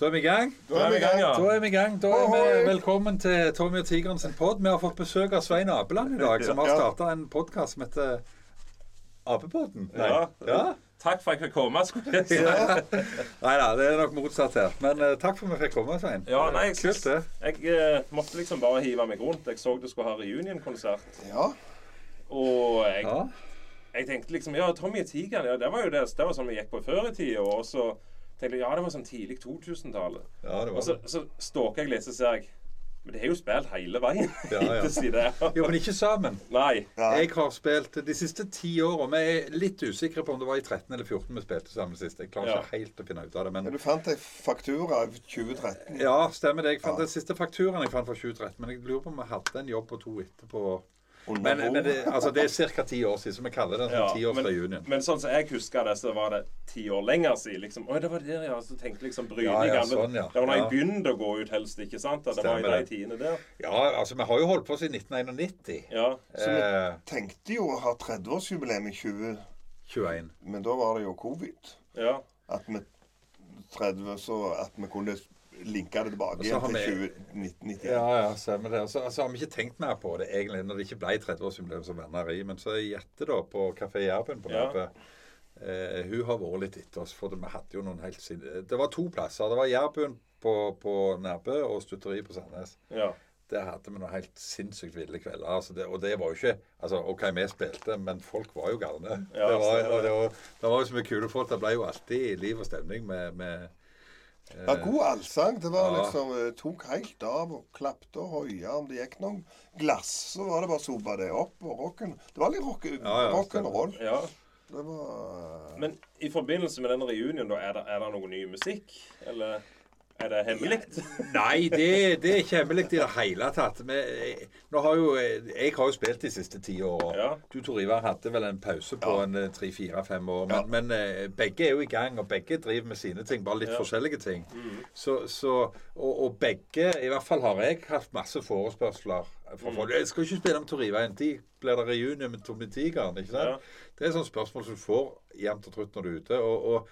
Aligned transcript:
Da 0.00 0.06
er 0.06 0.10
vi 0.10 0.18
i 0.18 0.22
gang. 0.24 0.54
Da 0.68 0.74
er 0.86 0.90
vi 0.90 0.96
i 0.96 1.00
gang, 1.00 1.18
ja. 1.20 1.32
Da 1.38 1.50
er 1.54 1.60
vi 1.60 1.66
i 1.66 1.70
gang. 1.70 1.98
Da 2.02 2.08
er 2.08 2.30
vi 2.32 2.68
Velkommen 2.68 3.18
til 3.22 3.52
Tommy 3.54 3.78
og 3.78 3.86
Tigeren 3.86 4.18
sin 4.18 4.32
pod. 4.38 4.58
Vi 4.62 4.68
har 4.68 4.78
fått 4.82 4.96
besøk 4.98 5.32
av 5.36 5.42
Svein 5.46 5.68
Apeland 5.70 6.16
i 6.16 6.18
dag, 6.18 6.44
som 6.44 6.58
har 6.58 6.66
Ja. 6.68 6.76
starta 6.76 7.10
en 7.12 7.28
podkast 7.28 7.74
som 7.76 7.82
heter 7.84 8.18
Apepodden. 9.26 9.90
Ja. 9.96 10.26
ja? 10.46 10.62
Takk 11.04 11.22
for 11.22 11.30
at 11.32 11.40
jeg 11.40 11.46
fikk 11.48 11.54
komme. 11.54 11.84
skulle 11.86 12.12
jeg 12.12 12.26
si. 12.28 12.38
Nei 13.44 13.54
da, 13.60 13.68
det 13.76 13.86
er 13.92 14.00
nok 14.00 14.14
motsatt 14.16 14.54
her. 14.58 14.72
Men 14.80 15.00
uh, 15.00 15.14
takk 15.20 15.38
for 15.38 15.46
at 15.46 15.52
vi 15.60 15.66
fikk 15.66 15.74
komme, 15.78 15.98
Svein. 16.00 16.24
Ja, 16.28 16.48
nei, 16.50 16.64
jeg, 16.72 16.76
Kult, 16.80 17.04
det. 17.04 17.20
jeg 17.44 17.76
uh, 17.76 18.00
måtte 18.16 18.36
liksom 18.40 18.60
bare 18.64 18.82
hive 18.82 19.06
meg 19.06 19.20
rundt. 19.20 19.46
Jeg 19.46 19.58
så 19.62 19.76
du 19.82 19.86
skulle 19.88 20.08
ha 20.10 20.16
reunion-konsert. 20.18 21.04
Ja. 21.28 21.50
Og 22.30 22.82
jeg, 22.88 23.04
Ja. 23.04 23.20
jeg 23.94 24.06
tenkte 24.08 24.32
liksom 24.32 24.56
Ja, 24.56 24.72
Tommy 24.72 25.00
og 25.04 25.06
Tigeren, 25.06 25.46
ja, 25.46 25.56
det 25.60 25.70
var 25.72 25.84
jo 25.84 25.90
det, 25.94 26.02
det 26.16 26.26
var 26.26 26.32
sånn 26.34 26.48
vi 26.50 26.56
gikk 26.58 26.70
på 26.74 26.82
før 26.84 27.10
i 27.12 27.14
tida. 27.14 27.40
Og 27.44 27.62
så 27.68 27.92
tenkte 28.44 28.58
jeg 28.60 28.66
ja, 28.66 28.74
det 28.78 28.84
var 28.86 28.92
sånn 28.94 29.08
tidlig 29.08 29.38
2000-tallet. 29.44 30.28
ja, 30.44 30.60
det 30.64 30.70
Og 30.74 30.76
var 30.78 30.84
så, 30.90 30.98
det. 31.00 31.10
så 31.16 31.24
stalker 31.50 31.82
jeg 31.84 31.90
litt, 31.96 32.04
så 32.06 32.12
ser 32.14 32.38
jeg 32.38 32.50
Men 33.04 33.12
det 33.12 33.20
har 33.20 33.28
jo 33.28 33.34
spilt 33.36 33.66
hele 33.68 34.00
veien. 34.00 34.30
Ja, 34.54 34.60
ja. 34.78 34.88
Si. 34.94 35.10
Jo, 35.12 35.66
men 35.66 35.74
ikke 35.76 35.92
sammen. 35.92 36.38
Nei. 36.54 36.86
ja. 36.96 37.10
Jeg 37.20 37.28
har 37.36 37.50
spilt 37.52 37.98
de 38.06 38.14
siste 38.16 38.46
ti 38.48 38.70
åra. 38.80 39.04
Vi 39.12 39.18
er 39.34 39.50
litt 39.52 39.82
usikre 39.84 40.24
på 40.24 40.32
om 40.32 40.40
det 40.40 40.48
var 40.48 40.56
i 40.56 40.62
13 40.64 40.88
eller 40.96 41.04
14 41.04 41.36
vi 41.36 41.42
spilte 41.44 41.68
sammen 41.74 41.98
sist. 42.00 42.16
Jeg 42.24 42.30
klarer 42.32 42.48
Ja. 42.54 42.62
ikke 42.62 42.78
helt 42.80 43.02
å 43.04 43.06
finne 43.10 43.26
ut 43.26 43.36
av 43.36 43.44
det. 43.44 43.52
Men 43.58 43.68
du 43.68 43.76
fant 43.78 44.08
ei 44.08 44.16
faktura 44.16 45.02
av 45.04 45.12
2013. 45.20 46.00
Ja, 46.00 46.16
stemmer 46.32 46.62
det. 46.64 46.78
Jeg 46.78 46.80
fant 46.86 46.96
Ja. 46.96 47.04
den 47.04 47.12
siste 47.12 47.36
fakturaen 47.36 47.84
jeg 47.84 47.92
fant 47.92 48.08
fra 48.08 48.16
2013. 48.16 48.56
Men 48.58 48.70
jeg 48.72 48.80
lurer 48.88 49.04
på 49.04 49.12
om 49.12 49.20
vi 49.20 49.28
hadde 49.34 49.60
en 49.60 49.68
jobb 49.68 49.86
på 49.92 50.00
to 50.00 50.16
etterpå. 50.24 50.64
Men, 51.26 51.56
men 51.72 51.74
det, 51.84 52.04
altså, 52.06 52.30
det 52.30 52.42
er 52.44 52.68
ca. 52.68 52.82
ti 52.84 52.98
år 53.04 53.16
siden, 53.16 53.34
så 53.36 53.42
vi 53.42 53.50
kaller 53.50 53.78
det 53.78 53.86
en 53.86 53.92
Ja, 53.96 54.08
sånn 54.08 54.34
men, 54.36 54.44
tiårsreunion. 54.44 54.84
men 54.88 55.00
sånn 55.00 55.20
som 55.20 55.30
jeg 55.30 55.48
husker 55.48 55.84
det, 55.84 55.94
så 55.96 56.12
var 56.14 56.30
det 56.34 56.40
ti 56.66 56.84
år 56.90 57.02
lenger 57.02 57.34
siden. 57.40 57.60
Liksom. 57.62 57.86
Oi, 57.88 57.98
det 58.00 58.10
var 58.10 58.18
der, 58.20 58.42
ja. 58.44 58.58
Så 58.60 58.76
tenkte 58.76 59.06
liksom 59.06 59.28
Bryne 59.28 59.44
Ja, 59.48 59.64
ja, 59.64 59.74
gamle- 59.80 59.96
sånn, 59.96 60.14
ja. 60.14 60.28
Det 60.32 60.40
var 60.40 60.46
da 60.46 60.56
Ja. 60.56 60.62
jeg 60.62 60.70
begynte 60.70 61.14
å 61.14 61.18
gå 61.18 61.40
ut, 61.40 61.48
helst. 61.50 61.78
ikke 61.78 61.98
sant? 62.00 62.24
Det 62.24 62.44
var 62.44 62.58
i 62.58 62.62
de 62.62 62.68
tiende 62.68 62.86
tidene 62.86 63.18
der. 63.18 63.38
Ja, 63.60 63.98
altså, 64.00 64.14
vi 64.16 64.22
har 64.24 64.38
jo 64.38 64.46
holdt 64.46 64.66
på 64.66 64.76
siden 64.76 64.94
1991. 65.00 65.84
Ja. 65.90 66.16
Så 66.36 66.50
vi 66.50 66.60
Eh, 66.60 66.94
tenkte 67.06 67.54
jo 67.54 67.68
å 67.70 67.80
ha 67.80 67.94
30-årsjubileum 67.94 68.88
i 68.88 68.92
2021. 68.92 70.30
men 70.42 70.62
da 70.62 70.74
var 70.76 70.98
det 70.98 71.04
jo 71.04 71.14
covid. 71.14 71.74
ja. 71.96 72.18
At 72.48 72.62
vi 72.68 72.80
30, 73.72 74.18
så 74.18 74.52
at 74.60 74.70
vi 74.76 74.86
kunne 74.88 75.16
linke 75.64 76.04
det 76.04 76.12
tilbake 76.14 76.44
igjen 76.44 76.60
til 76.64 76.76
vi- 76.76 77.08
2091. 77.08 77.84
Ja, 77.88 78.04
ja, 78.20 78.30
stemmer 78.38 78.70
det. 78.70 78.80
Og 78.84 78.92
så 78.92 79.02
altså, 79.04 79.22
har 79.22 79.32
vi 79.32 79.40
ikke 79.42 79.54
tenkt 79.56 79.80
mer 79.80 79.94
på 80.00 80.16
det 80.20 80.28
egentlig 80.30 80.62
når 80.64 80.78
det 80.78 80.86
ikke 80.86 81.00
ble 81.02 81.18
30-årsjubileum 81.24 81.84
som 81.86 81.98
venneri. 81.98 82.38
Men 82.46 82.60
så 82.60 82.76
gjette, 82.78 83.26
da, 83.30 83.40
på 83.42 83.72
Kafé 83.78 84.06
Jærben 84.06 84.42
på 84.44 84.52
Ja. 84.52 84.88
Eh, 85.62 86.00
hun 86.10 86.24
har 86.26 86.38
vært 86.40 86.60
litt 86.64 86.76
etter 86.80 87.04
oss. 87.04 87.12
For 87.14 87.28
vi 87.30 87.50
hadde 87.52 87.76
jo 87.78 87.82
noen 87.86 88.00
helt 88.02 88.20
sin... 88.20 88.40
Det 88.40 88.78
var 88.78 88.90
to 88.90 89.08
plasser. 89.14 89.48
Det 89.48 89.56
var 89.56 89.70
Jærbuen 89.70 90.16
på, 90.42 90.76
på 90.82 90.94
Nærbø 91.22 91.60
og 91.62 91.82
Stutteri 91.82 92.22
på 92.22 92.34
Sandnes. 92.36 92.78
ja. 92.90 93.12
Der 93.52 93.60
hadde 93.68 93.92
vi 93.92 94.00
noen 94.00 94.10
helt 94.10 94.38
sinnssykt 94.40 94.94
ville 94.96 95.18
kvelder. 95.20 95.44
Altså 95.46 95.74
det, 95.76 95.84
og 95.84 96.00
det 96.02 96.14
var 96.18 96.32
jo 96.32 96.36
ikke 96.38 96.54
altså 96.80 96.96
OK, 97.12 97.22
vi 97.36 97.42
spilte, 97.52 97.98
men 98.00 98.20
folk 98.24 98.54
var 98.56 98.70
jo 98.72 98.78
galne. 98.80 99.18
Ja, 99.34 99.50
det, 99.50 99.58
var, 99.60 99.76
det. 99.76 99.98
det, 100.06 100.12
var, 100.12 100.38
det 100.62 100.70
var 100.72 100.80
jo 100.80 100.86
så 100.88 100.94
mye 100.96 101.04
kule 101.04 101.28
folk. 101.28 101.50
Det 101.50 101.58
ble 101.60 101.74
jo 101.74 101.84
alltid 101.84 102.40
liv 102.40 102.62
og 102.64 102.66
stemning 102.66 103.04
med, 103.06 103.36
med 103.36 103.68
Ja, 104.66 104.74
god 104.84 105.00
allsang. 105.02 105.58
Det 105.60 105.70
var 105.72 105.90
Ja. 105.90 106.02
liksom 106.04 106.32
eh, 106.46 106.50
Tok 106.52 106.84
helt 106.90 107.22
av 107.22 107.52
og 107.52 107.64
klapte 107.72 108.20
og 108.22 108.28
hoia. 108.30 108.76
Om 108.78 108.88
det 108.88 108.98
gikk 109.00 109.18
noen 109.20 109.44
glass, 109.80 110.10
så 110.36 110.44
var 110.48 110.60
det 110.62 110.68
bare 110.68 110.78
å 110.82 110.84
sope 110.84 111.16
det 111.20 111.30
opp. 111.32 111.54
Og 111.64 111.78
rocken 111.80 112.12
Det 112.34 112.38
var 112.42 112.50
litt 112.50 112.62
rock, 112.64 112.84
Ja, 112.84 113.22
ja, 113.22 113.30
rock'n'roll. 113.32 113.96
ja. 114.00 114.20
Det 114.70 114.82
var 114.84 115.78
Men 115.78 115.98
i 116.20 116.28
forbindelse 116.30 116.80
med 116.80 116.90
denne 116.90 117.06
reunionen, 117.06 117.48
da, 117.48 117.56
er 117.56 117.72
det, 117.76 117.82
er 117.86 118.00
det 118.00 118.12
noe 118.14 118.28
ny 118.28 118.44
musikk? 118.46 118.94
Eller 119.26 119.60
er 120.20 120.28
det 120.30 120.40
hemmelig? 120.46 120.78
Nei, 121.34 121.68
det, 121.68 121.86
det 122.22 122.30
er 122.30 122.36
ikke 122.44 122.56
hemmelig 122.60 122.84
i 122.86 122.96
det 123.00 123.08
hele 123.16 123.48
tatt. 123.56 123.80
Men 123.84 124.04
nå 124.72 124.82
har 124.84 124.94
jo, 125.00 125.08
jeg 125.18 125.72
har 125.76 125.88
jo 125.90 125.94
spilt 125.96 126.22
de 126.22 126.30
siste 126.30 126.60
ti 126.62 126.76
åra. 126.86 127.10
Ja. 127.18 127.30
Du 127.52 127.58
Tor 127.66 127.80
Ivar 127.82 128.00
hadde 128.06 128.32
vel 128.32 128.46
en 128.48 128.60
pause 128.62 128.96
på 129.02 129.16
Ja. 129.18 129.24
en 129.26 129.34
eh, 129.40 129.48
tre-fire-fem 129.52 130.28
år. 130.28 130.46
Men, 130.46 130.56
Ja. 130.56 130.62
men 130.66 130.90
eh, 130.94 131.28
begge 131.28 131.66
er 131.66 131.70
jo 131.74 131.80
i 131.80 131.90
gang, 131.90 132.18
og 132.22 132.28
begge 132.30 132.58
driver 132.62 132.86
med 132.92 132.96
sine 132.96 133.24
ting. 133.24 133.44
Bare 133.44 133.58
litt 133.64 133.74
forskjellige 133.76 134.18
ting. 134.22 134.46
Så, 134.94 135.26
så, 135.26 135.56
og, 135.96 136.12
og 136.24 136.36
begge, 136.40 136.92
i 137.02 137.08
hvert 137.10 137.26
fall 137.26 137.42
har 137.42 137.60
jeg 137.66 137.82
hatt 137.88 138.08
masse 138.14 138.42
forespørsler 138.42 139.26
folk. 139.56 139.90
Jeg 139.90 140.06
skal 140.08 140.22
ikke 140.24 140.36
spille 140.40 140.60
med 140.60 140.68
Tor 140.68 140.82
Ivar 140.82 141.04
en 141.08 141.16
tid. 141.16 141.42
Blir 141.60 141.76
det 141.80 141.86
reunion 141.88 142.30
med 142.30 142.40
Tommy 142.46 142.66
Tigeren? 142.70 143.18
ikke 143.18 143.30
sant? 143.34 143.50
Ja. 143.50 143.90
Det 143.98 144.06
er 144.08 144.14
sånne 144.14 144.28
spørsmål 144.30 144.64
som 144.66 144.74
du 144.74 144.80
får 144.80 145.04
jevnt 145.40 145.66
og 145.70 145.74
trutt 145.74 145.94
når 145.96 146.02
du 146.02 146.08
er 146.14 146.16
ute. 146.22 146.38
og, 146.40 146.64
og 146.74 146.88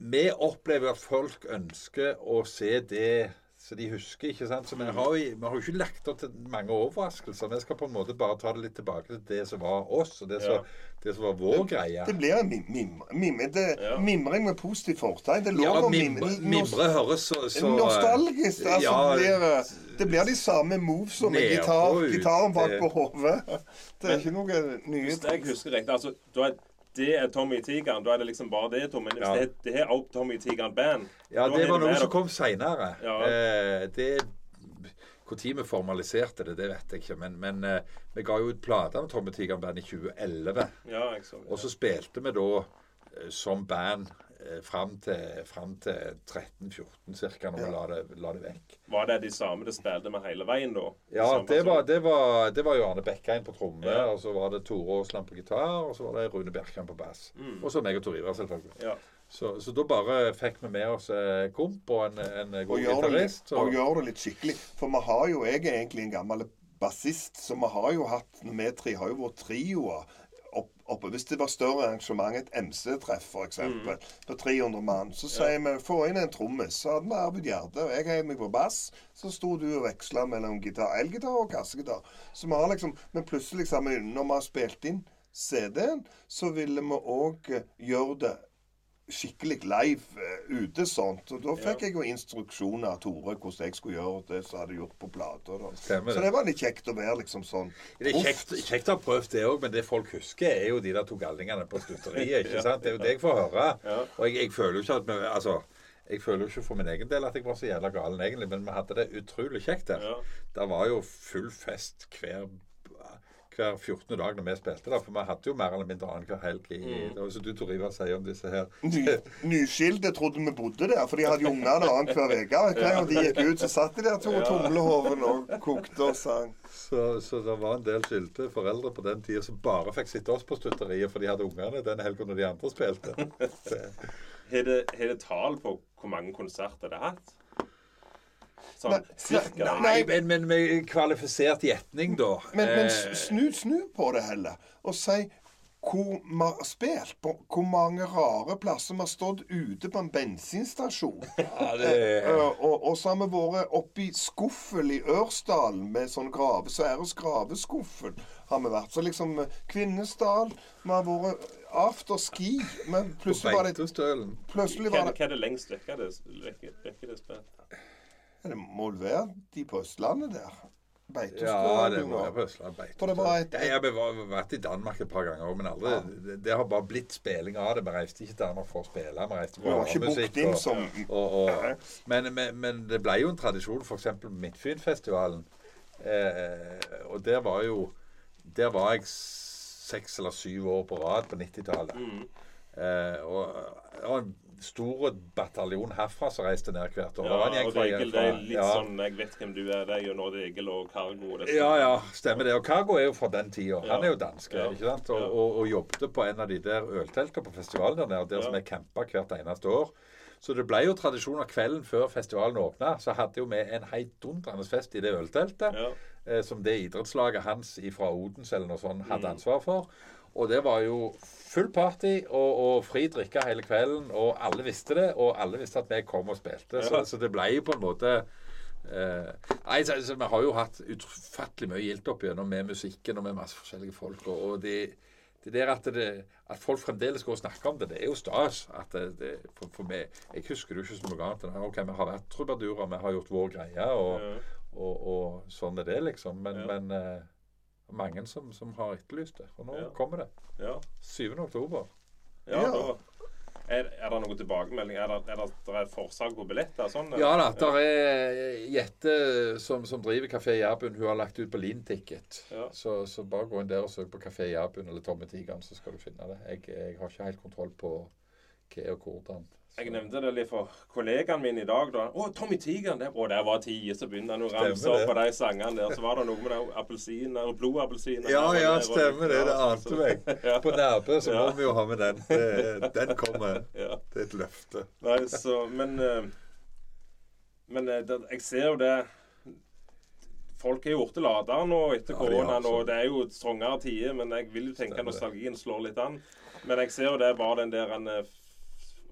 vi 0.00 0.30
opplever 0.32 0.94
at 0.94 0.98
folk 0.98 1.44
ønsker 1.52 2.16
å 2.24 2.40
se 2.48 2.80
det 2.80 3.30
så 3.60 3.76
de 3.76 3.90
husker. 3.92 4.30
ikke 4.32 4.46
sant? 4.48 4.68
Så 4.68 4.76
Vi 4.76 4.84
har 4.88 4.94
jo, 4.94 5.12
vi 5.36 5.44
har 5.46 5.52
jo 5.52 5.60
ikke 5.60 5.76
lagt 5.76 6.06
opp 6.08 6.22
til 6.22 6.30
mange 6.48 6.72
overraskelser. 6.72 7.50
Vi 7.52 7.58
skal 7.60 7.76
på 7.76 7.84
en 7.90 7.92
måte 7.92 8.14
bare 8.16 8.38
ta 8.40 8.54
det 8.56 8.62
litt 8.64 8.74
tilbake 8.78 9.10
til 9.12 9.20
det 9.28 9.42
som 9.50 9.60
var 9.60 9.84
oss, 9.92 10.14
og 10.22 10.30
det 10.30 10.40
som, 10.40 10.54
Ja. 10.54 10.62
det 11.04 11.14
som 11.14 11.24
var 11.24 11.34
vår 11.36 11.66
greie. 11.68 12.06
Det 12.06 12.16
blir 12.16 12.40
mim, 12.42 12.64
mim, 12.68 13.02
mim, 13.12 13.52
det, 13.52 13.76
Ja. 13.78 13.98
mimring 13.98 14.44
med 14.46 14.56
positivt 14.56 14.98
fortegn. 15.00 15.44
Det 15.44 15.52
Ja, 15.60 15.88
mimre, 15.88 16.40
mimre. 16.40 16.88
høres 16.96 17.20
så, 17.28 17.48
så 17.50 17.68
Nostalgisk. 17.68 18.64
Altså, 18.64 18.80
ja, 18.80 19.16
blir, 19.16 19.98
det 19.98 20.08
blir 20.08 20.24
de 20.24 20.36
samme 20.36 20.78
movesene 20.78 21.30
med 21.30 21.40
Ned 21.42 21.58
gitar, 21.58 22.00
gitaren 22.10 22.54
bak 22.54 22.70
på 22.80 22.88
hodet. 22.88 23.44
Det 24.00 24.10
er 24.10 24.18
ikke 24.18 24.32
noe 24.32 24.80
nye 24.86 25.04
Hvis 25.04 25.20
jeg 25.22 25.44
husker 25.44 25.70
riktig, 25.70 25.92
altså, 25.92 26.14
da 26.34 26.40
er 26.48 26.54
det 26.96 27.14
er 27.16 27.28
Tommy 27.32 27.60
Tigeren. 27.62 28.04
Da 28.04 28.14
er 28.14 28.18
det 28.22 28.26
liksom 28.30 28.50
bare 28.50 28.70
det, 28.70 28.90
Tommy. 28.92 29.10
Men 29.14 29.22
hvis 29.22 29.28
Ja. 29.28 29.40
det, 29.40 29.54
det 29.64 29.74
er 29.80 29.90
Out 29.90 30.10
Tommy 30.12 30.38
Tigeren 30.38 30.74
Band 30.74 31.08
Ja, 31.30 31.48
det 31.48 31.68
var 31.70 31.78
noe 31.78 31.94
som 31.96 32.10
kom 32.10 32.28
seinere. 32.28 32.94
Ja. 33.02 33.16
Eh, 33.26 33.88
det 33.96 34.10
Når 35.30 35.36
vi 35.54 35.62
formaliserte 35.64 36.42
det, 36.44 36.56
det 36.58 36.68
vet 36.72 36.90
jeg 36.92 37.00
ikke. 37.04 37.16
Men, 37.16 37.36
men 37.40 37.64
eh, 37.64 37.80
vi 38.14 38.22
ga 38.26 38.38
jo 38.42 38.48
ut 38.50 38.60
plate 38.60 39.00
med 39.00 39.10
Tommy 39.12 39.30
Tigeren 39.30 39.60
Band 39.62 39.78
i 39.78 39.82
2011. 39.82 40.64
Ja, 40.90 41.04
jeg 41.14 41.24
så 41.24 41.36
det. 41.38 41.46
Og 41.50 41.58
så 41.62 41.70
spilte 41.70 42.20
vi 42.24 42.32
da 42.34 42.46
eh, 42.58 43.28
som 43.30 43.62
band 43.66 44.10
fram 44.66 44.96
til, 45.04 45.42
fram 45.48 45.76
til 45.82 46.16
13-14 46.26 47.16
ca. 47.38 47.50
når 47.50 47.58
vi 47.60 47.70
la 47.74 47.82
det, 47.90 48.00
la 48.22 48.32
det 48.36 48.42
vekk. 48.44 48.76
Var 48.94 49.06
det 49.10 49.18
de 49.24 49.30
samme 49.34 49.66
det 49.68 49.74
spilte 49.76 50.12
med 50.12 50.24
hele 50.26 50.46
veien, 50.48 50.74
da? 50.76 50.86
Ja, 51.14 51.28
det 51.48 51.62
var, 51.66 51.82
det 51.88 52.00
var, 52.04 52.50
det 52.56 52.64
var 52.66 52.78
jo 52.80 52.88
Arne 52.88 53.04
Bekkein 53.06 53.44
på 53.46 53.54
tromme, 53.56 53.86
Ja. 53.86 54.06
og 54.12 54.20
så 54.22 54.32
var 54.36 54.50
det 54.54 54.64
Tore 54.68 54.98
Aasland 55.00 55.28
på 55.30 55.38
gitar, 55.38 55.84
og 55.86 55.96
så 55.96 56.08
var 56.08 56.20
det 56.20 56.28
Rune 56.34 56.50
Bjerkan 56.54 56.86
på 56.88 56.96
bass. 56.98 57.32
Mm. 57.38 57.58
Og 57.64 57.72
så 57.72 57.82
meg 57.84 57.96
og 57.96 58.04
Tor 58.06 58.16
Ivar, 58.18 58.36
selvfølgelig. 58.38 58.76
Ja. 58.82 58.94
Så, 59.30 59.60
så 59.62 59.70
da 59.70 59.84
bare 59.86 60.32
fikk 60.34 60.56
vi 60.64 60.68
med 60.74 60.88
oss 60.90 61.06
eh, 61.14 61.50
komp 61.54 61.90
og 61.94 62.08
en, 62.08 62.18
en 62.18 62.56
god 62.66 62.80
gitarist. 62.82 63.52
og 63.52 63.68
Og, 63.68 63.74
gjør 63.76 64.00
det 64.00 64.08
litt 64.08 64.22
skikkelig. 64.24 64.56
For 64.80 64.90
vi 64.90 65.02
har 65.06 65.28
jo 65.30 65.44
Jeg 65.46 65.60
er 65.62 65.76
egentlig 65.76 66.08
en 66.08 66.16
gammel 66.16 66.42
bassist, 66.80 67.38
så 67.38 67.54
vi 67.54 67.68
har 67.70 67.92
jo 67.94 68.08
hatt 68.10 68.40
Vi 68.42 68.70
tre 68.74 68.96
har 68.98 69.12
jo 69.12 69.20
vært 69.20 69.44
trioer 69.44 70.02
oppe. 70.90 71.10
Hvis 71.12 71.24
det 71.30 71.38
var 71.40 71.46
større 71.52 71.86
arrangement, 71.86 72.36
et 72.36 72.50
MC-treff 72.54 73.26
f.eks., 73.34 73.58
Mm. 73.58 73.98
på 74.26 74.34
300 74.38 74.82
mann, 74.82 75.12
så 75.12 75.28
sier 75.30 75.58
vi 75.64 75.76
få 75.82 76.00
inn 76.08 76.16
en 76.16 76.30
trommis. 76.30 76.74
Så 76.82 76.92
hadde 76.96 77.08
vi 77.08 77.14
Arvid 77.14 77.44
Gjerde, 77.48 77.84
og 77.84 77.90
jeg 77.94 78.06
heiv 78.06 78.24
meg 78.26 78.38
på 78.38 78.50
bass. 78.52 78.90
Så 79.14 79.30
sto 79.32 79.56
du 79.56 79.66
og 79.76 79.84
veksla 79.86 80.26
mellom 80.26 80.60
gitar, 80.60 80.96
elgitar 81.00 81.36
og 81.40 81.50
kassegitar. 81.50 82.02
Så 82.34 82.46
vi 82.46 82.54
har 82.54 82.68
liksom 82.68 82.96
Men 83.12 83.24
plutselig, 83.24 83.64
liksom, 83.66 83.84
når 84.14 84.22
vi 84.24 84.32
har 84.32 84.40
spilt 84.40 84.84
inn 84.84 85.04
CD-en, 85.32 86.04
så 86.28 86.50
ville 86.52 86.80
vi 86.82 86.96
òg 87.06 87.62
gjøre 87.78 88.18
det 88.18 88.36
skikkelig 89.14 89.60
live 89.64 90.20
eh, 90.22 90.62
ute 90.62 90.86
sånt. 90.88 91.32
Og 91.34 91.42
da 91.44 91.54
fikk 91.58 91.84
jeg 91.86 91.96
jo 91.96 92.04
instruksjoner 92.06 92.92
av 92.92 93.00
Tore 93.04 93.36
hvordan 93.36 93.68
jeg 93.68 93.78
skulle 93.78 93.98
gjøre 93.98 94.22
det 94.30 94.42
som 94.46 94.56
jeg 94.56 94.64
hadde 94.64 94.78
gjort 94.78 94.96
på 95.02 95.10
plata. 95.16 95.58
da. 95.60 95.72
Så 95.80 96.00
det. 96.20 96.32
var 96.34 96.48
litt 96.48 96.62
kjekt 96.62 96.88
å 96.90 96.96
være 96.96 97.18
liksom 97.22 97.44
sånn 97.46 97.72
det 98.00 98.14
er 98.14 98.24
kjekt, 98.24 98.54
kjekt 98.68 98.88
å 98.90 98.96
ha 98.96 99.02
prøvd 99.04 99.34
det 99.34 99.44
òg, 99.48 99.58
men 99.64 99.74
det 99.74 99.84
folk 99.86 100.10
husker, 100.14 100.50
er 100.50 100.70
jo 100.72 100.80
de 100.84 100.94
der 100.96 101.06
to 101.08 101.18
gallingene 101.20 101.66
på 101.70 101.82
stutteriet. 101.82 102.46
ikke 102.46 102.64
sant? 102.66 102.82
Det 102.84 102.92
er 102.92 102.98
jo 102.98 103.04
det 103.04 103.14
jeg 103.16 103.22
får 103.22 103.38
høre. 103.44 103.68
Og 104.16 104.26
jeg, 104.28 104.38
jeg 104.44 104.56
føler 104.56 104.80
jo 104.80 104.86
ikke 104.86 105.00
at 105.02 105.08
vi 105.10 105.20
Altså 105.30 105.60
jeg 106.10 106.22
føler 106.22 106.42
jo 106.42 106.50
ikke 106.50 106.62
for 106.66 106.74
min 106.74 106.88
egen 106.90 107.10
del 107.10 107.24
at 107.24 107.36
jeg 107.38 107.44
var 107.44 107.54
så 107.54 107.68
jævla 107.68 107.92
galen, 107.94 108.20
egentlig, 108.24 108.48
men 108.50 108.64
vi 108.66 108.74
hadde 108.74 108.96
det 108.98 109.04
utrolig 109.20 109.62
kjekt 109.62 109.92
der. 109.92 110.02
Ja. 110.02 110.16
Det 110.56 110.66
var 110.72 110.88
jo 110.90 110.98
full 111.06 111.50
fest 111.54 112.08
hver 112.16 112.48
hver 113.60 113.76
14. 113.78 114.16
dag 114.18 114.36
når 114.38 114.46
vi 114.48 114.54
spilte 114.58 114.90
der, 114.94 115.02
for 115.04 115.14
vi 115.14 115.24
hadde 115.28 115.50
jo 115.50 115.54
mer 115.60 115.76
eller 115.76 115.88
mindre 115.88 116.08
annenhver 116.14 116.40
helg 116.46 116.70
i 116.72 116.80
Mm. 116.80 117.14
Det 117.18 117.26
som 117.36 117.44
du, 117.44 117.52
Tor 117.54 117.72
Ivar, 117.74 117.92
sier 117.94 118.16
om 118.16 118.24
disse 118.26 118.48
her 118.50 118.66
Ny, 118.82 119.02
Nyskilte 119.52 120.10
trodde 120.16 120.40
vi 120.42 120.52
bodde 120.56 120.88
der, 120.90 121.04
for 121.10 121.20
de 121.20 121.26
hadde 121.28 121.44
jo 121.46 121.52
ungene 121.52 121.74
annenhver 121.76 122.34
uke. 122.40 122.62
Gang 122.80 123.08
de 123.10 123.24
gikk 123.26 123.40
ut, 123.50 123.60
så 123.62 123.68
satt 123.70 123.96
de 124.00 124.06
der 124.08 124.18
to 124.24 124.32
Ja. 124.32 124.42
tumlehoven 124.48 125.22
og 125.28 125.52
kokte 125.60 126.08
og 126.10 126.16
sang. 126.16 126.54
Så, 126.70 127.20
så 127.20 127.40
det 127.44 127.56
var 127.60 127.76
en 127.76 127.84
del 127.86 128.02
skilte 128.06 128.48
foreldre 128.54 128.92
på 128.94 129.02
den 129.06 129.22
tida 129.26 129.42
som 129.42 129.58
bare 129.62 129.92
fikk 129.92 130.08
sitte 130.08 130.32
oss 130.32 130.44
på 130.46 130.56
stutteriet, 130.58 131.10
for 131.10 131.18
de 131.22 131.26
hadde 131.30 131.44
ungene 131.46 131.82
den 131.84 132.00
helga 132.00 132.24
når 132.24 132.38
de 132.40 132.46
andre 132.48 132.70
spilte. 132.70 133.14
Har 134.50 134.64
det, 134.66 134.78
det 134.98 135.20
tall 135.22 135.60
på 135.62 135.76
hvor 136.00 136.10
mange 136.10 136.32
konserter 136.34 136.88
det 136.90 136.98
har 136.98 137.12
hatt? 137.14 137.34
Sånn 138.78 138.96
cirka? 139.16 139.74
nei, 139.80 139.80
Nei, 139.82 139.98
men, 140.08 140.26
men 140.30 140.48
med 140.50 140.86
kvalifisert 140.90 141.64
gjetning, 141.66 142.16
da. 142.20 142.36
Men, 142.54 142.66
men 142.66 142.86
Eh, 142.90 143.12
snu, 143.14 143.52
snu 143.52 143.82
på 143.96 144.12
det 144.16 144.22
heller, 144.28 144.56
og 144.82 144.94
si 144.96 145.24
hvor 145.80 146.18
vi 146.20 146.36
har 146.44 146.64
spilt, 146.64 147.14
på 147.24 147.32
hvor 147.48 147.64
mange 147.64 148.04
rare 148.04 148.56
plasser 148.60 148.94
vi 148.94 149.00
har 149.00 149.08
stått 149.08 149.40
ute 149.48 149.88
på 149.88 149.98
en 149.98 150.10
bensinstasjon. 150.12 151.22
Ja, 151.38 151.76
det 151.80 151.92
Eh, 152.20 152.40
og, 152.60 152.84
og 152.84 152.98
så 152.98 153.14
har 153.14 153.16
vi 153.22 153.28
vært 153.32 153.72
oppe 153.72 154.02
i 154.04 154.10
Skuffel 154.12 154.92
i 154.92 155.00
Ørsdalen 155.08 155.86
med 155.94 156.10
sånn 156.12 156.28
grave, 156.34 156.68
Sværes 156.68 157.14
graveskuffel. 157.16 158.12
har 158.50 158.60
vi 158.60 158.72
vært. 158.74 158.92
Så 158.92 159.00
liksom 159.00 159.38
eh, 159.40 159.56
Kvinesdal 159.72 160.52
Vi 160.82 160.90
har 160.92 161.06
vært 161.08 161.48
afterski. 161.72 162.60
Men 162.92 163.16
plutselig 163.22 163.56
var 163.56 163.64
det. 163.64 164.28
Plutselig 164.52 164.92
var 164.92 165.06
er 165.06 165.12
det 165.12 165.16
hva 165.16 165.24
er 165.24 165.32
det 165.32 165.40
lengst 165.40 165.70
vekke 165.72 165.96
det, 165.96 166.10
vekke 166.44 167.16
spilt? 167.16 167.80
Det 168.42 168.56
må 168.56 168.90
vel 168.90 169.00
være 169.00 169.24
de 169.54 169.64
på 169.64 169.80
Østlandet 169.80 170.32
der. 170.32 170.58
Ja, 171.42 171.88
det 171.90 172.04
må 172.06 172.20
være 172.22 172.32
på 172.32 172.44
Østlandet. 172.46 172.78
Jeg 173.52 173.72
har 173.72 174.26
vært 174.30 174.52
i 174.52 174.60
Danmark 174.62 175.00
et 175.00 175.08
par 175.10 175.24
ganger 175.26 175.54
men 175.58 175.66
aldri 175.66 175.90
det, 176.26 176.36
det 176.44 176.52
har 176.56 176.64
bare 176.70 176.86
blitt 176.86 177.12
spilling 177.12 177.56
av 177.58 177.74
det. 177.76 177.84
Vi 177.84 177.90
reiste 177.90 178.22
ikke 178.24 178.36
til 178.36 178.44
Danmark 178.46 178.66
for 178.70 178.84
å 178.84 178.86
spille. 178.86 179.26
Vi 179.32 179.38
reiste 179.40 179.60
for 179.60 179.70
var 179.80 179.86
ikke 179.90 180.04
musikk 180.06 180.38
og- 180.46 180.58
som 180.58 180.84
og, 181.08 181.32
og, 181.42 181.88
men, 182.06 182.30
men, 182.34 182.56
men 182.56 182.84
det 182.88 183.02
ble 183.02 183.18
jo 183.20 183.32
en 183.34 183.36
tradisjon, 183.40 183.82
f.eks. 183.82 184.06
Midtfynfestivalen. 184.30 185.42
Eh, 186.00 186.78
og 187.10 187.24
der 187.24 187.40
var 187.44 187.62
jo 187.62 187.92
Der 188.56 188.70
var 188.72 188.92
jeg 188.94 189.02
seks 189.04 190.18
eller 190.18 190.30
syv 190.30 190.68
år 190.68 190.84
på 190.88 190.96
rad 191.02 191.26
på 191.28 191.36
90-tallet. 191.36 191.94
Mm. 191.94 192.22
Eh, 192.82 193.18
og 193.24 193.54
det 194.06 194.24
var 194.60 195.10
en 195.10 195.14
stor 195.14 195.14
bataljon 195.36 195.92
herfra 195.96 196.30
som 196.30 196.44
reiste 196.44 196.72
ned 196.72 196.92
hvert 196.94 197.18
år. 197.18 197.26
Ja, 197.26 197.64
og 197.66 197.74
det 197.74 197.84
er 198.20 198.36
litt 198.36 198.50
ja. 198.54 198.66
sånn 198.74 198.98
Jeg 199.00 199.16
vet 199.16 199.36
hvem 199.40 199.54
du 199.56 199.62
er. 199.72 199.84
Det 199.88 199.96
er 199.96 200.04
jo 200.08 200.14
Nord 200.14 200.36
Egil 200.36 200.68
og 200.68 200.90
Cargo. 200.92 201.38
det 201.38 201.48
er 201.48 201.56
Ja, 201.56 201.70
sånn. 201.70 201.80
ja, 201.80 202.02
stemmer 202.12 202.44
det. 202.44 202.54
Og 202.54 202.64
Cargo 202.66 202.96
er 202.98 203.06
jo 203.08 203.12
fra 203.16 203.28
den 203.28 203.50
tida. 203.50 203.80
Han 203.88 204.04
er 204.04 204.12
jo 204.12 204.16
dansk. 204.20 204.52
Ja. 204.54 204.68
ikke 204.70 204.84
sant? 204.90 205.10
Og, 205.10 205.22
og, 205.32 205.56
og 205.62 205.68
jobbet 205.70 206.12
på 206.12 206.24
en 206.28 206.40
av 206.40 206.48
de 206.48 206.58
der 206.58 206.82
ølteltene 206.82 207.44
på 207.44 207.52
festivalen 207.56 208.08
der 208.08 208.24
der 208.26 208.42
som 208.42 208.54
er 208.54 208.60
campa 208.60 209.04
hvert 209.04 209.32
eneste 209.38 209.68
år. 209.68 209.90
Så 210.40 210.54
det 210.56 210.64
ble 210.66 210.84
jo 210.86 210.94
tradisjon 210.96 211.40
at 211.42 211.50
kvelden 211.52 211.82
før 211.84 212.06
festivalen 212.08 212.56
åpna, 212.56 212.94
så 212.98 213.12
hadde 213.12 213.42
jo 213.42 213.44
vi 213.50 213.58
en 213.60 213.82
heidundrende 213.90 214.64
fest 214.64 214.94
i 214.96 215.00
det 215.04 215.12
ølteltet. 215.12 215.74
Ja. 215.76 215.90
Eh, 216.26 216.40
som 216.44 216.62
det 216.62 216.78
idrettslaget 216.86 217.42
hans 217.44 217.78
fra 217.92 218.08
Odens 218.12 218.52
eller 218.52 218.66
noe 218.68 218.78
sånt 218.80 219.02
hadde 219.08 219.24
Mm. 219.28 219.34
ansvar 219.36 219.60
for. 219.60 219.86
Og 220.34 220.48
det 220.48 220.60
var 220.64 220.80
jo 220.84 221.14
full 221.50 221.72
party 221.74 222.20
og, 222.28 222.50
og 222.64 222.84
fri 222.86 223.08
drikke 223.10 223.42
hele 223.48 223.62
kvelden, 223.66 224.10
og 224.14 224.36
alle 224.38 224.62
visste 224.64 224.94
det. 224.94 225.08
Og 225.16 225.34
alle 225.42 225.58
visste 225.58 225.80
at 225.82 225.90
vi 225.90 226.02
kom 226.06 226.28
og 226.30 226.36
spilte. 226.38 226.84
Så, 226.86 227.02
så 227.04 227.18
det 227.18 227.32
ble 227.34 227.48
jo 227.56 227.64
på 227.66 227.74
en 227.74 227.82
måte 227.82 228.12
eh, 228.90 229.30
nei, 229.66 229.80
så, 229.84 229.96
så 230.06 230.14
Vi 230.20 230.28
har 230.32 230.42
jo 230.46 230.52
hatt 230.56 230.80
utfattelig 230.86 231.70
mye 231.72 231.82
gildt 231.84 232.08
opp 232.12 232.22
igjennom 232.24 232.48
med 232.48 232.70
musikken 232.70 233.18
og 233.18 233.26
med 233.26 233.34
masse 233.40 233.58
forskjellige 233.58 233.96
folk. 233.96 234.22
Og, 234.30 234.44
og 234.52 234.62
det, 234.62 234.76
det 235.44 235.52
der 235.56 235.72
at, 235.74 235.90
det, 235.94 236.06
at 236.46 236.62
folk 236.62 236.78
fremdeles 236.84 237.26
går 237.26 237.34
og 237.36 237.42
snakker 237.42 237.72
om 237.72 237.82
det, 237.82 237.90
det 237.90 237.98
er 238.02 238.06
jo 238.12 238.14
stas. 238.18 238.62
At 238.78 238.94
det, 239.18 239.34
for, 239.58 239.68
for 239.74 239.90
meg, 239.90 240.14
Jeg 240.36 240.46
husker 240.52 240.74
det 240.78 240.84
jo 240.84 240.86
ikke 240.88 241.00
som 241.02 241.10
noe 241.16 241.26
annet 241.32 241.48
enn 241.50 241.60
ok, 241.66 241.82
vi 241.90 241.98
har 241.98 242.10
vært 242.14 242.30
trubadurer, 242.36 242.86
vi 242.94 243.02
har 243.04 243.18
gjort 243.18 243.34
vår 243.34 243.54
greie. 243.58 243.90
og 243.90 244.30
og, 244.70 245.06
og 245.10 245.48
sånn 245.50 245.80
er 245.82 245.86
det, 245.88 245.96
liksom. 246.06 246.36
Men, 246.44 246.60
Ja. 246.62 246.66
men 246.78 246.92
eh, 246.94 247.22
mange 247.92 248.26
som, 248.26 248.52
som 248.52 248.72
har 248.74 248.94
etterlyst 248.96 249.38
det. 249.38 249.46
Og 249.58 249.66
nå 249.66 249.78
Ja. 249.78 249.88
kommer 249.96 250.16
det. 250.24 250.28
Ja. 250.58 250.80
7. 251.00 251.34
oktober. 251.38 251.86
ja, 252.46 252.60
Ja. 252.62 252.70
da 252.70 252.98
er, 253.70 253.84
er 254.02 254.10
det 254.10 254.18
noen 254.24 254.36
tilbakemelding? 254.36 254.96
Er 254.98 255.06
det, 255.06 255.18
er 255.30 255.36
det, 255.36 255.44
det 255.66 255.74
er 255.78 255.86
forsalg 255.92 256.34
på 256.34 256.44
billetter? 256.48 256.88
Sånn, 256.90 257.12
Ja 257.18 257.36
da. 257.38 257.52
Der 257.60 257.76
er 257.78 258.56
Jette 258.66 259.60
som, 259.62 259.84
som 259.86 260.02
driver 260.02 260.26
Kafé 260.26 260.56
Jærbuen. 260.58 260.96
hun 260.96 261.06
har 261.06 261.14
lagt 261.14 261.38
ut 261.38 261.50
på 261.52 261.58
Linticket. 261.60 262.44
Ja. 262.50 262.68
Så, 262.72 263.06
så 263.06 263.22
bare 263.22 263.46
gå 263.46 263.60
inn 263.60 263.68
der 263.70 263.84
og 263.84 263.90
søk 263.90 264.10
på 264.10 264.18
Kafé 264.18 264.48
Jærbuen 264.50 264.88
eller 264.88 265.00
Tomme 265.06 265.26
Tigeren, 265.30 265.62
så 265.62 265.74
skal 265.78 265.92
du 265.92 265.98
finne 265.98 266.26
det. 266.32 266.38
Jeg, 266.48 266.68
jeg 266.68 266.98
har 266.98 267.08
ikke 267.08 267.24
helt 267.30 267.42
kontroll 267.42 267.70
på 267.78 267.92
hva 268.74 268.90
og 268.92 268.98
hvordan. 269.06 269.46
Jeg 269.80 269.92
nevnte 269.94 270.20
det 270.20 270.30
litt 270.36 270.48
for 270.50 270.68
kollegaen 270.92 271.40
min 271.40 271.58
i 271.58 271.64
dag. 271.64 271.88
da. 271.94 272.02
'Å, 272.12 272.26
Tommy 272.36 272.56
Tigeren!' 272.60 272.98
der. 273.00 273.10
Å, 273.16 273.28
der 273.32 273.44
var 273.46 273.62
tide, 273.64 273.94
så 273.96 274.06
begynte 274.10 274.34
han 274.36 274.42
å 274.44 274.50
ramse 274.52 274.90
opp 274.92 275.06
på 275.08 275.14
de 275.16 275.32
sangene 275.32 275.76
der. 275.78 275.94
Så 275.96 276.02
var 276.04 276.16
det 276.20 276.26
noe 276.28 276.36
med 276.44 276.74
appelsiner 276.82 277.48
og 277.48 277.56
blodappelsiner. 277.62 278.28
Ja, 278.30 278.42
her 278.52 278.60
ja, 278.60 278.74
stemmer 278.84 279.32
det. 279.32 279.38
Det 279.48 279.54
ante 279.56 279.96
meg. 279.96 280.26
Ja. 280.50 280.58
På 280.60 280.70
Nærbø 280.76 281.16
så 281.24 281.32
må 281.32 281.46
Ja. 281.46 281.54
vi 281.56 281.62
jo 281.62 281.72
ha 281.72 281.84
med 281.88 281.98
den. 281.98 282.20
Det, 282.28 282.90
den 282.98 283.14
kommer. 283.16 283.62
Ja. 283.74 283.96
Det 284.12 284.20
er 284.20 284.26
et 284.28 284.34
løfte. 284.42 284.84
Nei, 285.00 285.18
så 285.32 285.62
Men, 285.70 285.96
eh, 285.98 286.28
men 287.68 287.88
eh, 287.88 288.02
det, 288.04 288.20
jeg 288.34 288.42
ser 288.42 288.66
jo 288.72 288.76
det 288.76 288.94
Folk 290.60 290.84
er 290.84 290.92
jo 290.92 291.06
blitt 291.06 291.22
ladere 291.24 291.64
nå 291.64 291.78
etter 291.96 292.12
Ja, 292.12 292.18
koronaen, 292.20 292.62
så. 292.66 292.72
og 292.76 292.86
det 292.90 292.96
er 293.00 293.06
jo 293.08 293.22
strongere 293.32 293.78
tider. 293.80 294.12
Men 294.12 294.28
jeg 294.36 294.50
vil 294.52 294.66
jo 294.68 294.74
tenke 294.76 295.02
nostalgien 295.06 295.56
slår 295.56 295.86
litt 295.86 295.98
an. 296.02 296.18
Men 296.68 296.82
jeg 296.84 296.92
ser 296.92 297.06
jo 297.08 297.16
det 297.16 297.30
bare 297.38 297.62
den 297.62 297.72
der 297.72 297.94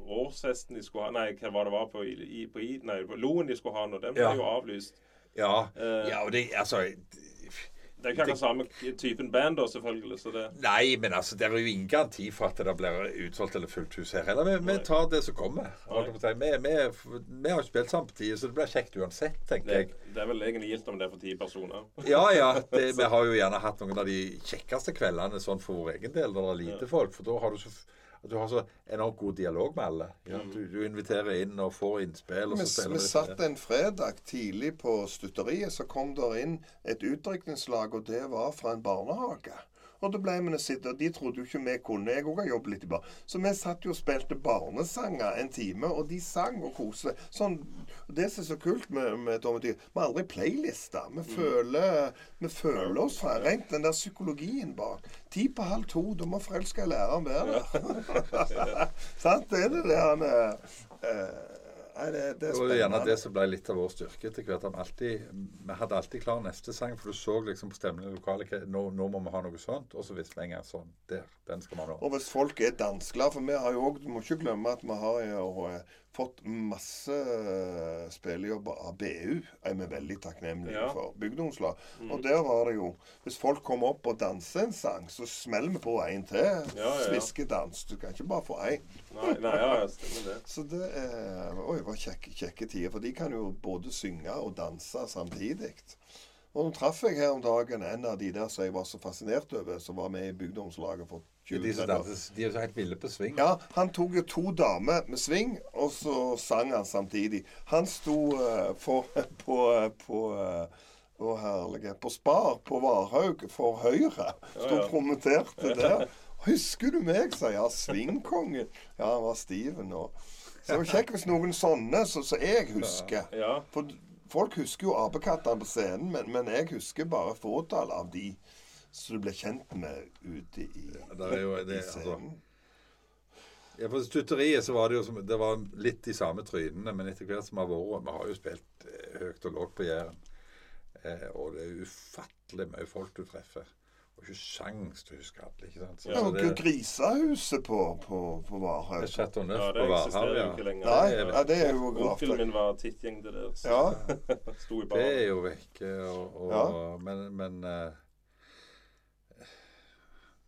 en, 0.09 0.51
eh, 0.51 0.77
de 0.77 0.83
skulle 0.83 1.05
ha 1.05 1.11
Nei, 1.15 1.29
hva 1.41 1.65
det 1.65 1.73
var 1.75 1.87
på, 1.93 2.05
i, 2.05 2.47
på, 2.53 2.63
i, 2.65 2.81
nei, 2.85 3.03
på 3.09 3.19
Loen 3.21 3.49
de 3.49 3.57
skulle 3.57 3.77
ha 3.77 3.87
nå? 3.87 4.01
Den 4.03 4.17
ble 4.17 4.25
Ja. 4.25 4.35
jo 4.35 4.47
avlyst. 4.49 5.01
Ja. 5.39 5.69
Uh, 5.77 6.09
ja 6.09 6.25
og 6.25 6.33
det 6.33 6.49
Altså 6.57 6.83
Det 7.99 8.07
er 8.07 8.11
jo 8.11 8.15
ikke 8.15 8.23
akkurat 8.23 8.39
samme 8.39 8.65
typen 8.99 9.33
band, 9.33 9.57
da, 9.59 9.65
selvfølgelig. 9.67 10.19
Så 10.23 10.31
det 10.31 10.45
Nei, 10.63 10.97
men 11.03 11.15
altså, 11.19 11.35
det 11.37 11.49
er 11.49 11.57
jo 11.59 11.67
ingen 11.67 11.89
garanti 11.91 12.29
for 12.31 12.47
at 12.47 12.61
det 12.63 12.75
blir 12.79 13.09
utsolgt 13.27 13.57
eller 13.59 13.67
fullt 13.67 13.97
hus 13.99 14.13
her 14.15 14.23
heller. 14.23 14.47
Vi, 14.47 14.55
vi 14.69 14.77
tar 14.87 15.09
det 15.11 15.25
som 15.27 15.35
kommer. 15.35 15.73
Vi, 15.91 16.53
vi, 16.63 16.75
vi 17.43 17.51
har 17.51 17.59
jo 17.59 17.67
spilt 17.67 17.91
samtidig, 17.91 18.39
så 18.39 18.47
det 18.47 18.55
blir 18.55 18.71
kjekt 18.71 18.97
uansett, 18.97 19.43
tenker 19.51 19.73
det, 19.73 19.81
jeg. 19.81 20.15
det 20.15 20.23
er 20.23 20.31
vel 20.31 20.47
egentlig 20.47 20.71
gildt 20.71 20.93
om 20.95 21.01
det 21.01 21.09
er 21.09 21.11
for 21.17 21.27
ti 21.27 21.35
personer. 21.43 21.91
Ja, 22.07 22.23
ja. 22.37 22.53
Det, 22.71 22.85
vi 23.01 23.11
har 23.15 23.27
jo 23.27 23.35
gjerne 23.35 23.63
hatt 23.67 23.83
noen 23.83 23.99
av 23.99 24.07
de 24.07 24.21
kjekkeste 24.47 24.95
kveldene 24.95 25.43
sånn 25.43 25.59
for 25.59 25.83
vår 25.83 25.97
egen 25.99 26.15
del, 26.15 26.31
når 26.31 26.47
det 26.47 26.55
er 26.55 26.63
lite 26.63 26.93
folk. 26.95 27.11
For 27.19 27.27
da 27.27 27.41
har 27.43 27.51
du 27.51 27.59
så 27.59 27.75
at 28.23 28.31
du 28.31 28.37
har 28.37 28.49
så 28.50 28.62
enormt 28.87 29.17
god 29.20 29.37
dialog 29.38 29.76
med 29.76 29.85
alle. 29.85 30.09
Ja, 30.26 30.41
du, 30.53 30.61
du 30.67 30.81
inviterer 30.87 31.43
inn 31.43 31.59
og 31.62 31.73
får 31.76 32.00
innspill. 32.06 32.53
og 32.53 32.61
Vi, 32.62 32.69
vi 32.93 33.03
satt 33.05 33.41
en 33.44 33.56
fredag 33.56 34.23
tidlig 34.26 34.75
på 34.82 35.00
stutteriet, 35.11 35.73
så 35.73 35.87
kom 35.91 36.15
der 36.19 36.38
inn 36.43 36.59
et 36.85 37.03
utdrikningslag, 37.03 37.94
og 37.94 38.06
det 38.11 38.25
var 38.32 38.50
fra 38.56 38.75
en 38.75 38.82
barnehage. 38.82 39.55
Og 40.00 40.12
da 40.15 40.19
ble 40.23 40.37
vi 40.39 40.55
å 40.55 40.61
sitte, 40.62 40.93
og 40.93 40.99
De 41.00 41.09
trodde 41.15 41.41
jo 41.41 41.47
ikke 41.47 41.61
vi 41.65 41.77
kunne. 41.85 42.12
Jeg 42.15 42.27
òg 42.31 42.43
har 42.43 42.50
jobbet 42.53 42.73
litt 42.75 42.85
i 42.87 42.91
bar. 42.93 43.06
Så 43.27 43.41
vi 43.43 43.53
satt 43.59 43.85
jo 43.87 43.91
og 43.95 43.99
spilte 43.99 44.39
barnesanger 44.39 45.41
en 45.41 45.50
time, 45.55 45.91
og 45.91 46.09
de 46.11 46.21
sang 46.23 46.61
og 46.62 46.75
koste. 46.77 47.15
Sånn, 47.35 47.59
det 48.14 48.28
som 48.33 48.45
er 48.45 48.49
så 48.52 48.59
kult 48.62 48.88
med, 48.95 49.17
med 49.26 49.43
Tom 49.43 49.59
og 49.59 49.64
Tyr, 49.64 49.75
vi 49.75 49.99
har 50.00 50.07
aldri 50.09 50.25
playlister. 50.31 51.11
Vi, 51.17 51.25
føler, 51.35 52.12
vi 52.38 52.52
føler 52.52 53.02
oss 53.02 53.21
rent 53.25 53.71
den 53.75 53.87
der 53.87 53.97
psykologien 53.97 54.75
bak. 54.78 55.07
Ti 55.35 55.49
på 55.50 55.67
halv 55.67 55.88
to, 55.90 56.05
da 56.19 56.28
må 56.28 56.40
forelska 56.43 56.87
læreren 56.88 57.26
være 57.28 57.59
der. 57.59 58.88
Sant? 59.25 59.50
Det 59.50 59.64
er 59.67 59.73
det 59.75 59.85
det 59.88 59.99
han 59.99 60.23
er. 60.23 60.59
eh, 61.02 61.48
Nei, 61.99 62.09
det, 62.14 62.25
det 62.38 62.50
er 62.52 62.59
var 62.61 62.75
gjerne 62.76 63.00
det 63.09 63.17
som 63.19 63.33
ble 63.35 63.45
litt 63.49 63.69
av 63.73 63.78
vår 63.81 63.90
styrke 63.90 64.31
etter 64.31 64.45
hvert. 64.47 64.64
Vi, 64.64 64.83
alltid, 64.85 65.47
vi 65.67 65.78
hadde 65.81 65.97
alltid 65.99 66.23
klar 66.23 66.43
neste 66.45 66.75
sang, 66.76 66.95
for 66.99 67.11
du 67.11 67.19
så 67.19 67.38
liksom 67.49 67.73
på 67.73 67.78
stemningen 67.78 68.12
i 68.12 68.19
lokalet 68.21 68.69
nå, 68.71 68.85
nå 68.95 69.09
må 69.11 69.23
vi 69.25 69.33
ha 69.35 69.43
noe 69.43 69.62
sånt. 69.62 69.97
Og 69.99 70.07
så 70.07 70.14
visste 70.14 70.38
vi 70.38 70.47
en 70.47 70.55
gang 70.57 70.67
sånn 70.67 70.93
Der, 71.11 71.26
den 71.50 71.64
skal 71.64 71.81
vi 71.81 71.83
ha 71.83 71.88
nå. 71.90 71.99
Og 72.07 72.14
hvis 72.14 72.28
folk 72.31 72.61
er 72.62 72.76
dansklare 72.78 73.35
For 73.35 73.47
vi 73.49 73.57
har 73.59 73.75
jo 73.75 73.87
òg 73.88 73.99
Du 74.02 74.09
må 74.12 74.23
ikke 74.23 74.38
glemme 74.45 74.75
at 74.76 74.85
vi 74.87 74.99
har 75.02 75.19
jo 75.26 75.67
eh, 75.71 75.99
fått 76.19 76.41
masse 76.45 77.15
eh, 77.15 78.09
spillejobber 78.13 78.81
av 78.89 78.97
BU. 79.01 79.39
er 79.63 79.75
vi 79.79 79.87
veldig 79.95 80.17
takknemlige 80.25 80.75
Ja. 80.77 80.89
for. 80.93 81.15
Bygdeungslag. 81.19 81.77
Og 82.11 82.23
der 82.23 82.43
var 82.43 82.65
det 82.69 82.75
jo 82.77 82.91
Hvis 83.25 83.39
folk 83.39 83.63
kommer 83.63 83.95
opp 83.95 84.07
og 84.07 84.19
danser 84.21 84.67
en 84.67 84.73
sang, 84.73 85.09
så 85.11 85.27
smeller 85.27 85.71
vi 85.71 85.79
på 85.79 85.97
en 86.03 86.25
til. 86.27 86.39
Ja, 86.45 86.63
ja. 86.77 86.93
Sviskedans. 87.07 87.85
Du 87.85 87.97
kan 87.97 88.11
ikke 88.11 88.29
bare 88.29 88.45
få 88.45 88.59
én. 88.67 88.83
Nei, 89.15 89.33
nei 89.41 89.57
ja, 89.57 89.87
stemmer 89.89 90.33
det. 90.35 90.39
Så 90.47 90.63
det 90.69 90.83
er, 90.97 91.55
oi, 91.65 91.79
var 91.87 91.95
kjekke, 91.97 92.35
kjekke 92.35 92.67
tider. 92.69 92.91
For 92.91 92.99
de 93.05 93.13
kan 93.13 93.33
jo 93.33 93.53
både 93.63 93.93
synge 93.93 94.33
og 94.35 94.57
danse 94.57 95.07
samtidig. 95.09 95.75
Og 96.55 96.65
nå 96.65 96.71
traff 96.75 97.03
jeg 97.05 97.19
her 97.21 97.31
om 97.37 97.43
dagen 97.45 97.83
en 97.85 98.05
av 98.09 98.17
de 98.19 98.33
der 98.35 98.49
som 98.49 98.65
jeg 98.65 98.73
var 98.75 98.85
så 98.89 98.99
fascinert 98.99 99.53
over, 99.53 99.79
som 99.79 99.97
var 100.01 100.09
med 100.11 100.29
i 100.31 100.33
bygdeungslaget 100.33 101.07
for 101.09 101.23
De, 101.49 101.57
20 101.59 101.75
som 101.75 101.87
30 101.87 102.37
de 102.37 102.43
er 102.43 102.47
jo 102.47 102.52
så 102.52 102.61
helt 102.61 102.76
ville 102.76 102.97
på 103.00 103.09
sving. 103.09 103.38
Ja, 103.40 103.55
han 103.73 103.88
tok 103.97 104.19
jo 104.19 104.23
to 104.28 104.50
damer 104.52 105.07
med 105.09 105.21
sving, 105.21 105.57
og 105.73 105.93
så 105.95 106.37
sang 106.40 106.75
han 106.75 106.85
samtidig. 106.85 107.45
Han 107.73 107.88
sto 107.88 108.19
uh, 108.37 108.75
på, 108.85 109.00
på, 109.45 109.59
på 110.05 110.23
uh, 110.37 110.88
å 111.19 111.35
herlige 111.40 111.95
På 111.99 112.11
Spar 112.12 112.59
på 112.64 112.81
Varhaug 112.83 113.47
for 113.50 113.81
Høyre. 113.83 114.35
Sto 114.55 114.75
Ja, 114.75 114.83
ja. 114.83 114.88
promoterte 114.90 115.75
der. 115.81 116.05
Husker 116.47 116.93
du 116.95 117.00
meg, 117.02 117.35
sa 117.35 117.50
jeg. 117.50 117.59
Ja, 117.59 117.71
svingkongen. 117.73 118.69
Ja, 118.99 119.14
han 119.17 119.25
var 119.25 119.38
stiv 119.38 119.81
nå. 119.83 120.09
Så 120.62 120.75
det 120.75 120.78
var 120.83 120.90
kjekt 120.93 121.14
hvis 121.14 121.26
noen 121.26 121.55
sånne 121.57 122.05
som 122.07 122.23
så, 122.23 122.38
jeg 122.38 122.69
husker. 122.76 123.26
Ja. 123.35 123.59
For 123.73 123.88
folk 124.31 124.59
husker 124.61 124.90
jo 124.90 124.95
apekattene 125.00 125.64
på 125.64 125.67
scenen, 125.67 126.12
men, 126.12 126.31
men 126.31 126.50
jeg 126.52 126.69
husker 126.76 127.09
bare 127.09 127.35
fåtall 127.38 127.90
av 127.95 128.12
de 128.12 128.31
som 128.90 129.16
du 129.16 129.23
ble 129.23 129.33
kjent 129.37 129.75
med 129.76 130.09
ute 130.25 130.64
i, 130.64 130.90
det 130.90 131.33
er 131.33 131.42
jo 131.42 131.57
det, 131.62 131.75
i 131.75 131.83
altså. 131.83 132.04
scenen. 132.04 132.37
Ja, 133.78 133.88
for 133.88 134.02
stutteriet 134.02 134.64
så 134.64 134.73
var 134.75 134.88
det 134.88 134.99
jo 134.99 135.04
som, 135.07 135.26
det 135.26 135.37
var 135.38 135.61
litt 135.78 136.00
de 136.04 136.14
samme 136.16 136.42
trynene, 136.42 136.92
men 136.99 137.12
etter 137.12 137.28
hvert 137.28 137.47
som 137.47 137.61
har 137.62 137.68
vært 137.71 138.07
Vi 138.09 138.14
har 138.16 138.25
jo 138.26 138.35
spilt 138.35 138.87
eh, 138.90 139.18
høyt 139.21 139.45
og 139.47 139.54
lågt 139.54 139.75
på 139.78 139.87
Jæren. 139.87 140.16
Eh, 141.04 141.28
og 141.35 141.52
det 141.54 141.66
er 141.66 141.83
ufattelig 141.85 142.66
mye 142.73 142.87
folk 142.90 143.12
du 143.14 143.23
treffer. 143.23 143.68
har 144.18 144.25
ikke 144.25 144.35
sjans 144.35 145.04
til 145.07 145.14
å 145.14 145.21
huske 145.21 145.45
alle. 145.47 145.68
ikke 145.68 145.85
sant? 145.85 146.02
Så, 146.02 146.11
Ja, 146.11 146.25
og 146.26 146.35
det, 146.35 146.49
Grisehuset 146.59 147.62
på, 147.68 147.78
på, 148.02 148.18
på 148.49 148.62
Varhaug. 148.64 149.07
Ja, 149.07 149.28
det 149.30 149.47
på 149.47 149.47
eksisterer 149.47 150.35
jo 150.35 150.40
ja. 150.40 150.49
ikke 150.50 150.66
lenger. 150.73 150.90
Nei, 150.90 151.14
ja, 151.14 151.45
det 151.52 151.61
er 151.68 151.73
jo. 151.78 151.95
Onkelen 152.09 152.42
min 152.42 152.57
var 152.59 152.75
tittgjeng 152.83 153.23
til 153.23 153.38
det 153.38 153.47
så 153.62 153.76
Ja. 153.76 154.18
Sto 154.64 154.83
i 154.83 154.90
Det 154.90 155.07
er 155.07 155.25
jo 155.28 155.40
vekke. 155.47 155.95
Og, 156.09 156.42
og, 156.42 156.52
Ja. 156.57 156.66
Men, 157.07 157.25
men 157.38 157.62
eh, 157.62 158.04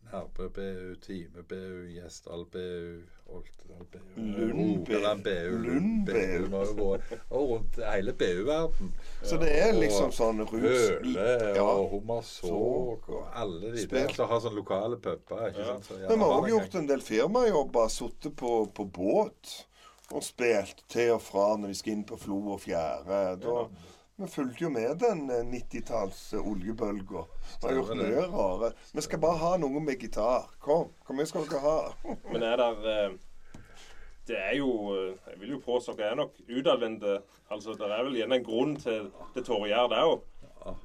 Lund 4.15 4.83
BU. 4.87 4.97
Lund 4.99 5.23
B.U., 5.23 5.57
Lund-BU. 5.63 6.57
Og 7.29 7.49
rundt 7.49 7.79
hele 7.93 8.13
BU-verden. 8.13 8.91
Så 9.23 9.39
det 9.39 9.51
er 9.55 9.71
liksom 9.77 10.11
sånn 10.15 10.43
rus 10.43 10.83
Høle 11.15 11.63
og 11.63 11.87
Hummersåk 11.95 13.09
og 13.09 13.25
alle 13.39 13.71
de 13.75 13.87
der 13.87 14.11
som 14.15 14.29
har 14.31 14.43
sånne 14.43 14.59
lokale 14.59 14.99
puber. 14.99 15.51
Men 15.55 16.17
vi 16.17 16.21
har 16.25 16.37
òg 16.37 16.49
gjort 16.51 16.79
en 16.81 16.91
del 16.91 17.03
firmajobber. 17.05 17.91
Sittet 17.91 18.35
på, 18.39 18.65
på 18.75 18.87
båt 18.91 19.55
og 20.11 20.23
spilt 20.25 20.83
til 20.91 21.13
og 21.15 21.21
fra 21.23 21.53
når 21.55 21.71
vi 21.71 21.77
skal 21.79 21.93
inn 21.95 22.05
på 22.07 22.19
Flo 22.19 22.41
og 22.55 22.61
Fjære. 22.65 23.21
Da, 23.39 23.61
Vi 24.21 24.27
fulgte 24.27 24.63
jo 24.63 24.69
med 24.69 24.99
den 25.01 25.29
eh, 25.33 25.45
90-talls 25.49 26.33
oljebølga. 26.37 27.23
Vi 27.61 27.67
har 27.67 27.73
gjort 27.73 27.95
mye 27.97 28.25
rare. 28.29 28.67
Vi 28.93 29.01
skal 29.01 29.19
bare 29.23 29.39
ha 29.41 29.55
noe 29.57 29.81
med 29.81 29.97
gitar. 29.97 30.45
Kom, 30.61 30.91
hvor 31.07 31.17
mye 31.17 31.25
skal 31.25 31.47
dere 31.49 31.61
ha? 31.63 31.77
Men 32.31 32.45
er 32.45 32.61
der 32.61 32.85
eh, 32.91 33.15
Det 34.29 34.37
er 34.37 34.53
jo 34.59 34.69
eh, 34.93 35.15
Jeg 35.31 35.39
vil 35.41 35.55
jo 35.55 35.61
påstå 35.65 35.95
jeg 35.97 36.11
er 36.11 36.19
nok 36.21 36.37
utadvendte. 36.45 37.15
Altså, 37.49 37.73
det 37.73 37.89
er 37.89 38.05
vel 38.05 38.19
gjerne 38.19 38.37
en 38.37 38.45
grunn 38.45 38.75
til 38.83 39.09
det 39.33 39.45
Tore 39.47 39.71
gjør, 39.71 39.89
det 39.89 40.03
òg. 40.11 40.21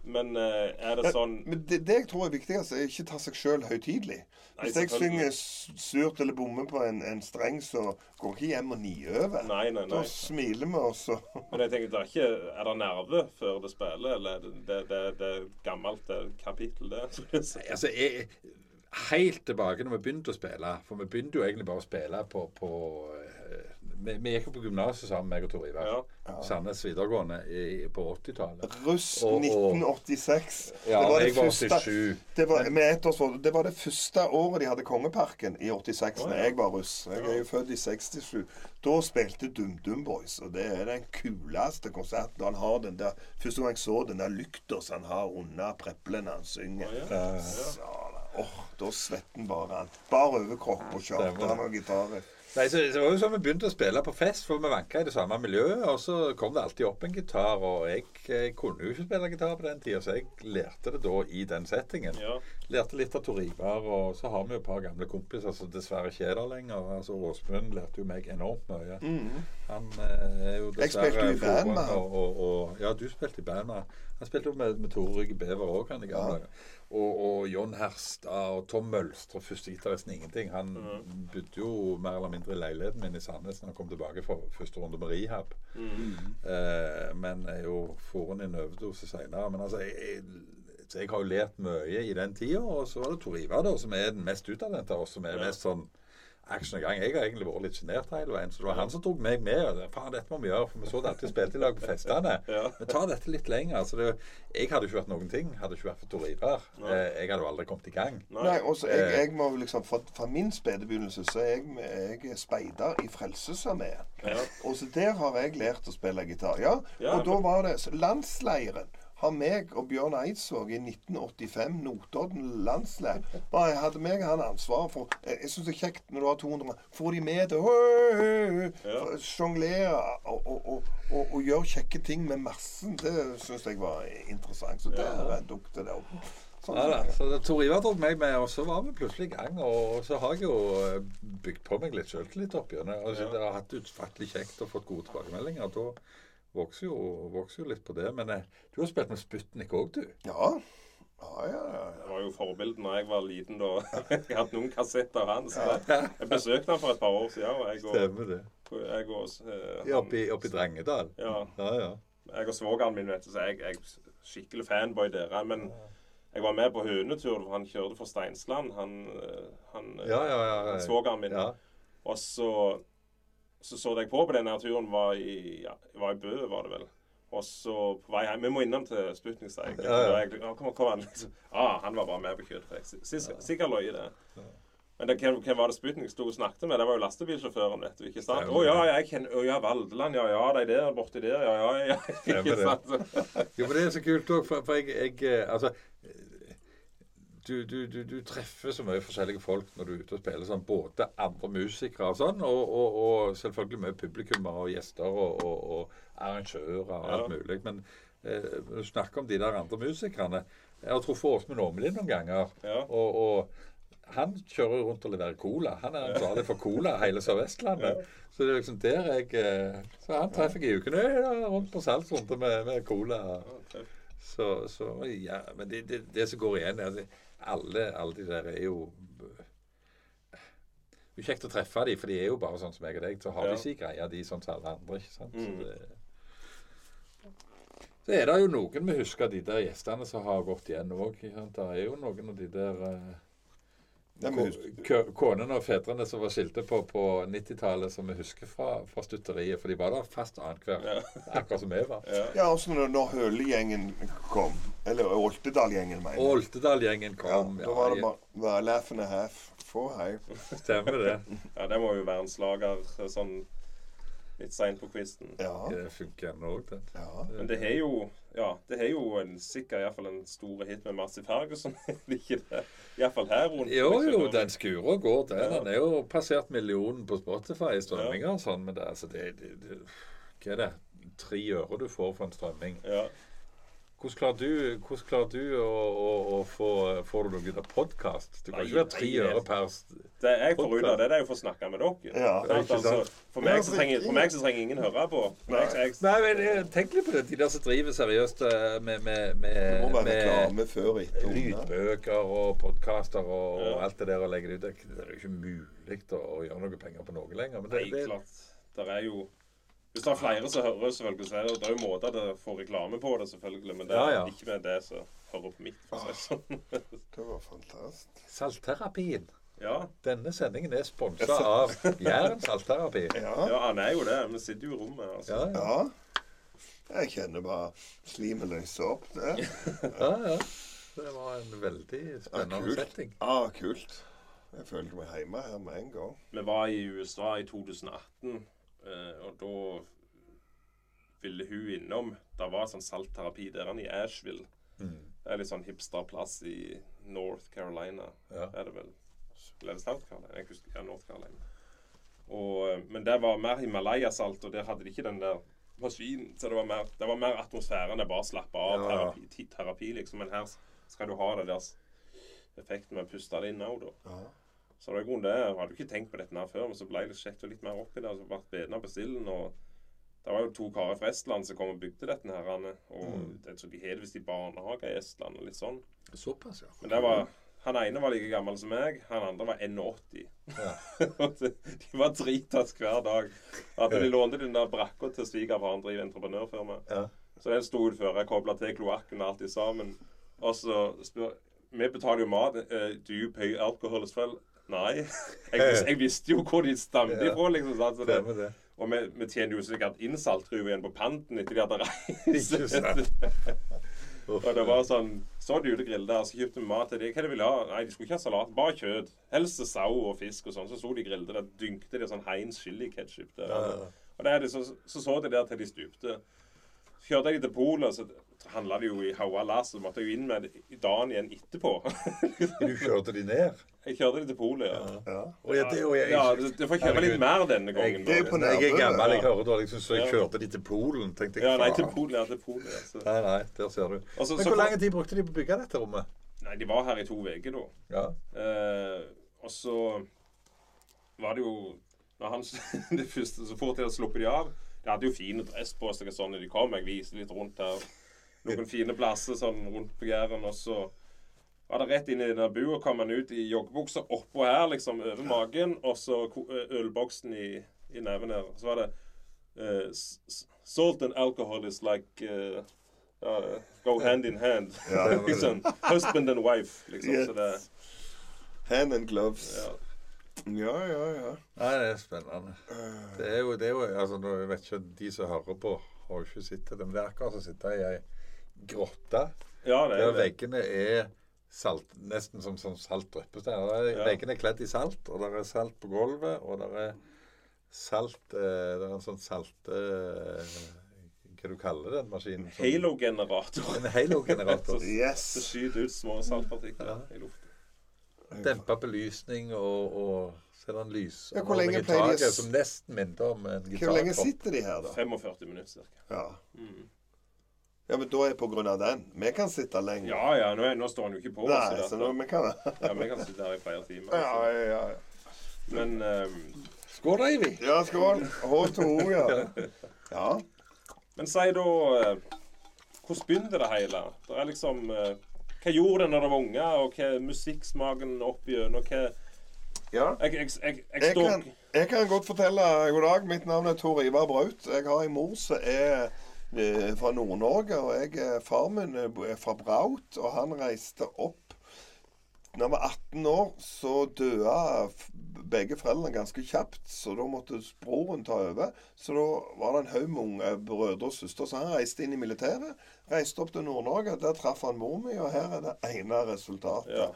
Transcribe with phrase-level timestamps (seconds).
[0.04, 3.20] Men eh, er det sånn Men det, det jeg tror er viktigst, er ikke ta
[3.20, 4.22] seg sjøl høytidelig.
[4.56, 7.90] Hvis jeg synger surt eller bommer på en, en streng, så
[8.22, 9.42] går ikke hjem og niøver.
[9.50, 11.18] Nei, nei, Da smiler vi, også.
[11.50, 14.54] Men jeg tenker, det er ikke Er det nerve før det spiller, eller er det,
[14.68, 17.26] det, det, det er gammelt det kapittel, det?
[17.34, 17.66] Nei.
[17.66, 18.28] Altså, jeg,
[19.10, 22.22] Helt tilbake når vi begynte å spille For vi begynte jo egentlig bare å spille
[22.32, 22.70] på, på
[23.12, 23.35] eh,
[24.04, 25.86] vi, vi gikk jo på gymnaset sammen, meg og Tor Ivar.
[26.26, 26.36] Ja.
[26.42, 27.62] Sandnes videregående i,
[27.94, 28.76] på 80-tallet.
[28.86, 30.72] Russ Og- og- 1986.
[30.88, 32.16] Ja, det var det jeg var første 87.
[32.36, 33.20] det var, med ett års.
[33.42, 36.44] Det var det første året de hadde Kongeparken, i 86, Å, da ja.
[36.44, 36.94] jeg var russ.
[37.10, 38.44] Jeg er jo født i 67.
[38.86, 42.44] Da spilte DumDum Boys, og det er den kuleste konserten.
[42.44, 45.72] Han har den der Første gang jeg så den der lykta som han har under
[45.78, 46.90] preplene han synger.
[46.90, 47.24] Å, ja.
[47.80, 48.02] Ja.
[48.38, 49.88] Åh, da svetten bare han.
[50.10, 52.22] Bar overkropp og charter og gitarer.
[52.56, 54.70] Nei, så, så det var jo sånn Vi begynte å spille på fest, for vi
[54.72, 55.82] vanka i det samme miljøet.
[55.90, 59.30] Og så kom det alltid opp en gitar, og jeg, jeg kunne jo ikke spille
[59.34, 62.16] gitar på den tida, så jeg lærte det da i den settingen.
[62.22, 62.38] Ja.
[62.72, 65.70] Lærte litt av Tor Ivar, og så har vi jo et par gamle kompiser som
[65.74, 66.88] dessverre ikke er der lenger.
[66.96, 68.98] Altså Åsmund lærte jo meg enormt mye.
[69.68, 71.94] Han eh, er jo dessverre Jeg spilte i band med han.
[72.00, 74.02] og, og, og, Ja, du spilte i band med han.
[74.24, 76.50] Spilte jo med, med Tore Rygge Bever òg, han i gamle Ja.
[76.90, 80.50] Og, og John Herstad og Tom Mølstre, førstegitaristen Ingenting.
[80.54, 80.76] Han
[81.32, 84.36] bodde jo mer eller mindre i leiligheten min i Sandnes når han kom tilbake fra
[84.54, 85.54] første runde med rehab.
[86.46, 89.50] Eh, men er jo foran i en overdose seinere.
[89.50, 90.22] Men altså, jeg, jeg,
[90.94, 92.60] jeg har jo lært mye i den tida.
[92.62, 95.24] Og så var det Tor Ivar, da, som er den mest utadvendte av oss, som
[95.26, 95.46] er Ja.
[95.48, 95.88] mest sånn
[96.48, 97.00] action i gang.
[97.02, 99.40] Jeg har egentlig vært litt sjenert hele veien, så det var han som tok meg
[99.42, 99.80] med.
[99.94, 102.36] Faen, dette må vi gjøre, for vi så det alltid spilte i lag på festene.
[102.56, 102.62] Ja.
[102.78, 103.78] Men ta dette litt lenger.
[103.80, 104.06] Altså det,
[104.54, 106.62] jeg hadde ikke vært noen ting, hadde ikke vært for Tor Ivar.
[106.84, 108.20] Eh, jeg hadde jo aldri kommet i gang.
[108.30, 109.16] Nei, også jeg, Eh.
[109.20, 111.64] jeg må liksom Fra, fra min spede begynnelse så er jeg,
[112.22, 114.06] jeg er speider i Frelsesarmeen.
[114.24, 114.38] Ja.
[114.64, 116.60] Og så der har jeg lært å spille gitar.
[116.62, 118.88] Ja, Ja, og da var det Landsleiren
[119.22, 125.08] har meg og Bjørn Eidsvåg i 1985, Notodden landslag Bare hadde meg han ansvaret for
[125.24, 126.82] Jeg, syns det er kjekt når du har 200 mann.
[126.92, 129.94] Får de med til å sjonglere
[130.24, 132.96] og, og, og, og, og gjøre kjekke ting med massen.
[133.00, 134.82] Det syns jeg var interessant.
[134.82, 135.30] Så der Ja.
[135.36, 135.40] ja.
[135.48, 136.12] dukket det opp.
[136.66, 137.00] Sånn Ja, da.
[137.14, 139.58] Så Tor Ivar tok meg med, og så var vi plutselig i gang.
[139.62, 141.00] Og så har jeg jo eh,
[141.44, 143.04] bygd på meg litt sjøltillit opp gjennom.
[143.06, 143.32] Altså, Ja.
[143.32, 145.70] det har hatt utfattelig kjekt og fått gode tilbakemeldinger.
[145.76, 145.86] Da
[146.56, 146.96] vokser jo,
[147.34, 148.08] vokser jo litt på det.
[148.16, 150.02] Men eh, du har spilt med Sputnik òg, du.
[150.28, 150.56] Ja.
[151.16, 151.84] Ja, ja, ja.
[151.96, 153.60] Det var jo forbildet da jeg var liten.
[153.62, 153.70] da.
[154.28, 155.46] Jeg hadde noen kassetter av han.
[155.52, 157.54] Så det, jeg besøkte han for et par år siden.
[157.56, 158.40] Og jeg og, Stemmer det.
[158.82, 161.12] jeg og, eh, han, Oppi, oppi Drengedal.
[161.18, 161.38] Ja.
[161.58, 161.70] ja.
[161.80, 161.90] ja.
[162.34, 165.44] jeg og svogeren min, vet du, så jeg, jeg er skikkelig fanboy dere.
[165.48, 165.70] Men
[166.36, 167.40] jeg var med på hønetur.
[167.40, 171.32] for Han kjørte for Steinsland, han, eh, han, eh, Ja, ja, ja, svogeren min.
[171.32, 171.50] Ja.
[172.04, 172.50] Og så
[173.60, 176.76] så så jeg på på denne turen, var i, ja, var i Bø, var det
[176.76, 176.86] vel.
[177.36, 177.72] Og så
[178.04, 179.56] på vei hjem Vi må innom til Sputnik.
[179.58, 180.20] Ja, ja.
[180.22, 181.02] Jeg kom, kom han,
[181.50, 182.94] ah, han var bare med på kjøttet.
[183.02, 184.44] Sikkert, løye, det.
[184.96, 186.78] Men det, hvem, hvem var det Sputnik sto og snakket med?
[186.80, 188.06] Det var jo lastebilsjåføren, vet du.
[188.08, 188.48] ikke sant?
[188.48, 190.16] Å ja, jeg kjenner Å ja, Valdeland.
[190.16, 191.42] Ja ja, de der borti der.
[191.44, 191.74] Ja ja.
[191.90, 191.98] ja.
[192.38, 192.62] Ikke det.
[192.62, 193.50] sant?
[193.58, 195.74] Jo, for det er så kult òg, for, for jeg, jeg eh, Altså
[197.46, 200.46] du, du, du, du treffer så mye forskjellige folk når du er ute og spiller.
[200.48, 205.44] sånn, Både andre musikere og sånn, og, og, og selvfølgelig mye publikummer og gjester og,
[205.46, 207.28] og, arrangører og alt Ja.
[207.36, 207.60] mulig.
[207.64, 207.80] Men
[208.24, 210.44] eh, når du snakker om de der andre musikerne
[210.82, 212.50] Jeg har truffet Åsmund Åmelin noen ganger.
[212.64, 212.82] Ja.
[212.88, 213.48] Og,
[214.16, 215.72] han kjører rundt og leverer cola.
[215.82, 218.04] Han er ansvarlig for cola hele Sør-Vestlandet.
[218.30, 221.02] Så det er liksom der jeg eh, Så han treffer jeg i ukene
[221.48, 223.18] rundt på salgsrunder med, med cola.
[224.22, 228.26] Så, så ja, men det, det, det som går igjen, er at alle, alle de
[228.26, 228.92] der er jo
[231.16, 233.02] Det er kjekt å treffe dem, for de er jo bare sånn som meg og
[233.06, 233.22] deg.
[233.22, 233.52] Så har Ja.
[233.54, 234.96] de sin greie, de sånn som alle andre.
[235.00, 235.32] ikke sant?
[235.34, 235.62] Mm.
[235.62, 235.88] Så det,
[238.06, 241.16] Så er det jo noen vi husker de der gjestene som har gått igjen òg.
[241.20, 243.14] Det er jo noen av de der eh,
[245.14, 249.60] Konene og fedrene som var skilte på på 90-tallet, som vi husker fra, fra stutteriet.
[249.60, 250.86] For de var der fast annenhver.
[250.88, 251.02] Ja.
[251.40, 252.06] Akkurat som vi var.
[252.08, 252.22] Ja.
[252.38, 253.90] Ja, også når, når Høle-gjengen
[254.30, 254.56] kom.
[254.86, 256.30] Eller Oltedal-gjengen, mener jeg.
[256.30, 259.52] Oltedal-gjengen Ja, da var det bare var laugh and a half.
[259.64, 260.14] Få hei.
[260.56, 261.20] Stemmer det.
[261.56, 263.36] ja, det må jo være en slager sånn
[264.38, 265.34] litt seint på kvisten.
[265.40, 265.66] Ja.
[265.72, 266.82] Det funker ennå òg, den.
[266.94, 267.26] ja.
[267.30, 267.90] Men det har jo
[268.36, 271.76] ja, det har jo en, sikkert iallfall en store hit med i Ferguson.
[271.88, 272.64] er ikke det?
[272.98, 273.72] Iallfall her rundt.
[273.72, 275.38] Jo, jo, den skura går, den.
[275.38, 275.48] Ja.
[275.54, 279.30] Den er jo passert millionen på Spotify i strømminger og sånn, men det, altså, det,
[279.40, 279.80] det, det
[280.44, 280.72] Hva er det?
[281.16, 282.80] Tre øre du får for en strømming.
[282.84, 283.06] Ja.
[283.96, 286.66] Hvordan klarer du, hvordan klarer du å, å, å få
[287.08, 288.42] Får du noe ut av podkast?
[288.44, 289.70] Du kan Nei, ikke være tre øre per
[290.20, 292.12] Det jeg får ut av det, det er jo for å snakke med dere.
[292.12, 292.50] Ja, Sant?
[292.50, 292.88] ikke sant?
[292.90, 295.22] Altså, for, meg så trenger, for meg så trenger ingen høre på.
[295.48, 295.62] Nei.
[295.62, 297.22] jeg, jeg, Nei, men eh, Tenk litt på det.
[297.30, 301.00] De der som driver seriøst eh, med, med, med, Det må være med reklame før
[301.06, 301.32] etter.
[301.38, 304.68] lydbøker og podkaster og, og alt det der og legge det ut.
[304.68, 307.64] Det, det er jo ikke mulig å, gjøre noe penger på noe lenger.
[307.64, 308.38] Men det, Nei, det, klart.
[308.76, 309.24] Der er jo
[309.96, 312.24] Hvis det er flere som hører, selvfølgelig, så er det, det er jo måter det
[312.44, 313.76] får reklame på det, selvfølgelig.
[313.78, 314.26] Men det er Ja, ja.
[314.28, 316.60] ikke med det som hører på mitt, for seg det sånn.
[317.16, 318.20] Det var fantastisk.
[318.28, 319.30] Saltterapien.
[319.60, 321.72] Ja, Denne sendingen er sponsa av
[322.04, 323.06] Jæren saltterapi.
[323.24, 323.32] Ja.
[323.48, 324.18] ja, han er jo det.
[324.34, 325.14] Vi sitter jo i rommet.
[325.16, 325.32] altså.
[325.32, 325.78] Ja, ja.
[325.80, 327.00] ja.
[327.00, 327.70] Jeg kjenner bare
[328.06, 329.08] slimet løse opp.
[329.16, 329.32] Det.
[330.02, 330.36] ja, ja.
[330.96, 332.78] Det var en veldig spennende kult.
[332.84, 333.16] setting.
[333.24, 333.96] Ah, kult.
[334.56, 336.12] Jeg følte meg hjemme her med en gang.
[336.36, 338.44] Vi var i USA i 2018, eh,
[338.86, 339.52] og da
[341.24, 344.46] ville hun innom Det var sånn saltterapi der han i Asheville.
[344.78, 345.00] Mm.
[345.24, 346.76] Det er litt sånn hipsterplass i
[347.10, 348.10] North Carolina.
[348.30, 348.50] Ja.
[348.52, 348.92] Er det vel?
[349.62, 350.34] Eller er South Carolina?
[350.36, 351.48] Jeg husker, ja, North Carolina.
[352.26, 355.40] Og, eh, men det var mer Himalaya-salt, og der hadde de ikke den der
[355.82, 356.34] maskinen.
[356.38, 357.98] Så det var mer, det var mer atmosfæren.
[357.98, 358.82] Det bare slappe av.
[358.82, 358.88] Ja.
[358.88, 360.18] Terapi, terapi, liksom.
[360.22, 360.46] Men her
[360.86, 361.70] skal du ha det der
[362.60, 364.20] effekten med å puste det inn òg, da.
[364.78, 365.32] Så det er grunn det.
[365.38, 367.78] Jeg hadde ikke tenkt på dette her før, men så ble jeg sjekket litt mer
[367.80, 368.10] oppi det.
[368.10, 369.28] og så ble bedre på stillen.
[369.28, 369.54] og
[370.26, 372.48] det var jo to karer fra Estland som kom og bygde dette her.
[372.90, 373.38] Og Mm.
[373.46, 375.82] jeg tror de har det visst i barnehage i Estland og litt sånn.
[376.14, 376.68] Såpass, ja.
[376.82, 377.28] Men det var,
[377.64, 379.02] han ene var like gammel som meg.
[379.08, 380.26] Han andre var 81.
[380.48, 380.74] Ja.
[381.40, 383.30] De var dritas hver dag.
[383.78, 386.80] At de lånte den der brakka til svigerfaren driver entreprenørfirma.
[386.90, 387.06] Ja.
[387.38, 389.96] Så den sto utfører, Jeg kobla til kloakken og alt i sammen.
[390.40, 391.34] Og så spør
[391.72, 392.54] Vi betaler jo mat.
[392.72, 394.38] Uh, do you pay alcohol as well?
[394.72, 394.94] Nei.
[395.52, 397.32] Jeg, jeg visste jo hvor de stammet Ja.
[397.32, 397.76] ifra, liksom.
[397.78, 398.48] Så det, det.
[398.76, 402.56] og vi, vi tjener jo sikkert inn saltruer igjen på panten etter de hadde reist.
[404.26, 407.12] og det var sånn Så de grillet der, så kjøpte vi mat til dem.
[407.14, 407.60] Hva de ville ha?
[407.70, 409.12] Nei, de skulle ikke ha salat, bare kjøtt.
[409.34, 410.66] Helst sau og fisk og sånn.
[410.72, 413.52] Så sto de grillet der, dynkte de sånn Heinz chili ketchup der.
[413.54, 413.86] Ja, ja.
[414.16, 416.18] Og det er det, så, så så de der til de stupte.
[417.06, 418.06] Kjørte de til polet, så
[418.52, 420.46] handla det jo i haua lass, så måtte jeg jo inn med
[420.82, 421.72] dagen igjen etterpå.
[422.60, 423.62] Du kjørte de ned?
[423.86, 424.80] Jeg kjørte de til polet, ja.
[425.06, 425.20] Ja.
[425.46, 428.04] Og ja, det, og jeg, Ja, du, du får kjøre litt mer denne gangen.
[428.06, 428.52] det er bare.
[428.58, 431.14] jeg er gammel, jeg hører dårlig, liksom, så jeg kjørte de til Polen.
[431.18, 431.46] tenkte jeg.
[431.46, 432.16] Ja, nei, til Polen.
[432.18, 433.02] Ja, til Polen, ja.
[433.06, 433.98] Nei, nei, der ser du.
[434.16, 436.10] Også, Men så- hvor lang tid brukte de på å bygge dette rommet?
[436.46, 437.64] Nei, de var her i to uker da.
[437.94, 438.04] Ja.
[438.42, 439.00] Eh,
[439.46, 439.76] og så
[441.22, 441.54] var det jo
[442.20, 442.42] når han,
[442.98, 444.50] det første, Så fort jeg hadde sluppet de av
[444.86, 446.74] De hadde jo fine dress på seg sånn når de kom.
[446.78, 447.80] Jeg viste litt rundt her.
[448.46, 450.44] Noen fine plasser sånn rundt på Jæren.
[450.46, 450.76] Og så
[451.66, 452.78] var det rett inn i den bua.
[452.84, 455.74] Kom han ut i joggebuksa oppå her, liksom over magen.
[455.82, 456.20] Og så
[456.70, 457.48] ølboksen i,
[457.98, 458.46] i neven her.
[458.60, 458.86] Så var det
[459.58, 462.62] eh, s- Salt and alcohol is like uh,
[463.26, 464.70] uh, Go hand in hand.
[464.90, 466.86] Ja, liksom, husband and wife.
[466.90, 467.12] Liksom.
[467.14, 467.26] Yes.
[467.26, 467.50] Så det,
[468.70, 469.50] Hand and gloves.
[469.58, 469.72] ja.
[470.46, 471.30] Ja, ja, ja.
[471.58, 472.52] Nei, det er spennende.
[473.18, 475.72] Det er jo, det er jo altså, nå, Jeg vet ikke, De som hører på,
[476.06, 477.96] har jo ikke sett det, men det er akkurat som å sitte i ei
[478.70, 479.24] grotte
[479.66, 480.20] ja, det er der det.
[480.22, 481.08] veggene er
[481.50, 483.58] salt, nesten som, som salt dryppestein.
[483.74, 484.04] Er- Ja.
[484.06, 486.92] Veggene er kledd i salt, og det er salt på gulvet, og det er
[487.74, 490.54] salt eh, Det er en sånn salte eh,
[491.36, 492.46] Hva du kaller den maskinen?
[492.56, 493.66] Halo-generator.
[493.80, 494.78] En halo-generator.
[494.84, 495.26] Det Yes.
[495.50, 497.00] skyter ut små saltpartikler Ja.
[497.10, 497.45] i luften.
[498.44, 502.34] Dempa belysning og, og så er det en lys Ja, hvor lenge pleier de å
[502.34, 504.92] som nesten minner om en Hvor lenge sitter de her, da?
[504.96, 506.04] 45 minutter cirka.
[506.10, 506.24] Ja.
[506.58, 506.86] Mm.
[507.88, 509.04] ja, men da er det på grunn av den.
[509.14, 510.10] Vi kan sitte lenge.
[510.10, 511.50] Ja ja, nå, er, nå står han jo ikke på.
[511.50, 514.16] Nei, så så nå vi kan ja, vi kan sitte her i flere timer.
[514.16, 514.64] Ja, Altså.
[514.64, 515.14] ja, ja.
[515.76, 516.66] Men um...
[516.96, 517.56] Skål, Davy!
[517.60, 518.22] Ja, skål.
[518.42, 519.26] H2O, ja.
[520.10, 520.28] Ja.
[521.16, 521.64] Men si da
[522.00, 522.16] eh,
[523.06, 524.02] Hvordan begynte det hele?
[524.26, 525.12] Det er liksom eh,
[525.66, 528.84] Hva gjorde det når det var unge, og hva musikksmaken opp gjennom?
[528.86, 529.08] Hva
[529.90, 530.04] ja.
[530.20, 531.42] Jeg, jeg, jeg, kan,
[531.74, 533.26] jeg kan godt fortelle God dag.
[533.26, 534.62] Mitt navn er Tor Ivar Braut.
[534.66, 536.04] Jeg har en mor som er
[536.54, 537.80] eh, fra Nord-Norge.
[537.80, 539.10] Og jeg, er far min er
[539.42, 541.58] fra Braut, og han reiste opp
[542.54, 544.56] Når han var 18 år, så døde
[545.50, 546.80] begge foreldrene ganske kjapt.
[546.88, 548.72] Så da måtte broren ta over.
[548.96, 549.26] Så da
[549.60, 551.46] var det en haug med unge brødre og søstre.
[551.46, 552.74] Så han reiste inn i militæret.
[553.10, 554.16] Reiste opp til Nord-Norge.
[554.22, 556.96] Der traff han mor mi, og her er det ene resultatet.
[556.98, 557.10] Ja.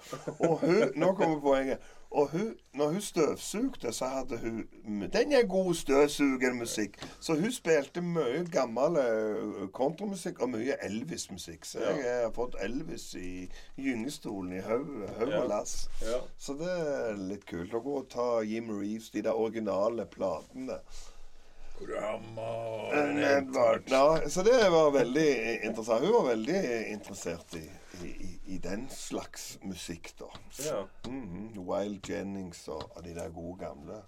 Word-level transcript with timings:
Og 0.46 0.60
hun, 0.62 0.84
nå 0.96 1.14
kommer 1.18 1.40
poenget. 1.44 1.90
Og 2.10 2.28
hun, 2.30 2.56
når 2.74 2.88
hun 2.88 3.00
støvsugde, 3.00 3.92
så 3.92 4.04
hadde 4.04 4.38
hun 4.38 4.66
Den 5.12 5.32
er 5.32 5.46
god 5.46 5.74
støvsugermusikk. 5.74 6.98
Så 7.20 7.34
hun 7.38 7.52
spilte 7.52 8.00
mye 8.02 8.42
gammel 8.52 8.96
eh, 8.98 9.68
kontramusikk 9.72 10.40
og 10.42 10.50
mye 10.50 10.74
Elvis-musikk. 10.84 11.64
Så 11.64 11.78
jeg 11.78 12.16
har 12.24 12.32
fått 12.34 12.56
Elvis 12.60 13.14
i 13.14 13.46
gyngestolen 13.78 14.56
i 14.58 14.64
haug 14.66 14.90
og 15.38 15.48
lass. 15.48 15.86
Så 16.38 16.58
det 16.58 16.72
er 16.72 17.22
litt 17.30 17.46
kult. 17.46 17.74
Å 17.74 17.84
gå 17.84 17.96
og 18.02 18.10
ta 18.10 18.28
Jim 18.42 18.72
Reeves, 18.74 19.10
de 19.14 19.22
der 19.22 19.38
originale 19.38 20.06
platene. 20.10 20.80
En 22.92 23.18
Edward. 23.24 23.82
Ja, 23.88 24.18
så 24.28 24.42
det 24.42 24.58
var 24.70 24.90
veldig 24.90 25.28
interessant. 25.62 26.04
Hun 26.04 26.12
var 26.12 26.26
veldig 26.34 26.58
interessert 26.92 27.54
i, 27.56 27.62
i, 28.04 28.40
i, 28.54 28.58
den 28.58 28.88
slags 28.90 29.58
musikk, 29.62 30.12
da. 30.18 30.28
ja. 30.64 30.80
Mhm, 31.08 31.58
Wild 31.68 32.08
Jennings 32.08 32.68
og 32.68 32.96
og 32.96 33.04
de 33.04 33.14
der 33.14 33.30
gode 33.30 33.58
gamle. 33.58 34.02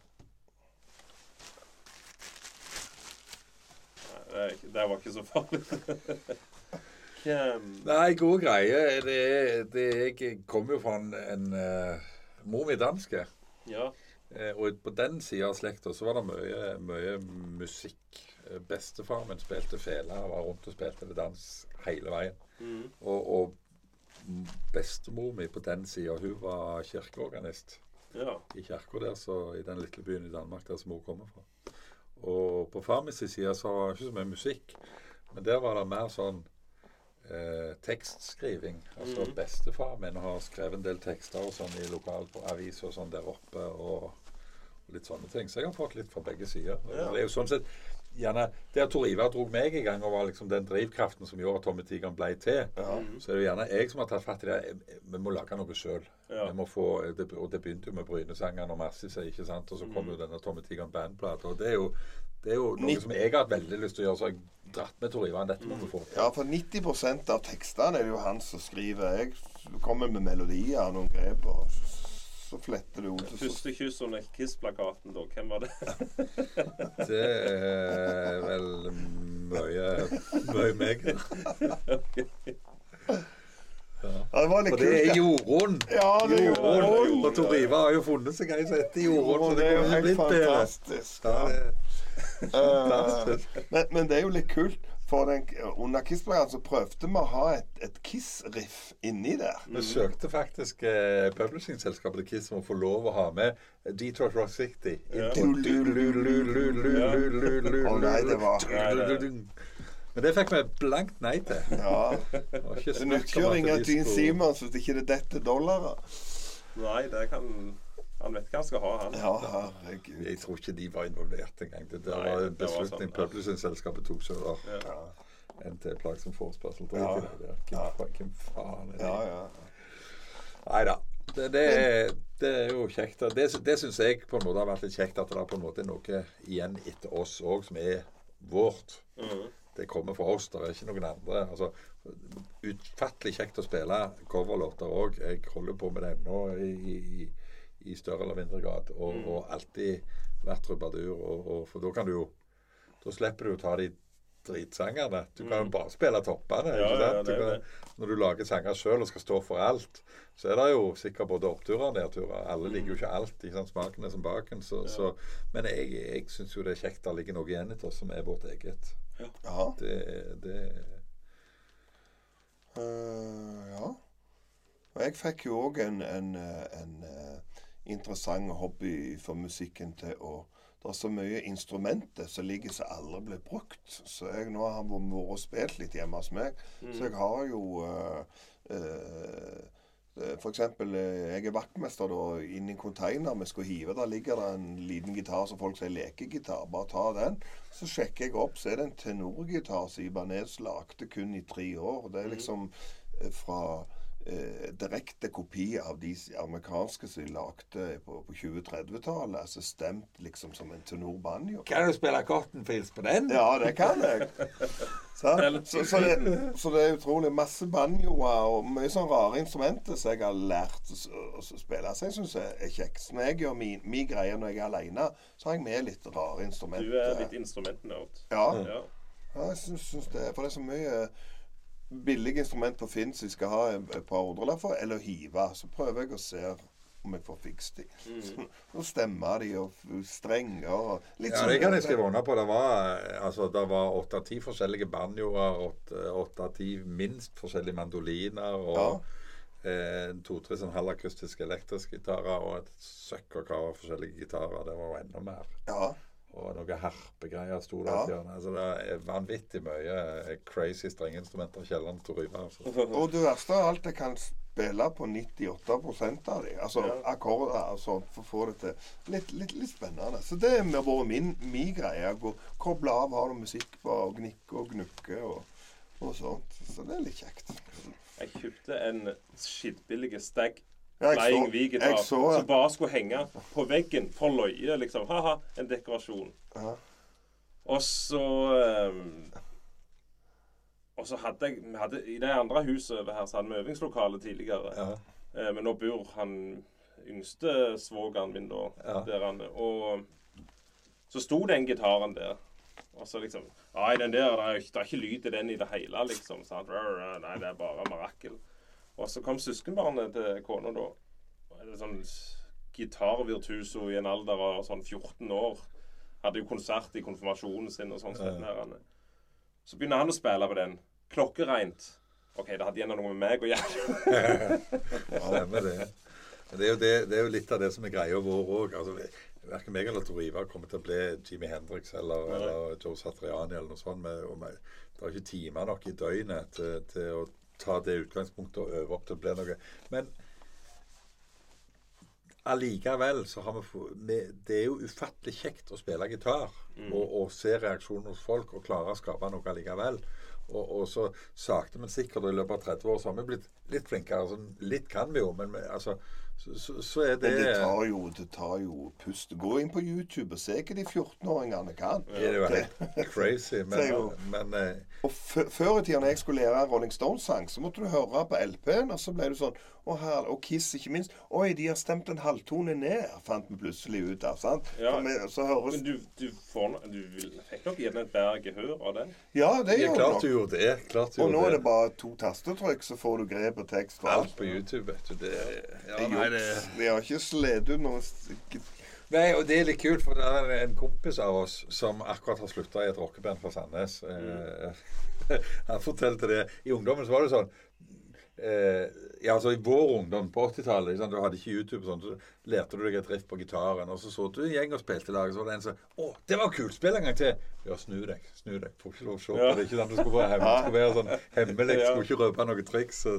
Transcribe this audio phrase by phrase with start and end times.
[4.33, 5.61] Nei, Det, det var ikke så farlig.
[7.87, 9.01] Nei, gode greier.
[9.05, 9.87] Det, det,
[10.21, 12.09] jeg kommer jo fra en, en uh,
[12.45, 13.27] Mor mi danske.
[13.71, 13.91] ja.
[14.33, 17.19] Eh, og på den sida av slekta så var det mye, mye
[17.59, 18.23] musikk.
[18.69, 21.43] Bestefaren min spilte fele og var rundt og spilte dans
[21.85, 22.39] hele veien.
[22.59, 22.87] Mm.
[23.01, 23.53] Og, og
[24.73, 27.81] bestemor mi på den sida, hun var kirkeorganist
[28.15, 28.37] ja.
[28.55, 31.43] i kirka der, så i den lille byen i Danmark der som hun kommer fra.
[32.23, 34.75] Og på far min side så var det ikke så mye musikk,
[35.35, 36.43] men der var det mer sånn
[37.31, 38.83] eh, tekstskriving.
[39.01, 43.27] Altså bestefar min har skrevet en del tekster og sånn i lokalaviser og sånn der
[43.35, 43.65] oppe.
[43.65, 44.13] og
[44.93, 45.49] og litt sånne ting.
[45.49, 46.81] Så jeg har fått litt fra begge sider.
[46.91, 47.09] Ja.
[47.13, 47.69] Det er jo sånn sett
[48.19, 51.61] gjerne Der Tor Ivar dro meg i gang og var liksom den drivkraften som gjorde
[51.61, 52.65] at Tommy Tigeren ble til,
[53.21, 54.59] så er det gjerne jeg som har tatt fatt i det.
[55.13, 56.05] Vi må lage noe sjøl.
[56.33, 56.47] Ja.
[56.49, 59.73] Og det begynte jo med Brynesangerne og Massis, ikke sant.
[59.73, 61.53] Og så kom jo denne Tommy Tigeren bandplata.
[61.53, 61.91] Og det er jo
[62.43, 64.39] det er jo noe som jeg har hatt veldig lyst til å gjøre, så jeg
[64.39, 65.51] har dratt med Tor Ivan.
[65.53, 66.17] Dette må vi få til.
[66.19, 69.21] Ja, for 90% av tekstene er det jo han som skriver.
[69.21, 71.69] Jeg kommer med melodier og noen grep, og
[72.53, 75.23] så fletter du og Første kyss under Kiss-plakaten, da.
[75.35, 75.71] Hvem var det?
[77.09, 78.67] Det er vel
[79.53, 79.89] mye
[80.53, 80.99] mye meg.
[84.03, 85.17] Ja, det var litt Og det er kult.
[85.21, 85.77] Jorunn.
[85.93, 86.81] Ja, det er Jorunn.
[86.83, 87.21] Jorunn.
[87.29, 89.77] Og Tor Ivar har jo funnet seg ei som heter Jorunn, så det det er
[89.77, 91.29] jo helt blitt fantastisk.
[91.29, 91.61] Ja, Ja.
[92.41, 93.61] det, fantastisk.
[93.71, 94.91] men, men det er jo litt kult.
[95.13, 95.43] For den,
[95.77, 99.59] under Kiss-programmet så prøvde vi å ha et, et Kiss-riff inni der.
[99.69, 103.61] vi søkte faktisk eh, publishingselskapet til Kiss om å få lov å ha med
[104.01, 104.95] Detroit Rock City.
[105.13, 105.29] Ja.
[105.37, 105.45] Å
[108.01, 108.65] nei, det var
[110.15, 111.61] Men det fikk vi blankt nei til.
[111.77, 112.17] Ja.
[112.33, 116.01] Det var ikke Det nytter å ringe de Simons hvis ikke det detter dollarer.
[116.81, 117.45] Nei, det kan
[118.23, 119.15] Han vet hva han skal ha, han.
[119.19, 119.33] Ja,
[119.83, 120.21] herregud.
[120.29, 121.89] Jeg tror ikke de var involvert engang.
[121.91, 123.17] Det det var en beslutning sånn, ja.
[123.19, 124.99] publishingselskapet tok seg over Ja.
[125.69, 126.89] NT plagsom forespørsel.
[126.91, 127.17] Drit Ja.
[127.19, 127.57] i det.
[127.71, 129.07] Hvem, hvem faen er det?
[129.07, 129.49] Ja, ja.
[130.71, 130.97] Nei da.
[131.35, 133.23] Det, det, er, det er jo kjekt.
[133.35, 135.57] Det, det syns jeg på en måte har vært litt kjekt, at det er på
[135.59, 138.03] en måte noe igjen etter oss òg som er
[138.51, 139.01] vårt.
[139.19, 139.51] Mhm.
[139.73, 141.47] Det kommer fra oss, det er ikke noen andre.
[141.49, 141.71] Altså,
[142.67, 143.99] Utfattelig kjekt å spille
[144.31, 145.17] coverlåter òg.
[145.23, 147.29] Jeg holder på med det ennå i, i,
[147.85, 148.93] i større eller mindre grad.
[148.97, 150.01] Og, og alltid
[150.47, 151.13] vært trubadur.
[151.17, 152.31] Og, og, for da kan du jo
[153.03, 153.89] Da slipper du å ta de
[154.47, 155.25] dritsangerne.
[155.35, 156.75] Du kan jo bare spille toppene.
[156.79, 157.65] Ja, ja, er Du kan,
[157.99, 160.03] når du lager sanger sjøl og skal stå for alt,
[160.39, 162.47] så er det jo sikkert både oppturer og nedturer.
[162.51, 163.35] Alle liker jo ikke alt.
[163.43, 163.73] ikke sant?
[163.75, 164.63] Smaken er som baken.
[164.63, 165.13] Så, så,
[165.55, 168.15] men jeg, jeg syns jo det er kjekt det ligger noe igjen etter oss som
[168.15, 168.95] er vårt eget.
[169.19, 169.67] ja.
[169.79, 169.99] Det,
[170.47, 170.61] det
[172.79, 173.93] uh, ja.
[174.93, 177.52] Og jeg fikk jo òg en, en, eh, en eh,
[177.87, 180.47] interessant hobby for musikken til å
[180.83, 183.85] Det er så mye instrumenter som ligger som aldri blir brukt.
[183.87, 186.59] Så jeg nå har vært og spilt litt hjemme hos meg.
[186.81, 188.25] Så jeg har jo uh,
[188.67, 189.61] uh,
[190.13, 193.95] for eksempel, eh, jeg er vaktmester da, inni en container vi skulle hive.
[193.97, 196.67] Der ligger det en liten gitar som folk sier lekegitar.
[196.73, 197.39] Bare ta den.
[197.73, 201.65] Så sjekker jeg opp, så er det en tenorgitar som Ibanez lagde kun i tre
[201.79, 202.11] år.
[202.13, 202.69] Det er liksom
[203.21, 203.63] eh, fra
[204.27, 209.41] eh, direkte kopi av de amerikanske som de lagde på, på 20-30-tallet.
[209.41, 211.63] Altså stemt liksom som en tenor banjo.
[211.67, 213.31] Kan du spille Cottonfields på den?
[213.31, 214.29] Ja, det kan jeg.
[215.21, 219.97] så, Så, så, det, så det er utrolig masse banjoer og mye sånn rare instrumenter
[219.97, 221.95] som jeg har lært å spille.
[221.95, 223.11] Så jeg syns det er kjekt.
[223.13, 226.11] Når jeg gjør min, min greie når jeg er alene, så har jeg med litt
[226.15, 226.91] rare instrumenter.
[226.91, 228.27] Du er litt instrumentnerd.
[228.31, 228.83] Ja, Ja.
[229.35, 230.27] ja jeg syns det.
[230.35, 230.97] For det er så mye
[232.05, 235.49] billige instrument på Finn som jeg skal ha et par hundrelapper for, eller hive.
[235.59, 236.43] Så prøver jeg å se
[237.03, 237.87] om jeg får fikset de.
[238.13, 238.51] Mm.
[238.75, 242.37] så stemmer de, og strenger og litt Ja, det kan jeg skrive under på.
[242.39, 249.03] Det var altså, åtte-ti forskjellige banjoer, åtte- åtte-ti minst forskjellige mandoliner og
[249.67, 254.63] eh, to-tre sånn halvakustiske elektriske gitarer og et søkk og kar av forskjellige gitarer.
[254.69, 255.53] Det var jo enda mer.
[255.69, 255.93] Ja.
[256.33, 258.07] Og noe harpegreier sto der.
[258.09, 258.21] Ja.
[258.35, 258.63] Altså, det
[258.95, 259.97] er vanvittig mye
[260.33, 262.47] eh, crazy strengeinstrumenter i kjelleren til Ryva.
[262.47, 262.65] Altså.
[262.89, 266.55] Og det verste av alt, jeg kan spille på 98% av de.
[266.65, 266.95] Altså Ja.
[267.13, 268.89] akkorder og sånt, for å få det til.
[269.13, 270.23] Litt, litt, litt spennende.
[270.25, 272.15] Så det har vært min, min greie.
[272.21, 275.45] Gå, koble av, ha noe musikk på, og gnikke og gnukke og,
[276.01, 276.61] og sånt.
[276.65, 277.53] Så det er litt kjekt.
[278.23, 279.05] Jeg kjøpte en
[279.37, 280.61] skittbillig stag
[281.03, 285.07] Flying V-gitar som bare skulle henge på veggen for løye, liksom.
[285.11, 286.33] Ha-ha, en dekorasjon.
[286.57, 286.75] Ja.
[287.65, 288.23] Og så
[288.91, 289.33] um,
[290.97, 294.21] Og så hadde jeg hadde, I det andre huset over her så hadde vi øvingslokale
[294.21, 294.73] tidligere.
[294.77, 294.93] Ja.
[295.41, 296.65] Eh, men nå bor han
[297.09, 299.01] yngste svogeren min da Ja.
[299.07, 300.03] der han Og
[301.09, 302.37] så sto den gitaren der.
[302.95, 303.43] Og så liksom
[303.75, 306.45] Nei, den der, er, det er ikke lyd i den i det hele, liksom.
[306.45, 306.69] Sant?
[306.69, 308.35] Nei, det er bare mirakel.
[309.01, 310.89] Og så kom søskenbarnet til kona da.
[311.63, 312.01] Det er sånn
[312.77, 315.61] gitarvirtuso i en alder av sånn 14 år.
[316.23, 318.17] Hadde jo konsert i konfirmasjonen sin og sånn.
[318.19, 318.77] sånn.
[319.65, 320.79] Så begynner han å spille på den.
[321.13, 321.89] Klokkereint.
[322.41, 324.61] OK, det hadde gjerne noe med meg å gjøre.
[325.27, 325.91] Stemmer det.
[326.53, 328.75] Det er, det, det er jo litt av det som er greia vår òg.
[328.81, 328.97] Altså,
[329.43, 333.57] Verken meg eller Tor Ivar kommer til å bli Jimmy Hendrix eller, eller Joe Satriani
[333.57, 334.05] eller noe sånt.
[334.05, 334.59] Med, med,
[334.95, 337.25] det er ikke timer nok i døgnet til, til å
[337.61, 339.57] ta det utgangspunktet og øve opp til å bli noe.
[339.93, 340.11] Men
[342.53, 343.61] allikevel så har
[343.95, 346.51] vi, Det er jo ufattelig kjekt å spille gitar
[346.91, 350.01] og, og se reaksjonen hos folk og klare å skape noe allikevel.
[350.53, 351.07] Og, og så
[351.39, 354.25] sakte, men sikkert, og i løpet av 30 år så har vi blitt litt flinkere.
[354.25, 355.97] Altså, litt kan vi jo, men vi, altså,
[356.43, 359.35] så, så, så er det Men det tar jo, det tar jo pust.
[359.39, 362.03] Gå inn på YouTube og se hva de 14-åringene kan.
[362.11, 363.61] er det jo helt crazy.
[363.63, 367.51] Men, er jo- men eh, Og Før i tida når jeg skulle lære Rolling Stones-sang,
[367.51, 370.69] så måtte du høre på LP-en, og så ble du sånn Og, her, og Kiss,
[370.79, 371.11] ikke minst.
[371.35, 374.37] Oi, de har stemt en halvtone ned, fant vi plutselig ut av.
[374.39, 374.69] sant?
[374.79, 374.93] Ja.
[375.03, 378.77] Vi- Så høres Men du, du, får, du vil, fikk nok gjerne et bedre gehør
[378.89, 379.15] av den.
[379.35, 380.77] Ja, det gjorde klart du du gjorde det.
[380.93, 383.69] Klart du Og nå gjorde er det bare to tastetrykk, så får du grep og
[383.69, 384.37] tekst for alt alt.
[384.37, 385.15] på YouTube, vet du.
[385.25, 385.35] Det,
[385.89, 386.45] ja, Det nei, det,
[386.79, 388.01] Vi har ikke slet ut noe
[389.13, 392.39] Nei, og det er litt kult, for det er en kompis av oss som akkurat
[392.41, 393.99] har slutta i et rockeband fra Sandnes.
[394.09, 394.73] Mm.
[395.69, 396.47] han fortalte det.
[396.65, 397.51] I ungdommen så var det sånn
[398.39, 398.87] eh,
[399.23, 402.17] Ja, altså I vår ungdom på 80-tallet, liksom, du hadde ikke YouTube, sånn, så
[402.51, 403.91] lærte du deg et riff på gitaren.
[403.93, 405.83] Og så så du en gjeng og spilte i lag, så var det en som
[406.03, 406.75] Å, det var kult!
[406.75, 407.37] Spill en gang til!
[407.69, 408.25] Ja, snu deg.
[408.41, 408.73] Snu deg.
[408.83, 409.67] Får ikke lov å se på det.
[409.69, 411.77] ikke sant, Du skulle være, hemmelig, skulle være sånn hemmelig.
[411.85, 413.05] Skulle ikke røpe noe triks.
[413.07, 413.19] Så,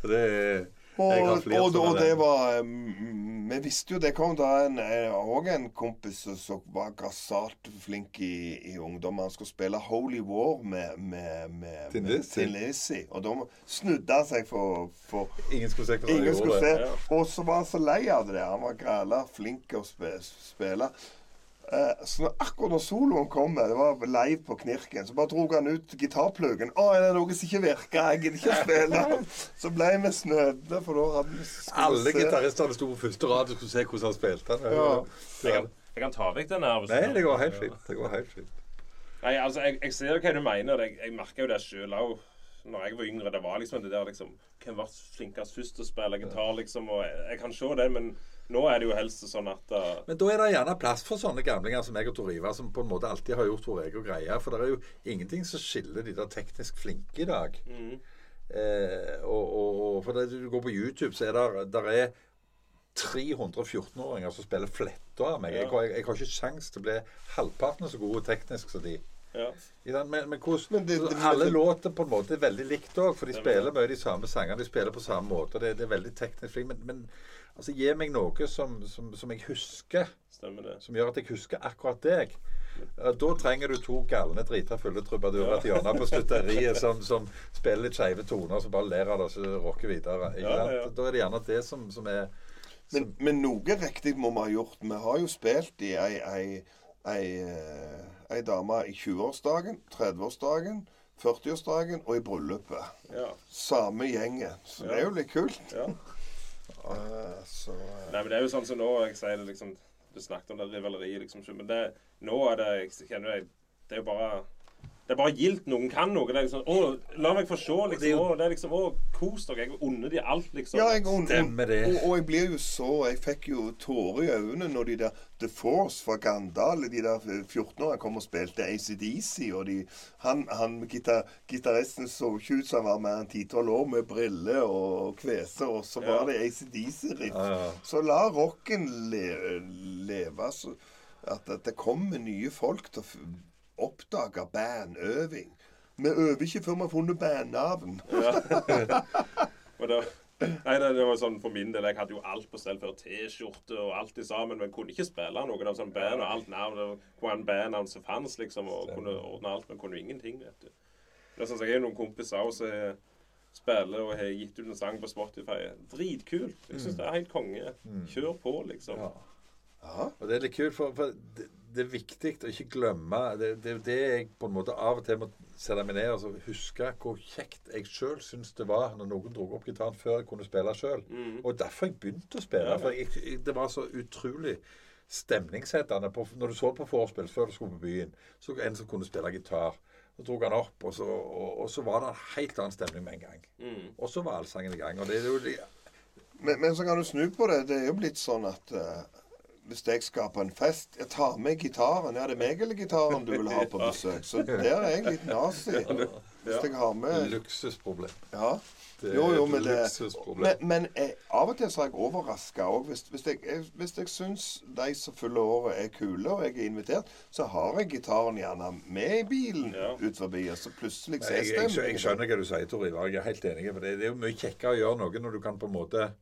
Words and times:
så 0.00 0.12
det 0.14 0.22
er 0.30 0.64
Og, 0.96 1.22
og, 1.48 1.76
og, 1.76 1.96
det 1.96 2.14
var 2.20 2.58
um, 2.60 3.48
Vi 3.48 3.58
visste 3.64 3.94
jo 3.94 4.00
det 4.00 4.10
kom 4.16 4.34
da 4.36 4.48
en, 4.66 4.76
òg 5.16 5.48
en 5.52 5.70
kompis 5.76 6.20
som 6.40 6.60
var 6.74 6.92
grassat 6.96 7.70
flink 7.80 8.20
i, 8.20 8.58
i 8.72 8.76
ungdom. 8.78 9.22
Han 9.24 9.32
skulle 9.32 9.48
spille 9.48 9.80
Holy 9.80 10.20
War 10.20 10.62
med, 10.64 10.98
med, 10.98 11.50
med, 11.50 11.96
med 12.02 12.52
Lizzy. 12.52 13.02
Og 13.10 13.24
da 13.24 13.34
snudde 13.66 14.20
han 14.20 14.28
seg 14.28 14.46
for, 14.48 14.90
for 15.08 15.32
Ingen 15.52 15.72
skulle 15.72 15.88
se 15.88 15.98
hva 16.02 16.12
han 16.12 16.28
gjorde 16.28 16.60
se. 16.60 16.76
Ja. 16.84 16.92
Og 17.16 17.26
så 17.28 17.44
var 17.48 17.62
han 17.62 17.68
så 17.72 17.82
lei 17.82 18.02
av 18.12 18.28
det. 18.28 18.40
Han 18.44 18.64
var 18.64 18.78
græla 18.80 19.24
flink 19.32 19.76
å 19.76 19.84
spe, 19.86 20.14
spille. 20.20 20.92
Eh, 21.72 22.04
så 22.04 22.26
akkurat 22.42 22.74
når 22.74 22.80
soloen 22.82 23.28
kommer, 23.32 23.68
det 23.70 23.76
var 23.78 24.00
live 24.02 24.42
på 24.44 24.56
Knirken, 24.60 25.06
så 25.06 25.14
bare 25.16 25.30
dro 25.30 25.44
han 25.54 25.70
ut 25.70 25.94
gitarpluggen. 25.96 26.72
'Å, 26.76 26.86
er 26.92 27.04
det 27.06 27.12
noe 27.16 27.36
som 27.38 27.46
ikke 27.48 27.62
virker? 27.64 28.08
Jeg 28.10 28.22
gidder 28.24 28.40
ikke 28.40 28.50
å 28.50 28.58
spille.' 28.64 29.20
Så 29.62 29.70
ble 29.72 29.92
vi 30.02 30.10
snødde, 30.16 30.80
for 30.84 30.98
da 30.98 31.06
hadde 31.18 31.36
vi 31.38 31.46
Alle 31.84 32.16
gitaristene 32.18 32.76
sto 32.76 32.90
på 32.90 32.98
første 33.04 33.30
rad 33.30 33.54
og 33.54 33.56
skulle 33.60 33.72
se 33.72 33.86
hvordan 33.86 34.10
han 34.10 34.18
spilte. 34.18 34.58
Ja. 34.66 34.90
Jeg 35.44 35.54
kan, 35.56 35.70
jeg 35.94 36.04
kan 36.04 36.18
ta 36.18 36.32
vekk 36.36 36.50
den 36.50 36.66
her. 36.66 36.90
Nei, 36.92 37.06
det 37.14 37.24
går 37.28 37.40
helt 37.46 37.56
fint. 37.62 37.80
Det 37.86 37.96
går 38.00 38.12
helt 38.18 38.34
fint. 38.34 38.60
Nei, 39.22 39.36
altså, 39.38 39.62
jeg, 39.62 39.78
jeg 39.86 39.94
ser 39.94 40.18
hva 40.18 40.34
du 40.34 40.42
mener. 40.42 40.82
Jeg, 40.82 40.98
jeg 40.98 41.14
merker 41.14 41.46
jo 41.46 41.50
det 41.54 41.62
sjøl 41.62 41.94
òg. 41.94 42.14
Når 42.68 42.84
jeg 42.86 42.98
var 42.98 43.08
yngre, 43.10 43.30
det 43.34 43.42
var 43.42 43.56
liksom 43.58 43.82
det 43.82 43.90
der 43.90 44.04
liksom 44.06 44.36
Hvem 44.62 44.76
var 44.78 44.90
flinkest 45.16 45.56
først 45.56 45.74
til 45.74 45.82
å 45.82 45.86
spille 45.88 46.18
gitar, 46.22 46.52
liksom? 46.54 46.90
Og 46.94 47.00
jeg, 47.02 47.16
jeg 47.32 47.40
kan 47.40 47.54
se 47.56 47.70
det, 47.80 47.88
men 47.90 48.12
nå 48.52 48.62
er 48.70 48.78
det 48.82 48.88
jo 48.90 48.94
helst 48.96 49.24
sånn 49.30 49.48
at 49.52 49.72
uh, 49.74 50.02
Men 50.06 50.18
da 50.20 50.28
er 50.34 50.42
det 50.42 50.50
gjerne 50.54 50.74
plass 50.82 51.02
for 51.08 51.20
sånne 51.20 51.42
gamlinger 51.46 51.82
som 51.86 51.96
meg 51.96 52.08
og 52.12 52.16
Tor 52.18 52.30
Ivar, 52.34 52.52
som 52.56 52.68
på 52.72 52.84
en 52.84 52.90
måte 52.92 53.08
alltid 53.10 53.36
har 53.40 53.48
gjort 53.48 53.66
vår 53.72 53.82
egen 53.88 54.04
greie. 54.06 54.38
For 54.44 54.54
det 54.54 54.60
er 54.66 54.74
jo 54.74 54.80
ingenting 55.14 55.44
som 55.48 55.62
skiller 55.62 56.04
de 56.06 56.14
der 56.20 56.28
teknisk 56.32 56.78
flinke 56.84 57.24
i 57.26 57.30
dag. 57.32 57.58
mm, 57.66 57.94
Eh, 58.52 59.22
og, 59.24 59.44
og, 59.56 59.76
og 59.96 60.00
for 60.04 60.12
det, 60.12 60.26
du 60.28 60.50
går 60.52 60.60
på 60.66 60.72
YouTube, 60.74 61.14
så 61.16 61.24
er 61.30 61.36
det 61.38 61.62
der 61.72 61.86
er 61.88 62.10
300 63.00 63.62
14-åringer 63.64 64.30
som 64.34 64.44
spiller 64.44 64.68
fletta 64.68 65.24
av 65.30 65.38
meg. 65.40 65.54
Jeg, 65.56 65.68
har- 65.70 65.86
jeg, 65.86 65.94
jeg 65.96 66.04
har 66.04 66.18
ikke 66.18 66.28
sjans 66.28 66.68
til 66.74 66.82
å 66.82 66.84
bli 66.84 66.96
halvparten 67.38 67.88
så 67.88 68.00
god 68.02 68.26
teknisk 68.28 68.68
som 68.74 68.82
de. 68.84 68.98
Ja. 69.34 69.50
Men, 70.04 70.28
men 70.30 70.38
hvordan 70.38 70.66
Men 70.70 70.86
det- 70.86 70.98
det- 71.10 71.16
Alle 71.24 71.44
det- 71.44 71.52
låter 71.52 71.90
på 71.90 72.02
en 72.02 72.08
måte 72.10 72.34
er 72.34 72.42
veldig 72.42 72.66
likt 72.68 72.98
òg, 72.98 73.14
for 73.16 73.26
de 73.26 73.32
spiller 73.32 73.72
mye 73.72 73.88
de 73.88 73.96
samme 73.96 74.26
sangene. 74.26 74.58
De 74.58 74.64
spiller 74.64 74.90
på 74.92 75.00
samme 75.00 75.28
måte. 75.28 75.58
Det, 75.60 75.76
det 75.78 75.84
er 75.86 75.96
veldig 75.96 76.14
teknisk 76.14 76.52
flink. 76.52 76.68
Men, 76.68 76.80
men 76.86 77.08
altså, 77.56 77.72
gi 77.72 77.94
meg 77.94 78.12
noe 78.12 78.46
som, 78.46 78.80
som, 78.88 79.12
som 79.16 79.30
jeg 79.30 79.42
husker, 79.48 80.06
Stemmer 80.30 80.62
det. 80.62 80.76
som 80.82 80.94
gjør 80.94 81.08
at 81.08 81.16
jeg 81.16 81.26
husker 81.30 81.58
akkurat 81.62 82.00
deg. 82.02 82.36
Da 82.96 83.12
trenger 83.36 83.68
du 83.68 83.76
to 83.76 83.98
galne, 84.08 84.42
drita 84.48 84.76
fulle 84.80 85.02
trubadurer 85.04 85.60
til 85.60 85.70
hjørnet 85.74 85.98
på 86.00 86.06
stutteriet 86.08 86.76
som, 86.80 87.02
som 87.04 87.26
spiller 87.52 87.82
litt 87.84 87.94
skeive 87.98 88.24
toner, 88.24 88.60
som 88.64 88.70
bare 88.72 88.88
ler 88.88 89.10
av 89.12 89.18
det 89.20 89.26
og 89.26 89.30
så 89.34 89.50
rocker 89.60 89.88
videre. 89.92 90.32
Ja, 90.40 90.54
ja, 90.56 90.72
ja. 90.80 90.86
Da 90.88 91.04
er 91.06 91.12
det 91.12 91.20
gjerne 91.20 91.42
det 91.46 91.58
som, 91.64 91.90
som 91.92 92.06
er 92.08 92.28
Men, 92.92 93.14
men 93.20 93.38
noe 93.42 93.76
riktig 93.80 94.16
må 94.16 94.30
vi 94.32 94.40
ha 94.40 94.48
gjort. 94.52 94.78
Vi 94.80 94.96
har 95.04 95.18
jo 95.20 95.28
spilt 95.30 95.80
i 95.84 95.92
ei, 95.96 96.16
ei, 96.20 96.64
ei, 97.08 97.22
eh, 97.44 98.02
ei 98.32 98.42
dame 98.46 98.82
i 98.88 98.94
20-årsdagen, 98.96 99.78
30-årsdagen, 99.94 100.82
40-årsdagen 101.22 102.02
og 102.06 102.16
i 102.16 102.24
bryllupet. 102.24 103.06
Ja. 103.12 103.28
Samme 103.48 104.08
gjengen. 104.10 104.58
Så 104.64 104.88
det 104.88 104.98
er 104.98 105.06
jo 105.06 105.14
litt 105.16 105.32
kult. 105.32 105.60
ja. 105.74 105.88
uh, 106.82 107.42
så 107.58 107.76
uh. 107.76 108.08
Nei, 108.12 108.20
men 108.22 108.30
det 108.30 108.38
er 108.38 108.46
jo 108.46 108.52
sånn 108.54 108.68
som 108.68 108.80
nå 108.80 108.90
jeg 109.06 109.18
sier 109.18 109.38
det 109.40 109.48
liksom 109.50 109.76
Du 110.12 110.20
snakket 110.20 110.50
om 110.52 110.58
det 110.60 110.66
rivaleriet, 110.68 111.22
liksom. 111.22 111.44
Men 111.56 111.68
det, 111.70 111.82
nå 112.20 112.36
er 112.50 112.58
det 112.60 112.72
jeg 112.82 113.08
kjenner 113.08 113.38
jeg, 113.38 113.46
Det 113.88 113.96
er 113.96 114.02
jo 114.02 114.08
bare 114.10 114.42
Det 115.02 115.16
er 115.16 115.18
bare 115.18 115.32
gildt. 115.34 115.64
Noen 115.66 115.88
kan 115.90 116.12
noe. 116.14 116.28
Det 116.30 116.36
er 116.38 116.44
liksom, 116.46 116.62
å, 116.70 117.16
la 117.20 117.32
meg 117.34 117.48
få 117.50 117.56
se, 117.58 117.74
liksom. 117.90 118.00
Det 118.04 118.10
er 118.12 118.20
Å, 118.22 118.36
det 118.38 118.44
er 118.46 118.52
liksom, 118.54 118.72
å, 118.72 118.82
kos 119.16 119.48
dere. 119.48 119.64
Jeg 119.66 119.80
unner 119.82 120.12
de 120.12 120.20
alt, 120.22 120.46
liksom. 120.54 120.78
Ja, 120.78 120.86
jeg, 120.94 121.02
og, 121.10 121.26
Stemmer 121.26 121.66
det. 121.72 121.80
Og, 121.88 121.96
og 122.06 122.14
jeg 122.20 122.26
blir 122.28 122.54
jo 122.54 122.60
så 122.62 122.90
Jeg 123.10 123.18
fikk 123.24 123.48
jo 123.50 123.64
tårer 123.82 124.22
i 124.28 124.30
øynene 124.36 124.70
når 124.72 124.88
de 124.92 124.96
der 125.02 125.18
The 125.42 125.50
Force 125.50 126.04
fra 126.06 126.16
Gandal, 126.22 126.86
de 126.86 127.02
der 127.02 127.18
14-åra, 127.26 127.98
kom 127.98 128.20
og 128.20 128.22
spilte 128.22 128.62
ACDC, 128.62 129.50
og 129.58 129.66
de 129.66 129.80
Han, 130.22 130.46
han 130.54 130.78
gitar, 130.86 131.26
gitaristen 131.50 132.06
så 132.08 132.30
ikke 132.38 132.60
ut 132.62 132.70
som 132.70 132.86
han 132.86 132.92
var 132.92 133.02
mer 133.02 133.20
enn 133.24 133.30
10-12 133.32 133.74
år, 133.74 133.86
med 133.96 134.06
briller 134.06 134.62
og 134.62 135.16
kvese, 135.18 135.66
og 135.66 135.82
så 135.88 136.04
var 136.06 136.22
Ja. 136.22 136.26
det 136.30 136.38
ACDC-riff. 136.46 137.34
Ja, 137.34 137.48
ja. 137.58 137.70
Så 137.82 138.00
la 138.06 138.22
rocken 138.30 138.86
le, 139.10 139.26
leve. 140.06 140.52
Så 140.54 140.76
at, 141.26 141.42
at 141.50 141.64
det 141.66 141.74
kommer 141.78 142.22
nye 142.22 142.50
folk 142.54 142.86
til 142.94 143.02
å 143.02 143.26
oppdage 143.78 144.46
bandøving. 144.52 145.52
Vi 146.02 146.08
øver 146.08 146.42
ikke 146.42 146.62
før 146.64 146.74
vi 146.74 146.86
har 146.86 146.92
funnet 146.92 147.18
bandnavn. 147.18 148.00
Nei, 150.42 150.74
det, 150.80 150.88
det 150.96 151.04
var 151.06 151.18
sånn 151.20 151.38
for 151.42 151.54
min 151.54 151.70
del. 151.74 151.86
Jeg 151.86 151.98
hadde 151.98 152.14
jo 152.16 152.22
alt 152.26 152.48
på 152.50 152.58
stell 152.58 152.78
før. 152.82 152.94
T-skjorte 152.98 153.76
og 153.78 153.92
alt 153.98 154.18
i 154.18 154.24
sammen. 154.26 154.58
Men 154.58 154.72
kunne 154.74 154.94
ikke 154.94 155.06
spille 155.06 155.44
noen 155.46 155.70
av 155.70 155.78
sånne 155.78 155.94
band 155.94 156.22
og 156.22 156.28
alt 156.28 156.50
navn. 156.50 156.96
Var 157.22 157.36
en 157.36 157.46
bandnavn 157.46 157.90
som 157.90 158.04
fantes, 158.06 158.38
liksom. 158.40 158.70
Og 158.72 158.90
kunne 158.96 159.14
ordne 159.20 159.54
alt, 159.54 159.68
men 159.70 159.80
kunne 159.80 160.00
ingenting, 160.00 160.40
vet 160.42 160.66
du. 160.66 160.70
Det 161.36 161.44
er 161.44 161.48
sånn, 161.50 161.60
så 161.60 161.68
jeg 161.68 161.78
har 161.78 161.84
noen 161.84 161.96
kompiser 161.96 162.42
også 162.42 162.68
som 162.68 163.00
spiller 163.52 164.00
og 164.00 164.14
har 164.16 164.30
gitt 164.32 164.56
ut 164.58 164.66
en 164.66 164.78
sang 164.78 164.98
på 165.00 165.10
Spotify. 165.10 165.58
Dritkult. 165.92 166.70
Jeg 166.70 166.80
syns 166.80 166.96
det 166.98 167.06
er 167.06 167.18
helt 167.18 167.32
konge. 167.32 167.74
Kjør 168.10 168.32
på, 168.42 168.54
liksom. 168.70 169.00
Ja. 169.02 169.12
Ja. 169.82 170.08
Og 170.08 170.28
det 170.30 170.36
er 170.36 170.46
litt 170.46 170.56
kult, 170.56 170.74
for, 170.76 170.94
for 170.96 171.12
det, 171.72 171.76
det 171.76 171.82
er 171.84 171.90
viktig 171.92 172.32
å 172.44 172.50
ikke 172.52 172.68
glemme 172.76 173.20
Det 173.40 173.50
det 173.62 173.70
er 173.70 173.76
jo 173.76 173.82
det 173.86 173.98
jeg 174.00 174.28
på 174.38 174.48
en 174.48 174.54
måte 174.56 174.74
av 174.74 175.00
og 175.00 175.06
til 175.06 175.20
må 175.22 175.28
sette 175.56 175.84
meg 175.86 175.96
ned 175.96 176.10
og 176.10 176.14
altså, 176.16 176.32
huske 176.46 176.92
hvor 177.02 177.18
kjekt 177.22 177.72
jeg 177.72 177.88
sjøl 177.88 178.20
syns 178.24 178.52
det 178.58 178.66
var 178.68 178.96
når 178.98 179.10
noen 179.10 179.34
dro 179.36 179.48
opp 179.56 179.66
gitaren 179.68 179.98
før 179.98 180.20
jeg 180.20 180.28
kunne 180.30 180.46
spille 180.46 180.74
sjøl. 180.76 181.04
Og 181.42 181.58
derfor 181.58 181.88
jeg 181.88 181.98
begynte 182.02 182.40
å 182.40 182.44
spille. 182.44 182.74
Ja. 182.74 182.80
For 182.82 182.96
jeg, 182.96 183.10
jeg, 183.18 183.40
det 183.46 183.54
var 183.56 183.70
så 183.72 183.86
utrolig 183.86 184.56
stemningssettende. 185.12 186.10
På, 186.12 186.26
når 186.40 186.52
du 186.52 186.58
så 186.58 186.72
på 186.76 186.88
vorspiel 186.88 187.28
før 187.28 187.50
du 187.50 187.56
skulle 187.56 187.76
på 187.76 187.84
byen, 187.86 188.14
så 188.40 188.56
en 188.56 188.78
som 188.78 188.88
kunne 188.90 189.08
spille 189.08 189.32
gitar. 189.34 189.78
Så 190.16 190.26
dro 190.28 190.36
han 190.42 190.52
opp, 190.52 190.84
og 190.84 190.92
så, 190.94 191.06
og, 191.08 191.60
og 191.64 191.70
så 191.72 191.84
var 191.86 192.02
det 192.02 192.10
en 192.12 192.24
helt 192.34 192.58
annen 192.60 192.74
stemning 192.74 193.04
med 193.04 193.14
en 193.16 193.22
gang. 193.26 193.46
Mm. 193.62 193.86
Og 193.96 194.10
så 194.12 194.24
var 194.24 194.40
allsangen 194.40 194.74
i 194.74 194.80
gang. 194.80 195.00
Og 195.00 195.08
det 195.08 195.20
er 195.20 195.28
jo 195.28 195.38
Det, 195.38 195.56
Men, 196.42 196.60
men 196.60 196.76
så 196.76 196.84
kan 196.84 196.98
du 196.98 197.04
snu 197.04 197.30
på 197.30 197.46
det. 197.46 197.68
Det 197.68 197.76
er 197.78 197.86
jo 197.86 197.96
blitt 197.96 198.18
sånn 198.18 198.44
at 198.48 198.72
eh, 198.76 199.21
hvis 199.72 199.86
jeg 199.88 200.04
skal 200.04 200.28
på 200.34 200.44
en 200.44 200.52
fest 200.52 200.98
Jeg 201.00 201.08
tar 201.12 201.38
med 201.40 201.56
gitaren. 201.60 202.16
Ja, 202.16 202.26
det 202.28 202.36
er 202.36 202.42
meg 202.44 202.60
eller 202.62 202.76
gitaren 202.78 203.24
du 203.26 203.32
vil 203.34 203.48
ha 203.50 203.64
på 203.70 203.80
besøk. 203.80 204.24
Så 204.28 204.44
der 204.46 204.60
er 204.60 204.88
jeg 204.92 205.04
litt 205.08 205.26
nazi. 205.26 205.74
Hvis 206.42 206.58
jeg 206.62 206.74
har 206.74 206.92
med 206.98 207.28
luksusproblem. 207.32 208.10
Ja. 208.32 208.56
Jo, 209.02 209.32
jo, 209.34 209.46
men 209.50 209.64
det. 209.64 209.90
Men, 210.36 210.68
men 210.68 210.86
jeg, 210.96 211.14
av 211.34 211.50
og 211.50 211.56
til 211.58 211.70
så 211.74 211.82
er 211.82 211.88
jeg 211.88 211.98
overraska 212.06 212.66
òg. 212.70 212.84
Hvis, 212.90 213.02
hvis 213.10 213.24
jeg, 213.26 213.40
jeg, 213.46 213.64
hvis 213.74 213.96
jeg 213.98 214.10
syns 214.10 214.46
de 214.76 214.88
som 214.94 215.16
fyller 215.18 215.40
året 215.42 215.80
er 215.84 215.88
kule, 215.96 216.30
og 216.30 216.44
jeg 216.46 216.54
er 216.56 216.68
invitert, 216.70 217.10
så 217.30 217.48
har 217.50 217.80
jeg 217.80 217.90
gitaren 217.96 218.38
gjerne 218.38 218.70
med 218.86 219.16
i 219.18 219.24
bilen 219.30 219.74
Ja. 219.74 219.94
ut 219.98 220.18
forbi, 220.18 220.44
og 220.48 220.58
så 220.58 220.70
plutselig 220.78 221.24
så 221.24 221.34
Jeg, 221.34 221.48
er 221.56 221.62
jeg, 221.62 221.76
jeg, 221.92 222.00
skjønner 222.00 222.30
hva 222.30 222.38
du 222.38 222.44
sier, 222.46 222.66
Tor 222.70 222.86
Ivar. 222.86 223.10
Jeg 223.10 223.22
er 223.22 223.30
helt 223.30 223.44
enig. 223.44 223.72
For 223.72 223.80
det, 223.86 223.96
det 223.98 224.06
er 224.06 224.14
jo 224.14 224.20
mye 224.22 224.38
kjekkere 224.38 224.76
å 224.76 224.80
gjøre 224.82 225.00
noe 225.02 225.24
når 225.26 225.38
du 225.38 225.40
kan 225.48 225.58
på 225.58 225.70
en 225.70 225.74
måte 225.80 226.12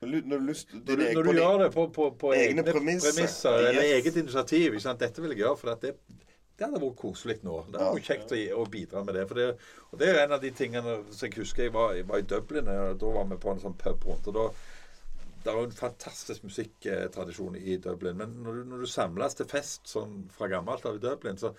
Når 0.00 0.08
du, 0.12 0.28
når 0.30 0.38
du, 0.38 0.44
lyst, 0.46 0.72
Når 0.74 0.96
du, 0.96 1.04
når 1.14 1.22
du 1.22 1.32
gjør 1.32 1.58
det 1.64 1.72
på, 1.74 1.86
på, 1.90 2.04
på 2.20 2.32
Egne 2.32 2.62
egne, 2.62 2.64
premisser. 2.72 3.12
premisser, 3.16 3.58
eller 3.72 3.82
eget 3.82 4.16
initiativ 4.16 4.72
ikke 4.76 4.84
sant? 4.84 5.00
Dette 5.02 5.22
vil 5.24 5.32
jeg 5.34 5.40
gjøre, 5.42 5.56
for 5.58 5.72
at 5.72 5.80
det, 5.82 5.94
det 6.58 6.66
hadde 6.68 6.80
vært 6.84 6.96
koselig 7.00 7.38
nå. 7.42 7.56
Det 7.66 7.80
hadde 7.80 7.88
Ja. 7.88 7.94
vært 7.96 8.10
kjekt 8.12 8.34
å, 8.36 8.38
å 8.62 8.66
bidra 8.70 9.02
med 9.04 9.14
det. 9.18 9.24
For 9.28 9.34
det. 9.40 9.48
Og 9.90 9.98
det 9.98 10.08
er 10.12 10.20
en 10.24 10.32
av 10.38 10.40
de 10.44 10.50
tingene 10.54 10.94
som 11.10 11.26
jeg 11.26 11.34
husker 11.42 11.66
jeg 11.66 11.72
var, 11.74 11.94
jeg 11.98 12.06
var 12.06 12.18
i 12.22 12.28
Dublin. 12.30 12.68
og 12.68 12.98
Da 13.02 13.10
var 13.16 13.24
vi 13.32 13.36
på 13.42 13.50
en 13.56 13.60
sånn 13.64 13.76
pub 13.78 14.06
rundt. 14.06 14.28
og 14.30 14.34
da 14.38 14.48
det 15.38 15.52
er 15.52 15.58
jo 15.60 15.66
en 15.68 15.76
fantastisk 15.78 16.42
musikktradisjon 16.44 17.56
i 17.56 17.76
Dublin. 17.82 18.16
Men 18.18 18.32
når 18.42 18.54
du, 18.58 18.64
når 18.72 18.80
du 18.84 18.86
samles 18.90 19.34
til 19.38 19.46
fest 19.48 19.86
sånn 19.88 20.24
fra 20.34 20.48
gammelt 20.50 20.84
av 20.86 20.96
i 20.98 21.02
Dublin, 21.02 21.38
så, 21.38 21.52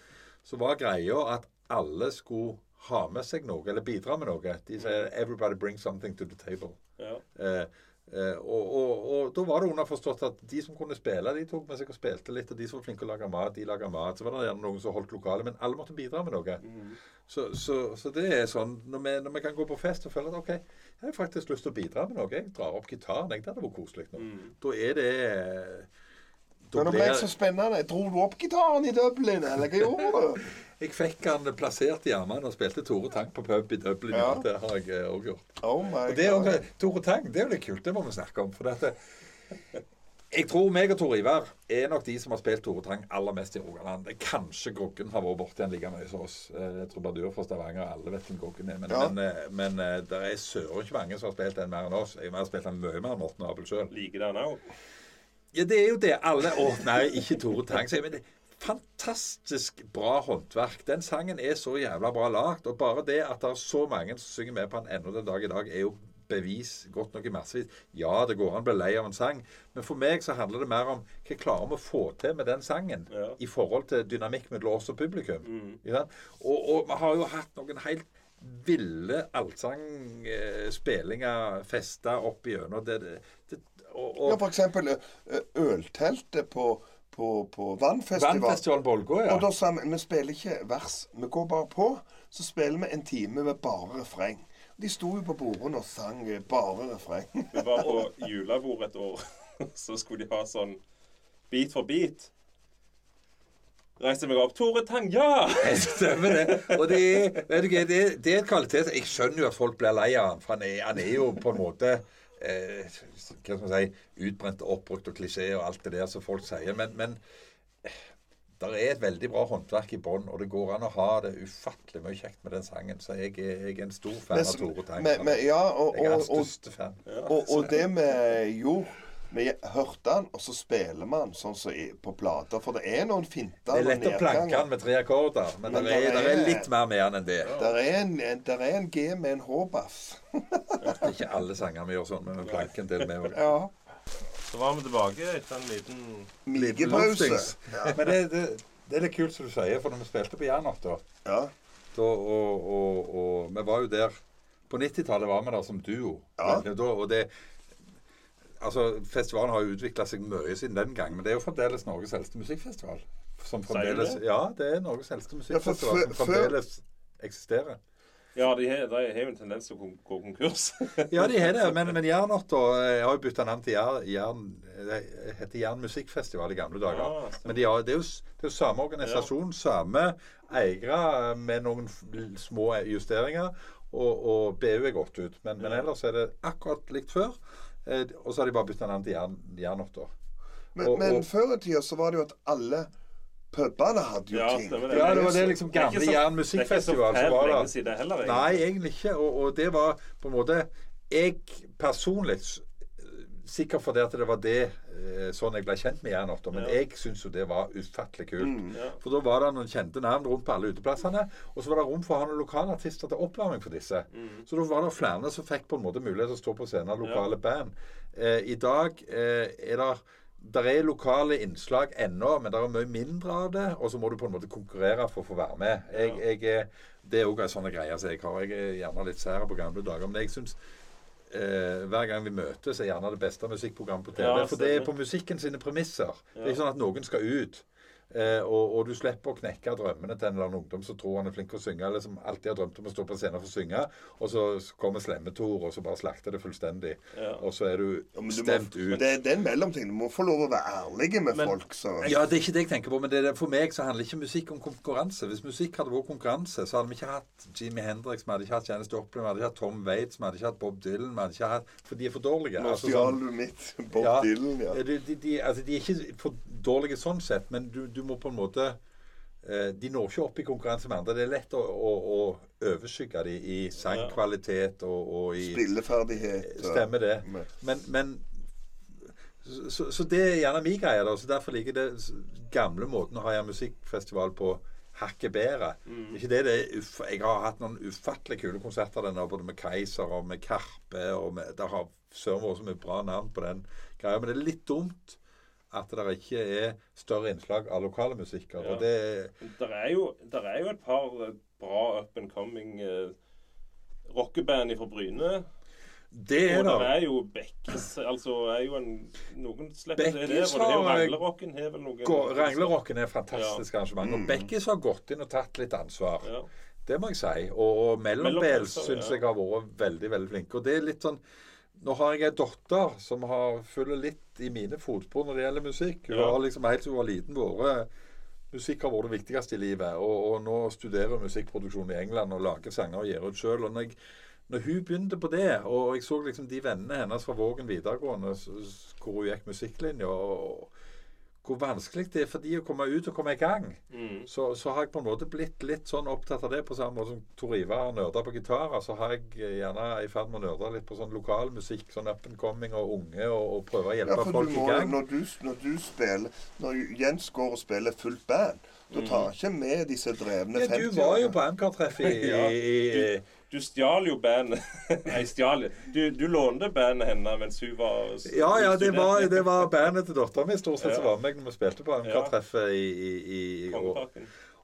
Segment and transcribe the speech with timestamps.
[0.44, 2.58] så var greia at alle skulle
[2.90, 4.56] ha med seg noe, eller bidra med noe.
[4.68, 6.76] De sier 'everybody bring something to the table'.
[7.00, 7.16] Ja.
[7.40, 7.66] Eh,
[8.14, 11.70] eh, og, og, og da var det underforstått at de som kunne spille, de tok
[11.70, 12.52] med seg og spilte litt.
[12.52, 14.18] Og de som var flinke å lage mat, de laga mat.
[14.20, 15.46] Så var det gjerne noen som holdt lokale.
[15.48, 16.60] Men alle måtte bidra med noe.
[17.30, 20.14] Så, så, så det er sånn når vi, når vi kan gå på fest og
[20.16, 22.30] føle at OK, jeg har faktisk lyst til å bidra med noe.
[22.34, 23.30] Jeg drar opp gitaren.
[23.36, 24.24] Jeg, det hadde vært koselig nå.
[24.66, 25.10] Da er det
[26.74, 27.84] Men nå ble det så spennende.
[27.90, 30.42] Dro du opp gitaren i Dublin, eller hva gjorde du?
[30.80, 34.16] Jeg fikk han plassert i armene og spilte Tore Tang på pub i Dublin.
[34.16, 34.30] Ja.
[34.40, 35.58] Det har jeg òg gjort.
[35.68, 36.46] Oh my Og det God.
[36.48, 37.82] også, Tore Tang, det er jo litt kult.
[37.84, 38.54] Det må vi snakke om.
[38.56, 38.94] For dette,
[40.30, 43.36] jeg tror meg og Tor Ivar er nok de som har spilt Tore Tang aller
[43.36, 44.06] mest i Rogaland.
[44.08, 46.38] Det er Kanskje Groggen har vært borti han like mye som oss.
[46.54, 48.78] Eh, Jeg tror Badur fra Stavanger, alle vet hvem Groggen er.
[48.86, 49.02] Men, Ja.
[49.10, 51.98] men, eh, men eh, det er søren ikke mange som har spilt den mer enn
[52.00, 52.16] oss.
[52.22, 53.90] Jeg har spilt den mye mer enn Morten Abel sjøl.
[53.92, 54.60] Liker det han òg.
[55.56, 56.20] Ja, det er jo det.
[56.24, 57.88] Alle Å, nei, ikke Tore Tang.
[57.90, 58.24] jeg, Men det
[58.60, 60.82] fantastisk bra håndverk.
[60.88, 62.68] Den sangen er så jævla bra lagd.
[62.68, 65.26] Og bare det at det er så mange som synger med på den ennå den
[65.26, 65.94] dag i dag, er jo
[66.30, 67.68] bevis godt nok i massevis.
[67.98, 69.40] Ja, det går an å bli lei av en sang,
[69.74, 72.46] men for meg så handler det mer om hva klarer vi å få til med
[72.46, 73.32] den sangen Ja.
[73.42, 75.42] i forhold til dynamikk mellom oss og publikum.
[75.48, 75.80] Mm.
[75.90, 76.04] Ja,
[76.42, 78.06] Og, vi har jo hatt noen helt
[78.66, 82.86] ville allsangspillinger festa opp igjennom.
[82.86, 83.20] Det,
[83.92, 84.92] og, og, Ja, for eksempel
[85.56, 86.68] ølteltet på,
[87.16, 88.40] på, på Vannfestival.
[88.40, 89.36] Vannfestival Bolgå, ja.
[89.36, 91.02] Og da sa vi vi spiller ikke vers.
[91.14, 91.90] Vi går bare på.
[92.30, 94.46] Så spiller vi en time med bare refreng.
[94.82, 97.28] De sto jo på bordene og sang eh, bare refreng.
[97.54, 99.24] Vi var på julebord et år,
[99.86, 100.78] så skulle de ha sånn
[101.52, 102.30] bit for bit.
[104.00, 104.54] Reiste meg opp.
[104.56, 105.50] Tore Tang, ja!
[105.84, 106.60] Stemmer det.
[106.78, 109.76] Og det er, vet du, det, det er et kvalitet Jeg skjønner jo at folk
[109.82, 111.98] blir lei av han, for han er, han er jo på en måte
[112.42, 116.22] eh, Hva skal man si Utbrent og oppbrukt og klisjé og alt det der som
[116.26, 116.76] folk sier.
[116.78, 117.18] Men, men
[118.60, 121.36] det er et veldig bra håndverk i bånn, og det går an å ha det
[121.40, 123.00] ufattelig mye kjekt med den sangen.
[123.00, 125.04] Så jeg, jeg er en stor fan av Tore Tang.
[125.06, 126.98] Men- men- ja, og, jeg er hans største fan.
[127.30, 128.10] og, og det vi
[128.60, 128.88] gjorde
[129.32, 129.44] Vi
[129.76, 132.62] hørte den, og så spiller man sånn som på plater.
[132.66, 135.76] For det er noen finter Det er lett å planke den med tre akkorder, men,
[135.76, 137.44] Men det, er, er er- litt mer med han enn det.
[137.62, 140.00] Der er en, en- der er en G med en H-bass.
[140.34, 143.38] Det er ikke alle sanger vi gjør sånn, men vi planker en del med òg.
[143.38, 143.70] Ja.
[144.50, 146.02] Så var vi tilbake etter en liten
[146.50, 147.30] Migepause.
[147.98, 148.44] Men det, det,
[148.90, 150.98] det er litt kult som du sier, for når vi spilte på Janot da,
[151.30, 151.44] Ja.
[152.00, 154.18] da og, og, og vi var jo der
[154.70, 156.16] På 90-tallet var vi der som duo.
[156.38, 156.60] Ja.
[156.66, 157.24] Men og det
[158.60, 161.86] Altså, Festivalen har jo utvikla seg mye siden den gang, men det er jo fremdeles
[161.88, 163.00] Norges eldste musikkfestival.
[163.44, 164.26] som Sier du fremdeles det?
[164.28, 166.74] Ja, det er Norges eldste musikkfestival ja, som fremdeles
[167.24, 167.80] eksisterer.
[168.38, 170.70] Ja, de har, jo en tendens til å gå konkurs.
[171.16, 174.44] Ja, de har det, men, men Jernotta Jeg har jo bytta navn til Jern, Jern
[174.86, 175.00] Det
[175.40, 177.02] heter Jern musikkfestival i gamle dager.
[177.02, 178.06] Ja, men de har, det, er jo,
[178.38, 180.06] det er jo samme organisasjon, samme
[180.56, 181.90] eiere med noen
[182.40, 183.50] små justeringer.
[183.90, 185.40] Og, og BU er gått ut.
[185.44, 187.34] Men, men ellers er det akkurat likt før.
[187.90, 189.38] Eh, og så har de bare bytta navn til Jern.
[190.76, 192.86] Men, Og- men før i tida så var det jo at alle
[193.52, 194.70] pubene hadde jo Ja, ting.
[194.70, 194.98] stemmer det.
[195.00, 197.32] Ja, det var det liksom Det gamle så- Jern Det er ikke så som fælt
[197.32, 197.66] var lenge der.
[197.66, 198.28] siden heller, egentlig.
[198.28, 199.16] Nei, egentlig ikke.
[199.18, 200.68] Og, og det var på en måte
[201.12, 201.36] Jeg
[201.80, 202.38] personlig
[203.50, 206.52] Sikkert fordi at det var det eh, sånn jeg ble kjent med Jernåtta.
[206.54, 206.76] Men Ja.
[206.80, 208.46] jeg syns jo det var ufattelig kult.
[208.60, 208.76] Mm.
[208.78, 208.90] Ja.
[209.02, 211.24] For da var det noen kjente navn rundt på alle uteplassene.
[211.56, 214.04] Og så var det rom for å ha noen lokale artister til oppvarming for disse.
[214.14, 214.46] Mm.
[214.46, 216.70] Så da var det flere som fikk på en måte mulighet til å stå på
[216.70, 217.74] scenen av lokale band.
[218.16, 219.92] Eh, I dag eh, er det
[220.40, 223.66] der er lokale innslag ennå, men det er mye mindre av det.
[223.84, 225.82] Og så må du på en måte konkurrere for å få være med.
[225.92, 226.68] Jeg, jeg,
[227.12, 228.38] det er òg en sånn greie som jeg har.
[228.46, 230.08] Jeg er gjerne litt sær på gamle dager.
[230.08, 230.56] Men jeg syns
[231.34, 234.28] eh, hver gang vi møtes, er gjerne det beste musikkprogrammet på TV.
[234.28, 236.14] Ja, for det er på musikken sine premisser.
[236.34, 237.64] Det er ikke sånn at noen skal ut.
[238.16, 241.20] Eh, og, og du slipper å knekke drømmene til en eller annen ungdom som tror
[241.20, 243.18] han er flink til å synge, eller som alltid har drømt om å stå på
[243.22, 243.82] scenen for å synge,
[244.18, 244.46] og så
[244.82, 246.96] kommer Slemmetor og så bare slakter det fullstendig.
[247.20, 247.36] Ja.
[247.46, 249.00] Og så er du Ja, du stemt må, ut.
[249.04, 249.86] det, det er en mellomting.
[249.92, 251.76] Du må få lov å være ærlig med Men- folk.
[251.78, 251.94] Så.
[252.10, 254.04] Ja, det er ikke det jeg tenker på, men det er, for meg så handler
[254.10, 255.30] ikke musikk om konkurranse.
[255.30, 258.58] Hvis musikk hadde vært konkurranse, så hadde vi ikke hatt Jimmy Hendrix, vi hadde ikke
[258.58, 261.14] hatt Janis Joplin, vi hadde ikke hatt Tom Waits, vi hadde ikke hatt Bob Dylan,
[261.14, 262.66] vi hadde ikke hatt For de er for dårlige.
[262.66, 263.70] Nå Altså, stjal sånn- du mitt.
[263.94, 264.74] Bob Ja, Dylan, ja.
[264.82, 266.34] De, de, de, altså, de er ikke for
[266.66, 268.66] dårlige sånn sett, men du, du må på en måte
[269.44, 271.16] eh, De når ikke opp i konkurranse med andre.
[271.18, 272.20] Det er lett å, å, å
[272.74, 276.50] overskygge dem i sangkvalitet og, og i Spilleferdighet.
[276.66, 277.16] Stemmer det.
[277.64, 278.16] Men- Men,
[279.70, 281.04] så, så det er gjerne min greie.
[281.08, 284.52] da, så Derfor liker jeg det gamle måten å ha musikkfestival på
[285.00, 285.72] hakket bedre.
[285.88, 286.10] Mm.
[286.18, 286.84] Ikke det det er
[287.14, 291.06] Jeg har hatt noen ufattelig kule konserter denne, både med Keiser og med Karpe.
[291.16, 293.66] og med, Det har søren vært så mye bra navn på den
[294.02, 294.20] greia.
[294.20, 295.16] Men det er litt dumt
[295.74, 298.64] at det ikke er større innslag av lokale musikker.
[298.64, 298.74] Ja.
[298.74, 302.82] Og det Der er jo, der er jo et par eh, bra up and coming
[302.82, 303.12] uh,
[304.16, 305.44] rockeband fra Bryne.
[306.10, 306.88] Det er og det.
[306.88, 308.88] er jo Bekkes Altså er jo en
[309.38, 310.24] Noen slipper det der.
[310.24, 312.02] Og det er jo har- Ranglerocken har vel noen
[312.40, 314.10] Ranglerocken er fantastisk arrangement.
[314.10, 314.24] Mm.
[314.24, 316.26] Og Bekkis har gått inn og tatt litt ansvar.
[316.26, 316.42] Ja.
[316.88, 317.50] Det må jeg si.
[317.52, 318.88] Og, og Mellombels ja.
[318.88, 320.58] syns jeg har vært veldig veldig flinke.
[320.58, 321.20] Og det er litt sånn
[321.86, 325.68] Nå har jeg ei datter som har følger litt i mine fotspor når det gjelder
[325.70, 326.08] musikk.
[326.10, 326.32] Hun Ja.
[326.32, 327.90] har liksom helt siden hun var liten vært
[328.52, 329.94] Musikk har vært det viktigste i livet.
[330.02, 333.68] Og, og nå studerer hun musikkproduksjon i England og lager sanger og gir ut sjøl.
[333.70, 333.98] Når, jeg,
[334.50, 338.34] når hun begynte på det, og jeg så liksom de vennene hennes fra Vågen videregående
[338.34, 340.72] hvor hun gikk musikklinja, og
[341.50, 344.22] hvor vanskelig det er for de å komme ut og komme i gang Mm.
[344.30, 346.96] så, så har jeg på en måte blitt litt sånn opptatt av det, på samme
[347.02, 348.80] måte som Tor Ivar har nerda på gitarer.
[348.86, 349.24] Så har jeg
[349.58, 352.72] gjerne i ferd med å nerde litt på sånn lokal musikk, sånn up and coming
[352.78, 354.92] og unge, og, og prøve å Ja, hjelpe for folk du i gang.
[354.94, 355.18] når, du,
[355.50, 360.14] når du spiller Når Jens går og spiller fullt band, da tar ikke med disse
[360.18, 362.62] drevne Ja, du var jo på Amcar-treff i, Ja, i,
[363.18, 363.20] i
[363.52, 364.62] Du stjal jo bandet
[365.10, 369.42] Nei, stjal du, du lånte bandet hennes mens hun var Ja, ja, det var, det
[369.48, 371.98] var bandet til dattera mi stort sett som var med meg når vi spilte på
[372.04, 373.42] MK-treffet i, i, i,
[373.72, 374.06] i år.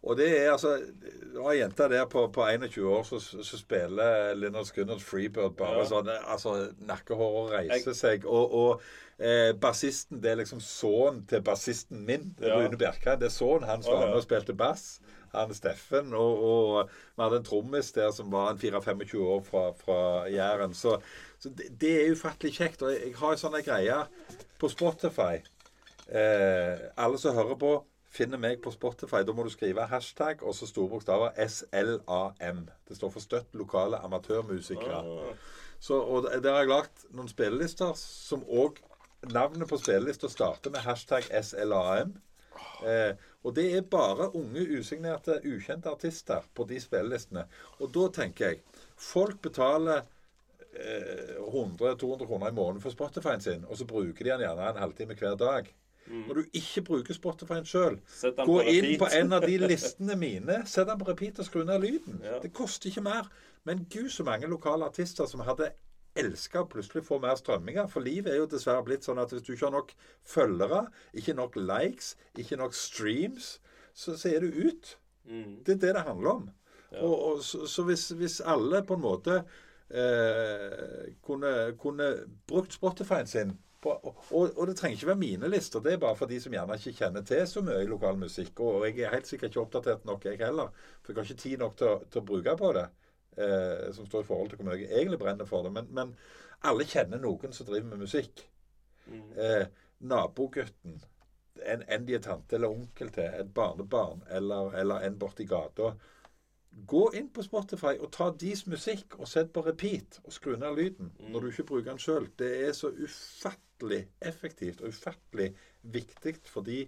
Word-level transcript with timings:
Og 0.06 0.14
det 0.20 0.28
er 0.38 0.52
altså 0.54 0.76
Det 0.78 1.40
var 1.42 1.50
ei 1.56 1.64
jente 1.64 1.88
der 1.90 2.06
på, 2.06 2.28
på 2.30 2.46
21 2.46 2.86
år 2.94 3.08
som 3.10 3.42
spiller 3.58 4.36
Leonard 4.38 4.70
Skinners 4.70 5.02
Freebird 5.04 5.56
bare 5.58 5.82
Ja. 5.82 5.88
sånn 5.90 6.12
altså 6.14 6.54
Nakkehåret 6.86 7.56
reiser 7.72 7.98
seg. 7.98 8.28
Og, 8.30 8.54
og 8.54 8.86
eh, 9.18 9.50
bassisten 9.58 10.22
Det 10.22 10.30
er 10.36 10.40
liksom 10.44 10.62
sønnen 10.62 11.24
til 11.26 11.42
bassisten 11.42 12.06
min, 12.06 12.36
Ja. 12.38 12.54
Rune 12.62 12.78
Bjerkreim. 12.78 13.18
Det 13.24 13.32
er 13.32 13.34
sønnen 13.34 13.66
hans 13.66 13.90
som 13.90 13.98
var 13.98 14.12
med 14.12 14.22
og 14.22 14.28
spilte 14.28 14.54
bass. 14.54 15.00
Han 15.36 15.56
Steffen. 15.58 16.14
Og, 16.14 16.44
og 16.50 16.94
vi 17.16 17.24
hadde 17.24 17.42
en 17.42 17.48
trommis 17.48 17.92
der 17.96 18.12
som 18.16 18.32
var 18.34 18.54
en 18.54 18.62
24-25 18.62 19.18
år 19.24 19.42
fra, 19.46 19.66
fra 19.80 20.00
Jæren. 20.32 20.74
Så, 20.74 20.98
så 21.40 21.50
det, 21.50 21.72
det 21.82 21.96
er 21.98 22.14
ufattelig 22.16 22.56
kjekt. 22.60 22.86
Og 22.86 22.94
jeg, 22.94 23.02
jeg 23.10 23.20
har 23.20 23.36
en 23.36 23.44
sånn 23.44 23.60
greie 23.66 24.00
på 24.62 24.72
Spotify. 24.72 25.44
Eh, 26.06 26.88
alle 27.02 27.20
som 27.22 27.36
hører 27.36 27.60
på, 27.60 27.76
finner 28.16 28.40
meg 28.40 28.62
på 28.64 28.72
Spotify. 28.72 29.24
Da 29.28 29.36
må 29.36 29.46
du 29.46 29.52
skrive 29.54 29.88
hashtag 29.92 30.44
og 30.46 30.56
så 30.56 30.70
store 30.70 30.94
bokstaver 30.94 31.36
SLAM. 31.52 32.66
Det 32.88 32.98
står 32.98 33.14
for 33.14 33.24
Støtt 33.24 33.56
lokale 33.58 34.00
amatørmusikere. 34.08 35.36
Så, 35.80 36.00
og 36.00 36.30
der 36.32 36.52
har 36.54 36.64
jeg 36.64 36.72
lagt 36.72 37.08
noen 37.14 37.30
spillelister 37.32 37.96
som 38.00 38.46
òg 38.48 38.82
Navnet 39.26 39.66
på 39.66 39.78
spillelista 39.82 40.30
starter 40.30 40.70
med 40.70 40.84
hashtag 40.86 41.26
SLAM. 41.42 42.12
Eh, 42.86 43.14
og 43.46 43.56
det 43.58 43.66
er 43.78 43.88
bare 43.90 44.30
unge, 44.38 44.66
usignerte, 44.78 45.40
ukjente 45.46 45.90
artister 45.90 46.46
på 46.54 46.66
de 46.70 46.80
spillelistene. 46.82 47.46
Og 47.80 47.90
da 47.94 48.10
tenker 48.22 48.52
jeg 48.52 48.84
Folk 48.96 49.42
betaler 49.44 50.06
eh, 50.72 51.40
100-200 51.42 52.28
kroner 52.30 52.52
i 52.52 52.56
måneden 52.56 52.84
for 52.84 52.94
Spotify-en 52.94 53.44
sin, 53.44 53.66
og 53.68 53.78
så 53.78 53.88
bruker 53.90 54.24
de 54.24 54.32
den 54.32 54.46
gjerne 54.46 54.70
en 54.70 54.80
halvtime 54.80 55.18
hver 55.20 55.36
dag. 55.40 55.74
Når 56.06 56.34
du 56.38 56.44
ikke 56.54 56.84
bruker 56.86 57.18
Spotify-en 57.18 57.66
sjøl, 57.66 57.98
gå 58.46 58.56
inn 58.70 58.92
på 59.02 59.08
en 59.18 59.34
av 59.34 59.46
de 59.46 59.58
listene 59.72 60.16
mine, 60.22 60.60
sett 60.70 60.88
den 60.88 61.02
på 61.02 61.08
repeat 61.10 61.42
og 61.42 61.48
skru 61.48 61.64
ned 61.66 61.82
lyden. 61.82 62.20
Ja. 62.24 62.38
Det 62.44 62.54
koster 62.54 62.92
ikke 62.92 63.04
mer. 63.08 63.30
Men 63.66 63.88
gud, 63.90 64.12
så 64.14 64.24
mange 64.24 64.48
lokale 64.48 64.86
artister 64.86 65.26
som 65.26 65.42
hadde 65.48 65.72
elska 66.20 66.64
å 66.64 66.70
plutselig 66.72 67.06
få 67.08 67.20
mer 67.24 67.38
strømminger. 67.40 67.90
For 67.92 68.06
livet 68.06 68.34
er 68.34 68.42
jo 68.42 68.50
dessverre 68.52 68.84
blitt 68.88 69.08
sånn 69.08 69.22
at 69.22 69.34
hvis 69.34 69.46
du 69.46 69.54
ikke 69.54 69.68
har 69.68 69.76
nok 69.76 69.94
følgere, 70.36 70.86
ikke 71.18 71.36
nok 71.38 71.58
likes, 71.60 72.14
ikke 72.40 72.60
nok 72.62 72.78
streams, 72.78 73.56
så, 73.94 74.16
så 74.16 74.32
er 74.32 74.46
du 74.46 74.70
ut. 74.70 74.96
Mm. 75.26 75.62
Det 75.66 75.78
er 75.78 75.84
det 75.84 75.94
det 75.98 76.08
handler 76.08 76.32
om. 76.38 76.50
Og, 77.02 77.14
og, 77.14 77.44
så 77.44 77.68
så 77.68 77.84
hvis, 77.84 78.10
hvis 78.16 78.40
alle 78.46 78.84
på 78.88 78.96
en 78.96 79.04
måte 79.04 79.40
eh, 79.90 81.14
kunne, 81.26 81.54
kunne 81.82 82.12
brukt 82.48 82.74
Spotify-en 82.74 83.28
sin 83.28 83.56
på, 83.86 83.94
og, 84.32 84.58
og 84.58 84.68
det 84.68 84.76
trenger 84.80 84.98
ikke 84.98 85.12
være 85.12 85.22
mine 85.22 85.50
lister. 85.52 85.84
Det 85.84 85.94
er 85.94 86.02
bare 86.02 86.18
for 86.18 86.32
de 86.32 86.40
som 86.42 86.54
gjerne 86.54 86.78
ikke 86.80 86.96
kjenner 87.00 87.26
til 87.28 87.44
så 87.50 87.62
mye 87.66 87.86
lokal 87.90 88.18
musikk. 88.22 88.62
Og 88.66 88.88
jeg 88.88 89.04
er 89.04 89.14
helt 89.14 89.30
sikkert 89.30 89.54
ikke 89.54 89.66
oppdatert 89.66 90.06
nok, 90.10 90.26
jeg 90.26 90.42
heller. 90.42 90.72
For 91.04 91.14
jeg 91.14 91.20
har 91.20 91.30
ikke 91.30 91.44
tid 91.44 91.58
nok 91.62 91.78
til, 91.82 92.08
til 92.12 92.24
å 92.24 92.30
bruke 92.32 92.56
på 92.62 92.72
det. 92.78 92.88
Eh, 93.38 93.92
som 93.94 94.06
står 94.06 94.22
i 94.22 94.28
forhold 94.28 94.50
til 94.50 94.62
hvor 94.62 94.70
mye 94.70 94.82
jeg 94.82 94.92
egentlig 94.96 95.20
brenner 95.20 95.48
for 95.50 95.66
det. 95.66 95.74
Men, 95.76 95.90
men 95.92 96.14
alle 96.64 96.88
kjenner 96.88 97.20
noen 97.20 97.54
som 97.54 97.68
driver 97.68 97.90
med 97.92 98.06
musikk. 98.06 98.46
Eh, 99.12 99.66
nabogutten, 100.00 101.02
en, 101.66 101.84
en 101.88 102.06
de 102.08 102.16
er 102.16 102.24
tante 102.24 102.56
eller 102.56 102.72
onkel 102.72 103.12
til, 103.16 103.28
et 103.28 103.54
barnebarn 103.54 104.24
eller, 104.32 104.72
eller 104.80 105.06
en 105.08 105.18
borti 105.20 105.48
gata. 105.50 105.94
Gå 106.88 107.04
inn 107.16 107.30
på 107.32 107.44
Spotify 107.46 107.94
og 107.96 108.12
ta 108.16 108.30
deres 108.36 108.66
musikk 108.68 109.16
og 109.20 109.30
sett 109.32 109.54
på 109.56 109.64
repeat 109.64 110.20
og 110.26 110.34
skru 110.36 110.58
ned 110.60 110.76
lyden 110.76 111.14
når 111.32 111.46
du 111.46 111.52
ikke 111.52 111.68
bruker 111.70 111.92
den 111.92 112.02
sjøl. 112.04 112.28
Det 112.40 112.52
er 112.68 112.74
så 112.76 112.92
ufattelig 112.92 114.02
effektivt 114.20 114.84
og 114.84 114.92
ufattelig 114.92 115.54
viktig 115.96 116.36
for 116.52 116.68
de 116.68 116.84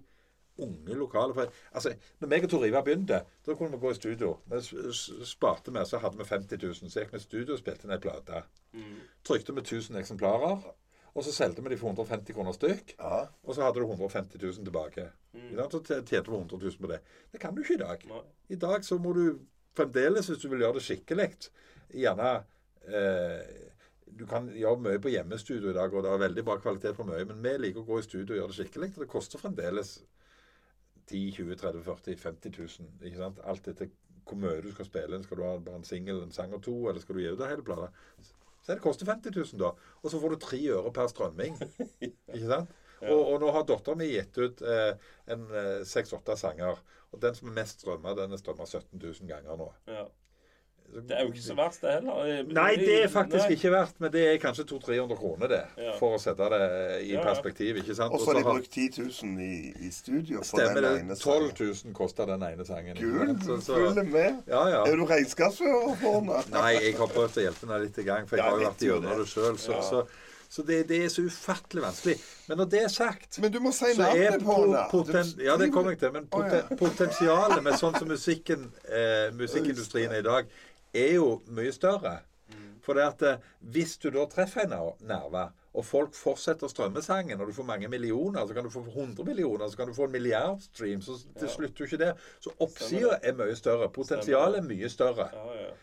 unge 0.64 0.98
lokale. 0.98 1.36
For, 1.38 1.54
altså, 1.72 1.94
når 2.22 2.32
meg 2.34 2.48
og 2.48 2.54
Tor 2.54 2.66
Ivar 2.66 2.86
begynte, 2.88 3.22
da 3.46 3.56
kunne 3.56 3.76
vi 3.76 3.84
gå 3.84 3.94
i 3.94 4.00
studio. 4.00 4.34
Vi 4.52 4.62
sparte 5.28 5.72
med, 5.76 5.86
så 5.90 6.02
hadde 6.04 6.20
vi 6.20 6.28
50 6.28 6.64
000. 6.64 6.92
Så 6.92 7.04
gikk 7.04 7.14
vi 7.14 7.22
i 7.22 7.28
studio 7.28 7.56
og 7.56 7.62
spilte 7.62 7.88
inn 7.88 7.96
ei 7.96 8.02
plate. 8.04 8.44
Trykte 9.28 9.56
vi 9.56 9.66
1000 9.66 10.02
eksemplarer. 10.02 10.68
Og 11.18 11.24
så 11.26 11.34
solgte 11.34 11.64
vi 11.66 11.74
de 11.74 11.78
for 11.82 11.90
150 11.90 12.36
kroner 12.38 12.54
stykk. 12.54 12.94
Ja. 13.00 13.24
Og 13.44 13.56
så 13.56 13.64
hadde 13.66 13.82
du 13.82 13.88
150 13.88 14.38
000 14.44 14.66
tilbake. 14.68 15.08
Mm. 15.34 15.56
Så 15.72 15.80
tjente 15.82 16.22
du 16.28 16.36
100 16.36 16.58
000 16.62 16.82
på 16.82 16.92
det. 16.92 17.00
Det 17.32 17.42
kan 17.42 17.56
du 17.56 17.64
ikke 17.64 17.74
i 17.74 17.82
dag. 17.82 18.04
Nei. 18.10 18.20
I 18.54 18.60
dag 18.62 18.86
så 18.86 19.00
må 19.02 19.14
du 19.18 19.40
fremdeles, 19.78 20.30
hvis 20.30 20.44
du 20.44 20.52
vil 20.52 20.62
gjøre 20.62 20.78
det 20.78 20.84
skikkelig, 20.86 21.32
gjerne 21.94 22.36
eh, 22.86 23.66
Du 24.18 24.26
kan 24.26 24.48
gjøre 24.50 24.80
mye 24.82 25.00
på 25.02 25.12
hjemmestudio 25.12 25.70
i 25.70 25.76
dag, 25.76 25.94
og 25.94 26.06
det 26.06 26.12
er 26.12 26.22
veldig 26.22 26.44
bra 26.46 26.56
kvalitet 26.62 26.96
på 26.96 27.06
mye, 27.06 27.26
men 27.28 27.42
vi 27.44 27.52
liker 27.60 27.84
å 27.84 27.90
gå 27.90 27.98
i 28.00 28.06
studio 28.06 28.34
og 28.34 28.40
gjøre 28.40 28.54
det 28.54 28.60
skikkelig. 28.60 28.92
Og 28.96 29.04
det 29.04 29.10
koster 29.12 29.42
fremdeles 29.42 29.98
10 31.08 31.32
20 31.38 31.60
30 31.62 31.84
40 31.86 32.18
50 32.24 32.58
000. 32.58 32.90
Ikke 33.08 33.22
sant? 33.22 33.40
Alt 33.44 33.70
etter 33.72 33.92
hvor 34.28 34.40
mye 34.42 34.60
du 34.64 34.72
skal 34.74 34.90
spille. 34.90 35.22
Skal 35.24 35.40
du 35.40 35.46
ha 35.46 35.54
bare 35.64 35.80
en 35.82 35.88
singel, 35.88 36.20
en 36.24 36.36
sang 36.36 36.56
og 36.56 36.64
to, 36.66 36.76
eller 36.90 37.04
skal 37.04 37.16
du 37.16 37.24
gi 37.24 37.30
ut 37.32 37.40
hele 37.40 37.54
hel 37.56 37.64
plate? 37.68 37.92
Så 38.66 38.74
det 38.74 38.84
koster 38.84 39.08
50 39.08 39.36
000, 39.36 39.62
da. 39.62 39.72
Og 40.04 40.12
så 40.12 40.20
får 40.20 40.36
du 40.36 40.42
tre 40.44 40.60
øre 40.76 40.92
per 40.94 41.08
strømming. 41.12 41.56
Ikke 42.08 42.44
sant? 42.50 42.76
Og, 43.06 43.20
og 43.22 43.36
nå 43.44 43.52
har 43.54 43.66
dattera 43.70 43.96
mi 43.96 44.10
gitt 44.10 44.38
ut 44.42 44.64
eh, 44.66 45.10
en 45.32 45.44
seks-åtte 45.86 46.36
sanger. 46.40 46.82
Og 47.14 47.22
den 47.24 47.36
som 47.38 47.52
er 47.52 47.60
mest 47.62 47.84
strømma, 47.84 48.16
den 48.18 48.34
er 48.36 48.42
strømma 48.42 48.66
17 48.68 48.98
000 49.00 49.30
ganger 49.30 49.60
nå. 49.62 49.70
Ja. 49.88 50.08
Det 50.88 51.14
er 51.18 51.24
jo 51.26 51.32
ikke 51.34 51.42
så 51.44 51.54
verst, 51.58 51.82
det 51.84 51.92
heller. 51.98 52.44
Nei, 52.56 52.70
det 52.80 52.94
er 53.04 53.10
faktisk 53.12 53.44
Nei. 53.50 53.56
ikke 53.58 53.72
verdt, 53.74 53.98
men 54.02 54.12
det 54.14 54.22
er 54.32 54.38
kanskje 54.42 54.64
200-300 54.72 55.18
kroner, 55.20 55.48
det. 55.52 55.60
Ja. 55.84 55.94
For 56.00 56.16
å 56.16 56.20
sette 56.22 56.48
det 56.54 56.60
i 57.04 57.12
Ja, 57.12 57.20
ja. 57.20 57.24
perspektiv, 57.28 57.78
ikke 57.84 57.96
sant? 57.98 58.16
Og 58.16 58.24
så 58.24 58.32
har 58.32 58.40
de 58.40 58.46
brukt 58.48 58.72
10 58.72 59.04
000 59.04 59.42
i, 59.44 59.74
i 59.86 59.92
studio 59.94 60.42
for 60.48 60.64
den 60.64 60.80
det. 60.80 60.94
ene 61.04 61.16
12 61.20 61.52
000 61.60 61.94
koster 61.98 62.26
den 62.32 62.42
ene 62.48 62.66
sangen. 62.66 62.98
Gull, 62.98 63.36
følger 63.68 64.04
med. 64.08 64.40
Ja, 64.48 64.64
ja. 64.72 64.86
Er 64.88 64.96
du 64.96 65.06
regnskapsfører 65.06 65.98
for 66.02 66.22
henne? 66.22 66.40
Nei, 66.58 66.72
jeg 66.88 66.96
har 66.98 67.12
prøvd 67.14 67.38
å 67.44 67.46
hjelpe 67.50 67.68
henne 67.68 67.84
litt 67.84 68.00
i 68.02 68.08
gang, 68.08 68.26
for 68.32 68.40
jeg 68.40 68.46
Ja, 68.46 68.50
har 68.56 68.64
jo 68.64 68.72
vært 68.72 68.88
gjennom 68.88 69.22
det. 69.22 69.28
sjøl. 69.36 69.60
Så, 69.62 69.82
så, 69.92 70.06
så 70.48 70.64
det, 70.64 70.78
det 70.88 71.02
er 71.04 71.10
så 71.12 71.26
ufattelig 71.28 71.84
vanskelig. 71.84 72.14
Men 72.48 72.62
når 72.62 72.68
det 72.72 72.80
er 72.86 72.92
sagt 72.94 73.38
Men 73.44 73.52
du 73.52 73.58
må 73.60 73.74
si 73.76 73.90
så 73.98 74.06
er 74.16 74.38
navnet 74.40 74.86
på 74.94 75.02
henne. 75.10 75.24
ja, 75.44 75.58
det 75.60 75.68
kommer 75.76 75.92
jeg 75.92 76.00
til. 76.06 76.14
Men 76.16 76.30
Å, 76.32 76.44
ja. 76.48 76.62
potensialet 76.80 77.60
med 77.66 77.76
sånn 77.78 77.98
som 78.00 78.08
musikken, 78.08 78.70
eh, 78.88 79.28
musikkindustrien 79.36 80.16
er 80.16 80.24
i 80.24 80.28
dag, 80.30 80.48
er 80.94 81.14
jo 81.18 81.30
mye 81.54 81.74
større. 81.76 82.20
For 82.88 82.96
det 82.96 83.04
at 83.04 83.24
eh, 83.28 83.48
hvis 83.74 83.98
du 84.00 84.08
da 84.16 84.24
treffer 84.32 84.64
en 84.64 84.76
nerve, 85.04 85.50
og 85.78 85.86
folk 85.86 86.16
fortsetter 86.16 86.66
å 86.66 86.72
strømme 86.72 87.04
sangen, 87.06 87.42
og 87.42 87.50
du 87.50 87.54
får 87.54 87.68
mange 87.68 87.90
millioner, 87.92 88.48
så 88.48 88.56
kan 88.56 88.66
du 88.66 88.72
få 88.74 88.86
100 88.88 89.26
millioner, 89.28 89.68
så 89.68 89.82
kan 89.82 89.92
du 89.92 89.94
få 89.98 90.08
en 90.08 90.16
milliard 90.16 90.64
stream, 90.64 91.04
så 91.06 91.18
til 91.20 91.50
ja. 91.50 91.52
slutt 91.54 91.82
jo 91.82 91.90
ikke 91.90 92.00
det. 92.02 92.14
Så 92.42 92.54
oppsida 92.64 93.20
er 93.22 93.36
mye 93.38 93.58
større. 93.60 93.92
Potensialet 93.94 94.62
er 94.62 94.70
mye 94.70 94.90
større. 94.90 95.28
Ja, 95.36 95.60
ja. 95.60 95.76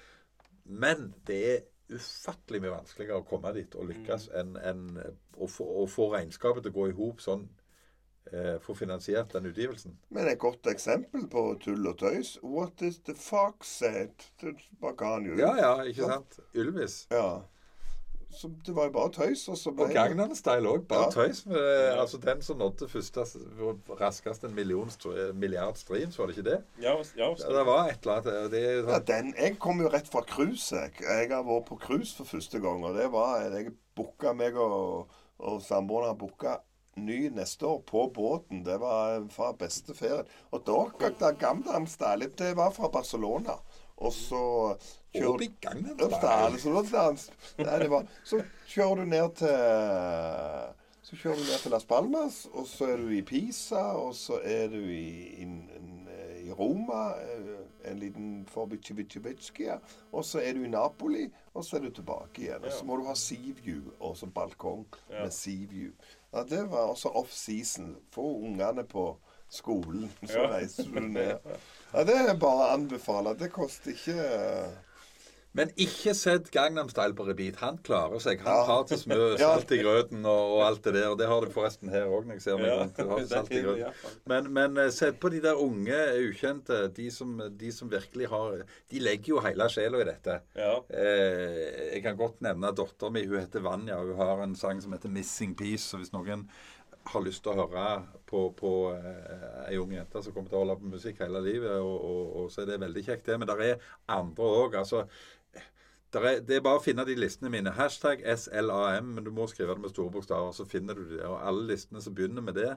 Men 0.65 1.11
det 1.29 1.39
er 1.53 1.63
ufattelig 1.93 2.63
mye 2.65 2.73
vanskeligere 2.79 3.21
å 3.21 3.29
komme 3.29 3.53
dit 3.55 3.77
og 3.77 3.91
lykkes 3.91 4.31
enn 4.41 4.57
en, 4.65 4.87
å, 5.37 5.47
få, 5.47 5.67
å 5.83 5.85
få 5.91 6.09
regnskapet 6.15 6.65
til 6.65 6.73
å 6.73 6.79
gå 6.79 6.89
i 6.89 6.97
hop 6.97 7.21
sånn. 7.23 7.45
Eh, 8.33 8.59
få 8.61 8.73
finansiert 8.75 9.33
den 9.35 9.47
utgivelsen. 9.51 9.99
Men 10.11 10.29
et 10.31 10.39
godt 10.41 10.65
eksempel 10.71 11.27
på 11.29 11.43
tull 11.61 11.87
og 11.91 11.99
tøys. 12.01 12.39
What 12.43 12.81
is 12.83 12.99
the 13.05 13.15
fox 13.15 13.67
said? 13.79 14.15
Det 14.41 14.55
jo. 14.81 15.37
Ja, 15.37 15.51
ja, 15.61 15.75
ikke 15.85 16.09
sant? 16.09 16.39
Ylvis. 16.57 17.07
Ja. 17.13 17.43
Så 18.35 18.49
det 18.67 18.73
var 18.75 18.89
jo 18.89 18.91
bare 18.97 19.13
tøys, 19.15 19.45
og 19.49 19.55
så 19.61 19.71
ble 19.71 19.85
Og 19.85 19.93
Gangnam 19.95 20.33
Style 20.35 20.67
òg. 20.67 20.87
Bare 20.89 21.05
Ja. 21.05 21.11
tøys. 21.11 21.45
Med, 21.47 21.99
altså 22.01 22.19
Den 22.19 22.43
som 22.43 22.59
nådde 22.59 22.89
første 22.89 23.21
raskest 24.01 24.45
en 24.45 24.55
million, 24.55 24.89
str- 24.89 25.33
milliard 25.33 25.77
streams, 25.77 26.19
var 26.19 26.27
det 26.27 26.37
ikke 26.39 26.51
det? 26.51 26.63
Ja, 26.83 26.97
ja, 27.17 27.29
Ja, 27.39 27.59
det 27.59 27.67
var 27.67 27.89
et 27.89 27.99
eller 28.03 28.13
annet. 28.17 28.51
Det 28.51 28.65
er 28.65 28.75
Ja, 28.81 28.99
sånn, 28.99 29.05
den, 29.07 29.35
jeg 29.39 29.59
kom 29.59 29.81
jo 29.81 29.89
rett 29.89 30.09
fra 30.09 30.23
cruise. 30.23 30.73
Jeg. 30.75 30.93
jeg 31.01 31.29
har 31.31 31.45
vært 31.45 31.67
på 31.67 31.79
cruise 31.79 32.17
for 32.17 32.25
første 32.25 32.59
gang. 32.61 32.85
Og 32.85 32.97
det 32.97 33.13
var 33.13 33.41
Jeg 33.51 33.73
booka 33.95 34.33
meg 34.35 34.57
og, 34.57 35.09
og 35.39 35.61
samboeren 35.63 36.07
har 36.09 36.15
booka 36.17 36.59
ny 36.97 37.29
neste 37.31 37.67
år 37.67 37.81
på 37.87 38.07
båten. 38.15 38.63
Det 38.65 38.77
var 38.81 39.25
fra 39.31 39.53
beste 39.53 39.95
ferien. 39.95 40.27
Og 40.53 40.63
da 40.67 41.11
da 41.21 41.31
Gamdam 41.33 41.87
Style, 41.87 42.29
det 42.39 42.55
var 42.57 42.71
fra 42.71 42.89
Barcelona. 42.89 43.59
Og 43.97 44.13
så. 44.13 44.77
Style, 46.19 46.59
så, 46.59 46.73
nei, 47.63 47.89
var, 47.89 48.07
så 48.27 48.41
kjører 48.67 48.97
du 48.97 49.05
ned 49.05 49.37
til 49.39 50.75
Så 51.05 51.17
kjører 51.21 51.37
du 51.37 51.45
ned 51.45 51.59
til 51.63 51.71
Las 51.75 51.85
Palmas, 51.85 52.39
og 52.57 52.67
så 52.67 52.87
er 52.95 52.97
du 53.03 53.11
i 53.13 53.21
Pisa, 53.23 53.83
og 54.01 54.15
så 54.17 54.39
er 54.43 54.71
du 54.73 54.79
i, 54.81 55.35
in- 55.43 55.69
in- 55.77 56.09
i 56.45 56.51
Roma, 56.53 57.11
eh, 57.21 57.91
en 57.91 57.99
liten 58.01 58.47
forbi 58.49 58.79
Civicivicchia, 58.85 59.77
og 60.13 60.25
så 60.25 60.41
er 60.41 60.53
du 60.57 60.65
i 60.65 60.69
Napoli, 60.73 61.27
og 61.55 61.65
så 61.65 61.77
er 61.77 61.81
du 61.87 61.91
tilbake 61.91 62.43
igjen. 62.47 62.65
Og 62.65 62.73
så 62.73 62.85
må 62.89 62.97
du 62.97 63.05
ha 63.07 63.15
sea 63.15 63.53
view, 63.63 63.93
og 64.01 64.17
så 64.17 64.27
balkong 64.27 64.87
med 65.11 65.31
sea 65.33 65.67
view. 65.71 65.93
Ja, 66.35 66.43
det 66.51 66.65
var 66.71 66.89
også 66.91 67.09
off 67.15 67.31
season. 67.33 67.97
Få 68.15 68.25
ungene 68.43 68.85
på 68.85 69.17
skolen, 69.49 70.09
så 70.27 70.39
Ja. 70.41 70.49
reiser 70.57 70.89
du 70.91 71.01
ned. 71.01 71.39
Ja, 71.93 72.05
det 72.05 72.17
er 72.17 72.35
bare 72.35 72.65
å 72.67 72.73
anbefale. 72.75 73.37
Det 73.39 73.53
koster 73.55 73.93
ikke 73.95 74.17
eh, 74.19 74.73
Men 75.55 75.71
ikke 75.79 76.11
sett 76.19 76.49
Gangnam 76.51 76.89
Style 76.91 77.15
på 77.15 77.25
repeat. 77.29 77.61
Han 77.63 77.77
klarer 77.87 78.19
seg. 78.23 78.41
Han 78.43 78.57
Ja. 78.57 78.65
har 78.67 78.85
til 78.91 78.99
smør, 78.99 79.37
salt 79.39 79.71
i 79.71 79.79
grøten 79.85 80.25
og, 80.27 80.55
og 80.57 80.63
alt 80.67 80.83
det 80.83 80.95
der. 80.97 81.09
Og 81.13 81.19
det 81.21 81.29
har 81.31 81.41
du 81.47 81.53
forresten 81.55 81.93
her 81.95 82.09
òg, 82.11 82.27
når 82.27 82.41
jeg 82.41 82.43
ser 82.43 82.59
meg 82.59 82.67
Ja, 82.73 82.81
rundt. 82.81 82.99
Har 83.13 83.27
salt 83.35 83.55
i 83.55 83.61
grøten. 83.63 84.11
Men, 84.27 84.51
men 84.57 84.77
eh, 84.83 84.91
sett 84.91 85.21
på 85.23 85.31
de 85.31 85.39
der 85.45 85.61
unge, 85.63 86.01
ukjente. 86.27 86.81
De 86.97 87.07
som, 87.15 87.37
de 87.61 87.71
som 87.73 87.91
virkelig 87.93 88.27
har 88.35 88.65
De 88.91 88.99
legger 89.03 89.37
jo 89.37 89.43
hele 89.47 89.69
sjela 89.71 90.03
i 90.03 90.09
dette. 90.11 90.41
Ja. 90.59 90.75
Eh, 90.91 91.95
jeg 91.95 92.03
kan 92.09 92.19
godt 92.19 92.43
nevne 92.43 92.75
dattera 92.75 93.15
mi. 93.15 93.23
Hun 93.31 93.39
heter 93.45 93.63
Vanja. 93.63 94.01
Hun 94.03 94.17
har 94.19 94.43
en 94.43 94.57
sang 94.59 94.83
som 94.83 94.93
heter 94.93 95.09
'Missing 95.09 95.55
Peace'. 95.55 95.87
Så 95.95 96.03
hvis 96.03 96.13
noen 96.13 96.49
har 97.07 97.21
lyst 97.21 97.43
til 97.45 97.53
å 97.53 97.67
høre 97.69 98.03
på, 98.27 98.47
på 98.57 98.71
eh, 98.97 99.71
ei 99.71 99.77
ung 99.79 99.91
jente 99.93 100.23
som 100.25 100.33
kommer 100.33 100.49
til 100.49 100.57
å 100.57 100.63
holde 100.65 100.77
på 100.81 100.93
musikk 100.95 101.19
hele 101.21 101.43
livet, 101.45 101.75
og, 101.79 101.99
og, 102.01 102.37
og 102.43 102.47
så 102.51 102.63
er 102.63 102.71
det 102.73 102.81
veldig 102.81 103.03
kjekt, 103.05 103.27
det. 103.29 103.39
Men 103.39 103.51
det 103.51 103.57
er 103.67 103.83
andre 104.09 104.45
òg. 104.65 104.79
Altså, 104.81 105.03
er, 106.21 106.41
det 106.45 106.57
er 106.57 106.65
bare 106.65 106.79
å 106.79 106.85
finne 106.85 107.05
de 107.09 107.17
listene 107.19 107.51
mine. 107.53 107.73
Hashtag 107.75 108.23
SLAM, 108.39 109.15
men 109.17 109.25
du 109.27 109.31
må 109.35 109.47
skrive 109.51 109.75
det 109.75 109.85
med 109.85 109.95
store 109.95 110.13
bokstaver, 110.15 110.53
så 110.57 110.67
finner 110.69 110.99
du 110.99 111.07
det. 111.17 111.23
Og 111.27 111.39
alle 111.41 111.67
listene 111.73 112.03
som 112.05 112.15
begynner 112.15 112.45
med 112.45 112.59
det, 112.59 112.73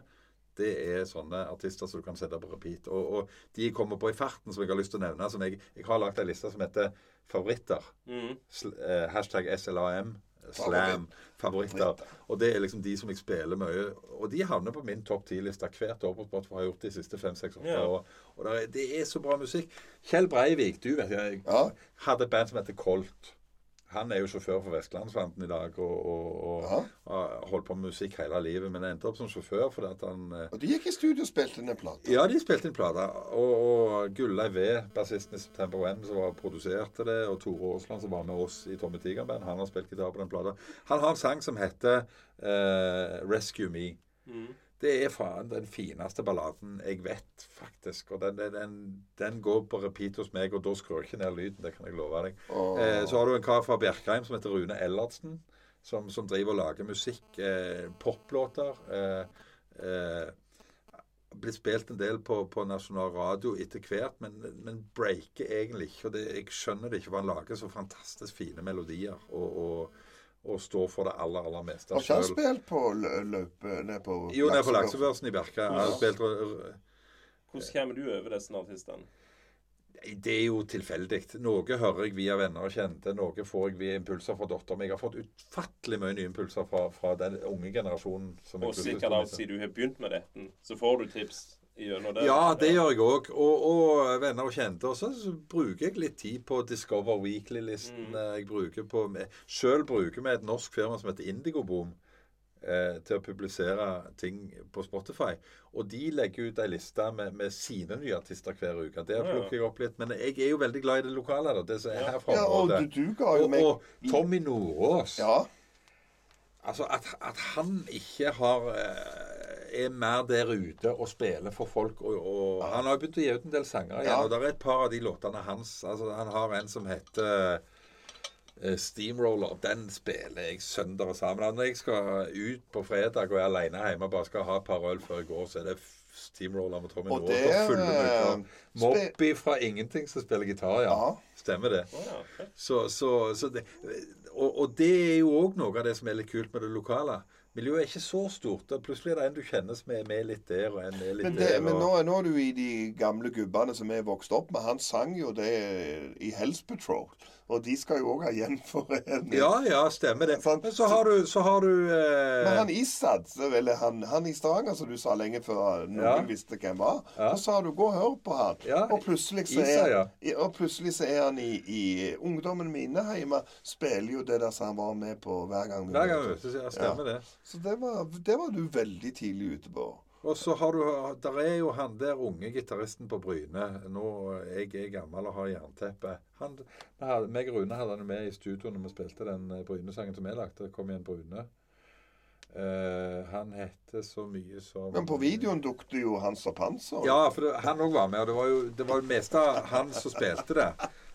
det 0.58 0.72
er 0.90 1.04
sånne 1.06 1.44
artister 1.52 1.90
som 1.90 2.02
du 2.02 2.06
kan 2.06 2.18
sette 2.18 2.40
på 2.42 2.50
repeat. 2.52 2.90
Og, 2.90 3.12
og 3.20 3.58
de 3.58 3.70
kommer 3.76 4.00
på 4.02 4.12
i 4.12 4.18
farten, 4.18 4.54
som 4.54 4.64
jeg 4.64 4.72
har 4.72 4.80
lyst 4.80 4.96
til 4.96 5.02
å 5.02 5.06
nevne 5.06 5.30
som 5.30 5.44
Jeg, 5.46 5.60
jeg 5.78 5.86
har 5.86 6.02
lagd 6.02 6.22
ei 6.22 6.30
liste 6.32 6.52
som 6.54 6.64
heter 6.64 6.96
Favoritter. 7.28 7.84
Mm. 8.08 8.38
Eh, 8.74 9.06
hashtag 9.14 9.52
SLAM. 9.60 10.16
Slam. 10.56 11.08
Favoritter. 11.38 11.94
Og 12.28 12.40
det 12.40 12.56
er 12.56 12.60
liksom 12.60 12.82
de 12.84 12.98
som 12.98 13.10
jeg 13.10 13.18
spiller 13.18 13.56
mye. 13.56 13.94
Og 14.20 14.32
de 14.32 14.44
havner 14.44 14.72
på 14.72 14.82
min 14.84 15.04
topp 15.06 15.26
ti-liste 15.30 15.68
hvert 15.78 16.04
år 16.04 16.14
på 16.18 16.26
Spotify. 16.26 16.54
Har 16.54 16.64
gjort 16.64 16.82
de 16.82 16.92
siste 16.92 17.18
fem-seks 17.18 17.58
åtte 17.58 17.70
Ja. 17.70 17.86
år. 17.88 18.06
Og 18.38 18.46
det 18.46 18.64
er, 18.64 18.68
det 18.68 18.86
er 19.02 19.06
så 19.06 19.20
bra 19.20 19.38
musikk. 19.38 19.70
Kjell 20.04 20.28
Breivik, 20.28 20.82
du 20.84 20.96
vet 20.96 21.10
jeg 21.10 21.42
Ja. 21.48 21.70
hadde 22.08 22.24
et 22.24 22.30
band 22.30 22.48
som 22.50 22.58
heter 22.58 22.74
Colt. 22.74 23.34
Han 23.98 24.12
er 24.14 24.20
jo 24.22 24.28
sjåfør 24.32 24.62
for 24.64 24.74
Vestlandsfanten 24.76 25.44
i 25.44 25.50
dag 25.50 25.78
og, 25.80 25.96
og, 26.14 26.28
og 26.50 26.64
Ja. 26.68 26.80
har 27.12 27.34
holdt 27.52 27.66
på 27.68 27.76
med 27.78 27.90
musikk 27.90 28.18
hele 28.22 28.40
livet. 28.44 28.72
Men 28.72 28.84
endte 28.88 29.08
opp 29.10 29.18
som 29.20 29.30
sjåfør 29.32 29.70
fordi 29.74 29.90
at 29.94 30.06
han 30.08 30.28
eh, 30.38 30.48
Og 30.52 30.62
de 30.62 30.68
gikk 30.74 30.88
i 30.88 30.94
studio 30.96 31.26
og 31.26 31.30
spilte 31.30 31.62
ned 31.66 31.76
plata. 31.80 32.12
ja, 32.12 32.26
de 32.28 32.40
spilte 32.40 32.68
inn 32.70 32.76
plate. 32.78 33.08
Og, 33.38 33.54
og 33.68 34.16
Gullei 34.18 34.48
V, 34.54 34.68
bassisten 34.96 35.36
i 35.38 35.42
September 35.42 35.82
When, 35.84 36.04
som 36.08 36.20
var 36.22 36.36
produserte 36.38 37.06
det, 37.08 37.20
og 37.28 37.40
Tore 37.44 37.74
Aasland, 37.76 38.02
som 38.02 38.12
var 38.12 38.24
med 38.28 38.36
oss 38.48 38.62
i 38.68 38.78
Tommy 38.78 38.98
Tiger 39.04 39.26
Band, 39.26 39.44
han 39.44 39.60
har 39.60 39.70
spilt 39.70 39.90
gitar 39.90 40.12
på 40.12 40.22
den 40.22 40.30
plata. 40.30 40.54
Han 40.92 41.00
har 41.00 41.10
en 41.16 41.20
sang 41.26 41.44
som 41.44 41.58
heter 41.58 42.04
uh, 42.44 43.28
'Rescue 43.28 43.70
Me'. 43.70 43.96
Mm. 44.28 44.48
Det 44.82 44.92
er 45.04 45.10
faen 45.10 45.50
den 45.50 45.66
fineste 45.66 46.22
balladen 46.26 46.78
jeg 46.86 47.02
vet, 47.06 47.46
faktisk. 47.58 48.12
Og 48.14 48.22
den, 48.22 48.38
den, 48.54 48.74
den, 49.18 49.42
går 49.42 49.64
på 49.72 49.82
repeat 49.82 50.20
hos 50.22 50.30
meg, 50.36 50.54
og 50.54 50.62
da 50.66 50.74
skrur 50.78 51.02
jeg 51.02 51.10
ikke 51.10 51.22
ned 51.24 51.38
lyden. 51.38 51.64
Det 51.66 51.74
kan 51.74 51.90
jeg 51.90 51.98
love 51.98 52.24
deg. 52.28 52.42
Oh. 52.50 52.78
Eh, 52.82 53.04
så 53.10 53.18
har 53.18 53.26
du 53.26 53.38
en 53.38 53.46
kar 53.46 53.64
fra 53.66 53.80
Bjerkreim 53.82 54.28
som 54.28 54.38
heter 54.38 54.54
Rune 54.54 54.78
Ellertsen. 54.78 55.40
som, 55.88 56.10
som 56.12 56.28
driver 56.28 56.52
og 56.52 56.60
lager 56.60 56.88
musikk. 56.88 57.40
Eh, 57.40 57.88
poplåter. 58.00 58.82
Eh, 58.92 59.46
eh, 59.88 60.28
blitt 61.38 61.58
spilt 61.58 61.92
en 61.92 62.00
del 62.00 62.20
på, 62.26 62.42
på 62.52 62.66
nasjonal 62.68 63.12
radio 63.14 63.54
etter 63.60 63.84
hvert, 63.84 64.18
men, 64.24 64.38
men 64.66 64.82
breaker 64.96 65.50
egentlig 65.62 65.92
ikke. 65.92 66.08
og 66.10 66.14
det, 66.18 66.26
Jeg 66.36 66.54
skjønner 66.54 66.92
det 66.92 67.02
ikke, 67.02 67.12
for 67.12 67.22
han 67.22 67.32
lager 67.32 67.60
så 67.60 67.70
fantastisk 67.72 68.38
fine 68.38 68.66
melodier. 68.66 69.18
og, 69.30 69.58
og 69.64 70.07
og 70.46 70.62
står 70.62 70.88
for 70.88 71.04
det 71.10 71.14
aller 71.20 71.48
aller 71.50 71.64
meste 71.68 71.94
Har 71.94 72.02
ikke 72.02 72.14
han 72.14 72.24
spilt 72.24 72.66
på 72.70 72.82
løpet 72.94 73.32
løpe 73.32 73.84
ned 73.84 74.04
på 74.06 74.18
Jo, 74.36 74.48
nede 74.52 74.64
på 74.64 74.72
Laksebørsen? 74.72 75.28
I 75.28 75.32
r- 75.36 76.76
Hvordan 77.52 77.72
kommer 77.74 77.96
du 77.96 78.04
over 78.12 78.30
disse 78.36 78.54
artistene? 78.56 79.04
Det 80.08 80.28
er 80.32 80.44
jo 80.46 80.62
tilfeldig. 80.64 81.24
Noe 81.42 81.78
hører 81.82 82.04
jeg 82.06 82.14
via 82.16 82.36
venner 82.38 82.62
og 82.68 82.72
kjente. 82.72 83.16
Noe 83.18 83.44
får 83.44 83.70
jeg 83.72 83.78
via 83.80 83.96
impulser 83.98 84.38
fra 84.38 84.46
dattera 84.46 84.78
mi. 84.78 84.86
Jeg 84.86 84.94
har 84.94 85.02
fått 85.02 85.16
utfattelig 85.24 85.98
mye 86.00 86.14
nye 86.14 86.28
impulser 86.30 86.68
fra, 86.70 86.84
fra 86.94 87.16
den 87.18 87.40
unge 87.50 87.72
generasjonen. 87.74 88.36
som 88.46 88.64
Og 88.64 88.76
sikkert 88.78 89.10
da, 89.12 89.24
siden 89.26 89.56
du 89.58 89.60
har 89.66 89.68
begynt 89.74 90.00
med 90.00 90.12
dette, 90.14 90.46
så 90.62 90.78
får 90.78 90.98
du 91.02 91.06
tips 91.12 91.57
gjennom 91.78 92.16
det. 92.16 92.26
Ja, 92.28 92.56
det 92.60 92.72
gjør 92.74 92.92
jeg 92.92 93.04
òg. 93.06 93.30
Og, 93.36 93.68
og 93.70 94.24
venner 94.24 94.50
og 94.50 94.56
kjente. 94.56 94.90
Og 94.90 94.98
så, 95.00 95.12
bruker 95.52 95.88
jeg 95.88 96.02
litt 96.02 96.18
tid 96.22 96.44
på 96.48 96.64
Discover 96.68 97.22
Weekly-listen. 97.24 98.12
Jeg 98.16 98.50
bruker 98.50 98.90
på 98.90 99.08
Sjøl 99.46 99.86
bruker 99.88 100.26
vi 100.26 100.36
et 100.36 100.46
norsk 100.48 100.74
firma 100.80 101.00
som 101.00 101.12
heter 101.12 101.30
Indigoboom. 101.32 101.96
Eh, 102.68 102.96
til 103.06 103.20
å 103.20 103.22
publisere 103.22 103.86
ting 104.18 104.48
på 104.74 104.82
Spotify. 104.84 105.36
Og 105.78 105.86
de 105.88 106.10
legger 106.12 106.50
ut 106.50 106.58
ei 106.60 106.66
liste 106.72 107.06
med, 107.14 107.36
med 107.38 107.54
sine 107.54 108.00
nye 108.02 108.16
artister 108.18 108.58
hver 108.58 108.82
uke. 108.82 109.04
Der 109.06 109.22
plukker 109.28 109.56
jeg 109.56 109.66
opp 109.68 109.78
litt. 109.80 109.94
Men 110.02 110.16
jeg 110.18 110.34
er 110.42 110.50
jo 110.56 110.58
veldig 110.64 110.82
glad 110.82 111.04
i 111.04 111.06
det 111.06 111.14
lokale. 111.14 111.54
Da, 111.54 111.64
det 111.70 111.78
som 111.84 111.94
er 111.94 112.10
her 112.10 112.18
fra 112.24 112.36
Ja, 112.36 112.48
og 112.50 112.74
du, 112.74 112.90
du 112.92 113.14
ga 113.20 113.38
jo 113.38 113.46
Og, 113.46 113.54
meg 113.54 113.68
og 113.68 113.86
Tommy 114.10 114.42
Nordås. 114.44 115.20
Ja. 115.22 115.38
Altså, 116.68 116.90
at, 116.92 117.08
at 117.22 117.40
han 117.54 117.86
ikke 117.94 118.34
har 118.42 118.68
eh, 118.74 119.37
er 119.74 119.90
mer 119.90 120.24
der 120.28 120.52
ute 120.52 120.94
og 120.94 121.10
spiller 121.10 121.54
for 121.56 121.70
folk. 121.70 122.02
Og, 122.02 122.20
og 122.22 122.64
Han 122.66 122.86
har 122.86 122.96
jo 122.96 123.02
begynt 123.02 123.20
å 123.20 123.26
gi 123.26 123.34
ut 123.34 123.48
en 123.48 123.56
del 123.58 123.68
sanger 123.68 124.00
igjen. 124.02 124.12
Ja. 124.14 124.22
Og 124.24 124.32
det 124.32 124.40
er 124.40 124.48
et 124.52 124.62
par 124.62 124.86
av 124.86 124.94
de 124.94 125.02
låtene 125.04 125.44
hans 125.48 125.74
altså, 125.88 126.12
Han 126.18 126.32
har 126.34 126.56
en 126.60 126.72
som 126.72 126.88
heter 126.90 127.60
eh, 128.62 128.78
Steamroller. 128.82 129.58
Den 129.64 129.88
spiller 129.94 130.50
jeg 130.50 130.64
søndag 130.66 131.16
sammen. 131.20 131.56
Når 131.56 131.72
jeg 131.72 131.82
skal 131.84 132.32
ut 132.32 132.66
på 132.74 132.84
fredag 132.88 133.32
og 133.32 133.40
er 133.40 133.48
alene 133.50 133.86
hjemme 133.90 134.10
og 134.10 134.18
bare 134.18 134.30
skal 134.30 134.48
ha 134.48 134.60
et 134.62 134.68
par 134.68 134.92
øl 134.92 135.04
før 135.04 135.24
jeg 135.24 135.32
går, 135.32 135.46
så 135.52 135.64
er 135.64 135.72
det 135.72 135.80
Steamroller 136.18 136.82
med 136.82 136.90
Tommy 136.90 137.10
det, 137.28 137.42
og 137.70 137.78
eh. 137.78 138.40
Moppy 138.82 139.36
fra 139.38 139.58
Ingenting 139.62 140.08
som 140.10 140.22
spiller 140.22 140.50
gitar, 140.50 140.82
ja. 140.82 140.94
Ja. 140.94 141.12
Stemmer 141.36 141.70
det. 141.70 141.84
Så, 142.56 142.90
så, 142.90 143.36
så 143.36 143.50
det, 143.54 143.64
og, 144.32 144.60
og 144.60 144.74
det 144.78 144.94
er 145.12 145.18
jo 145.20 145.34
òg 145.38 145.58
noe 145.60 145.74
av 145.78 145.86
det 145.86 145.94
som 145.98 146.10
er 146.10 146.18
litt 146.18 146.32
kult 146.32 146.54
med 146.54 146.66
det 146.66 146.72
lokale. 146.74 147.22
Miljøet 147.58 147.80
er 147.80 147.88
ikke 147.88 148.00
så 148.04 148.20
stort. 148.30 148.72
og 148.72 148.84
Plutselig 148.86 149.16
er 149.16 149.20
det 149.20 149.30
en 149.32 149.38
du 149.40 149.46
kjenner 149.46 149.78
som 149.80 149.94
er 149.98 150.04
med 150.06 150.28
litt 150.30 150.44
der, 150.50 150.68
og 150.70 150.84
en 150.84 151.00
er 151.02 151.16
litt 151.18 151.26
Men, 151.26 151.40
det, 151.40 151.48
der. 151.56 151.64
men 151.66 151.74
og, 151.74 151.82
nå, 151.82 151.90
nå 152.06 152.18
er 152.20 152.28
du 152.28 152.36
i 152.38 152.52
de 152.54 152.70
gamle 153.00 153.32
gubbene 153.34 153.74
som 153.78 153.90
er 153.92 154.06
vokst 154.06 154.36
opp 154.38 154.52
med. 154.54 154.62
Han 154.68 154.82
sang 154.84 155.16
jo 155.18 155.34
det 155.34 155.50
i 156.22 156.30
Hells 156.38 156.62
Patrol. 156.62 157.10
Og 157.48 157.62
de 157.64 157.78
skal 157.80 158.02
jo 158.02 158.10
òg 158.18 158.26
ha 158.28 158.32
gjenforening. 158.36 159.32
ja, 159.38 159.52
ja, 159.64 159.84
stemmer 159.94 160.28
det. 160.28 160.40
Men 160.44 160.72
så 160.76 160.88
har 160.92 161.08
du, 161.08 161.26
så 161.28 161.40
har 161.46 161.62
du 161.64 161.70
eh, 161.88 162.44
Men 162.44 162.58
han 162.58 162.70
Isad, 162.70 163.28
så 163.32 163.48
han, 163.80 164.04
han 164.04 164.28
i 164.28 164.34
Stavanger 164.36 164.76
som 164.76 164.90
du 164.90 164.98
sa 165.00 165.16
lenge 165.16 165.40
før 165.46 165.86
noen 165.88 166.04
Ja. 166.04 166.18
visste 166.28 166.58
hvem 166.60 166.78
var, 166.78 167.04
Ja. 167.18 167.32
så 167.36 167.38
sa 167.44 167.62
du 167.62 167.72
'gå 167.72 167.88
og 167.88 167.94
hør 167.94 168.16
på 168.24 168.34
han'. 168.36 168.68
Ja, 168.68 168.82
og, 168.92 169.00
plutselig 169.04 169.48
så 169.48 169.62
er, 169.64 169.88
ja. 170.22 170.36
og 170.38 170.54
plutselig 170.54 170.94
så 170.94 171.06
er 171.08 171.24
han 171.24 171.40
i, 171.40 171.64
i 171.68 172.16
Ungdommen 172.20 172.72
mine 172.72 173.04
hjemme 173.16 173.42
spiller 173.64 174.12
jo 174.14 174.24
det 174.24 174.42
der 174.42 174.52
som 174.52 174.68
han 174.68 174.76
var 174.78 174.94
med 174.94 175.22
på 175.22 175.46
hver 175.48 175.68
gang. 175.68 175.88
vi 175.88 175.92
Hver 175.94 176.08
gang 176.08 176.28
møtes. 176.28 176.54
ja, 176.54 176.70
stemmer 176.70 177.04
det. 177.04 177.22
Så 177.44 177.58
det 177.64 177.80
var, 177.80 178.04
det 178.26 178.38
var 178.38 178.50
du 178.52 178.68
veldig 178.68 179.16
tidlig 179.16 179.54
ute 179.60 179.70
på. 179.70 179.94
Og 180.24 180.38
så 180.38 180.56
har 180.56 180.72
du 180.72 180.82
Der 181.22 181.40
er 181.40 181.56
jo 181.58 181.72
han 181.72 181.98
der 182.00 182.14
unge 182.14 182.52
gitaristen 182.52 183.08
på 183.08 183.20
Bryne. 183.20 183.82
Nå 183.90 184.34
Jeg 184.48 184.76
er 184.76 184.90
gammel 184.90 185.28
og 185.28 185.34
har 185.34 185.48
jernteppe. 185.48 186.18
Han, 186.40 186.58
meg 187.30 187.50
og 187.50 187.62
Rune 187.62 187.76
hadde 187.76 187.98
han 187.98 188.08
med 188.08 188.28
i 188.28 188.32
studio 188.32 188.70
når 188.70 188.88
vi 188.88 188.90
spilte 188.90 189.26
den 189.26 189.52
eh, 189.52 189.64
Bryne-sangen 189.66 190.16
som 190.16 190.26
vi 190.26 190.36
lagde. 190.36 190.72
Kom 190.72 190.90
igjen, 190.90 191.04
Bryne. 191.04 191.48
Uh, 192.58 193.26
han 193.30 193.52
heter 193.54 194.02
så 194.02 194.24
mye 194.26 194.62
som 194.64 194.94
Men 194.94 195.06
på 195.06 195.18
videoen 195.22 195.60
dukket 195.62 196.00
jo 196.00 196.16
Hans 196.18 196.46
og 196.48 196.56
Panser. 196.56 197.04
Ja, 197.06 197.28
for 197.34 197.44
det, 197.44 197.52
han 197.66 197.82
òg 197.84 197.94
var 197.94 198.08
med. 198.08 198.20
Og 198.24 198.28
det 198.28 198.36
var 198.38 198.48
jo 198.48 198.62
det 198.78 198.88
var 198.88 199.02
jo 199.02 199.10
meste 199.10 199.42
av 199.42 199.60
han 199.74 199.94
som 199.94 200.14
spilte 200.14 200.58
det. 200.58 200.72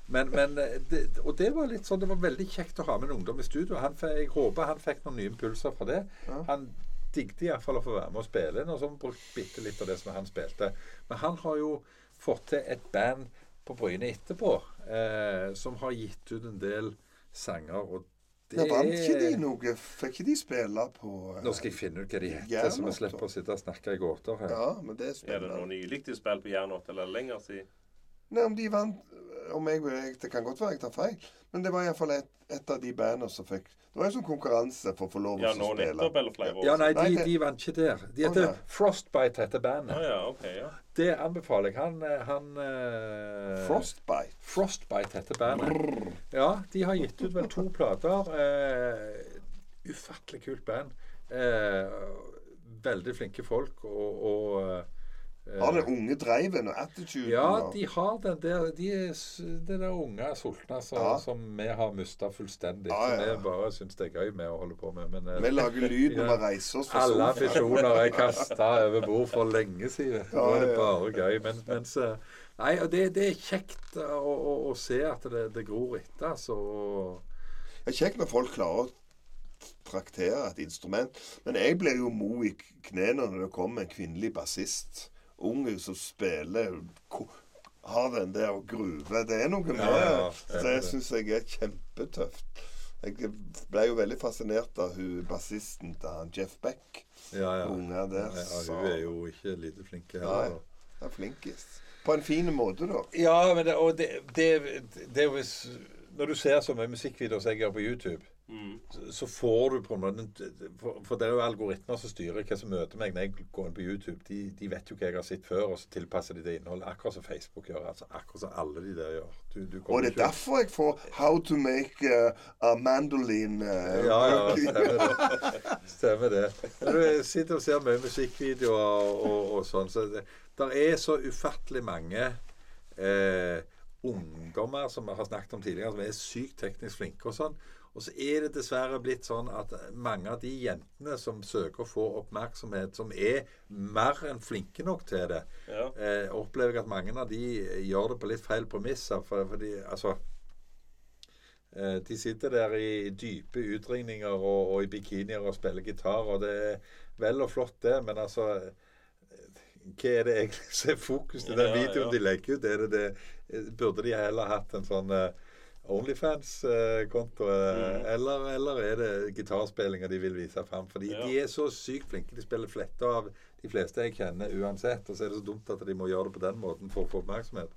Men, 0.07 0.31
men 0.31 0.55
det, 0.91 1.03
Og 1.25 1.35
det 1.39 1.51
var 1.55 1.71
litt 1.71 1.89
sånn, 1.89 2.03
det 2.03 2.11
var 2.11 2.21
veldig 2.23 2.47
kjekt 2.51 2.83
å 2.83 2.87
ha 2.87 2.99
med 2.99 3.11
en 3.11 3.17
ungdom 3.17 3.41
i 3.41 3.47
studio. 3.47 3.79
Han, 3.81 3.97
jeg 4.03 4.29
håper 4.35 4.71
han 4.71 4.83
fikk 4.83 5.05
noen 5.07 5.19
nye 5.19 5.33
impulser 5.33 5.75
fra 5.79 5.89
det. 5.89 6.01
Han 6.51 6.69
digget 7.15 7.43
iallfall 7.47 7.81
å 7.81 7.85
få 7.85 7.97
være 7.99 8.11
med 8.13 8.23
og 8.23 8.29
spille 8.29 8.63
inn, 8.63 8.71
og 8.73 8.79
så 8.79 8.87
har 8.87 8.93
han 8.95 9.01
brukt 9.03 9.27
bitte 9.37 9.65
litt 9.65 9.81
av 9.83 9.91
det 9.91 9.99
som 10.01 10.15
han 10.17 10.29
spilte. 10.29 10.73
Men 11.09 11.23
han 11.23 11.41
har 11.45 11.59
jo 11.61 11.73
fått 12.23 12.47
til 12.53 12.63
et 12.75 12.85
band 12.95 13.29
på 13.65 13.77
Bryne 13.79 14.09
etterpå 14.11 14.55
eh, 14.89 15.53
som 15.59 15.77
har 15.83 15.95
gitt 15.95 16.33
ut 16.33 16.49
en 16.49 16.59
del 16.63 16.95
sanger. 17.33 17.79
og 17.79 18.09
det 18.53 18.59
Ja, 18.61 18.67
vant 18.69 18.93
ikke 18.93 19.19
de 19.21 19.31
noe? 19.41 19.75
Fikk 19.81 20.19
ikke 20.19 20.27
de 20.29 20.35
spille 20.37 20.87
på 20.99 21.13
eh, 21.37 21.43
Nå 21.45 21.53
skal 21.57 21.71
jeg 21.71 21.79
finne 21.79 22.03
ut 22.03 22.13
hva 22.13 22.21
de 22.21 22.33
heter, 22.35 22.73
så 22.75 22.85
vi 22.85 22.97
slipper 22.99 23.29
å 23.29 23.31
sitte 23.33 23.55
og 23.55 23.63
snakke 23.63 23.95
i 23.97 24.01
gåter 24.03 24.43
her. 24.43 24.53
Ja, 24.57 24.67
men 24.85 24.99
det 24.99 25.13
er 25.13 25.37
Er 25.37 25.47
det 25.47 25.53
noe 25.55 25.71
nylig 25.71 26.03
de 26.09 26.17
spilte 26.19 26.45
på 26.49 26.53
Jernått, 26.53 26.91
eller 26.93 27.09
lenger 27.09 27.41
siden? 27.45 27.71
Nei, 28.33 28.45
om 28.49 28.55
de 28.57 28.69
vant 28.73 29.15
om 29.57 29.69
jeg, 29.69 29.83
jeg, 29.85 30.17
Det 30.23 30.31
kan 30.33 30.45
godt 30.45 30.61
være 30.61 30.77
jeg 30.77 30.81
tar 30.85 30.93
feil, 30.95 31.31
men 31.53 31.65
det 31.65 31.73
var 31.75 31.87
iallfall 31.87 32.15
et, 32.15 32.29
et 32.53 32.71
av 32.71 32.81
de 32.83 32.93
bandene 32.97 33.31
som 33.33 33.47
fikk 33.49 33.67
Det 33.69 34.01
var 34.01 34.09
en 34.09 34.15
sånn 34.15 34.25
konkurranse 34.27 34.95
for 34.97 35.09
å 35.09 35.13
få 35.13 35.23
lov 35.25 35.43
Ja, 35.43 35.53
til 35.53 35.61
nå 35.63 35.69
å 35.69 35.75
spille. 35.77 35.97
nettopp, 35.97 36.19
eller 36.23 36.37
flere 36.37 36.55
år 36.57 36.69
Ja, 36.69 36.77
nei, 36.81 36.91
de, 36.97 37.03
Nei, 37.03 37.27
de 37.29 37.37
vant 37.43 37.67
ikke 37.67 37.75
der. 37.79 38.07
De 38.17 38.27
heter 38.27 38.47
ja. 38.47 38.55
Frostbite, 38.77 39.43
heter 39.45 39.65
bandet. 39.65 39.99
Ja, 40.01 40.15
ja, 40.15 40.23
ok, 40.31 40.47
ja. 40.57 40.71
Det 40.97 41.09
anbefaler 41.17 41.73
jeg. 41.73 41.79
Han, 41.81 41.99
eh, 42.05 42.25
han 42.29 42.49
uh, 42.57 43.61
Frostbite. 43.67 44.37
Frostbite 44.45 45.21
heter 45.21 45.39
bandet. 45.41 46.17
Ja, 46.33 46.51
de 46.73 46.83
har 46.89 46.99
gitt 47.01 47.21
ut 47.23 47.35
vel 47.37 47.49
to 47.53 47.65
plater. 47.73 48.29
Uh, 48.33 49.39
ufattelig 49.89 50.43
kult 50.45 50.65
band. 50.69 50.93
Uh, 51.33 51.89
veldig 52.85 53.15
flinke 53.17 53.45
folk 53.47 53.85
og, 53.89 54.27
og 54.33 55.02
Har 55.59 55.73
den 55.75 55.85
unge 55.91 56.15
driven 56.15 56.69
og 56.71 56.77
attituden. 56.79 57.31
Ja, 57.33 57.71
de 57.75 57.87
har 57.91 58.19
den 58.23 58.37
der 58.43 58.69
De 58.77 58.87
er 58.93 59.09
der 59.67 59.89
unge 59.91 60.29
sultne 60.39 60.79
som, 60.83 60.99
Ja. 60.99 61.17
som 61.19 61.41
vi 61.59 61.67
har 61.67 61.91
mista 61.93 62.29
fullstendig. 62.31 62.93
Ja, 62.93 63.09
ja, 63.11 63.17
Som 63.19 63.43
vi 63.43 63.43
bare 63.49 63.73
syns 63.75 63.97
det 63.99 64.07
er 64.07 64.21
gøy 64.21 64.31
med 64.39 64.47
å 64.49 64.61
holde 64.61 64.77
på 64.79 64.93
med. 64.95 65.11
Men 65.11 65.27
eh, 65.29 65.41
Vi 65.43 65.51
lager 65.51 65.89
lyd 65.95 66.17
når 66.17 66.31
vi 66.31 66.39
reiser 66.45 66.79
oss 66.85 66.95
alle 66.95 67.19
sofaen. 67.19 67.29
ambisjoner 67.35 68.01
er 68.05 68.15
kasta 68.15 68.71
over 68.87 69.07
bord 69.07 69.29
for 69.35 69.45
lenge 69.51 69.91
siden. 69.91 70.25
Nå 70.33 70.47
er 70.55 70.67
det 70.67 70.73
bare 70.79 71.13
gøy. 71.19 71.39
Men, 71.49 71.63
mens, 71.67 71.97
eh, 71.97 72.17
nei, 72.63 72.73
og 72.79 72.91
det, 72.95 73.05
det 73.19 73.29
er 73.33 73.35
kjekt 73.51 73.97
å, 73.99 74.23
å, 74.23 74.57
å 74.71 74.75
se 74.79 75.03
at 75.11 75.27
det, 75.35 75.49
det 75.59 75.67
gror 75.67 75.99
etter. 75.99 76.31
Altså. 76.37 76.57
Det 77.85 77.91
er 77.97 77.99
kjekt 78.05 78.23
når 78.23 78.31
folk 78.31 78.55
klarer 78.55 78.87
å 78.87 78.91
traktere 79.91 80.47
et 80.53 80.59
instrument. 80.63 81.19
Men 81.45 81.59
jeg 81.59 81.79
blir 81.83 81.99
jo 81.99 82.11
mo 82.15 82.45
i 82.47 82.55
knærne 82.89 83.27
når 83.27 83.49
det 83.49 83.53
kommer 83.55 83.83
en 83.85 83.91
kvinnelig 83.91 84.33
bassist. 84.39 85.09
Unge 85.43 85.79
som 85.83 85.95
spiller 85.99 86.81
Har 87.83 88.11
den 88.15 88.35
der 88.35 88.49
og 88.55 88.67
gruver. 88.71 89.25
Det 89.27 89.41
er 89.43 89.49
noe 89.51 89.65
med 89.67 89.81
Ja, 89.83 89.97
ja, 89.99 90.29
det. 90.29 90.53
det 90.53 90.61
er 90.61 90.77
Det 90.81 90.85
syns 90.87 91.11
jeg 91.13 91.31
er 91.35 91.47
kjempetøft. 91.55 92.63
Jeg 93.03 93.33
ble 93.71 93.87
jo 93.89 93.95
veldig 93.99 94.19
fascinert 94.21 94.79
av 94.79 94.93
hun 94.95 95.25
bassisten 95.27 95.97
til 95.99 96.09
han 96.09 96.31
Jeff 96.37 96.55
Beck. 96.63 97.01
Ja, 97.35 97.57
ja. 97.59 97.65
Unger 97.67 98.07
der, 98.07 98.29
ja, 98.37 98.45
ja, 98.47 98.75
hun 98.77 98.87
er 98.87 99.01
jo 99.03 99.15
ikke 99.27 99.57
lite 99.59 99.85
flink 99.89 100.15
Nei, 100.15 100.53
hun 100.53 101.09
er 101.09 101.11
flinkest. 101.11 101.81
På 102.05 102.15
en 102.15 102.23
fin 102.23 102.53
måte, 102.55 102.87
da. 102.87 103.03
Ja, 103.19 103.55
men 103.55 103.67
det, 103.67 103.75
og 103.75 103.99
det, 103.99 104.09
det, 104.37 104.63
det 104.95 105.15
det 105.15 105.27
Når 106.19 106.27
du 106.27 106.35
ser 106.35 106.61
så 106.61 106.75
mye 106.75 106.91
musikkvideoer 106.93 107.41
som 107.41 107.51
jeg 107.51 107.59
gjør 107.65 107.71
på 107.73 107.81
YouTube, 107.81 108.23
Mm. 108.49 108.81
så- 109.11 109.27
får 109.27 109.71
du 109.71 109.83
på 109.83 109.95
en 109.95 110.01
måte 110.01 110.53
For, 110.81 111.01
for 111.05 111.17
det 111.17 111.27
er 111.27 111.31
jo 111.31 111.41
algoritmer 111.41 111.97
som 111.97 112.11
styrer 112.11 112.43
hva 112.43 112.57
som 112.59 112.69
møter 112.69 112.99
meg 112.99 113.15
når 113.15 113.21
jeg 113.23 113.47
går 113.53 113.67
inn 113.67 113.75
på 113.75 113.81
YouTube. 113.81 114.21
De, 114.29 114.51
de 114.59 114.69
vet 114.69 114.91
jo 114.91 114.97
hva 114.97 115.07
jeg 115.07 115.15
har 115.15 115.23
sett 115.23 115.47
før, 115.47 115.63
og 115.73 115.79
så 115.79 115.89
tilpasser 115.95 116.35
de 116.35 116.43
det 116.43 116.57
innholdet. 116.59 116.89
Akkurat 116.91 117.15
som 117.15 117.23
Facebook 117.23 117.71
gjør. 117.71 117.87
altså 117.89 118.05
Akkurat 118.11 118.41
som 118.41 118.53
alle 118.57 118.83
de 118.85 118.97
der 118.97 119.15
gjør. 119.17 119.39
Du, 119.55 119.61
du 119.67 119.81
Og 119.87 120.03
det 120.03 120.13
er 120.13 120.25
derfor 120.25 120.59
jeg 120.59 120.71
får 120.71 121.01
How 121.13 121.39
to 121.39 121.57
make 121.57 122.03
uh, 122.03 122.33
a 122.61 122.75
mandolin 122.75 123.63
uh, 123.63 124.05
Ja, 124.05 124.21
ja, 124.27 124.57
stemmer 124.67 124.99
det. 124.99 125.81
Stemmer 125.87 126.29
det. 126.29 126.47
Du 126.81 127.25
sitter 127.25 127.55
og 127.55 127.63
ser 127.63 127.81
mye 127.81 128.03
musikkvideoer 128.03 128.79
og, 128.79 129.27
og, 129.27 129.53
og 129.53 129.67
sånn, 129.67 129.89
så 129.89 130.09
det 130.13 130.27
der 130.59 130.71
er 130.77 130.97
så 130.97 131.17
ufattelig 131.17 131.85
mange 131.85 132.25
eh, 132.99 133.63
ungdommer 134.03 134.89
som 134.89 135.07
vi 135.09 135.15
har 135.17 135.25
snakket 135.25 135.55
om 135.55 135.63
tidligere, 135.63 135.91
som 135.91 136.01
er 136.01 136.17
sykt 136.17 136.59
teknisk 136.61 137.01
flinke 137.01 137.31
og 137.31 137.37
sånn. 137.37 137.57
Og 137.93 138.07
så 138.07 138.13
er 138.17 138.47
det 138.47 138.55
dessverre 138.55 138.97
blitt 139.05 139.27
sånn 139.29 139.51
at 139.53 139.75
mange 139.93 140.31
av 140.33 140.41
de 140.41 140.49
jentene 140.63 141.19
som 141.21 141.43
søker 141.45 141.85
å 141.85 141.89
få 141.89 142.07
oppmerksomhet, 142.23 142.97
som 142.97 143.13
er 143.13 143.45
mer 143.69 144.17
enn 144.31 144.41
flinke 144.41 144.85
nok 144.87 145.05
til 145.11 145.27
det, 145.29 145.43
Ja. 145.69 145.91
eh, 145.97 146.29
opplever 146.33 146.79
jeg 146.79 146.85
at 146.87 146.89
mange 146.89 147.13
av 147.21 147.29
de 147.29 147.43
gjør 147.85 148.15
det 148.15 148.21
på 148.21 148.31
litt 148.33 148.47
feil 148.47 148.65
premisser. 148.67 149.21
For, 149.29 149.57
de 149.61 149.83
altså 149.85 150.17
Eh, 151.77 151.95
de 152.09 152.19
sitter 152.19 152.51
der 152.51 152.75
i 152.77 153.11
dype 153.11 153.61
utringninger 153.77 154.29
og, 154.29 154.73
og 154.75 154.83
i 154.85 154.91
bikinier 154.93 155.41
og 155.41 155.55
spiller 155.57 155.85
gitar, 155.87 156.27
og 156.29 156.43
det 156.43 156.51
er 156.53 156.99
vel 157.23 157.41
og 157.41 157.49
flott, 157.51 157.79
det, 157.83 157.95
men 158.05 158.19
altså 158.21 158.49
eh, 158.59 159.63
hva 159.97 160.11
er 160.19 160.29
det 160.29 160.35
egentlig 160.37 160.77
som 160.81 160.93
er 160.93 161.01
fokus 161.01 161.49
i 161.49 161.57
den 161.57 161.73
videoen 161.73 162.11
ja. 162.11 162.11
de 162.13 162.21
legger 162.21 162.59
ut? 162.59 162.67
Det 162.67 162.91
det, 162.93 163.07
burde 163.79 164.05
de 164.05 164.13
heller 164.17 164.53
hatt 164.53 164.77
en 164.77 164.85
sånn 164.85 165.17
eh, 165.17 165.42
Onlyfans-konto? 165.89 167.49
eh, 167.49 167.77
Mm. 167.77 168.07
eller, 168.07 168.49
eller 168.55 168.81
er 168.83 168.97
det 168.97 169.35
gitarspillinger 169.35 170.09
de 170.09 170.19
vil 170.19 170.35
vise 170.35 170.65
fram? 170.65 170.87
Fordi 170.89 171.11
Ja. 171.11 171.27
de 171.27 171.39
er 171.41 171.47
så 171.47 171.67
sykt 171.71 172.09
flinke. 172.09 172.35
De 172.37 172.43
spiller 172.43 172.69
flette 172.69 173.03
av 173.03 173.31
de 173.63 173.69
fleste 173.69 173.97
jeg 174.03 174.15
kjenner 174.15 174.49
uansett. 174.55 175.09
Og 175.11 175.17
så 175.17 175.25
er 175.25 175.29
det 175.31 175.39
så 175.39 175.45
dumt 175.45 175.71
at 175.71 175.87
de 175.87 175.95
må 175.95 176.07
gjøre 176.09 176.25
det 176.31 176.33
på 176.41 176.47
den 176.47 176.61
måten 176.61 176.91
for 176.91 177.05
å 177.05 177.09
få 177.09 177.23
oppmerksomhet. 177.25 177.71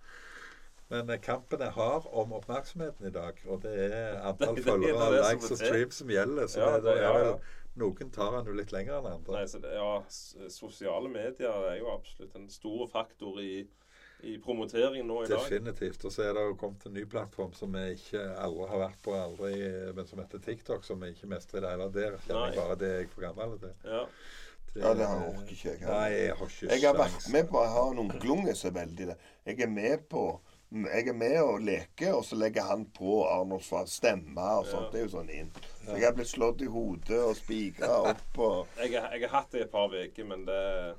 Men 0.90 1.10
eh, 1.10 1.18
kampen 1.18 1.62
er 1.62 1.72
hard 1.72 2.06
om 2.14 2.32
oppmerksomheten 2.34 3.08
i 3.08 3.12
dag. 3.12 3.34
Og 3.48 3.62
det 3.62 3.74
er 3.92 4.22
antall 4.22 4.58
er 4.58 4.62
følgere, 4.62 5.32
likes 5.34 5.52
og 5.52 5.58
streams 5.58 5.96
som 5.96 6.08
gjelder. 6.08 6.46
Så 6.48 6.58
Ja, 6.60 6.76
det, 6.78 6.84
det 6.84 7.02
er 7.02 7.14
vel, 7.24 7.40
noen 7.76 8.12
tar 8.12 8.32
han 8.32 8.46
jo 8.46 8.54
litt 8.54 8.72
lenger 8.72 9.00
enn 9.00 9.08
andre. 9.16 9.34
Nei, 9.34 9.46
så 9.48 9.60
det, 9.62 9.74
ja, 9.74 10.04
sosiale 10.48 11.10
medier 11.10 11.50
er 11.72 11.80
jo 11.80 11.90
absolutt 11.90 12.36
en 12.36 12.48
stor 12.50 12.88
faktor 12.88 13.40
i, 13.42 13.68
i 14.24 14.38
promoteringen 14.42 15.08
nå 15.08 15.24
i 15.24 15.28
dag. 15.28 15.40
Definitivt. 15.40 16.06
Og 16.06 16.12
så 16.12 16.24
er 16.30 16.34
det 16.34 16.46
jo 16.48 16.56
kommet 16.56 16.86
en 16.86 16.94
ny 16.94 17.06
plattform 17.06 17.54
som 17.54 17.74
vi 17.74 17.84
ikke 17.98 18.24
aldri 18.42 18.68
har 18.72 18.80
vært 18.88 19.02
på, 19.06 19.14
aldri, 19.14 19.52
men 19.98 20.08
som 20.08 20.20
heter 20.24 20.40
TikTok, 20.40 20.84
som 20.88 21.00
vi 21.02 21.12
ikke 21.14 21.28
mestrer 21.30 21.60
i 21.60 21.62
det 21.66 21.72
hele. 21.76 21.90
Der 21.94 22.18
kjenner 22.26 22.48
jeg 22.52 22.58
bare 22.62 22.76
det 22.82 22.90
er 22.90 23.00
jeg 23.04 23.10
for 23.14 23.22
gammel 23.28 23.60
til. 23.60 23.74
Ja. 23.84 24.06
Ja, 24.76 24.90
det 24.94 25.06
har 25.08 25.22
orker 25.30 25.52
ikke 25.54 25.70
jeg. 25.72 25.80
Nei, 25.88 26.10
jeg 26.12 26.34
har 26.36 26.50
ikke 26.52 26.68
Jeg 26.74 26.82
har 26.84 26.98
vært 27.00 27.30
med 27.32 27.46
på 27.48 27.62
Jeg 27.64 27.72
har 27.72 27.92
en 27.94 28.00
onkelunge 28.02 28.56
som 28.60 28.68
er 28.74 28.80
veldig 28.82 29.06
det. 29.08 29.16
Jeg 29.48 29.62
er 29.64 29.72
med 29.72 30.10
på 30.12 30.26
jeg 30.76 31.08
er 31.08 31.14
med 31.16 31.36
og 31.40 31.62
leker, 31.62 32.16
og 32.18 32.26
så 32.26 32.36
legger 32.36 32.66
han 32.68 32.82
på 32.92 33.22
Arnold 33.30 33.62
Schwarz 33.64 33.94
stemme 34.02 34.42
og 34.58 34.66
sånt. 34.68 34.90
Ja. 34.90 34.92
Det 34.92 35.00
er 35.00 35.04
jo 35.06 35.12
sånn 35.14 35.30
inn. 35.32 35.52
Så 35.86 35.94
jeg 35.96 36.04
har 36.04 36.16
blitt 36.18 36.28
slått 36.28 36.62
i 36.66 36.68
hodet 36.68 37.20
og 37.24 37.36
spigra 37.38 37.92
opp 38.10 38.40
og 38.42 38.68
Jeg, 38.82 39.00
har- 39.00 39.14
jeg 39.14 39.30
har 39.30 39.38
hatt 39.38 39.52
det 39.52 39.60
i 39.62 39.64
et 39.64 39.72
par 39.72 39.88
uker, 39.94 40.26
men 40.26 40.44
det 40.46 40.96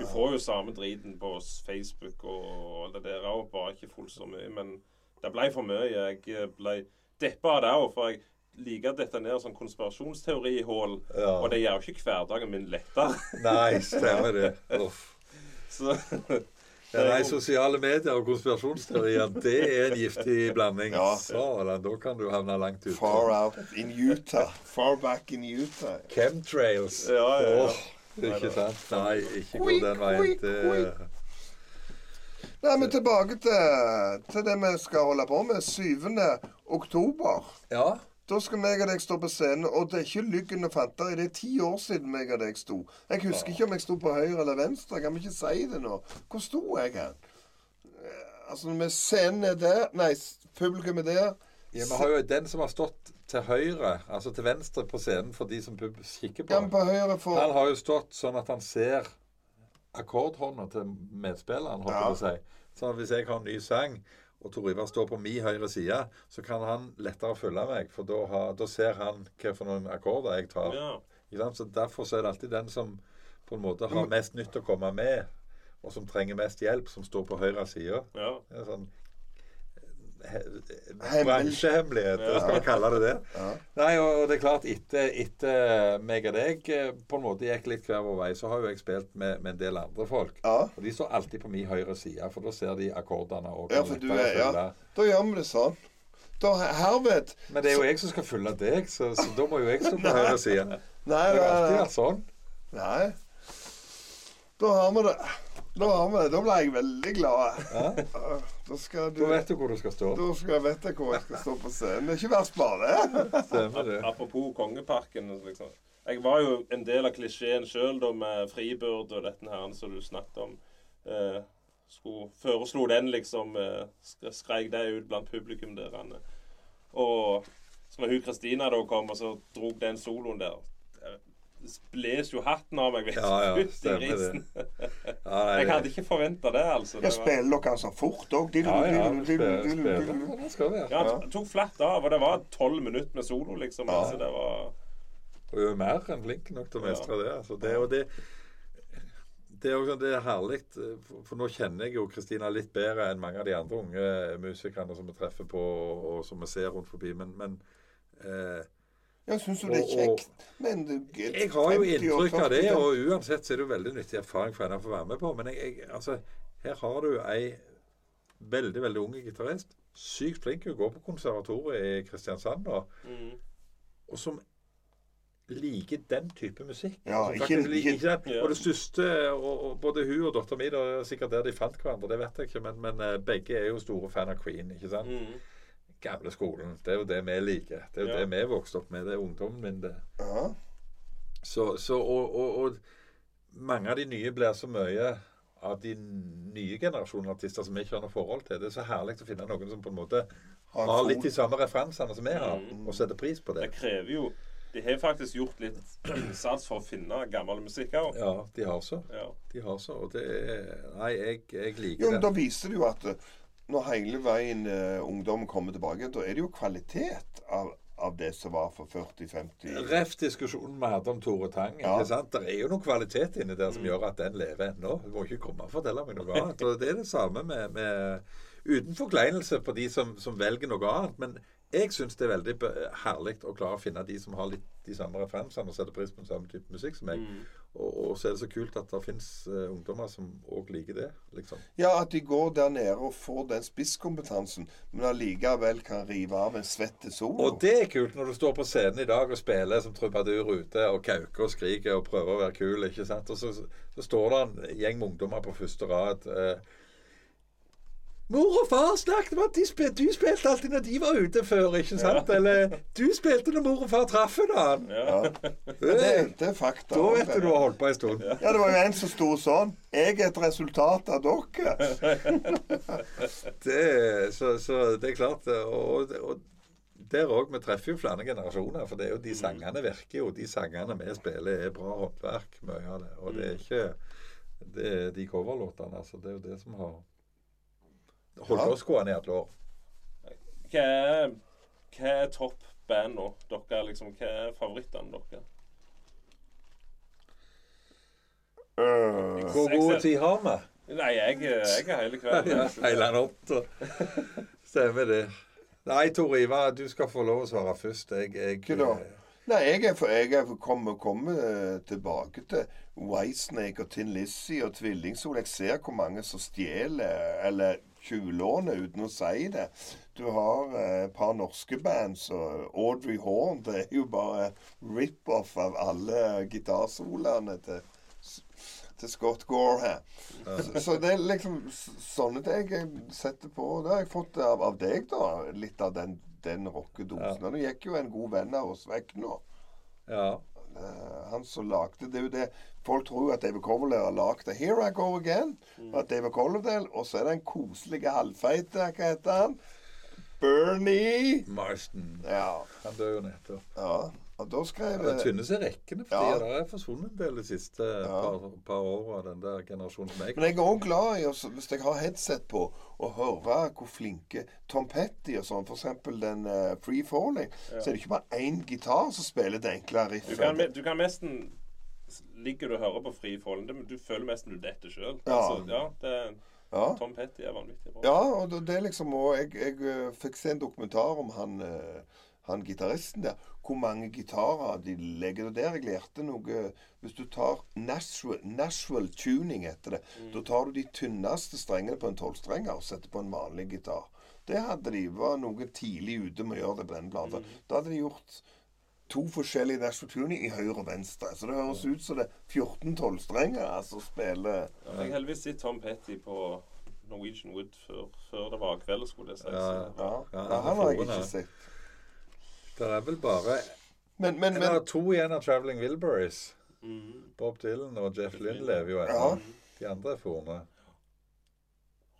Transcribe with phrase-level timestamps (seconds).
[0.00, 1.34] Du får jo samme driten på
[1.66, 4.48] Facebook og det der òg, bare ikke fullt så mye.
[4.54, 4.78] Men
[5.20, 5.90] det ble for mye.
[5.92, 6.76] Jeg ble
[7.20, 8.22] deppa av det òg, for jeg
[8.64, 10.96] liker å dette ned sånn konspirasjonsteorihull.
[11.12, 11.34] Ja.
[11.36, 13.18] Og det gjør jo ikke hverdagen min lettere.
[13.46, 14.54] Nei, stemmer det.
[14.80, 15.04] Uff.
[15.76, 15.94] Så
[16.90, 20.96] Ja, nei, sosiale medier og konspirasjonsteorier, det er en giftig blanding.
[20.98, 21.12] Ja.
[21.22, 22.96] Så, da kan du havne langt ute.
[22.98, 24.50] far out in Utah.
[24.66, 26.00] Far back in Utah.
[26.10, 27.04] Chemtrails.
[27.06, 27.68] Ja, ja, ja.
[27.68, 27.78] Åh,
[28.24, 28.84] ikke sant?
[28.90, 30.38] Nei, ikke gå den veien.
[30.38, 30.92] til
[32.62, 35.60] Nei, men tilbake til, til det vi skal holde på med.
[35.64, 36.08] 7.
[36.66, 37.52] oktober.
[37.70, 37.90] ja.
[38.30, 41.16] Da skal meg og deg stå på scenen, og det er ikke lyggen og fanteri.
[41.18, 42.76] Det er ti år siden meg og deg sto.
[43.10, 45.00] Jeg husker ikke om jeg sto på høyre eller venstre.
[45.02, 45.96] Kan vi ikke si det nå?
[46.30, 47.16] Hvor sto jeg hen?
[47.90, 50.14] Altså, Altså, med scenen er der Nei,
[50.58, 51.34] publikum er der.
[51.74, 55.32] ja, Vi har jo den som har stått til høyre, altså til venstre på scenen
[55.36, 56.52] for de som kikker på.
[56.52, 59.06] Ja, men på høyre for Han har jo stått sånn at han ser
[59.98, 62.08] akkordhånda til medspilleren, holdt jeg Ja.
[62.08, 62.42] på å si.
[62.74, 64.04] Så hvis jeg har en ny sang,
[64.42, 68.02] og Tor Ivar står på min høyre side, så kan han lettere følge meg, for
[68.04, 69.26] da, har- da ser han
[69.66, 70.72] noen akkorder jeg tar.
[70.74, 70.98] ja.
[71.52, 73.00] Så Derfor så er det alltid den som
[73.46, 75.26] på en måte har mest nytt å komme med,
[75.82, 78.04] og som trenger mest hjelp, som står på høyre side.
[78.14, 78.38] ja.
[78.50, 78.88] Det er sånn
[80.28, 80.42] he-
[82.20, 82.40] ja.
[82.40, 83.12] Skal vi kalle det det.
[83.36, 83.50] Ja.
[83.80, 87.46] Nei, og og det er klart, etter, etter meg og deg eh, på en måte
[87.48, 90.06] gikk litt hver vår vei, så har jo jeg spilt med, med en del andre
[90.06, 90.34] folk.
[90.44, 90.56] Ja.
[90.68, 93.48] Og de står alltid på min høyre side, for da ser de akkordene.
[93.54, 94.52] og Ja, for du er Ja.
[94.96, 95.76] Da gjør vi det sånn.
[96.40, 99.58] Da herved Men det er jo jeg som skal følge deg, så, så da må
[99.60, 100.80] jo jeg stå på høyre side.
[101.06, 102.22] Det har alltid vært sånn.
[102.72, 103.10] nei.
[104.60, 105.14] Da har vi det.
[105.74, 106.30] Da har vi det.
[106.34, 107.60] Da ble jeg veldig glad.
[107.74, 107.92] Ja.
[108.70, 110.10] Da skal du Da vet du hvor du skal stå.
[110.18, 112.08] Da skal jeg vite hvor jeg skal stå på scenen.
[112.08, 114.00] Det er ikke verst bare det.
[114.06, 115.30] Apropos Kongeparken.
[115.46, 115.70] Liksom.
[116.06, 120.00] Jeg var jo en del av klisjeen sjøl med fribyrd og dette her som du
[120.02, 120.56] snakket om.
[121.06, 121.40] Eh,
[121.90, 123.56] skulle, foreslo den, liksom.
[123.56, 125.94] Eh, skreik det ut blant publikum der.
[126.92, 127.46] Og
[127.90, 130.58] så når hun Kristina da kom, og så drog den soloen der
[131.92, 133.04] bles jo hatten av meg.
[133.10, 133.18] vet.
[133.20, 134.42] Ja, ja, stemmer det.
[134.56, 137.00] Ja, nei, Jeg det- hadde ikke forventa det, altså.
[137.00, 138.54] Det var, spiller dere altså fort òg.
[138.54, 140.82] Ja, ja, det skal vi.
[140.90, 143.88] ja, han tok flatt av, og det var tolv minutter med solo, liksom.
[143.88, 144.00] Ja.
[144.00, 144.72] Altså, det var
[145.52, 147.30] Og er jo mer enn flink nok til å mestre det.
[147.34, 148.04] Altså, det, og det,
[149.62, 150.60] det er også det er herlig,
[151.26, 154.94] for, nå kjenner jeg jo Kristina litt bedre enn mange av de andre unge musikerne
[154.96, 155.58] som vi treffer på,
[156.14, 157.12] og som vi ser rundt forbi.
[157.18, 157.58] Men, men
[158.24, 158.62] eh,
[159.30, 160.46] Jeg syns jo det er kjekt.
[160.60, 160.84] Men
[161.16, 164.54] jeg har jo inntrykk av det, og uansett så er det jo veldig nyttig erfaring
[164.56, 165.32] for henne å få være med på.
[165.38, 166.18] Men jeg, jeg, altså,
[166.64, 167.54] her har du ei
[168.40, 169.76] veldig, veldig ung gitarist.
[169.94, 170.64] Sykt flink.
[170.68, 172.84] Hun går på konservatoriet i Kristiansand nå.
[173.08, 173.30] mm.
[174.10, 174.40] og som
[175.50, 176.98] liker den type musikk.
[177.06, 178.42] Ja, ikke- faktisk ikke- ikke.
[178.42, 181.52] Og det største og, og Både hun og dattera mi det er sikkert der de
[181.52, 184.36] fant hverandre, det vet jeg ikke, men, men eh, begge er jo store fan av
[184.42, 184.70] Queen.
[184.70, 185.08] ikke sant?
[185.08, 185.40] Mm.
[186.00, 186.78] Gamle skolen.
[186.84, 187.82] Det er jo det vi liker.
[187.94, 188.18] Det er jo Ja.
[188.24, 189.04] det vi vokste opp med.
[189.06, 189.94] Det er ungdommen min, det.
[190.18, 190.46] Ja.
[191.42, 192.76] Så, så og, og, og
[193.52, 195.10] mange av de nye blir så mye
[195.62, 195.94] av de
[196.54, 198.60] nye generasjoner artister som vi ikke har noe forhold til.
[198.60, 200.22] Det er så herlig å finne noen som på en måte
[200.72, 202.86] Har har litt de samme referansene som vi har, Mm.
[202.88, 203.62] og setter pris på det.
[203.70, 204.32] Det krever jo
[204.72, 205.78] De har faktisk gjort litt
[206.14, 208.14] innsats for å finne gammel musikk òg.
[208.16, 209.00] Ja, de har så.
[209.10, 209.24] Ja.
[209.52, 212.22] De har så, og det er Nei, jeg, jeg liker Jo, men det.
[212.22, 213.14] da viser det jo at eh,
[213.72, 218.32] når hele veien uh, ungdommen kommer tilbake, da er det jo kvalitet av, av det
[218.36, 221.78] som var for 40-50 Ref diskusjonen vi hadde om Tore Tang.
[221.80, 221.96] Ja.
[221.96, 222.32] ikke sant?
[222.34, 224.98] Det er jo noe kvalitet inni der som gjør at den lever ennå.
[225.04, 226.66] Du må ikke komme og fortelle meg noe annet.
[226.66, 230.94] Og det er det samme med, med uten forkleinelse på de som, som velger noe
[230.96, 231.18] annet.
[231.22, 231.38] Men
[231.70, 232.56] jeg syns det er veldig
[233.04, 236.10] herlig å klare å finne de som har litt de samme referansene og setter pris
[236.10, 237.22] på den samme type musikk som meg.
[237.74, 241.08] Og, og så er det så kult at det fins ungdommer som òg liker det,
[241.38, 241.60] liksom.
[241.78, 246.58] Ja, at de går der nede og får den spisskompetansen, men allikevel kan rive av
[246.58, 247.46] en svett solo.
[247.46, 250.50] Og det er kult når du står på scenen i dag og spiller som trubadur
[250.50, 252.88] ute og kauker og skriker og prøver å være kul.
[252.90, 253.30] ikke sant?
[253.30, 253.54] Og så,
[253.94, 256.26] så står det en gjeng med ungdommer på første rad.
[256.26, 256.78] Eh,
[258.30, 261.42] Mor og far snakket om at de spil, du spilte alltid når de var ute
[261.46, 262.28] før, ikke sant?
[262.30, 264.92] Eller du spilte når mor og far traff en annen.
[264.94, 265.16] Ja.
[265.80, 266.94] det, det er fakta.
[266.94, 268.22] Da vet du du har holdt på en stund.
[268.30, 269.74] Ja, det var jo en som sto sånn.
[269.90, 271.74] Jeg er et resultat av dere.
[273.64, 275.50] Det, så, så det er klart.
[275.66, 276.38] Og, og
[277.10, 277.50] der òg.
[277.52, 278.86] Vi treffer jo flere generasjoner.
[278.86, 280.30] For det er jo de sangene virker jo.
[280.34, 283.12] De sangene vi spiller, er bra håndverk, mye av det.
[283.18, 283.84] Og det er ikke
[284.76, 285.98] det er de coverlåtene.
[285.98, 286.20] Altså.
[286.22, 286.98] Det er jo det som har
[288.40, 288.68] holdt Ja.
[288.72, 289.48] oss gående i alle år.
[290.70, 291.30] Hva er,
[291.96, 293.28] hva er topp band nå?
[293.50, 295.46] Dere, liksom, hva er favorittene deres?
[298.78, 300.56] Øh, Hvor god tid har vi?
[300.94, 302.50] Nei, jeg, jeg er hele kvelden.
[302.50, 303.60] Ja, hele natta.
[304.66, 305.24] Stemmer det.
[305.86, 308.10] Nei, Tor Ivar, du skal få lov å svare først.
[308.10, 308.78] Jeg, jeg
[309.50, 311.34] Nei, jeg er, for, jeg er kommet komme
[311.88, 312.66] tilbake til
[313.00, 315.38] Whitesnake og Tin Lizzie og Tvillingsol.
[315.40, 319.68] Jeg ser hvor mange som stjeler eller tjuvlåner uten å si det.
[320.16, 322.38] Du har eh, et par norske band, så
[322.70, 327.82] Audrey Horn det er jo bare rip-off av alle gitarsolene til,
[329.00, 330.00] til Scott Gore her.
[330.44, 333.68] Så, så det er liksom sånne ting jeg setter på.
[333.84, 335.52] Det har jeg fått av, av deg, da.
[335.56, 337.44] Litt av den, den rockedosen.
[337.44, 337.52] Ja.
[337.52, 339.38] Nå gikk jo en god venn av oss vekk nå.
[340.10, 340.40] Ja.
[340.76, 342.48] Eh, han som lagde Det er jo det
[342.86, 344.54] Folk tror at David Coverdale har lagd det.
[344.56, 345.56] 'Here I Go Again'.
[345.94, 349.58] At David Coverdale, Og så er det en koselig halvfeit Hva heter han?
[350.40, 351.44] Bernie.
[351.46, 352.22] Marston.
[352.24, 352.62] Ja.
[352.84, 353.62] Han dør jo nettopp.
[353.76, 354.10] ja.
[354.40, 356.38] Og da skrev Det tynnes i rekkene for Ja.
[356.38, 360.36] Det er forsvunnet en del de siste par, par åra, den der generasjonen som jeg
[360.36, 362.64] Men jeg er òg glad i, også, hvis jeg har headset på,
[363.00, 365.86] å høre hvor flinke Tom Petty og sånn, f.eks.
[366.20, 370.06] den uh, Free Falling, så er det ikke bare én gitar som spiller det enkle
[370.08, 370.38] Du riffet.
[370.38, 371.50] kan, du kan nesten
[372.40, 375.20] Ligger du og hører på Free Falling, men du føler nesten du detter sjøl.
[375.28, 375.36] Ja.
[375.36, 376.14] Altså, ja, det,
[376.72, 376.86] ja.
[376.98, 378.00] Tom Petty er vanvittig bra.
[378.02, 381.30] Ja, og det- det er liksom og Jeg, jeg eh, fikk se en dokumentar om
[381.36, 382.00] han, eh,
[382.50, 383.34] han gitaristen der.
[383.66, 385.50] Hvor mange gitarer de legger.
[385.54, 390.00] Der jeg lærte noe Hvis du tar Nashville, Nashville tuning etter det,
[390.34, 394.08] da tar du de tynneste strengene på en tolvstrenger og setter på en vanlig gitar.
[394.48, 397.46] Det hadde de var noe tidlig ute med å gjøre det på den platen.
[397.68, 398.42] Da hadde de gjort
[399.10, 401.32] to forskjellige Nashville tuning i høyre og venstre.
[401.36, 405.62] Så det høres ut som det er 14 tolvstrenger altså spiller Jeg har heldigvis sett
[405.62, 406.60] Tom Petty på
[407.10, 409.50] Norwegian Wood før, før det var kveld, skulle jeg si.
[409.50, 411.58] Ja, Ja, Ja, ja han har jeg ikke sett.
[412.80, 413.58] Det er vel bare
[414.20, 416.40] Men, men, men er to igjen av Traveling Wilburys.
[416.82, 417.32] Mm.
[417.36, 419.30] Bob Dylan og Jeff Lynn lever jo Ja.
[419.80, 420.58] De andre er forne.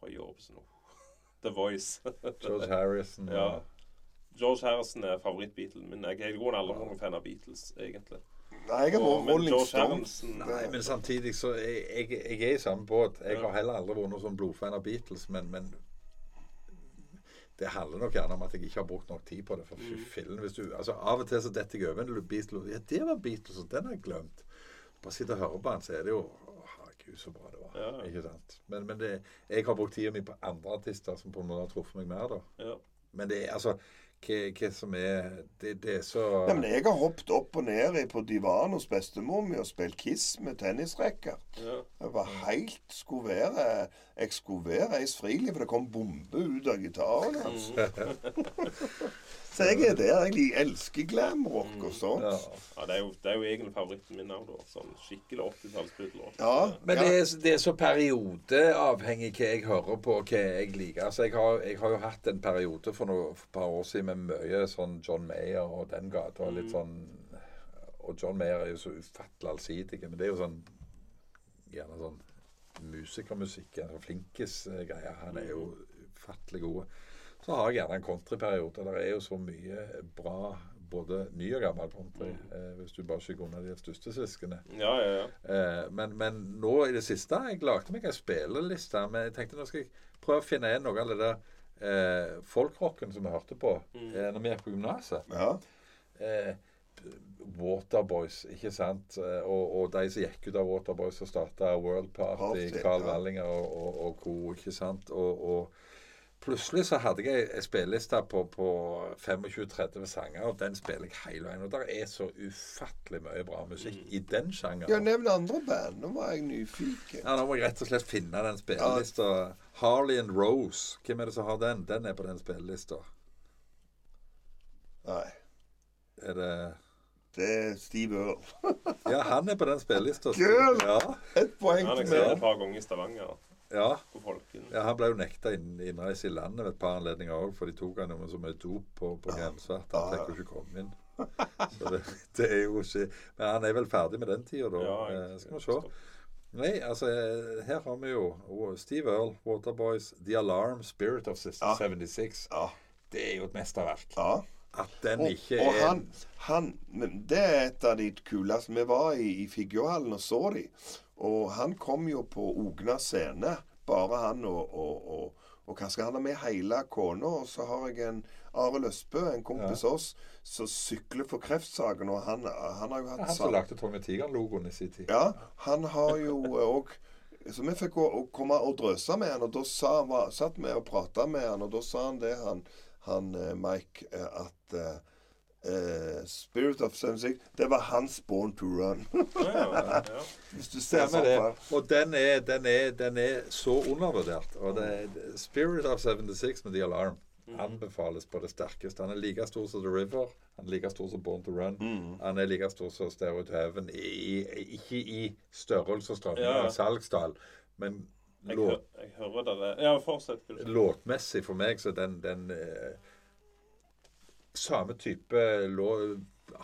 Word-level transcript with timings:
Roy 0.02 0.16
Orbison. 0.16 0.56
The 1.42 1.50
Voice. 1.50 2.00
George 2.42 2.68
Harrison 2.68 3.28
ja. 3.32 3.60
George 4.38 4.64
Harrison 4.66 5.04
er 5.04 5.18
favoritt-Beatlen 5.20 5.88
min. 5.90 6.04
Jeg 6.04 6.20
er 6.20 6.28
i 6.34 6.36
grunnen 6.38 6.60
aldri 6.60 6.76
noen 6.78 6.98
fan 7.00 7.16
av 7.16 7.24
Beatles, 7.24 7.72
egentlig. 7.76 8.20
Nei, 8.68 8.78
jeg 8.86 8.92
har 8.94 9.02
Og- 9.04 9.24
vært 9.26 9.34
Rolling 9.34 9.66
Stones. 9.66 10.14
Nei, 10.24 10.62
men 10.72 10.82
samtidig 10.82 11.34
så 11.36 11.54
jeg, 11.58 11.82
jeg, 11.96 12.20
jeg 12.30 12.42
er 12.50 12.54
i 12.54 12.62
samme 12.62 12.86
båt. 12.86 13.20
Jeg 13.24 13.36
Ja. 13.36 13.42
har 13.46 13.52
heller 13.58 13.80
aldri 13.80 13.94
vært 13.98 14.10
noen 14.14 14.22
sånn 14.24 14.36
blodfan 14.40 14.74
av 14.76 14.82
Beatles, 14.86 15.28
men, 15.28 15.50
men 15.50 15.68
det 17.60 17.68
handler 17.74 17.98
nok 18.00 18.12
gjerne 18.16 18.34
om 18.38 18.42
at 18.46 18.52
jeg 18.56 18.64
ikke 18.64 18.80
har 18.80 18.86
brukt 18.88 19.10
nok 19.12 19.24
tid 19.28 19.42
på 19.46 19.56
det. 19.60 19.66
For 19.68 19.76
fy 19.76 19.94
Mm. 19.94 20.04
fillen, 20.14 20.38
hvis 20.40 20.52
du, 20.56 20.62
altså 20.74 20.92
Av 20.96 21.20
og 21.20 21.28
til 21.28 21.42
så 21.44 21.50
detter 21.52 21.78
jeg 21.78 21.90
over 21.90 22.02
en 22.02 22.26
Beatles 22.28 22.70
Ja, 22.72 22.78
det 22.78 23.00
var 23.06 23.18
Beatles, 23.20 23.58
og 23.58 23.70
den 23.70 23.84
har 23.84 23.92
jeg 23.92 24.02
glemt. 24.02 24.44
Bare 25.02 25.12
sitte 25.12 25.32
og 25.36 25.38
høre 25.38 25.60
på 25.62 25.72
den, 25.72 25.80
så 25.84 25.92
er 25.98 26.02
det 26.02 26.10
jo 26.14 26.22
Herregud, 26.70 27.16
så 27.16 27.30
bra 27.30 27.50
det 27.52 27.60
var. 27.60 27.76
Ja. 27.80 28.02
Ikke 28.08 28.22
sant? 28.22 28.60
Men, 28.68 28.86
men 28.86 28.98
det, 29.00 29.22
jeg 29.48 29.64
har 29.66 29.74
brukt 29.74 29.94
tida 29.94 30.10
mi 30.10 30.20
på 30.20 30.32
andre 30.42 30.70
artister 30.78 31.16
som 31.16 31.32
på 31.32 31.40
en 31.40 31.46
måte 31.52 31.60
har 31.66 31.68
truffet 31.74 31.94
meg 32.00 32.06
mer, 32.08 32.28
da. 32.28 32.40
Ja. 32.64 32.74
Men 33.12 33.28
det 33.28 33.44
er 33.48 33.52
altså 33.52 33.76
Hva, 34.20 34.38
hva 34.52 34.68
som 34.76 34.94
er 34.98 35.28
det, 35.62 35.78
det 35.80 35.94
er 35.94 36.02
så 36.04 36.24
Nei, 36.44 36.56
men 36.58 36.66
jeg 36.68 36.84
har 36.84 36.98
hoppet 37.00 37.30
opp 37.32 37.56
og 37.56 37.64
ned 37.64 37.96
på 38.12 38.20
divanen 38.28 38.76
hos 38.76 38.88
bestemor 38.90 39.46
mi 39.46 39.56
og 39.56 39.68
spilt 39.68 39.96
Kiss 40.00 40.34
med 40.44 40.58
tennisrekker. 40.60 41.40
Ja. 41.56 41.78
Jeg 42.04 42.14
var 42.14 42.28
helt 42.44 42.80
skulle 42.92 43.32
være 43.32 43.68
Jeg 44.20 44.32
skulle 44.36 44.74
være 44.74 45.00
Eis 45.00 45.16
Friili, 45.16 45.48
for 45.52 45.64
det 45.64 45.70
kom 45.72 45.88
bombe 45.92 46.36
ut 46.36 46.68
av 46.68 46.82
gitaren 46.84 47.40
hans. 47.46 47.70
Så 49.50 49.66
jeg 49.66 49.82
er 49.88 49.96
der. 49.98 50.24
Jeg 50.30 50.52
elsker 50.56 51.06
glamrock 51.10 51.82
og 51.82 51.94
sånt. 51.94 52.22
ja. 52.22 52.36
ja, 52.76 52.86
det 52.86 52.94
er 52.94 52.98
jo, 52.98 53.08
det 53.22 53.30
er 53.32 53.34
jo 53.34 53.42
egentlig 53.42 53.72
favoritten 53.74 54.16
min 54.20 54.30
òg, 54.30 54.44
da. 54.46 54.66
Sånn 54.70 54.92
skikkelig 55.04 55.48
80-tallspuddel. 55.56 56.28
Ja. 56.38 56.52
Men 56.86 57.00
det 57.02 57.08
er, 57.16 57.24
det 57.42 57.54
er 57.56 57.62
så 57.62 57.74
periodeavhengig 57.80 59.32
hva 59.34 59.50
jeg 59.50 59.64
hører 59.66 60.00
på, 60.06 60.16
hva 60.22 60.42
jeg 60.44 60.70
liker. 60.76 61.08
Altså, 61.08 61.26
jeg 61.26 61.34
har, 61.34 61.58
jeg 61.66 61.80
har 61.82 61.96
jo 61.96 62.00
hatt 62.06 62.30
en 62.30 62.42
periode 62.46 62.94
for, 62.96 63.10
noe, 63.10 63.34
for 63.34 63.50
et 63.50 63.56
par 63.58 63.76
år 63.80 63.86
siden 63.90 64.10
med 64.12 64.24
mye 64.30 64.62
sånn 64.70 65.00
John 65.08 65.26
Mayer 65.28 65.66
og 65.66 65.90
den 65.90 66.12
gata. 66.14 66.46
og 66.46 66.56
Litt 66.56 66.70
sånn 66.74 66.96
Og 68.06 68.14
John 68.22 68.38
Mayer 68.38 68.64
er 68.64 68.72
jo 68.72 68.80
så 68.80 68.94
ufattelig 68.94 69.50
allsidig. 69.56 70.00
Men 70.06 70.18
det 70.18 70.28
er 70.28 70.34
jo 70.34 70.42
sånn 70.44 70.60
Gjerne 71.70 71.98
sånn 72.00 72.22
musikermusikk. 72.90 73.76
En 73.82 73.92
sånn 73.92 74.02
flinkis-greie. 74.06 75.12
Han 75.24 75.38
er 75.38 75.52
jo 75.52 75.66
ufattelig 76.06 76.62
god. 76.64 77.00
Så 77.44 77.54
har 77.56 77.70
jeg 77.70 77.80
gjerne 77.80 77.96
en 78.00 78.04
countryperiode. 78.04 78.84
Det 78.84 79.02
er 79.04 79.10
jo 79.14 79.20
så 79.24 79.38
mye 79.40 79.86
bra 80.16 80.56
både 80.90 81.20
ny 81.38 81.52
og 81.54 81.62
gammel 81.62 81.90
country, 81.92 82.32
eh, 82.50 82.70
hvis 82.80 82.92
du 82.96 83.04
bare 83.06 83.22
skygger 83.22 83.44
unna 83.46 83.60
de 83.62 83.76
største 83.78 84.12
søsknene. 84.12 84.58
Ja, 84.78 84.90
ja, 84.98 85.10
ja. 85.20 85.26
Eh, 85.54 85.84
men, 85.94 86.16
men 86.18 86.40
nå 86.60 86.72
i 86.88 86.94
det 86.96 87.04
siste 87.06 87.38
Jeg 87.46 87.60
lagde 87.62 87.94
meg 87.94 88.08
en 88.10 88.16
spilleliste, 88.16 89.04
men 89.12 89.28
jeg 89.28 89.36
tenkte 89.36 89.60
nå 89.60 89.66
skal 89.68 89.84
jeg 89.84 89.92
prøve 90.20 90.42
å 90.42 90.46
finne 90.48 90.72
igjen 90.72 90.82
noe 90.88 90.98
av 91.04 91.12
det 91.12 91.18
der 91.20 91.36
eh, 91.80 92.32
folkrocken 92.42 93.14
som 93.14 93.22
vi 93.24 93.30
hørte 93.36 93.54
på 93.60 93.76
eh, 93.94 94.26
når 94.34 94.40
vi 94.42 94.52
gikk 94.52 94.64
på 94.66 94.74
gymnaset. 94.74 95.30
Ja. 95.30 95.52
Eh, 96.18 96.50
Waterboys, 97.60 98.42
ikke 98.52 98.72
sant? 98.74 99.14
Eh, 99.22 99.40
Og, 99.46 99.76
og 99.78 99.92
de 99.94 100.02
som 100.10 100.26
gikk 100.26 100.50
ut 100.50 100.58
av 100.60 100.68
Waterboys 100.68 101.22
og 101.22 101.30
starta 101.30 101.70
World 101.80 102.10
Party, 102.16 102.66
Party, 102.66 102.82
Carl 102.82 103.06
ja. 103.06 103.12
Wallinger 103.12 103.46
og, 103.46 103.70
og, 103.78 104.02
og 104.08 104.18
co., 104.24 104.34
ikke 104.58 104.74
sant? 104.74 105.14
Og, 105.14 105.46
og 105.54 105.86
Plutselig 106.40 106.86
så 106.88 106.96
hadde 107.04 107.20
jeg 107.26 107.50
ei 107.52 107.60
spilleliste 107.60 108.16
på, 108.30 108.46
på 108.48 108.66
25-30 109.20 110.06
sanger, 110.08 110.46
og 110.48 110.54
den 110.62 110.72
spiller 110.78 111.10
jeg 111.10 111.18
hele 111.26 111.50
veien. 111.50 111.62
Og 111.66 111.72
der 111.74 111.82
er 111.92 112.06
så 112.08 112.30
ufattelig 112.32 113.20
mye 113.26 113.42
bra 113.44 113.66
musikk 113.68 113.98
i 114.08 114.22
den 114.30 114.48
Ja, 114.88 114.98
nevn 115.04 115.28
andre 115.28 115.60
band. 115.66 115.98
Nå 116.00 116.14
var 116.14 116.32
jeg 116.32 116.46
nyfiken. 116.48 117.20
Ja, 117.26 117.34
Nå 117.36 117.44
må 117.50 117.58
jeg 117.58 117.66
rett 117.66 117.82
og 117.84 117.90
slett 117.92 118.08
finne 118.08 118.40
den 118.46 118.56
spillelista. 118.62 119.26
Harley 119.82 120.16
and 120.22 120.32
Rose. 120.32 120.96
Hvem 121.04 121.20
er 121.20 121.28
det 121.28 121.34
som 121.36 121.44
har 121.50 121.60
den? 121.60 121.84
Den 121.88 122.08
er 122.08 122.16
på 122.16 122.24
den 122.24 122.40
spillelista. 122.40 123.02
Nei. 125.10 125.26
Er 126.22 126.34
det 126.40 126.54
Det 127.36 127.46
er 127.58 127.76
Steve 127.78 128.16
Earl. 128.16 128.40
Ja, 129.12 129.20
han 129.28 129.48
er 129.48 129.54
på 129.60 129.68
den 129.68 129.80
spillelista. 129.80 130.32
Kult! 130.34 130.82
Ja, 130.82 130.96
Ett 131.36 131.52
poeng 131.60 131.84
Han 131.86 131.92
har 131.92 132.00
til 132.00 132.08
jeg 132.08 132.16
sett 132.16 132.26
meg. 132.26 132.32
et 132.36 132.40
par 132.48 132.58
ganger 132.64 132.78
i 132.80 132.82
Stavanger. 132.88 133.36
Ja. 133.70 133.90
På 134.12 134.20
Folken. 134.24 134.64
Ja, 134.72 134.82
Han 134.88 134.96
ble 134.98 135.10
jo 135.12 135.18
nekta 135.18 135.52
inn, 135.54 135.76
innreise 135.80 136.26
i 136.28 136.32
landet 136.34 136.64
ved 136.66 136.72
et 136.74 136.80
par 136.82 136.98
anledninger 137.00 137.34
òg, 137.36 137.54
for 137.58 137.70
de 137.70 137.74
tok 137.78 138.00
han 138.02 138.10
noe 138.12 138.28
som 138.30 138.42
så 138.46 138.52
dop 138.62 138.86
på, 138.98 139.12
på 139.22 139.36
grensa 139.36 139.80
han 139.92 140.12
fikk 140.14 140.28
jo 140.32 140.36
ikke 140.38 140.48
komme 140.54 140.84
inn. 140.84 140.92
Så 141.76 141.90
det, 141.92 142.00
det 142.38 142.46
er 142.48 142.62
jo 142.64 142.80
ikke 142.80 143.06
Men 143.36 143.46
han 143.46 143.64
er 143.68 143.74
vel 143.76 143.86
ferdig 143.92 144.20
med 144.22 144.30
den 144.32 144.44
tida, 144.48 144.70
da. 144.72 144.84
Ja, 144.86 145.00
Eh, 145.14 145.34
skal 145.42 145.58
vi 145.58 145.64
se. 145.66 145.80
Nei, 146.60 146.70
altså 146.82 147.06
eh, 147.12 147.58
Her 147.68 147.82
har 147.84 147.98
vi 148.02 148.10
jo 148.10 148.22
oh, 148.48 148.70
Steve 148.80 149.10
Earl, 149.12 149.34
Waterboys, 149.46 150.12
The 150.26 150.38
Alarm, 150.40 150.82
Spirit 150.82 151.28
of 151.28 151.38
Ja. 151.46 151.74
76. 151.78 152.48
Ja. 152.50 152.68
Det 153.12 153.22
er 153.32 153.36
jo 153.38 153.44
et 153.50 153.54
mesterverk. 153.54 154.06
ja. 154.16 154.40
At 154.78 154.92
den 155.02 155.20
Og, 155.24 155.30
ikke 155.34 155.58
og 155.60 155.74
er 155.74 155.86
han, 155.86 156.02
han 156.46 156.72
Det 157.28 157.38
er 157.38 157.62
et 157.66 157.84
av 157.84 157.96
de 157.98 158.10
kuleste. 158.24 158.74
Vi 158.74 158.84
var 158.86 159.12
i, 159.18 159.30
i 159.44 159.46
Figgjohallen 159.50 160.14
og 160.14 160.22
så 160.22 160.42
de. 160.54 160.66
Og 161.26 161.50
han 161.52 161.74
kom 161.76 162.08
jo 162.08 162.22
på 162.22 162.44
Ogna 162.62 162.98
scene. 163.02 163.56
Bare 163.86 164.20
han 164.28 164.44
og, 164.46 164.74
og, 164.74 165.08
og, 165.10 165.48
og 165.66 165.78
hva 165.78 165.88
skal 165.90 166.08
han 166.08 166.20
ha 166.20 166.22
med 166.22 166.38
hele 166.44 166.78
kona? 166.88 167.34
Og 167.42 167.48
så 167.50 167.66
har 167.66 167.88
jeg 167.90 168.06
en 168.08 168.22
Are 168.54 168.78
Løsbø, 168.82 169.26
en 169.34 169.44
kompis 169.46 169.84
av 169.84 169.98
oss, 169.98 170.08
som 170.42 170.66
sykler 170.70 171.26
for 171.30 171.42
kreftsaken. 171.42 172.10
Og 172.10 172.22
han, 172.26 172.46
han 172.46 172.94
har 172.94 173.02
jo 173.02 173.10
hatt 173.12 173.24
Han 173.26 173.36
som 173.36 173.54
lagde 173.54 173.78
Tommy 173.78 174.00
Tiger-logoen 174.02 174.70
i 174.70 174.74
sin 174.74 174.90
tid. 174.94 175.10
Ja, 175.10 175.32
han 175.66 175.84
har 175.84 176.16
jo 176.22 176.42
òg 176.64 176.94
Så 177.50 177.64
vi 177.64 177.72
fikk 177.72 177.94
å, 177.96 178.04
å 178.04 178.26
komme 178.36 178.58
og 178.60 178.74
drøse 178.76 179.14
med 179.16 179.30
han, 179.32 179.46
og 179.46 179.54
da 179.54 179.62
sa, 179.64 180.02
var, 180.04 180.28
satt 180.28 180.58
vi 180.60 180.74
og 180.76 180.84
prata 180.84 181.24
med 181.26 181.46
han, 181.48 181.62
og 181.64 181.70
da 181.72 181.80
sa 181.80 182.02
han 182.10 182.18
det, 182.20 182.34
han, 182.36 182.60
han 183.08 183.34
eh, 183.34 183.54
Mike, 183.56 184.06
eh, 184.12 184.26
at 184.44 184.74
eh, 184.76 184.98
eh, 185.64 186.20
Spirit 186.26 186.80
of 186.80 186.92
76 186.94 187.38
Det 187.56 187.70
var 187.70 187.80
hans 187.80 188.20
Born 188.26 188.52
to 188.56 188.66
Run. 188.66 189.06
Ja, 189.34 189.66
ja, 189.72 190.02
ja. 190.08 190.22
Hvis 190.52 190.68
du 190.68 190.80
ser 190.80 191.06
det. 191.06 191.10
sånn 191.38 191.56
på 191.68 191.76
Og 191.80 191.88
den 191.90 192.14
er, 192.14 192.40
den 192.40 192.66
er, 192.66 192.90
den 192.96 193.16
er 193.18 193.42
så 193.50 193.78
undervurdert. 193.90 194.56
Og 194.60 194.76
det 194.76 194.86
er 194.92 195.36
Spirit 195.36 195.86
of 195.86 196.00
76 196.00 196.64
med 196.64 196.72
The 196.78 196.84
Alarm 196.84 197.18
anbefales 197.58 198.26
på 198.30 198.38
det 198.38 198.50
sterkeste. 198.52 199.02
Han 199.02 199.10
er 199.10 199.18
like 199.18 199.42
stor 199.48 199.64
som 199.66 199.82
The 199.82 199.90
River. 199.90 200.28
Han 200.56 200.66
er 200.68 200.70
like 200.76 200.90
stor 200.92 201.08
som 201.10 201.22
Born 201.22 201.42
to 201.42 201.50
Run. 201.50 201.76
Han 202.22 202.38
er 202.38 202.46
like 202.46 202.68
stor 202.70 202.92
som 202.94 203.10
Stairway 203.10 203.42
to 203.48 203.52
Heaven. 203.56 203.88
I, 203.90 204.44
i- 204.44 204.68
ikke 204.76 204.96
i 205.00 205.22
størrelse 205.50 206.12
og 206.12 206.20
strømning 206.20 206.46
og 206.46 206.70
salgstall, 206.72 207.34
men 207.82 208.06
Jeg, 208.48 208.56
låt, 208.56 208.84
hø 208.96 209.02
jeg 209.02 209.10
hører 209.18 209.54
det. 209.60 209.70
Ja, 209.84 209.94
fortsett. 210.00 210.52
Låtmessig 210.66 211.42
for 211.44 211.58
meg 211.58 211.80
så 211.80 211.92
den, 211.96 212.20
den 212.24 212.50
eh, 212.54 212.94
Samme 214.56 214.96
type 214.98 215.42
låt 215.70 216.18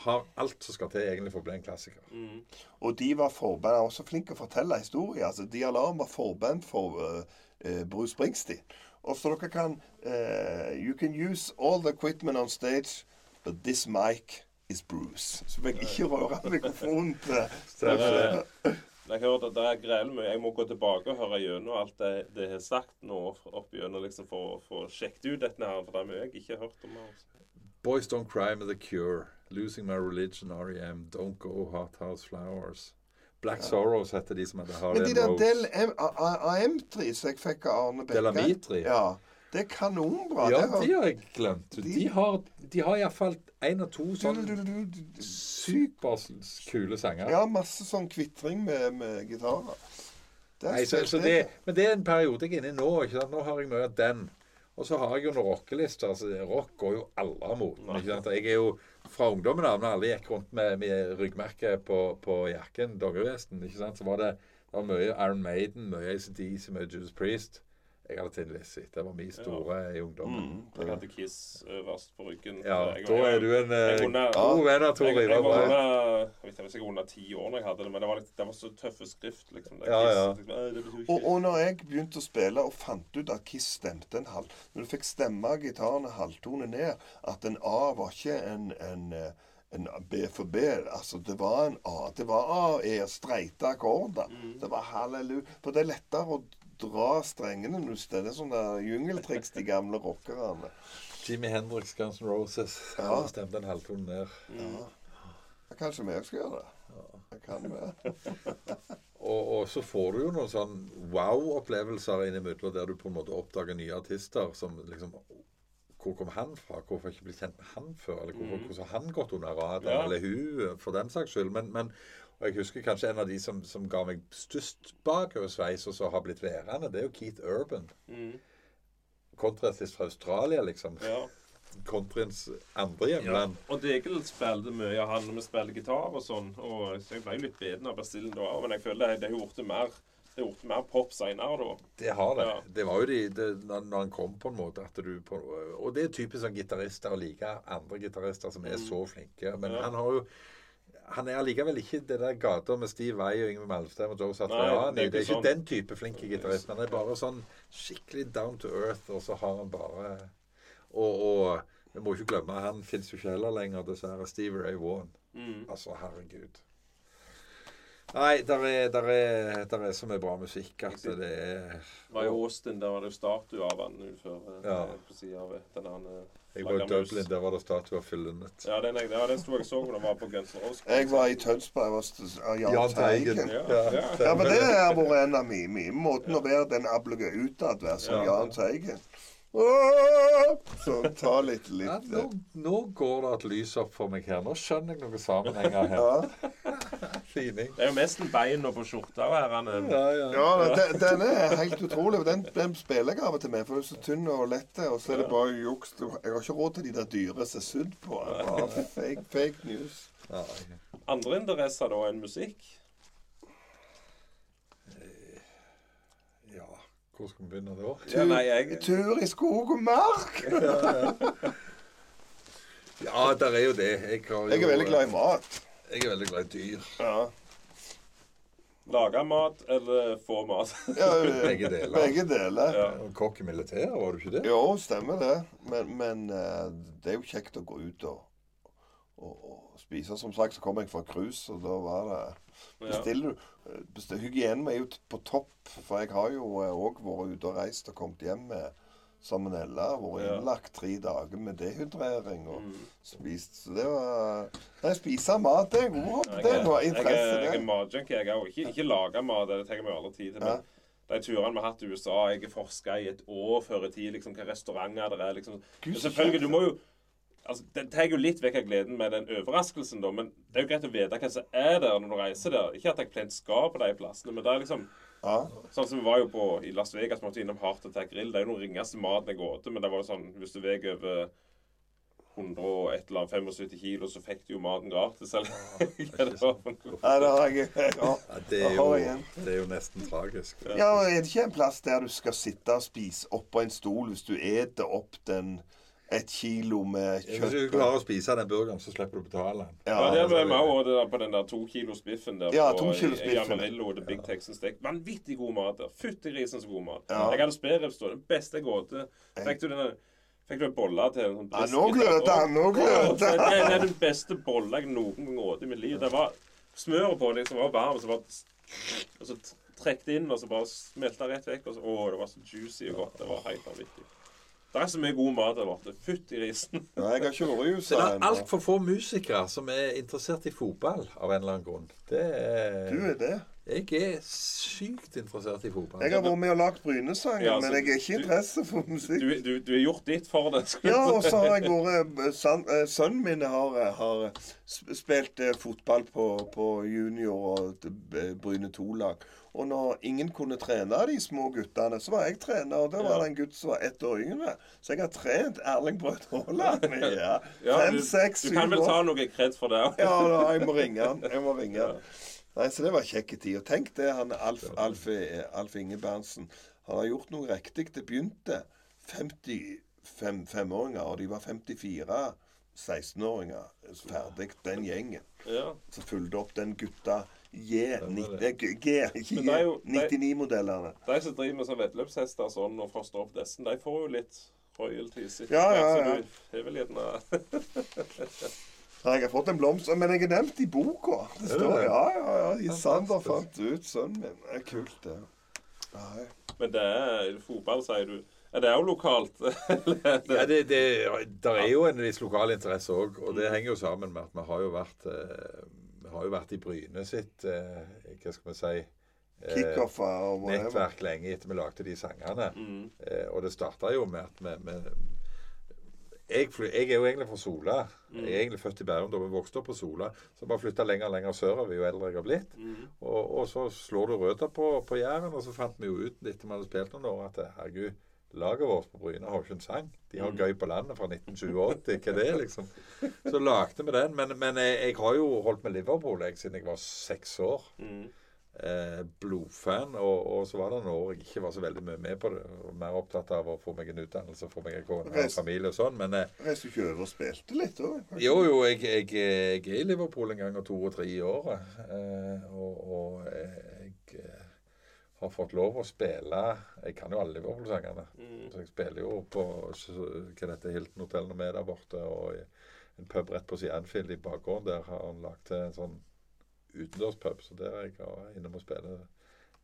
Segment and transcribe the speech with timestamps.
[0.07, 2.03] Har alt som skal til egentlig for å bli en klassiker.
[2.11, 2.41] Mm.
[2.81, 3.85] Og de var forband.
[3.87, 5.29] Også flink å fortelle historier.
[5.29, 8.64] Altså, De Alarm var forband for uh, Bruce Springsteen.
[9.07, 13.07] Og så dere kan uh, You can use all the equipment on stage,
[13.45, 15.45] but this mic is Bruce.
[15.47, 18.74] Så fikk jeg ikke røre mikrofonen til
[19.07, 20.26] Stemmer har hørt at det er grell mye.
[20.32, 23.20] Jeg må gå tilbake og høre gjennom alt det det har sagt nå
[23.52, 25.84] opp gjennom liksom for å få sjekket ut dette her.
[25.86, 26.96] For det er mye jeg ikke har hørt om.
[26.98, 27.14] Her.
[27.86, 29.26] Boys Don't Cry med The Cure.
[29.54, 31.07] Losing My Religion, R.E.M.
[31.14, 32.94] Don't Go, Hot House Flowers.
[33.42, 35.44] Black Sorrows heter de som hadde Men der Rose.
[35.44, 38.80] Del de der A- AM3 som jeg fikk av Arne Bekke Delamitri?
[38.82, 39.14] Ja,
[39.53, 40.49] det er kanonbra.
[40.51, 41.76] Ja, det har- de har jeg glemt.
[41.84, 42.40] De har,
[42.72, 44.90] de har iallfall én og to sånne sånn
[45.66, 47.30] superkule sanger.
[47.32, 49.76] Ja, masse sånn kvitring med, med gitarer.
[50.61, 51.36] Det er Nei, så, så det,
[51.66, 52.90] men det er en periode jeg er inne i nå.
[53.05, 53.32] Ikke sant?
[53.34, 54.26] Nå har jeg mye av den.
[54.76, 56.11] Og så har jeg jo noen rockelister.
[56.12, 57.78] Altså, rock går jo alle mot.
[57.97, 58.28] Ikke sant?
[58.32, 58.70] Jeg er jo
[59.12, 63.78] fra ungdommen av, når alle gikk rundt med, med ryggmerket på, på jakken, doggevesten, ikke
[63.78, 64.01] sant?
[64.01, 64.30] så var det,
[64.66, 67.61] det var mye Iron Maiden, mye ACDC, mye Judas Priest.
[68.09, 68.84] Jeg hadde Tin Lizzie.
[68.94, 70.42] Det var min store i ungdommen.
[70.46, 70.59] Mm.
[70.78, 72.61] Jeg hadde Kiss øverst på ryggen.
[72.64, 74.02] Ja, jeg, da er du en eh,
[74.36, 77.86] god venn av Tor jeg, jeg, var under, jeg under ti år når jeg hadde
[77.86, 79.50] det, men det var, litt, det var så tøffe skrift.
[79.57, 79.80] liksom.
[79.82, 80.28] Det Ja, Kiss, ja.
[80.38, 84.20] Liksom, det Og, og når jeg begynte å spille og fant ut at Kiss stemte
[84.20, 88.36] en halv Når du fikk stemme gitaren en halvtone ned, at en A var ikke
[88.52, 89.32] en, en, eh,
[89.74, 90.62] en B for B.
[90.94, 92.12] Altså, det var en A.
[92.14, 94.30] Det var A, E, streite akkorder.
[94.62, 95.42] Det var halleluja.
[95.64, 96.44] For det er lettere å
[96.83, 100.70] dra strengene når Det er sånne jungeltriks, de gamle rockerne.
[101.27, 102.77] Jimmy Hendrix, Guns N' Roses.
[102.99, 103.09] Ja.
[103.14, 104.39] Han Stemte en halvtone ned.
[104.59, 106.68] Ja, Kanskje vi skal gjøre det.
[107.33, 108.97] Jeg kan det.
[109.27, 110.74] Og, og så får du jo noen sånn
[111.11, 115.16] wow-opplevelser innimellom der du på en måte oppdager nye artister som liksom
[116.03, 116.79] Hvor kom han fra?
[116.87, 118.20] Hvorfor ikke blitt kjent med han før?
[118.22, 119.97] Eller hvorfor, hvordan har han gått under radaren?
[119.97, 120.05] Ja.
[120.05, 121.51] Eller hun, for den saks skyld.
[121.57, 121.91] Men, men
[122.41, 126.11] og jeg husker kanskje en av de som, som ga meg størst bakoversveis, og så
[126.12, 127.89] har blitt værende, det er jo Keith Urban.
[128.12, 128.37] Mm.
[129.41, 130.99] Kontraartist fra Australia, liksom.
[131.05, 131.22] Ja.
[131.84, 133.57] Countryens andre hjemland.
[133.68, 136.53] Og Degel spilte mye av han når vi spilte gitar og sånn.
[136.57, 139.59] Og så jeg ble litt beden av Bastillen da, men jeg føler det, har gjort
[139.59, 139.97] det mer
[140.37, 141.74] det har gjort mer pop seinere da.
[141.97, 142.45] Det har det.
[142.45, 142.57] Ja.
[142.78, 145.39] Det var jo de, det, når, han kom på en måte at du på,
[145.78, 149.55] Og det er typisk sånn gitarister å like andre gitarister som er så flinke.
[149.57, 149.76] Men Mm.
[149.78, 149.84] Ja.
[149.87, 150.26] han har jo
[151.14, 154.34] han er allikevel ikke det der gata med Steve Vai og Yngve Malmsteen og Joe
[154.34, 154.94] Satriani.
[154.96, 155.42] Nei, Det er ikke sånn.
[155.44, 156.66] den type flinke gitarist.
[156.68, 160.16] Han er bare sånn skikkelig down to earth, og så har han bare
[160.96, 161.61] Og, og
[161.92, 164.26] vi må ikke glemme, han fins jo ikke heller lenger, dessverre.
[164.26, 165.11] Steve Ray Vaughan.
[165.34, 165.66] Mm.
[165.68, 166.61] Altså, herregud.
[168.14, 171.80] Nei, der er, der, er, der er så mye bra musikk at det er
[172.14, 174.76] Var i Austin, der var det jo statue av han utenfor eh, Ja.
[175.09, 176.22] på siden av den han eh,
[176.57, 176.86] Jeg var i.
[176.88, 178.64] Dublin, der var det statue av Fyllenet.
[178.66, 180.82] Ja, den, jeg- ja, den sto jeg så den var på Guns N' Roses.
[180.88, 181.92] Jeg var i Tønsberg.
[182.46, 183.48] Av Jahn Teigen.
[183.48, 184.02] Ja, Ja.
[184.20, 184.34] ja.
[184.34, 188.14] Men det har vært en av mine, måten å være den ablige utad, være som
[188.14, 188.24] Ja.
[188.24, 188.98] Jahn Teigen.
[190.84, 192.22] Så ta litt, Ja, litt nå,
[192.61, 194.42] nå går det et lys opp for meg her.
[194.44, 196.02] Nå skjønner jeg noen sammenhenger her.
[196.02, 196.50] ja.
[197.32, 197.70] Fining.
[197.76, 199.54] Det er jo mest beina på skjorta her.
[199.57, 200.28] Er- Ja, ja.
[200.36, 202.20] Ja, den, den er helt utrolig.
[202.28, 204.82] Den, den spiller jeg av og til med, for den er så tynn og lett.
[204.90, 205.94] Og så er det bare juks.
[206.00, 208.20] Jeg har ikke råd til de der dyre som er sydd på.
[208.20, 210.02] Bare fake, fake news.
[211.09, 212.57] Andre interesser da enn musikk?
[216.54, 216.68] ja.
[217.16, 217.94] Hvor skal vi begynne da?
[218.12, 220.42] Ja, nei, jeg Tur i skog og mark.
[223.04, 223.90] Ja, der er jo det.
[224.00, 225.48] Jeg, har jo, Jeg er veldig glad i mat.
[225.92, 226.86] Jeg er veldig glad i dyr.
[227.00, 227.26] Ja.
[228.92, 230.72] Lager mat eller få mat?
[230.96, 231.10] ja
[231.48, 231.92] Begge deler.
[231.92, 232.78] Begge deler.
[232.78, 232.86] Ja.
[233.12, 234.46] Kokk i militæret, var du ikke det?
[234.48, 235.34] Jo, stemmer det.
[235.68, 236.72] Men, men eh,
[237.04, 238.24] det er jo kjekt å gå ut og,
[239.20, 240.16] og, og spise.
[240.16, 242.34] Som sagt så kom jeg fra cruise, og da var det Ja.
[242.80, 245.48] Bestiller du eh, Hygienen er jo på topp,
[245.86, 248.70] for jeg har jo òg vært ute og reist og kommet hjem med
[249.26, 249.88] salmonella.
[249.98, 252.86] Vært innlagt tre dager med dehydrering og Mm.
[253.02, 253.54] spist.
[253.64, 254.48] Så det var
[254.82, 256.24] Nei, spise mat, det er god.
[256.42, 258.16] Det er noe interesse, er, jeg er matjunkie.
[258.20, 258.46] Jeg òg.
[258.52, 260.46] Ikke, ikke lage mat, det tar jeg meg aldri tid til.
[260.46, 260.57] Ja.
[261.09, 263.84] Men de turene vi har hatt i USA Jeg har forska i et år før
[263.86, 265.32] i tid liksom, hvilke restauranter det er.
[265.34, 265.62] liksom.
[265.86, 266.78] Selvfølgelig, du må jo
[267.49, 270.12] altså, Det tar jo litt vekk av gleden med den overraskelsen, da.
[270.14, 272.76] Men det er jo greit å vite hva som er der når du reiser der.
[272.78, 274.86] Ikke at jeg plent skal på de plassene, men det er liksom
[275.24, 275.38] Ja.
[275.72, 278.30] Sånn som vi var jo på i Las Vegas, måtte innom Heart Attack Grill.
[278.32, 280.61] Det er jo den ringeste maten jeg åt, men det var jo sånn Hvis du
[280.61, 281.30] veier over
[282.36, 285.32] 100 og et eller annet 75 kilo, så fikk du jo maten gratis.
[285.34, 287.88] Eller hva det har jeg ja.
[287.97, 290.61] Ja, er jo, det er jo nesten tragisk.
[290.76, 293.72] Ja, og Er det ikke en plass der du skal sitte og spise oppå en
[293.72, 295.57] stol hvis du eter opp den
[296.12, 297.40] et kilo med kjøtt.
[297.42, 299.78] Hvis du klarer å spise den burgeren, så slipper du å betale den.
[299.88, 302.38] Ja, Ja, det altså, er vi òg det der på den der to kilos biffen
[302.38, 303.52] der Ja, på, to kilos i, i biffen.
[303.57, 303.92] Amarillo.
[303.96, 304.78] The Big Texan Steak.
[304.86, 305.90] Vanvittig god mat der.
[305.98, 307.02] Fytti grisen så god mat.
[307.11, 307.24] Ja.
[307.34, 308.94] Jeg hadde spareribs Den Det beste jeg åt.
[309.42, 309.88] Fikk du denne
[310.46, 311.24] Fikk du en bolle til?
[311.26, 313.50] en Sånn Ja, nå gløter han, nå gløter Det han.
[313.50, 315.96] det er den beste bolla jeg noen gang åt i mitt liv.
[315.98, 316.30] Det var
[316.78, 318.22] smøret på liksom var varm, og så bare
[319.18, 319.36] og så
[319.82, 321.66] trekte inn, og så bare smelta rett vekk.
[321.66, 323.18] Og så, å, det var så juicy og godt.
[323.18, 324.07] Det var helt vanvittig.
[324.77, 325.93] Det er så mye god mat der borte.
[326.05, 326.83] Fytt i risen.
[327.01, 328.07] Nei, jeg har ikke vært i USA ennå.
[328.07, 331.87] det er altfor få musikere som er interessert i fotball av en eller annen grunn.
[332.11, 333.35] Det er, Du er det.
[333.66, 336.02] Jeg er sykt interessert i fotball.
[336.04, 338.84] Jeg har vært med og lagd Brynesangen, Ja, men jeg er ikke interessert interesse for
[338.86, 339.20] musikk.
[339.20, 340.62] Du, du, du har gjort ditt for det.
[340.86, 344.28] Ja, og så har jeg vært eh, eh, Sønnen min har, eh, har
[344.94, 347.90] spilt fotball på, på junior- og
[348.42, 349.26] Bryne 2-lag.
[349.56, 352.76] Og når ingen kunne trene de små guttene, så var jeg trener.
[352.76, 354.54] Og da var det en gutt som var ett år yngre.
[354.84, 358.36] Så jeg har trent Erling Braut Haaland i ja, Ja, fem, du, år.
[358.42, 360.02] du kan vel ta noe kred for det òg.
[360.04, 361.24] Ja, da, jeg må ringe han.
[361.24, 362.02] Jeg må ringe han.
[362.57, 363.57] Nei, Så det var kjekke tid.
[363.61, 365.07] Og tenk det, han Alf, Alf,
[365.52, 366.48] Alf Ingebertsen.
[366.86, 367.90] Han har gjort noe riktig.
[367.92, 368.62] Det begynte
[369.11, 372.34] 55-åringer, og de var 54
[372.76, 373.64] 16-åringer
[374.07, 375.22] ferdig, den gjengen.
[375.48, 375.70] Ja.
[375.94, 377.22] Så fulgte opp den gutta
[377.57, 378.48] J, Stemmer 90, det.
[378.50, 380.90] eh, G, G, ikke Men det J, jo- det- 99-modellene.
[381.07, 384.40] De som driver med sånn vettløpshester sånn, og froster opp dessen, de får jo litt
[384.78, 385.40] royalties.
[385.40, 387.20] Ja, Ja, ja, så du- Det vel gjerne
[389.07, 391.20] Ja, Jeg har fått en blomst, men jeg er nevnt i boka.
[391.38, 391.84] Det Er det står, det?
[391.86, 392.48] ja, ja, ja.
[392.59, 393.61] I Sander Fantastisk.
[393.62, 394.40] fant ut sønnen min.
[394.42, 395.18] Det er kult, det.
[395.94, 396.24] Nei.
[396.59, 398.16] Men det er fotball, sier du.
[398.57, 399.38] Er det òg lokalt?
[400.32, 400.82] Ja, det, det,
[401.44, 404.34] der er jo en viss lokal interesse òg, og det henger jo sammen med at
[404.38, 405.64] vi har jo vært eh,
[406.02, 407.82] Vi har jo vært i Bryne sitt eh,
[408.22, 409.76] Hva skal vi si eh,
[410.48, 412.48] nettverk lenge etter vi lagde de sangene.
[412.57, 412.86] Mm.
[413.07, 414.78] Eh, og det starta jo med at vi, vi
[416.29, 417.77] jeg, jeg er jo egentlig fra Sola.
[418.12, 420.09] Jeg er egentlig født i Bærum da vi vokste opp på Sola.
[420.39, 422.57] Så bare flytta lenger og lenger sørover jo eldre jeg har blitt.
[422.59, 422.89] Mm.
[423.01, 426.19] Og, og så slår du røtter på, på Jæren, og så fant vi jo ut
[426.27, 428.03] etter vi hadde spilt noen år, at herregud,
[428.36, 429.89] laget vårt på Bryne har jo ikke en sang.
[430.12, 431.55] De har Gøy på landet fra 1987.
[431.57, 432.69] Hva er det, liksom?
[433.24, 434.16] Så lagde vi den.
[434.19, 437.65] Men, men jeg, jeg har jo holdt med Liverpool jeg, siden jeg var seks år.
[437.78, 438.07] Mm.
[438.61, 439.95] Eh, blodfan.
[439.95, 442.31] Og, og så var det noen år jeg ikke var så veldig mye med på
[442.33, 442.45] det.
[442.81, 445.77] Mer opptatt av å få meg en utdannelse, få meg en kone og familie og
[445.77, 445.99] sånn.
[446.01, 448.16] Men eh, Reiste du ikke over og spilte litt òg?
[448.23, 451.20] jo, jo, jeg, jeg, jeg er i Liverpool en gang og to og tre i
[451.20, 451.77] året.
[451.85, 454.43] Eh, og, og jeg eh,
[455.20, 456.43] har fått lov å spille
[456.87, 458.09] Jeg kan jo alle Liverpool-sangene.
[458.16, 458.43] Mm.
[458.55, 462.41] Så jeg spiller jo på hva dette Hilton Hotel når vi er der borte, og
[462.41, 462.45] i
[462.97, 464.73] en pub rett på siden Anfield i bakgården.
[464.73, 465.99] Der har han lagt til en sånn
[466.77, 469.03] utendørspub, så der er jeg var innom og spiller.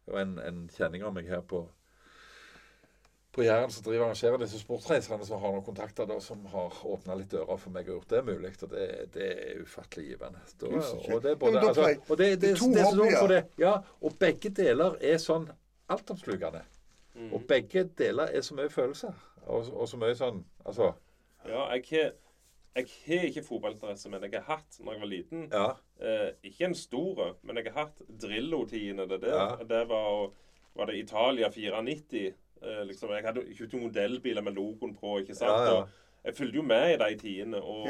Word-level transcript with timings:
Det 0.02 0.14
var 0.14 0.24
en, 0.24 0.38
en 0.42 0.66
kjenning 0.72 1.04
av 1.06 1.14
meg 1.14 1.30
her 1.30 1.44
på 1.46 1.66
på 3.32 3.42
Jæren 3.46 3.70
som 3.72 3.84
driver 3.84 4.04
arrangerer 4.04 4.36
disse 4.42 4.58
sportsreisene, 4.60 5.24
som 5.24 5.40
har 5.40 5.54
noen 5.54 5.64
kontakter 5.64 6.04
da, 6.08 6.18
som 6.20 6.42
har 6.52 6.74
åpna 6.84 7.14
litt 7.16 7.30
dører 7.32 7.56
for 7.60 7.72
meg 7.72 7.88
og 7.88 7.96
gjort 7.96 8.10
det 8.12 8.20
mulig. 8.26 8.50
Og 8.66 8.72
det, 8.74 8.88
det 9.14 9.28
er 9.30 9.62
ufattelig 9.64 10.04
givende. 10.10 10.42
Da, 10.60 10.72
og 11.14 11.22
det 11.24 11.30
er 11.30 11.38
både, 11.40 11.62
altså, 11.62 11.86
og 12.08 12.18
det, 12.20 12.28
det, 12.42 12.50
det 12.60 12.84
er 12.84 13.30
det. 13.32 13.40
Ja, 13.62 13.78
og 14.04 14.18
begge 14.20 14.52
deler 14.52 14.98
er 15.00 15.16
sånn 15.22 15.48
altomslukende. 15.92 16.60
Mm. 17.16 17.30
Og 17.32 17.46
begge 17.48 17.86
deler 17.98 18.36
er 18.36 18.44
så 18.44 18.54
mye 18.56 18.70
følelser 18.72 19.12
Og, 19.44 19.66
og 19.68 19.84
så 19.84 19.98
mye 20.00 20.14
sånn 20.16 20.38
Altså 20.64 20.86
Ja, 21.44 21.66
jeg 21.74 21.82
har 21.90 22.06
jeg 22.72 22.86
har 23.04 23.26
ikke 23.28 23.42
fotballinteresse, 23.44 24.08
men 24.08 24.22
jeg 24.24 24.32
har 24.32 24.46
hatt 24.56 24.78
når 24.80 24.94
jeg 24.94 25.00
var 25.02 25.08
liten. 25.10 25.42
Ja. 25.52 25.66
Eh, 26.02 26.30
ikke 26.50 26.66
en 26.66 26.74
stor, 26.74 27.36
men 27.46 27.58
jeg 27.60 27.70
har 27.70 27.86
hatt 27.86 28.00
Drillo-tidene. 28.22 29.06
Det, 29.08 29.20
der. 29.22 29.34
Ja. 29.36 29.66
det 29.68 29.82
var, 29.88 30.32
var 30.74 30.90
det 30.90 30.98
Italia 30.98 31.50
94. 31.50 32.32
Eh, 32.62 32.82
liksom, 32.88 33.12
jeg 33.14 33.24
hadde 33.26 33.44
ikke 33.50 33.78
modelbiler 33.78 34.42
med 34.42 34.56
logoen 34.58 34.96
på. 34.98 35.18
ikke 35.22 35.34
sant? 35.34 35.52
Ja, 35.52 35.64
ja. 35.64 35.76
Og 35.82 36.24
jeg 36.24 36.34
fulgte 36.34 36.58
jo 36.58 36.62
med 36.66 36.94
i 36.94 36.98
de 37.04 37.18
tidene. 37.18 37.62
Og 37.62 37.88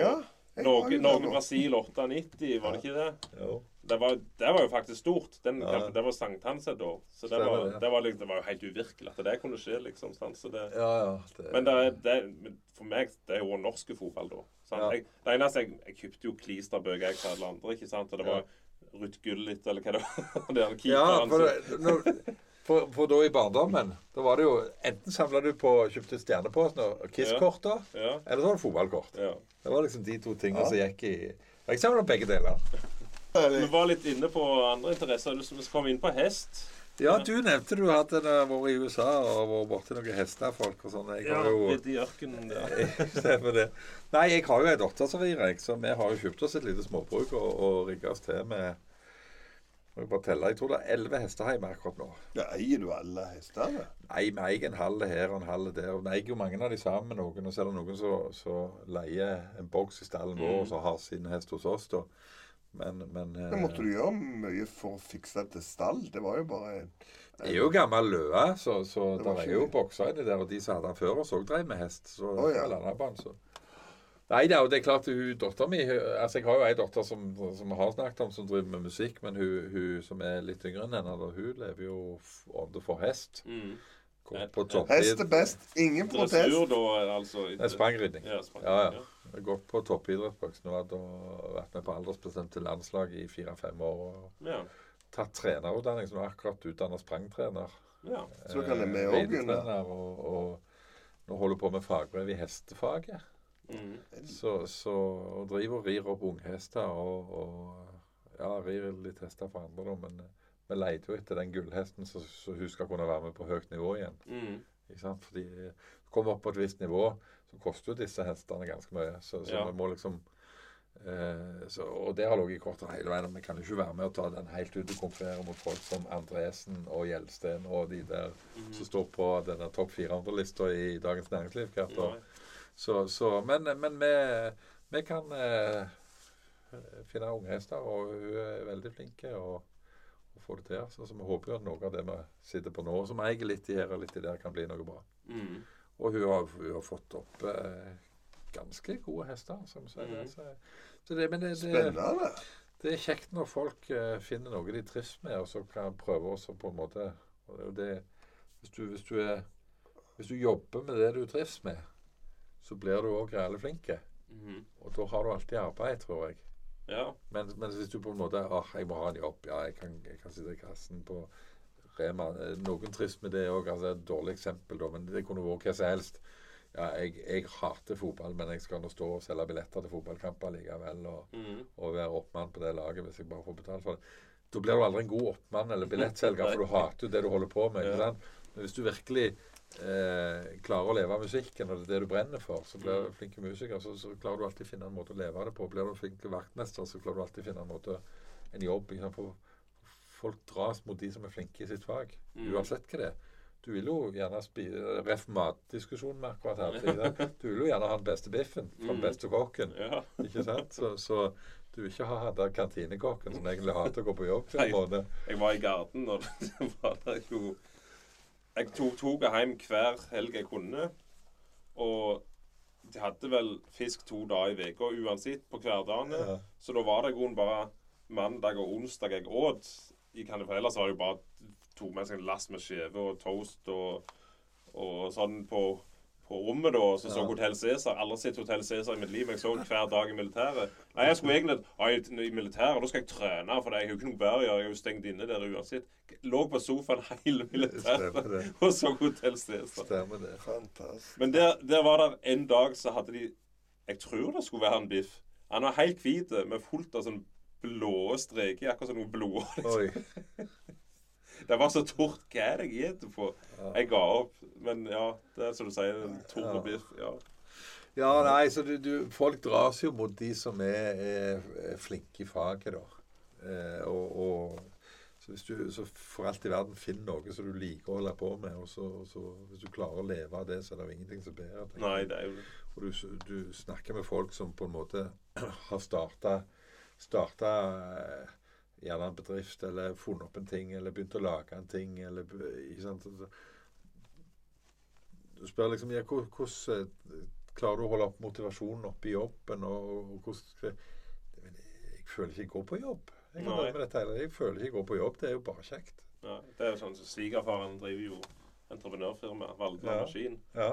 Norge-Brasil 0.56 1.74
98, 1.74 2.58
var 2.60 2.72
det 2.72 2.82
ikke 2.82 2.94
det? 2.96 3.28
Jo. 3.40 3.62
Det 3.82 3.96
var, 3.98 4.14
det 4.38 4.50
var 4.54 4.60
jo 4.62 4.68
faktisk 4.70 5.00
stort. 5.00 5.38
Den 5.42 5.60
Ja. 5.60 5.70
kampen, 5.72 5.92
Det 5.92 6.02
var 6.04 6.12
sankthans 6.12 6.68
et 6.68 6.80
år. 6.80 7.00
Så 7.10 7.26
det 7.28 7.34
Stemmer 7.34 7.50
var, 7.50 7.64
det. 7.64 7.80
det, 7.80 7.90
var, 7.90 8.00
liksom- 8.02 8.18
det 8.18 8.28
var 8.28 8.36
jo 8.36 8.42
helt 8.42 8.62
uvirkelig 8.62 9.08
at 9.18 9.24
det 9.24 9.40
kunne 9.42 9.56
skje. 9.58 9.78
liksom. 9.82 10.14
sant? 10.14 10.36
Så 10.36 10.48
det, 10.52 10.70
Ja, 10.74 11.04
ja. 11.04 11.22
Det, 11.36 11.52
men 11.52 11.64
det 11.64 12.02
det, 12.02 12.52
for 12.74 12.84
meg 12.84 13.08
det 13.26 13.36
er 13.36 13.38
jo 13.44 13.56
norske 13.56 13.96
fotball, 13.96 14.28
da. 14.28 14.42
Sant? 14.64 14.82
Ja. 14.82 14.90
Jeg, 14.90 15.04
det 15.24 15.34
eneste 15.34 15.58
jeg, 15.60 15.80
jeg 15.86 15.96
kjøpte 15.96 16.24
jo 16.24 16.32
klisterbøker 16.32 17.06
jeg 17.08 17.14
sa 17.16 17.28
alle 17.32 17.46
andre, 17.46 17.72
ikke 17.74 17.88
sant? 17.88 18.12
Og 18.12 18.18
det 18.18 18.26
var 18.26 18.44
Ruth 18.94 19.18
Gullit, 19.22 19.66
eller 19.66 19.80
hva 19.82 19.92
det 19.92 20.02
var. 20.02 20.52
Det 20.54 20.62
er 20.62 20.76
Ja, 20.84 21.26
for, 21.26 21.38
det- 21.38 21.80
når, 21.80 22.36
for, 22.64 22.88
for 22.94 23.06
da 23.10 23.18
i 23.26 23.30
barndommen 23.34 23.94
Da 24.14 24.22
var 24.22 24.36
det 24.38 24.44
jo 24.46 24.52
Enten 24.84 25.12
samla 25.14 25.40
du 25.42 25.52
på 25.58 25.72
kjøpte 25.90 26.18
Stjerneposten 26.22 26.82
og 26.84 27.08
Kiss-kort, 27.12 27.60
da, 27.64 27.78
Ja. 27.94 28.18
eller 28.26 28.42
så 28.42 28.46
var 28.46 28.54
det 28.58 28.62
fotballkort. 28.66 29.16
ja. 29.18 29.32
Det 29.62 29.70
var 29.70 29.82
liksom 29.82 30.02
de 30.04 30.18
to 30.18 30.34
tingene 30.34 30.62
Ja. 30.64 30.68
som 30.68 30.76
gikk 30.78 31.02
i 31.04 31.14
Jeg 31.68 31.78
samla 31.80 32.02
begge 32.02 32.26
deler. 32.26 32.58
Vi 33.32 33.66
var 33.72 33.86
litt 33.86 34.04
inne 34.04 34.28
på 34.28 34.42
andre 34.72 34.92
interesser. 34.92 35.32
Å 35.32 35.70
komme 35.72 35.88
inn 35.90 35.98
på 36.02 36.10
hest? 36.14 36.64
Ja, 37.00 37.14
du 37.24 37.38
nevnte 37.40 37.74
du 37.78 37.86
hadde 37.88 38.20
vært 38.20 38.68
i 38.68 38.74
USA 38.82 39.06
og 39.24 39.48
vært 39.48 39.68
borti 39.70 39.94
noen 39.96 40.12
hestefolk 40.18 40.82
og 40.84 40.92
sånn. 40.92 41.08
Har 41.08 41.48
jo 41.48 41.70
Litt 41.70 41.86
i 41.88 41.96
ørkenen 42.02 42.50
der. 42.50 42.74
Stemmer 43.16 43.52
det. 43.56 43.64
Nei, 44.12 44.26
jeg 44.34 44.44
har 44.44 44.60
jo 44.60 44.68
ei 44.68 44.76
datter 44.76 45.08
som 45.08 45.22
rir, 45.24 45.40
så 45.58 45.78
vi 45.80 45.88
har 45.88 46.10
jo 46.12 46.20
kjøpt 46.26 46.42
oss 46.44 46.56
et 46.60 46.64
lite 46.68 46.84
småbruk 46.84 47.32
og, 47.32 47.48
og 47.64 47.88
rigga 47.88 48.10
oss 48.12 48.20
til 48.20 48.44
med 48.44 48.76
Må 49.92 50.06
bare 50.08 50.24
telle. 50.24 50.48
Jeg 50.48 50.56
tror 50.56 50.70
det 50.72 50.76
er 50.80 50.94
elleve 50.94 51.18
hester 51.20 51.48
hjemme 51.52 51.68
akkurat 51.74 51.98
nå. 52.00 52.06
Ja, 52.38 52.46
eier 52.56 52.80
du 52.80 52.86
alle 52.96 53.26
hestene? 53.34 53.82
Nei, 54.08 54.22
vi 54.32 54.44
eier 54.46 54.70
en 54.70 54.78
halv 54.78 55.04
her 55.04 55.34
og 55.34 55.42
en 55.42 55.50
halv 55.50 55.74
der. 55.76 55.90
og 55.92 56.06
Vi 56.06 56.14
eier 56.14 56.30
jo 56.32 56.38
mange 56.40 56.56
av 56.56 56.72
de 56.72 56.78
sammen 56.80 57.12
med 57.12 57.20
noen. 57.20 57.48
Og 57.50 57.52
så 57.52 57.60
er 57.60 57.68
det 57.68 57.74
noen 57.76 57.98
som 58.00 58.30
som 58.38 58.78
leier 58.88 59.42
en 59.60 59.68
boks 59.68 60.00
i 60.00 60.08
stallen 60.08 60.40
vår 60.40 60.62
og 60.62 60.70
så 60.70 60.80
har 60.80 60.96
sin 61.02 61.28
hest 61.28 61.52
hos 61.52 61.68
oss, 61.68 61.90
da. 61.92 62.06
Men, 62.72 63.02
men 63.12 63.34
Da 63.36 63.58
måtte 63.60 63.84
du 63.84 63.90
gjøre 63.90 64.14
mye 64.16 64.64
for 64.64 64.96
å 64.96 65.02
fikse 65.02 65.44
til 65.52 65.64
stall. 65.64 66.06
Det 66.08 66.22
var 66.24 66.40
jo 66.40 66.48
bare 66.48 66.72
en 66.78 66.88
Det 67.36 67.50
er 67.50 67.58
jo 67.58 67.68
gammel 67.74 68.08
løe, 68.14 68.46
så, 68.56 68.78
så 68.88 69.18
Det 69.20 69.26
det 69.28 69.44
er 69.44 69.56
jo 69.58 69.66
bokser 69.76 70.14
inni 70.14 70.24
der. 70.24 70.40
Og 70.40 70.48
de 70.48 70.60
som 70.60 70.78
hadde 70.78 70.88
den 70.88 71.00
før 71.02 71.20
oss, 71.20 71.34
òg 71.36 71.44
drev 71.52 71.68
med 71.68 71.84
hest. 71.84 72.08
Så 72.16 72.32
oh, 72.32 72.48
ja. 72.48 72.64
Nei, 74.32 74.46
det 74.48 74.56
er 74.56 74.68
det 74.72 74.78
er 74.78 74.84
klart 74.86 75.06
hun 75.12 75.36
dattera 75.36 75.68
mi 75.68 75.80
Altså, 75.84 76.38
jeg 76.38 76.46
har 76.46 76.60
jo 76.60 76.64
ei 76.64 76.74
datter 76.78 77.04
som, 77.04 77.24
som 77.58 77.74
har 77.76 77.90
snakket 77.92 78.20
om, 78.24 78.30
som 78.32 78.46
driver 78.48 78.70
med 78.74 78.86
musikk, 78.88 79.18
men 79.22 79.36
hun, 79.36 79.66
hun 79.74 80.02
som 80.06 80.22
er 80.24 80.40
litt 80.46 80.64
yngre 80.64 80.86
enn 80.86 80.94
henne, 80.96 81.16
da, 81.20 81.28
hun 81.36 81.58
lever 81.60 81.84
jo 81.84 81.96
ånde 82.64 82.80
for 82.84 83.02
hest. 83.04 83.42
Mm. 83.44 83.74
Hest 84.88 85.20
er 85.20 85.28
best. 85.28 85.64
Ingen 85.76 86.08
protest. 86.08 86.32
Dressur, 86.32 86.66
da, 86.70 86.78
altså. 87.18 87.44
Er 87.58 87.68
sprangridning. 87.68 88.24
Ja. 88.24 88.38
Ja, 88.62 88.76
ja. 88.86 89.02
Jeg 89.26 89.34
har 89.34 89.44
gått 89.50 89.66
på 89.68 89.82
toppidrettsboks 89.88 90.62
nå 90.64 90.72
og 90.78 91.52
vært 91.56 91.74
med 91.76 91.84
på 91.86 91.96
aldersbestemte 91.98 92.62
landslag 92.64 93.12
i 93.18 93.26
fire-fem 93.28 93.80
år. 93.80 94.00
Og 94.06 94.48
Ja. 94.48 94.62
tatt 95.12 95.34
trenerutdanning, 95.36 96.08
så 96.08 96.16
nå 96.16 96.22
er 96.24 96.30
akkurat 96.30 96.64
utdanna 96.64 96.98
sprangtrener. 96.98 97.68
ja. 98.08 98.24
Så 98.48 98.62
kan 98.64 98.78
det 98.78 98.88
med 98.88 99.04
Eh, 99.04 99.12
også 99.12 99.28
begynne. 99.28 99.84
Og, 99.84 100.24
og 100.32 100.60
nå 101.28 101.36
holder 101.36 101.56
på 101.56 101.70
med 101.70 101.82
fagbrev 101.82 102.28
i 102.30 102.34
hestefaget. 102.40 103.20
Mm. 103.68 104.26
Så, 104.26 104.66
så 104.66 104.92
og 104.92 105.48
driver 105.48 105.78
og 105.78 105.86
rir 105.86 106.08
opp 106.10 106.22
unghester 106.26 106.82
og, 106.82 107.30
og 107.38 108.38
ja, 108.38 108.50
rir 108.66 108.90
litt 109.04 109.22
hester 109.22 109.48
for 109.52 109.68
andre, 109.68 109.84
da. 109.86 109.94
Men 110.02 110.20
vi 110.68 110.78
leter 110.78 111.12
jo 111.12 111.18
etter 111.20 111.38
den 111.38 111.52
gullhesten 111.54 112.08
så, 112.08 112.20
så 112.26 112.54
hun 112.56 112.70
skal 112.70 112.88
kunne 112.90 113.08
være 113.08 113.28
med 113.28 113.36
på 113.36 113.46
høyt 113.48 113.70
nivå 113.72 113.96
igjen. 114.00 114.18
Mm. 114.26 114.60
Ikke 114.90 115.00
sant? 115.00 115.24
Fordi 115.24 115.46
kommer 116.12 116.34
opp 116.34 116.42
på 116.44 116.52
et 116.52 116.60
visst 116.60 116.82
nivå, 116.82 117.06
så 117.50 117.58
koster 117.62 117.92
jo 117.92 118.02
disse 118.02 118.24
hestene 118.26 118.68
ganske 118.68 118.94
mye. 118.96 119.16
Så, 119.20 119.44
så 119.44 119.58
Ja. 119.58 119.64
vi 119.68 119.76
må 119.76 119.88
liksom 119.92 120.20
eh, 121.06 121.68
så, 121.68 121.82
Og 121.82 122.16
det 122.16 122.28
har 122.28 122.36
ligget 122.36 122.56
i 122.60 122.64
kortene 122.64 122.92
hele 122.96 123.10
veien. 123.10 123.34
Vi 123.34 123.40
kan 123.40 123.56
jo 123.56 123.62
ikke 123.64 123.80
være 123.82 123.94
med 123.94 124.04
og 124.10 124.14
ta 124.14 124.28
den 124.32 124.50
helt 124.52 124.76
ut 124.76 124.90
og 124.90 125.00
konkurrere 125.00 125.44
mot 125.46 125.56
folk 125.56 125.80
som 125.82 126.06
Andresen 126.10 126.84
og 126.88 127.06
Gjelsten 127.08 127.66
og 127.66 127.90
de 127.90 128.02
der 128.08 128.30
mm. 128.56 128.72
som 128.72 128.88
står 128.88 129.08
på 129.16 129.28
denne 129.46 129.70
topp 129.72 129.90
400-lista 129.96 130.68
i 130.72 130.98
Dagens 130.98 131.30
Næringsliv. 131.30 131.72
hvert 131.74 131.98
år. 131.98 132.16
Nei. 132.16 132.28
Så, 132.74 133.08
så, 133.08 133.40
men, 133.46 133.68
men 133.80 133.98
vi, 134.00 134.12
vi 134.94 135.02
kan 135.06 135.32
eh, 135.36 135.82
finne 137.10 137.32
unghester, 137.32 137.76
og 137.76 138.14
hun 138.14 138.38
er 138.40 138.64
veldig 138.66 138.92
flink 138.94 139.24
og, 139.32 139.62
og 140.34 140.46
får 140.46 140.62
det 140.62 140.66
til. 140.70 140.86
Så, 140.90 141.06
så 141.06 141.18
vi 141.18 141.28
håper 141.28 141.52
jo 141.52 141.58
at 141.58 141.66
noe 141.66 141.86
av 141.86 141.94
det 141.94 142.06
vi 142.08 142.16
sitter 142.52 142.74
på 142.74 142.84
nå, 142.86 142.96
som 143.08 143.20
eier 143.24 143.44
litt 143.46 143.68
i 143.70 143.78
her 143.78 143.92
og 143.92 144.02
litt 144.04 144.16
i 144.16 144.24
der, 144.24 144.40
kan 144.42 144.54
bli 144.54 144.66
noe 144.70 144.86
bra. 144.86 145.02
Mm. 145.28 145.60
Og 146.02 146.16
hun 146.16 146.24
har, 146.26 146.48
hun 146.56 146.72
har 146.74 146.86
fått 146.86 147.18
opp 147.20 147.44
eh, 147.46 147.92
ganske 148.52 148.96
gode 149.04 149.28
hester, 149.28 149.60
som 149.66 149.86
sier 149.88 150.08
det. 150.08 150.24
Mhm. 150.24 150.32
Så, 150.32 150.48
så 151.04 151.14
det, 151.18 151.28
men 151.30 151.40
det, 151.40 151.54
det, 151.54 151.60
Spennende. 151.62 152.32
det 152.82 152.92
er 152.92 153.04
kjekt 153.04 153.32
når 153.36 153.48
folk 153.50 153.90
eh, 153.90 154.16
finner 154.24 154.54
noe 154.54 154.74
de 154.74 154.82
trives 154.86 155.14
med, 155.22 155.36
og 155.38 155.48
så 155.48 155.64
kan 155.72 155.96
prøve 155.98 156.34
også 156.36 156.56
på 156.58 156.72
en 156.72 156.80
måte 156.80 157.12
det, 157.76 158.02
hvis, 158.60 158.70
du, 158.70 158.84
hvis, 158.86 159.02
du 159.04 159.18
er, 159.20 159.42
hvis 160.16 160.30
du 160.30 160.36
jobber 160.36 160.84
med 160.86 161.00
det 161.00 161.14
du 161.14 161.24
trives 161.26 161.58
med, 161.64 161.76
så 162.62 162.78
blir 162.78 163.02
du 163.02 163.10
òg 163.10 163.34
reale 163.34 163.58
flinke. 163.60 163.98
Mhm. 164.32 164.64
Og 164.80 164.96
da 164.96 165.06
har 165.12 165.24
du 165.24 165.32
alltid 165.32 165.58
arbeid, 165.58 166.00
tror 166.00 166.28
jeg. 166.28 166.36
Ja. 166.88 167.14
Men, 167.30 167.52
men 167.56 167.74
hvis 167.76 167.88
du 167.88 168.00
på 168.02 168.10
en 168.10 168.20
måte 168.20 168.42
åh, 168.42 168.74
jeg 168.74 168.88
må 168.90 168.98
ha 169.02 169.10
en 169.10 169.20
jobb. 169.22 169.46
Ja, 169.46 169.62
jeg 169.68 169.76
kan, 169.78 169.98
jeg 170.06 170.18
kan 170.22 170.34
sitte 170.34 170.54
i 170.54 170.60
kassen 170.60 171.02
på 171.06 171.22
Rema. 171.98 172.30
Eh, 172.42 172.56
Noen 172.66 172.94
trist 172.94 173.22
med 173.22 173.34
det 173.36 173.46
òg. 173.50 173.70
Altså, 173.70 173.92
et 173.92 174.06
dårlig 174.08 174.36
eksempel, 174.36 174.80
da, 174.80 174.90
men 174.94 175.06
det 175.08 175.24
kunne 175.28 175.44
vært 175.44 175.68
hva 175.68 175.76
som 175.78 175.92
helst. 175.92 176.20
Ja, 176.72 176.88
jeg, 176.96 177.18
jeg 177.20 177.48
hater 177.52 177.98
fotball, 178.00 178.34
men 178.36 178.54
jeg 178.54 178.62
skal 178.64 178.80
nå 178.80 178.88
stå 178.88 179.10
og 179.18 179.24
selge 179.24 179.44
billetter 179.50 179.84
til 179.84 179.92
fotballkamper 179.92 180.54
likevel. 180.56 181.06
Og, 181.10 181.34
mm. 181.36 181.64
og 181.76 181.96
være 181.98 182.20
oppmann 182.20 182.52
på 182.52 182.62
det 182.64 182.74
laget 182.78 183.08
hvis 183.08 183.22
jeg 183.22 183.30
bare 183.30 183.46
får 183.46 183.58
betalt 183.60 183.86
for 183.86 183.98
det. 183.98 184.14
Da 184.52 184.60
blir 184.60 184.76
du 184.76 184.84
aldri 184.84 185.02
en 185.04 185.12
god 185.12 185.28
oppmann 185.34 185.74
eller 185.76 185.90
billettselger, 185.92 186.52
for 186.52 186.64
du 186.64 186.72
hater 186.72 187.12
det 187.12 187.24
du 187.24 187.28
holder 187.32 187.52
på 187.52 187.68
med. 187.74 187.88
ikke 187.88 188.06
sant? 188.06 188.30
Men 188.52 188.66
hvis 188.66 188.76
du 188.76 188.82
virkelig 188.84 189.26
eh, 189.80 190.58
klarer 190.62 190.90
å 190.92 190.96
leve 190.96 191.14
av 191.16 191.22
musikken, 191.24 191.70
og 191.70 191.80
det 191.80 191.86
er 191.88 191.92
det 191.94 192.00
du 192.06 192.10
brenner 192.12 192.42
for, 192.42 192.62
så 192.68 192.78
blir 192.82 193.06
du 193.06 193.12
flink 193.18 193.36
musiker, 193.42 193.78
så, 193.80 193.94
så 193.98 194.12
klarer 194.20 194.38
du 194.42 194.44
alltid 194.48 194.66
finne 194.68 194.86
en 194.90 194.94
måte 194.96 195.14
å 195.14 195.18
leve 195.18 195.38
av 195.38 195.48
det 195.48 195.54
på. 195.56 195.68
Blir 195.72 195.88
du 195.88 195.94
flink 195.98 196.22
vaktmester, 196.24 196.84
så 196.88 197.00
klarer 197.02 197.20
du 197.20 197.24
alltid 197.26 197.44
finne 197.48 197.64
en 197.64 197.70
måte, 197.72 197.98
en 198.52 198.62
jobb. 198.66 198.92
For 199.14 199.34
folk 200.22 200.42
dras 200.52 200.84
mot 200.86 200.98
de 201.00 201.10
som 201.10 201.24
er 201.24 201.32
flinke 201.34 201.64
i 201.64 201.70
sitt 201.70 201.84
fag, 201.84 202.16
Mm. 202.34 202.54
uansett 202.54 202.86
hva 202.88 202.98
det 202.98 203.06
er. 203.10 203.16
Du 203.62 203.70
vil 203.72 203.84
jo 203.86 204.10
gjerne 204.10 204.38
spise 204.42 205.02
Ref 205.06 205.26
matdiskusjonen 205.28 206.20
med 206.20 206.30
akkurat 206.32 206.58
her. 206.58 207.28
Du 207.42 207.48
vil 207.50 207.58
jo 207.60 207.66
gjerne 207.68 207.88
ha 207.90 207.96
den 207.98 208.04
beste 208.06 208.30
biffen 208.32 208.70
fra 208.78 208.86
den 208.88 208.96
Mm. 208.96 209.02
beste 209.04 209.28
kokken. 209.28 209.74
ja. 209.78 210.02
Ikke 210.24 210.42
sant? 210.42 210.72
Så, 210.72 210.96
så 210.98 211.32
du 211.74 211.82
vil 211.82 211.90
ikke 211.92 212.04
ha 212.08 212.16
han 212.24 212.34
der 212.34 212.50
kantinekokken 212.56 213.34
som 213.36 213.46
egentlig 213.46 213.72
hater 213.76 214.02
å 214.02 214.04
gå 214.10 214.14
på 214.18 214.26
jobb. 214.26 214.48
Nei. 214.58 215.04
Jeg 215.28 215.38
var 215.38 215.52
i 215.52 215.58
Garden, 215.62 216.08
og 216.08 216.24
det 216.40 216.70
var 216.82 216.96
der 217.04 217.20
jo 217.30 217.54
Jeg 218.56 218.68
tok 218.76 218.98
toget 219.00 219.32
hjem 219.32 219.54
hver 219.64 219.96
helg 220.12 220.36
jeg 220.36 220.48
kunne. 220.48 220.88
Og 221.80 222.22
de 222.92 223.00
hadde 223.00 223.30
vel 223.32 223.54
fisk 223.72 224.04
to 224.08 224.24
dager 224.28 224.60
i 224.60 224.72
uka 224.74 224.90
uansett 224.92 225.44
på 225.50 225.60
hverdagene. 225.62 226.18
Ja. 226.18 226.38
Så 226.60 226.74
da 226.76 226.82
var 226.84 227.06
det 227.06 227.14
grunn 227.14 227.32
grunnen 227.32 227.38
bare 227.38 227.70
mandag 228.12 228.58
og 228.60 228.74
onsdag 228.76 229.14
jeg 229.16 229.28
åt. 229.28 229.68
I 230.12 230.26
kan 230.28 230.44
for 230.44 230.58
ellers 230.58 230.76
var 230.76 230.90
det 230.90 230.96
jo 230.96 231.00
bare 231.00 231.18
to 231.78 231.88
med 231.94 232.08
seg 232.08 232.20
en 232.20 232.26
lass 232.28 232.50
med 232.52 232.60
skive 232.60 233.00
og 233.00 233.20
toast 233.22 233.68
og, 233.72 234.10
og 234.74 235.06
sånn 235.14 235.46
på, 235.48 235.62
på 236.28 236.40
rommet, 236.48 236.74
da. 236.76 236.84
Så 237.00 237.08
så 237.08 237.22
Ja. 237.22 237.28
Hotell 237.30 237.56
Cæsar. 237.56 237.96
Aldri 237.96 238.18
sett 238.20 238.36
Hotell 238.36 238.64
Cæsar 238.64 238.98
i 238.98 239.00
mitt 239.00 239.14
liv. 239.14 239.30
Jeg 239.32 239.40
så 239.40 239.54
hver 239.56 239.88
dag 239.88 240.10
i 240.10 240.18
militæret. 240.18 240.81
Nei, 240.92 241.06
jeg 241.08 241.16
skulle 241.16 241.34
egentlig 241.34 241.58
ja, 241.78 241.86
i, 241.88 242.26
i 242.26 242.30
militæret. 242.30 242.82
Da 242.82 242.88
skal 242.90 243.00
jeg 243.00 243.08
trene, 243.08 243.58
for 243.64 243.72
jeg 243.72 243.86
har 243.86 243.88
jo 243.88 243.96
ikke 243.96 244.10
noe 244.10 244.20
bedre 244.20 244.40
å 244.40 244.42
gjøre. 244.44 244.56
Jeg 244.60 244.66
er 244.66 244.72
jo 244.74 244.80
stengt 244.80 245.06
inne 245.08 245.28
der 245.30 245.46
uansett. 245.48 245.86
Lå 246.28 246.42
på 246.52 246.60
sofaen 246.60 247.04
hele 247.24 247.46
militæret 247.52 248.18
og 248.62 248.72
så 248.76 248.92
Hotell 249.00 249.38
Cæsar. 249.40 249.86
Stemmer 249.86 250.20
det. 250.20 250.34
Fantastisk. 250.44 251.14
Men 251.22 251.32
der, 251.32 251.56
der 251.64 251.84
var 251.86 252.02
det 252.02 252.10
en 252.34 252.46
dag 252.50 252.76
så 252.76 252.92
hadde 252.92 253.16
de 253.16 253.30
Jeg 253.88 253.98
tror 253.98 254.30
det 254.36 254.44
skulle 254.44 254.66
være 254.66 254.82
en 254.82 254.88
biff. 254.88 255.20
Han 255.52 255.62
var 255.62 255.80
helt 255.80 255.98
hvit 256.04 256.30
med 256.48 256.60
fullt 256.70 256.94
av 256.94 257.06
sånn 257.08 257.22
blå 257.62 258.14
streker, 258.18 258.72
akkurat 258.72 258.92
som 258.92 259.00
noe 259.00 259.10
blod. 259.10 259.66
Oi. 259.68 259.88
Det 261.48 261.58
var 261.58 261.68
så 261.74 261.82
tort. 261.82 262.20
Hva 262.30 262.52
er 262.52 262.60
det 262.60 262.68
jeg 262.70 262.94
spiser 262.94 263.10
på? 263.16 263.32
Ja. 263.58 263.72
Jeg 263.80 263.88
ga 263.90 264.00
opp. 264.20 264.34
Men 264.62 264.84
ja, 264.86 265.08
det 265.36 265.48
er 265.48 265.56
som 265.58 265.66
du 265.66 265.74
sier, 265.74 265.98
en 266.06 266.20
tørr 266.30 266.68
Ja. 267.00 267.16
Ja. 267.98 268.12
Nei, 268.24 268.50
så 268.50 268.64
du, 268.66 268.76
du, 268.80 268.92
folk 269.12 269.42
dras 269.44 269.82
jo 269.84 269.92
mot 269.96 270.12
de 270.18 270.30
som 270.38 270.60
er, 270.64 271.02
er, 271.06 271.42
er 271.72 271.80
flinke 271.80 272.24
i 272.24 272.28
faget, 272.28 272.76
da. 272.78 273.02
Eh, 273.42 273.82
og, 273.90 274.16
og 274.22 274.60
Så 275.22 275.30
hvis 275.30 275.44
du 275.46 275.70
så 275.70 275.84
for 275.94 276.26
alt 276.26 276.44
i 276.46 276.50
verden 276.50 276.74
finner 276.78 277.04
noe 277.12 277.34
som 277.34 277.46
du 277.46 277.52
liker 277.54 277.92
å 277.92 278.00
holde 278.00 278.14
på 278.18 278.32
med, 278.42 278.56
og 278.58 278.66
så, 278.70 278.82
og 279.02 279.06
så 279.06 279.20
hvis 279.50 279.62
du 279.62 279.68
klarer 279.70 280.02
å 280.02 280.06
leve 280.08 280.34
av 280.34 280.48
det, 280.48 280.62
så 280.66 280.74
er 280.74 280.80
det 280.80 280.88
jo 280.88 280.96
ingenting 280.96 281.22
som 281.22 281.36
bedre. 281.38 281.68
Nei, 281.78 282.00
det 282.10 282.16
er 282.16 282.26
jo 282.26 282.34
det. 282.40 282.46
Og 282.72 282.82
du, 282.82 283.20
du 283.28 283.52
snakker 283.54 283.94
med 283.94 284.08
folk 284.08 284.34
som 284.34 284.50
på 284.56 284.66
en 284.66 284.74
måte 284.74 285.04
har 285.68 285.82
starta 285.82 286.40
starta 287.02 287.52
eh, 287.98 288.28
gjerne 288.86 289.10
en 289.10 289.16
bedrift, 289.18 289.62
eller 289.62 289.94
funnet 289.98 290.26
opp 290.28 290.36
en 290.36 290.46
ting, 290.46 290.72
eller 290.72 290.94
begynt 290.94 291.16
å 291.18 291.22
lage 291.22 291.56
en 291.56 291.68
ting, 291.70 291.98
eller 292.02 292.26
ikke 292.70 292.84
sant? 292.84 293.06
Du 295.38 295.46
spør 295.50 295.72
liksom 295.72 295.94
ja, 295.94 296.04
hvordan 296.06 296.76
eh, 296.76 297.24
klarer 297.54 297.76
du 297.82 297.84
å 297.86 297.88
holde 297.92 298.06
opp 298.10 298.20
motivasjonen 298.24 298.84
oppe 298.88 299.08
i 299.10 299.16
jobben, 299.16 299.64
og, 299.64 299.90
og 300.14 300.28
hvordan 300.28 300.76
Jeg 301.42 302.06
føler 302.06 302.30
ikke 302.32 302.42
jeg 302.42 302.48
går 302.52 302.64
på 302.68 302.78
jobb. 302.82 303.10
Jeg, 303.34 303.44
kan 303.44 303.52
Nei. 303.56 303.72
med 303.72 303.80
dette, 303.80 304.00
jeg 304.20 304.32
føler 304.32 304.54
ikke 304.60 304.64
jeg 304.68 304.72
går 304.76 304.86
på 304.90 304.96
jobb. 304.98 305.18
Det 305.20 305.28
er 305.28 305.32
jo 305.32 305.42
bare 305.46 305.62
kjekt. 305.64 306.00
Ja, 306.22 306.38
det 306.58 306.66
er 306.66 306.70
jo 306.74 306.80
sånn, 306.82 306.96
så 306.98 307.06
Svigerfaren 307.08 307.78
driver 307.80 308.02
jo 308.04 308.18
entreprenørfirma, 308.72 309.52
Valgte 309.58 309.86
Ja. 309.88 310.00
Maskin. 310.02 310.36
Ja. 310.54 310.72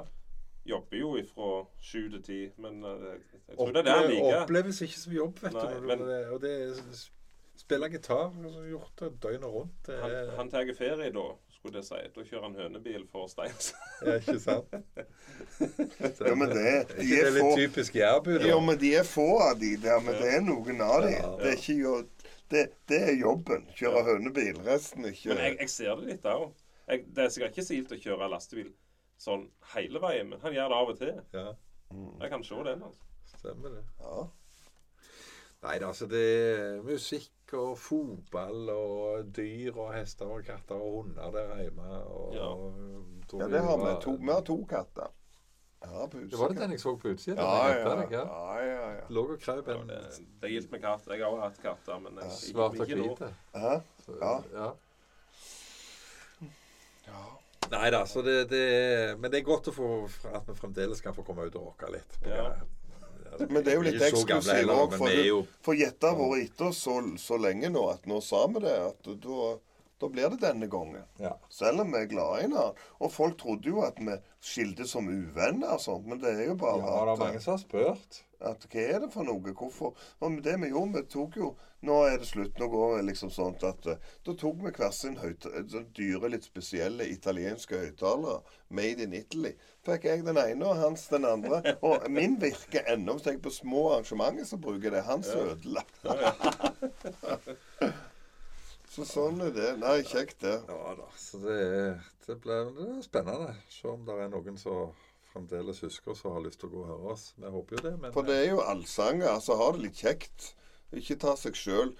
Jobber 0.69 0.97
jo 0.99 1.13
fra 1.33 1.51
sju 1.81 2.09
til 2.11 2.21
ti, 2.23 2.39
men 2.61 2.83
eh, 2.83 3.05
jeg, 3.07 3.21
jeg 3.47 3.57
tror 3.57 3.71
det 3.73 3.79
er 3.81 3.87
det 3.87 3.95
han 3.95 4.09
liker. 4.11 4.41
Oppleves 4.43 4.81
ikke 4.85 4.99
som 4.99 5.13
jobb, 5.15 5.39
vet 5.45 5.55
Nei, 5.55 5.67
du. 5.73 5.87
men- 5.87 6.05
det, 6.09 6.19
og 6.33 6.41
det 6.43 6.51
er 6.67 6.83
Spille 7.59 7.89
gitar. 7.91 8.29
altså, 8.43 8.61
Gjort 8.69 8.93
det 8.99 9.09
døgnet 9.23 9.49
rundt. 9.51 9.79
Det 9.85 9.97
Han, 10.01 10.29
han 10.37 10.49
tar 10.49 10.69
ferie 10.77 11.09
da, 11.11 11.25
skulle 11.59 11.75
det 11.79 11.85
si. 11.87 11.99
Da 12.15 12.23
kjører 12.25 12.45
han 12.47 12.55
hønebil 12.59 13.05
for 13.11 13.27
Steins. 13.31 13.73
Ja, 14.07 14.15
ikke 14.17 14.39
sant? 14.39 14.73
Ja, 16.29 16.35
men 16.39 16.49
det, 16.53 16.63
Er 16.63 16.85
de 16.87 17.03
ikke 17.03 17.09
det 17.09 17.19
er 17.25 17.33
litt 17.35 17.43
få 17.43 17.51
typisk 17.59 17.95
jærbu, 17.99 18.31
da? 18.39 18.47
Jo, 18.47 18.59
men 18.63 18.79
de 18.79 18.93
er 19.01 19.07
få 19.07 19.25
av 19.43 19.59
de 19.59 19.73
der, 19.83 19.99
men 20.05 20.15
det 20.21 20.29
er 20.37 20.43
noen 20.45 20.81
av 20.85 21.03
de. 21.05 21.13
Ja. 21.17 21.31
Det 21.41 21.51
er 21.53 21.57
ikke 21.59 21.77
jo 21.81 21.95
det, 22.49 22.63
det 22.89 22.99
er 23.11 23.17
jobben. 23.19 23.67
Kjøre 23.77 24.03
hønebil. 24.07 24.61
Resten 24.65 25.05
er 25.05 25.13
ikke 25.13 25.33
Men 25.35 25.43
jeg, 25.45 25.57
jeg 25.65 25.73
ser 25.75 25.99
det 25.99 26.07
litt 26.13 26.29
òg. 26.31 26.47
Det 26.89 27.25
er 27.25 27.29
sikkert 27.29 27.53
ikke 27.57 27.67
så 27.67 27.75
gildt 27.77 27.91
å 27.93 27.99
kjøre 28.01 28.29
lastebil 28.33 28.71
sånn 29.19 29.43
hele 29.75 29.99
veien, 30.01 30.29
men 30.31 30.39
han 30.41 30.55
gjør 30.55 30.71
det 30.71 30.77
av 30.79 30.89
og 30.93 30.97
til. 30.97 31.15
Ja, 31.35 31.49
Jeg 32.23 32.31
kan 32.31 32.43
se 32.47 32.61
den. 32.65 32.83
altså. 32.87 33.09
stemmer 33.35 33.75
det. 33.75 33.83
Ja. 33.99 34.23
Nei 35.65 35.73
da, 35.83 35.89
altså 35.91 36.07
det 36.07 36.21
er 36.23 36.77
musikk 36.87 37.27
og 37.57 37.77
fotball 37.77 38.69
og 38.73 39.29
dyr 39.35 39.77
og 39.77 39.93
hester 39.93 40.25
og 40.29 40.43
katter 40.45 40.75
og 40.75 40.91
hunder 41.03 41.31
der 41.31 41.55
hjemme. 41.63 41.87
Og, 42.05 42.33
Ja. 42.35 42.49
og 42.53 43.39
ja, 43.39 43.47
det 43.47 43.61
har 43.63 43.77
vi. 43.77 43.95
To, 44.03 44.11
vi 44.19 44.31
har 44.31 44.41
to 44.41 44.57
katter. 44.69 45.09
Ja, 45.81 46.05
Det 46.11 46.39
var 46.39 46.47
det 46.51 46.57
den 46.59 46.71
jeg 46.71 46.79
så 46.79 46.95
på 46.99 47.07
utsiden? 47.13 47.37
Ja, 47.39 47.67
ja, 47.67 47.75
ja. 47.79 48.05
ja, 48.11 48.55
ja, 48.65 48.89
ja. 48.97 49.01
Lå 49.09 49.21
og 49.31 49.39
krøp 49.39 49.67
Ja, 49.67 49.77
en 49.79 49.87
det, 49.87 49.99
det 50.41 50.49
er 50.49 50.53
gildt 50.57 50.71
med 50.71 50.81
katt. 50.83 51.07
Jeg 51.07 51.23
har 51.23 51.31
også 51.31 51.41
hatt 51.45 51.61
katter, 51.63 51.99
men 52.03 52.17
jeg, 52.19 52.31
svart 52.31 52.79
og 52.79 52.85
hvite. 52.85 53.29
Ja. 53.55 53.79
ja. 54.53 54.71
Ja. 57.07 57.21
Nei 57.69 57.89
da, 57.93 58.03
så 58.09 58.21
det, 58.25 58.49
det 58.49 59.17
Men 59.19 59.31
det 59.31 59.39
er 59.39 59.45
godt 59.47 59.69
å 59.69 59.73
få 59.75 59.87
at 60.33 60.47
vi 60.47 60.55
fremdeles 60.57 61.01
kan 61.05 61.13
få 61.15 61.23
komme 61.27 61.45
ut 61.47 61.55
og 61.55 61.69
rocke 61.71 61.91
litt. 61.93 62.19
på 62.23 62.29
Ja. 62.29 62.49
Altså, 62.49 62.67
Men 63.47 63.63
det 63.63 63.71
er 63.71 63.79
jo 63.79 63.85
litt 63.87 64.03
eksklusivt 64.09 64.73
òg, 64.73 64.95
for, 65.63 65.77
Jette 65.79 66.11
har 66.11 66.19
vært 66.19 66.49
etter 66.49 66.69
oss 66.69 66.83
så, 66.85 66.99
så 67.21 67.39
lenge 67.39 67.71
nå 67.71 67.85
at 67.93 68.07
nå 68.09 68.19
sa 68.25 68.43
vi 68.51 68.63
det. 68.65 68.75
At 68.89 69.11
da, 69.23 69.49
da 69.99 70.07
blir 70.09 70.29
det 70.29 70.39
denne 70.41 70.67
gangen. 70.71 71.03
ja. 71.19 71.33
Selv 71.49 71.81
om 71.83 71.91
vi 71.91 71.99
er 72.03 72.09
glad 72.11 72.43
i 72.43 72.47
hverandre. 72.47 72.87
Og 72.99 73.11
folk 73.11 73.37
trodde 73.41 73.67
jo 73.69 73.81
at 73.83 73.99
vi 73.99 74.15
skiltes 74.39 74.93
som 74.95 75.07
uvenner 75.11 75.75
og 75.75 75.81
sånt, 75.83 76.07
men 76.07 76.21
det 76.21 76.31
er 76.37 76.45
jo 76.53 76.55
bare 76.59 76.79
ja, 76.79 77.05
det 77.05 77.15
er 77.15 77.23
mange 77.25 77.41
som 77.43 77.55
har 77.57 77.63
spurt. 77.63 78.21
at 78.39 78.67
Hva 78.71 78.83
er 78.93 78.99
det 79.03 79.09
for 79.11 79.27
noe? 79.27 79.51
Hvorfor? 79.51 79.97
Og 80.23 80.37
det 80.43 80.53
vi 80.61 80.69
gjorde, 80.71 80.93
vi 81.01 81.09
tok 81.11 81.35
jo 81.41 81.55
Nå 81.81 81.95
er 82.09 82.17
det 82.19 82.27
slutt. 82.27 82.57
Nå 82.59 82.67
går 82.67 82.97
det 82.97 83.05
liksom 83.07 83.29
sånn 83.31 83.53
at 83.63 83.85
eh, 83.87 84.01
Da 84.27 84.33
tok 84.35 84.57
vi 84.65 84.71
hver 84.75 84.91
sin 84.91 85.13
sånn 85.15 85.85
dyre, 85.95 86.27
litt 86.27 86.43
spesielle 86.43 87.07
italienske 87.07 87.77
høyttalere. 87.79 88.41
Made 88.75 89.05
in 89.05 89.13
Italy. 89.15 89.53
Fikk 89.87 90.09
jeg 90.09 90.25
den 90.27 90.35
ene, 90.41 90.65
og 90.67 90.75
Hans 90.75 91.07
den 91.07 91.23
andre. 91.29 91.61
Og 91.87 92.03
min 92.11 92.35
virker 92.41 92.83
ennå. 92.91 93.15
Hvis 93.15 93.31
jeg 93.31 93.39
på 93.41 93.53
små 93.55 93.85
arrangementer, 93.93 94.43
så 94.43 94.59
bruker 94.59 94.91
det. 94.91 95.05
Hans 95.07 95.31
er 95.31 95.53
ødelagt. 95.53 96.03
Så 98.89 99.05
sånn 99.05 99.41
er 99.45 99.51
det. 99.53 99.69
Nei, 99.77 99.99
kjekt 100.07 100.41
det. 100.41 100.55
Ja 100.67 100.93
da. 100.97 101.07
Så 101.17 101.37
det, 101.43 101.59
det 102.25 102.39
blir 102.41 102.71
spennende. 103.05 103.53
Se 103.69 103.87
om 103.91 104.05
det 104.07 104.15
er 104.17 104.31
noen 104.33 104.57
som 104.57 104.93
fremdeles 105.29 105.83
husker 105.85 106.15
oss 106.15 106.23
og 106.25 106.39
har 106.39 106.45
lyst 106.47 106.63
til 106.63 106.71
å 106.71 106.73
gå 106.73 106.85
og 106.85 106.93
høre 106.93 107.11
oss. 107.13 107.25
Vi 107.37 107.51
håper 107.53 107.77
jo 107.77 107.83
det, 107.85 107.97
men 108.01 108.15
For 108.15 108.25
det 108.25 108.39
er 108.41 108.47
jo 108.55 108.63
allsanger. 108.65 109.29
Altså, 109.35 109.59
ha 109.59 109.67
det 109.75 109.83
litt 109.85 110.01
kjekt. 110.01 110.53
Ikke 110.97 111.19
ta 111.21 111.35
seg 111.37 111.59
sjøl. 111.59 111.93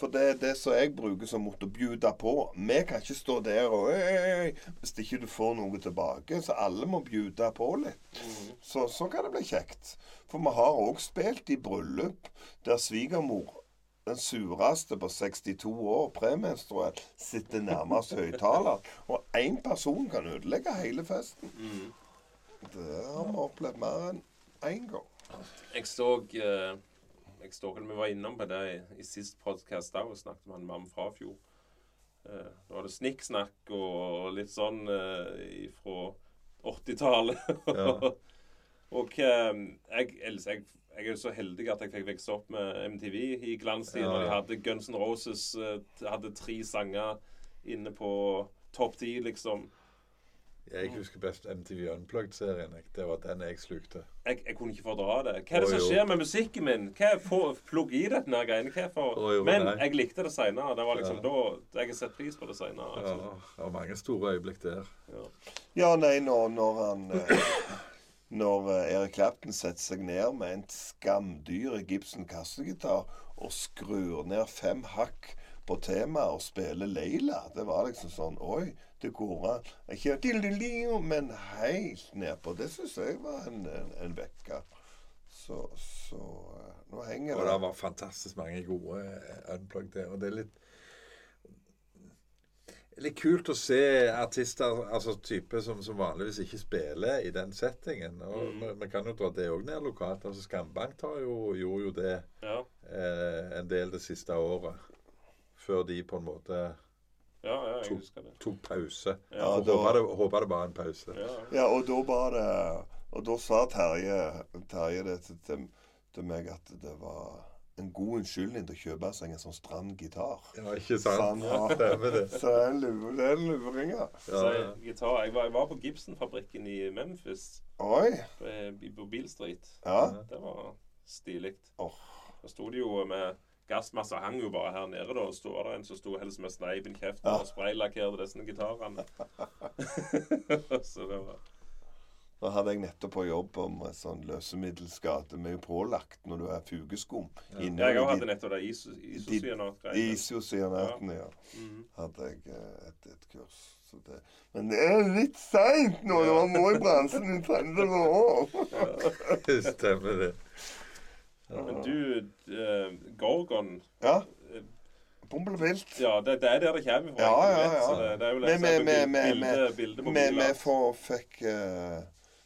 For 0.00 0.10
det 0.10 0.22
er 0.30 0.38
det 0.40 0.54
som 0.58 0.72
jeg 0.74 0.94
bruker 0.96 1.28
som 1.28 1.44
måte 1.44 1.68
å 1.68 1.74
bjude 1.76 2.10
på. 2.18 2.32
Vi 2.56 2.78
kan 2.88 3.04
ikke 3.04 3.18
stå 3.18 3.36
der 3.44 3.68
og 3.68 3.92
«Øy, 3.92 4.00
øy, 4.00 4.46
øy», 4.48 4.70
Hvis 4.80 4.96
ikke 5.04 5.20
du 5.22 5.28
får 5.30 5.58
noe 5.60 5.78
tilbake. 5.84 6.40
Så 6.42 6.56
alle 6.56 6.88
må 6.88 7.02
bjude 7.04 7.52
på 7.54 7.68
litt. 7.84 8.22
Så, 8.64 8.88
så 8.88 9.12
kan 9.12 9.28
det 9.28 9.36
bli 9.36 9.44
kjekt. 9.46 9.98
For 10.32 10.40
vi 10.40 10.56
har 10.56 10.80
òg 10.88 11.04
spilt 11.04 11.52
i 11.52 11.60
bryllup 11.60 12.32
der 12.64 12.80
svigermor 12.80 13.61
den 14.04 14.16
sureste 14.16 14.96
på 14.98 15.08
62 15.08 15.66
år, 15.66 16.10
premenstruell, 16.14 16.98
sitter 17.16 17.62
nærmest 17.62 18.14
høyttaler. 18.18 18.82
Og 19.06 19.24
én 19.36 19.60
person 19.62 20.08
kan 20.10 20.26
ødelegge 20.26 20.74
hele 20.80 21.04
festen. 21.04 21.52
Det 22.72 22.88
har 23.06 23.28
vi 23.30 23.38
opplevd 23.44 23.78
mer 23.82 24.08
enn 24.10 24.22
én 24.66 24.88
gang. 24.90 25.06
Jeg 25.74 25.86
så 25.86 26.08
eh, 26.34 26.74
Jeg 27.42 27.54
så 27.54 27.72
Vi 27.74 27.96
var 27.96 28.06
innom 28.06 28.36
på 28.38 28.44
det 28.46 28.60
i, 28.74 29.00
i 29.00 29.06
sist 29.06 29.38
podkast 29.42 29.96
òg 29.96 30.12
og 30.12 30.18
snakket 30.18 30.46
med 30.46 30.56
han 30.56 30.66
mamma 30.66 30.90
fra 30.90 31.08
fjor. 31.16 31.34
Eh, 32.26 32.50
da 32.68 32.74
var 32.76 32.86
det 32.86 32.94
snikksnakk 32.94 33.72
og 33.74 34.28
litt 34.36 34.50
sånn 34.52 34.84
eh, 34.86 35.70
fra 35.82 36.12
80-tallet. 36.74 37.50
Ja. 37.66 38.12
og 38.98 39.18
jeg, 39.18 39.64
jeg, 39.90 40.14
jeg, 40.22 40.64
jeg 40.96 41.06
er 41.06 41.10
jo 41.10 41.16
så 41.16 41.30
heldig 41.32 41.68
at 41.72 41.80
jeg 41.80 41.92
fikk 41.92 42.06
vokse 42.12 42.32
opp 42.32 42.50
med 42.50 42.82
MTV 42.94 43.16
i 43.42 43.56
glanstiden. 43.60 44.04
Ja, 44.08 44.12
Og 44.16 44.22
de 44.24 44.32
hadde 44.34 44.62
Guns 44.64 44.88
N' 44.90 44.96
Roses 45.00 45.54
eh, 45.54 45.78
hadde 46.08 46.34
tre 46.36 46.58
sanger 46.64 47.16
inne 47.64 47.92
på 47.94 48.10
topp 48.72 48.96
ti, 49.00 49.18
liksom. 49.20 49.70
Jeg 50.72 50.88
husker 50.94 51.18
best 51.20 51.44
MTV 51.50 51.88
Unplugged-serien. 51.92 52.70
Det 52.96 53.04
var 53.04 53.18
den 53.24 53.40
jeg 53.44 53.58
slukte. 53.60 54.04
Jeg, 54.24 54.38
jeg 54.46 54.54
kunne 54.56 54.72
ikke 54.72 54.86
fordra 54.86 55.16
det. 55.26 55.34
Hva 55.48 55.56
er 55.58 55.64
det 55.64 55.68
oh, 55.68 55.72
som 55.74 55.80
jo. 55.82 55.88
skjer 55.90 56.06
med 56.08 56.20
musikken 56.22 56.64
min? 56.64 56.86
Hva 56.96 57.10
er 57.16 57.20
for, 57.20 57.58
Plugg 57.68 57.92
i 57.92 58.04
dette 58.08 58.40
greiene. 58.46 58.70
Hva 58.72 58.84
er 58.86 58.92
for 58.94 59.18
Oh, 59.20 59.32
jo, 59.34 59.42
Men 59.44 59.66
nei. 59.66 59.74
jeg 59.82 59.96
likte 59.98 60.24
det 60.24 60.32
seinere. 60.32 60.76
Det 60.78 60.86
var 60.88 61.00
liksom 61.00 61.18
Ja. 61.18 61.22
da 61.26 61.80
jeg 61.82 61.90
har 61.90 61.98
sett 61.98 62.16
pris 62.16 62.36
på 62.40 62.46
det 62.48 62.56
seinere. 62.56 62.88
Ja, 62.94 63.02
Altså. 63.02 63.34
det 63.56 63.64
var 63.64 63.70
mange 63.80 63.96
store 63.96 64.32
øyeblikk 64.36 64.62
der. 64.62 64.84
Ja, 65.76 65.96
nei, 65.96 66.18
når, 66.20 66.48
når 66.54 66.80
han 66.86 67.04
eh, 67.10 67.44
Når 68.32 68.68
Erik 68.72 68.92
Eric 68.96 69.14
Clapton 69.18 69.52
setter 69.52 69.82
seg 69.82 70.04
ned 70.08 70.38
med 70.38 70.54
en 70.54 70.62
skamdyr 70.72 71.82
Gibson 71.84 72.24
kassegitar 72.24 73.04
og 73.36 73.52
skrur 73.52 74.24
ned 74.24 74.46
fem 74.48 74.80
hakk 74.94 75.34
på 75.68 75.76
temaet 75.84 76.38
og 76.38 76.40
spiller 76.42 76.88
Leila 76.88 77.42
Det 77.54 77.66
var 77.68 77.84
liksom 77.90 78.10
sånn 78.14 78.38
Oi, 78.40 78.72
det 79.02 79.12
går 79.18 79.44
an. 79.50 79.68
Ikke 79.92 80.16
men 81.04 81.28
helt 81.58 82.08
nedpå. 82.14 82.54
Det 82.56 82.70
syns 82.72 82.96
jeg 82.98 83.20
var 83.22 83.50
en, 83.50 83.66
en, 83.66 83.92
en 84.00 84.16
vekker. 84.16 84.64
Så, 85.32 85.58
så 85.76 86.22
eh, 86.56 86.74
Nå 86.92 87.04
henger 87.08 87.36
Og 87.36 87.46
det 87.46 87.52
det 87.52 87.60
var 87.66 87.72
fantastisk 87.76 88.36
mange 88.36 88.64
gode 88.64 89.00
eh, 89.00 89.54
Unplugged 89.54 89.92
der. 89.96 90.08
Og 90.12 90.20
det 90.20 90.28
er 90.32 90.38
litt 90.42 90.61
Litt 93.00 93.16
kult 93.22 93.48
å 93.48 93.54
se 93.56 94.08
artister 94.12 94.82
altså 94.92 95.14
type 95.24 95.62
som, 95.64 95.80
som 95.82 95.96
vanligvis 95.96 96.38
ikke 96.44 96.58
spiller 96.60 97.22
i 97.24 97.30
den 97.32 97.52
settingen. 97.56 98.20
Og 98.22 98.42
Mm. 98.52 98.60
vi, 98.60 98.72
vi 98.84 98.88
kan 98.92 99.06
jo 99.06 99.12
dra 99.16 99.30
det 99.30 99.48
òg 99.50 99.64
ned 99.64 99.82
lokalt. 99.82 100.24
altså 100.24 100.42
Skambank 100.42 100.98
tar 100.98 101.20
jo, 101.20 101.54
gjorde 101.54 101.84
jo 101.84 101.90
det 101.90 102.22
Ja. 102.42 102.58
eh, 102.90 103.58
en 103.58 103.68
del 103.68 103.90
det 103.90 104.00
siste 104.02 104.32
året. 104.36 104.74
Før 105.56 105.86
de 105.86 106.02
på 106.02 106.16
en 106.18 106.24
måte 106.24 106.52
ja, 107.44 107.54
ja, 107.54 107.78
jeg 107.78 107.88
tok, 107.88 108.14
det. 108.24 108.38
tok 108.40 108.62
pause. 108.62 109.16
Ja, 109.32 109.60
da- 109.60 109.72
håper 109.76 109.92
det, 109.92 110.16
håper 110.16 110.40
det 110.40 110.48
bare 110.48 110.62
er 110.62 110.66
en 110.66 110.72
pause. 110.74 111.14
Ja. 111.16 111.38
Ja, 111.52 111.66
og 111.66 111.86
da 111.86 112.02
var 112.02 112.30
det 112.30 112.86
Og 113.12 113.24
da 113.24 113.36
sa 113.36 113.66
Terje, 113.66 114.44
Terje 114.68 115.02
det 115.04 115.20
til, 115.22 115.36
til, 115.44 115.68
til 116.14 116.24
meg 116.24 116.46
at 116.48 116.70
det 116.80 116.94
var 117.00 117.42
en 117.80 117.92
god 117.92 118.18
unnskyldning 118.18 118.66
til 118.68 118.74
å 118.76 118.80
kjøpe 118.82 119.10
seg 119.16 119.30
en 119.32 119.38
sånn 119.40 119.54
stram 119.56 119.92
gitar. 119.96 120.42
Ja, 120.58 120.74
ikke 120.76 120.98
sant? 121.00 121.44
har-. 121.48 121.72
Så 122.40 122.46
det 122.50 122.58
er 122.62 122.68
en 122.70 122.80
lur- 122.82 123.14
det 123.16 123.24
er 123.30 123.36
en 123.36 123.46
luring, 123.48 123.90
ja. 123.94 124.08
Ja, 124.28 124.42
gitar, 124.82 125.22
jeg, 125.24 125.34
var, 125.34 125.44
jeg 125.48 125.54
var 125.54 125.66
på 125.70 125.78
Gibson-fabrikken 125.82 126.66
i 126.68 126.90
Memphis, 126.92 127.62
Oi. 127.80 128.10
på, 128.38 129.06
Beale 129.10 129.28
Street. 129.28 129.70
Ja. 129.86 130.02
Det 130.28 130.40
var 130.42 130.74
stilig. 131.06 131.54
Åh. 131.78 131.96
Da 132.42 132.48
sto 132.50 132.68
de 132.70 132.78
jo 132.82 133.04
med 133.08 133.36
gassmasse 133.70 134.18
hang 134.20 134.40
jo 134.42 134.50
bare 134.52 134.72
her 134.74 134.86
nede, 134.90 135.14
da. 135.14 135.20
Og 135.30 135.34
så 135.34 135.48
var 135.54 135.68
det 135.70 135.78
en 135.78 135.84
som 135.86 135.96
sto 135.96 136.18
helst 136.18 136.40
med 136.42 136.50
sneipen 136.52 136.96
i 136.96 136.98
kjeften 137.00 137.30
Ja. 137.30 137.38
og 137.40 137.46
spraylakkerte 137.48 138.20
disse 138.20 138.44
gitarene. 138.44 139.04
så 140.92 141.06
det 141.08 141.18
var 141.24 141.38
Da 142.42 142.50
hadde 142.50 142.72
jeg 142.74 142.80
nettopp 142.82 143.12
på 143.14 143.22
jobb 143.28 143.58
om 143.62 143.82
en 143.86 143.94
sånn 143.94 144.24
løsemiddelskade. 144.26 145.36
Vi 145.38 145.46
er 145.52 145.54
jo 145.54 145.60
pålagt 145.62 146.18
når 146.26 146.40
du 146.40 146.46
er 146.50 146.64
fugeskum. 146.66 147.28
Ja. 147.52 147.68
Jeg 147.92 148.02
hadde 148.08 148.26
nettopp 148.26 148.50
det 148.56 148.62
iso- 148.66 148.96
isocyanat-greiene. 148.98 150.08
Isocyanatene, 150.16 151.14
ja. 151.20 151.28
Mhm. 151.60 151.84
Hadde 152.00 152.30
jeg 152.32 152.40
eh, 152.50 152.88
et, 152.88 153.06
et 153.12 153.28
kurs. 153.36 153.60
Så 153.92 154.00
det. 154.08 154.18
Men 154.56 154.70
det 154.72 154.78
er 154.88 155.02
litt 155.14 155.38
seint 155.38 156.02
nå 156.08 156.18
Det 156.26 156.32
var 156.34 156.48
må 156.50 156.64
i 156.72 156.78
bransjen 156.82 157.28
i 157.36 157.40
30 157.46 157.94
år. 158.10 158.50
Stemmer 159.68 160.18
det. 160.24 160.32
Men 161.52 161.82
du, 161.84 161.96
uh, 162.48 162.88
Gorgon 163.20 163.74
Ja. 164.02 164.16
eh, 164.50 164.62
Bomblevilt. 165.30 165.94
Ja, 166.00 166.18
det, 166.24 166.40
det 166.42 166.48
er 166.50 166.58
der 166.64 166.72
det 166.78 166.84
kommer 166.86 167.12
fra. 167.14 167.22
Ja, 167.22 167.50
ja, 167.50 167.60
ja. 167.60 168.16
Vi- 168.16 168.18
fikk 171.06 171.42
eh, 171.42 172.02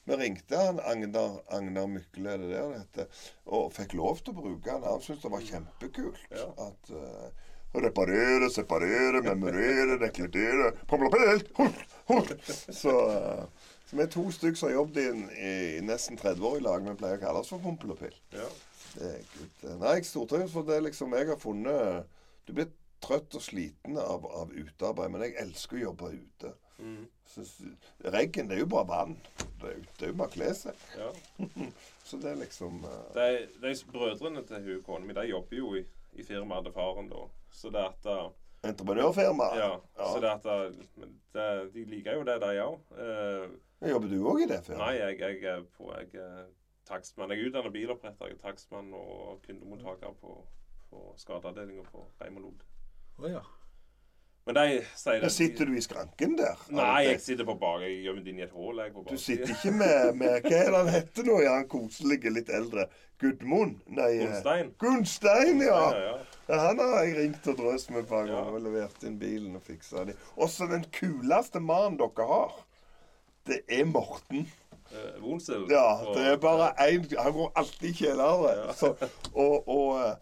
Vi 0.06 0.16
ringte 0.20 0.58
han 0.60 0.78
Agnar, 0.86 1.40
Agnar 1.50 1.88
Mykle, 1.90 2.36
det 2.38 2.50
der 2.52 2.68
det 2.70 2.82
heter, 2.84 3.24
og 3.50 3.72
fikk 3.74 3.96
lov 3.98 4.20
til 4.22 4.36
å 4.36 4.40
bruke 4.40 4.70
han. 4.70 4.86
Han 4.86 5.02
syntes 5.02 5.24
det 5.24 5.32
var 5.32 5.46
kjempekult. 5.48 6.20
Ja. 6.30 6.46
At 6.68 6.92
uh, 6.94 7.46
Reparere, 7.76 8.50
separere, 8.50 9.20
memorere, 9.20 9.98
dekludere. 10.00 10.70
Så, 12.72 12.94
eh, 13.10 13.42
så 13.86 13.96
vi 13.96 14.02
er 14.02 14.08
to 14.12 14.24
stykker 14.32 14.56
som 14.56 14.70
har 14.70 14.78
jobbet 14.78 15.02
i, 15.02 15.50
i 15.50 15.82
nesten 15.84 16.16
30 16.16 16.46
år 16.46 16.56
i 16.56 16.64
lag. 16.64 16.86
Vi 16.86 16.96
pleier 16.96 17.20
å 17.20 17.24
kalle 17.26 17.42
oss 17.42 17.52
for 17.52 17.60
Pompel. 17.60 17.92
Ja. 18.32 18.48
Det 18.94 19.10
er 19.10 19.28
good. 19.34 19.68
Nei, 19.82 19.96
jeg 19.98 20.08
stortrives 20.08 20.54
for 20.56 20.64
det 20.64 20.78
liksom 20.86 21.12
jeg 21.12 21.28
har 21.28 21.36
funnet 21.36 22.06
Du 22.48 22.54
blir 22.56 22.70
trøtt 23.04 23.34
og 23.36 23.44
sliten 23.44 23.98
av, 24.00 24.24
av 24.24 24.54
utearbeid, 24.54 25.12
men 25.12 25.26
jeg 25.26 25.36
elsker 25.42 25.76
å 25.76 25.84
jobbe 25.90 26.14
ute. 26.14 26.54
Mm, 26.78 27.06
det 27.36 28.52
er 28.52 28.58
jo 28.58 28.66
bare 28.66 28.88
vann. 28.88 29.14
Det 29.60 29.70
er 29.70 29.76
jo, 29.76 29.84
det 29.98 30.06
er 30.06 30.10
jo 30.10 30.16
bare 30.20 30.28
å 30.28 30.34
kle 30.34 30.54
seg. 30.54 30.88
ja. 30.98 31.12
Så 32.06 32.20
det 32.22 32.28
er 32.30 32.36
liksom 32.38 32.84
uh... 32.86 32.98
De, 33.16 33.48
de 33.62 33.72
brødrene 33.90 34.44
til 34.46 34.62
hun 34.62 34.82
kona 34.86 35.08
mi, 35.08 35.14
de 35.16 35.24
jobber 35.26 35.58
jo 35.58 35.72
i, 35.74 35.80
i 36.14 36.22
firmaet 36.22 36.68
til 36.68 36.74
faren 36.76 37.08
da. 37.10 37.24
Så 37.50 37.72
det 37.74 37.82
at 37.82 38.06
uh, 38.06 38.28
Entreprenørfirma. 38.66 39.48
Ja. 39.58 39.72
Ja. 39.98 40.10
Så 40.12 40.20
det 40.22 40.30
at 40.30 40.46
eh, 40.46 41.08
det, 41.34 41.48
De 41.74 41.84
liker 41.90 42.20
jo 42.20 42.22
det, 42.28 42.36
de 42.42 42.52
òg. 42.62 42.78
Uh, 42.94 43.90
Jobber 43.90 44.08
du 44.08 44.16
òg 44.22 44.44
i 44.44 44.48
det 44.50 44.60
firmaet? 44.66 44.84
nei, 44.84 44.94
jeg, 45.00 45.18
jeg 45.20 45.50
er 45.56 45.66
på 45.76 45.90
jeg 45.92 46.22
er 46.22 46.46
takstmann. 46.88 47.34
Jeg 47.34 47.42
er 47.42 47.50
utdannet 47.50 47.74
biloppretter. 47.74 48.30
Jeg 48.30 48.38
er 48.38 48.42
takstmann 48.42 48.94
og 48.96 49.42
kundemottaker 49.46 50.14
på, 50.22 50.38
på 50.90 51.04
skadeavdelinga 51.20 51.84
på 51.90 52.06
Reimolod. 52.22 52.62
Lod. 53.18 53.30
Ja. 53.34 53.42
Men 54.46 54.54
de 54.54 54.66
sier 54.94 55.24
det 55.24 55.30
sitter 55.34 55.66
du 55.66 55.74
i 55.74 55.80
skranken 55.82 56.36
der? 56.38 56.60
Nei, 56.70 57.00
jeg 57.08 57.22
sitter 57.24 57.48
på 57.48 57.56
bak. 57.58 57.80
Jeg 57.82 57.96
gjemmer 58.04 58.28
inn 58.30 58.38
i 58.38 58.44
et 58.44 58.52
hull. 58.54 58.78
Du 59.08 59.16
sitter 59.18 59.50
ikke 59.56 59.72
med, 59.74 60.12
med 60.20 60.46
Hva 60.46 60.60
er 60.60 60.76
han 60.76 60.90
heter 60.94 61.26
nå? 61.26 61.40
Ja, 61.42 61.56
han 61.58 61.66
koselige, 61.70 62.30
litt 62.30 62.52
eldre 62.54 62.86
Gudmund? 63.18 63.80
Nei 63.96 64.12
eh, 64.12 64.22
Gunstein. 64.22 64.70
Gunstein, 64.78 65.64
ja. 65.66 65.80
Ja, 65.96 66.12
ja. 66.46 66.60
Han 66.62 66.78
har 66.78 66.94
jeg 67.02 67.16
ringt 67.16 67.48
og 67.50 67.58
drøst 67.58 67.90
med 67.90 68.04
et 68.04 68.10
par 68.12 68.28
ganger 68.28 68.54
og 68.54 68.62
levert 68.68 69.02
inn 69.08 69.18
bilen 69.18 69.58
og 69.58 69.66
fiksa 69.66 70.06
det. 70.06 70.14
Også 70.38 70.68
den 70.70 70.86
kuleste 70.94 71.58
mannen 71.58 71.98
dere 71.98 72.28
har, 72.30 72.54
det 73.50 73.64
er 73.66 73.90
Morten. 73.90 74.46
Wonsel. 75.18 75.66
Ja, 75.70 75.98
det 76.14 76.22
er 76.22 76.36
bare 76.38 76.70
én 76.86 77.02
Han 77.18 77.32
går 77.32 77.52
alltid 77.58 77.88
i 77.90 77.96
kjelleren. 78.04 78.70
Og, 79.34 79.68
og 79.68 80.16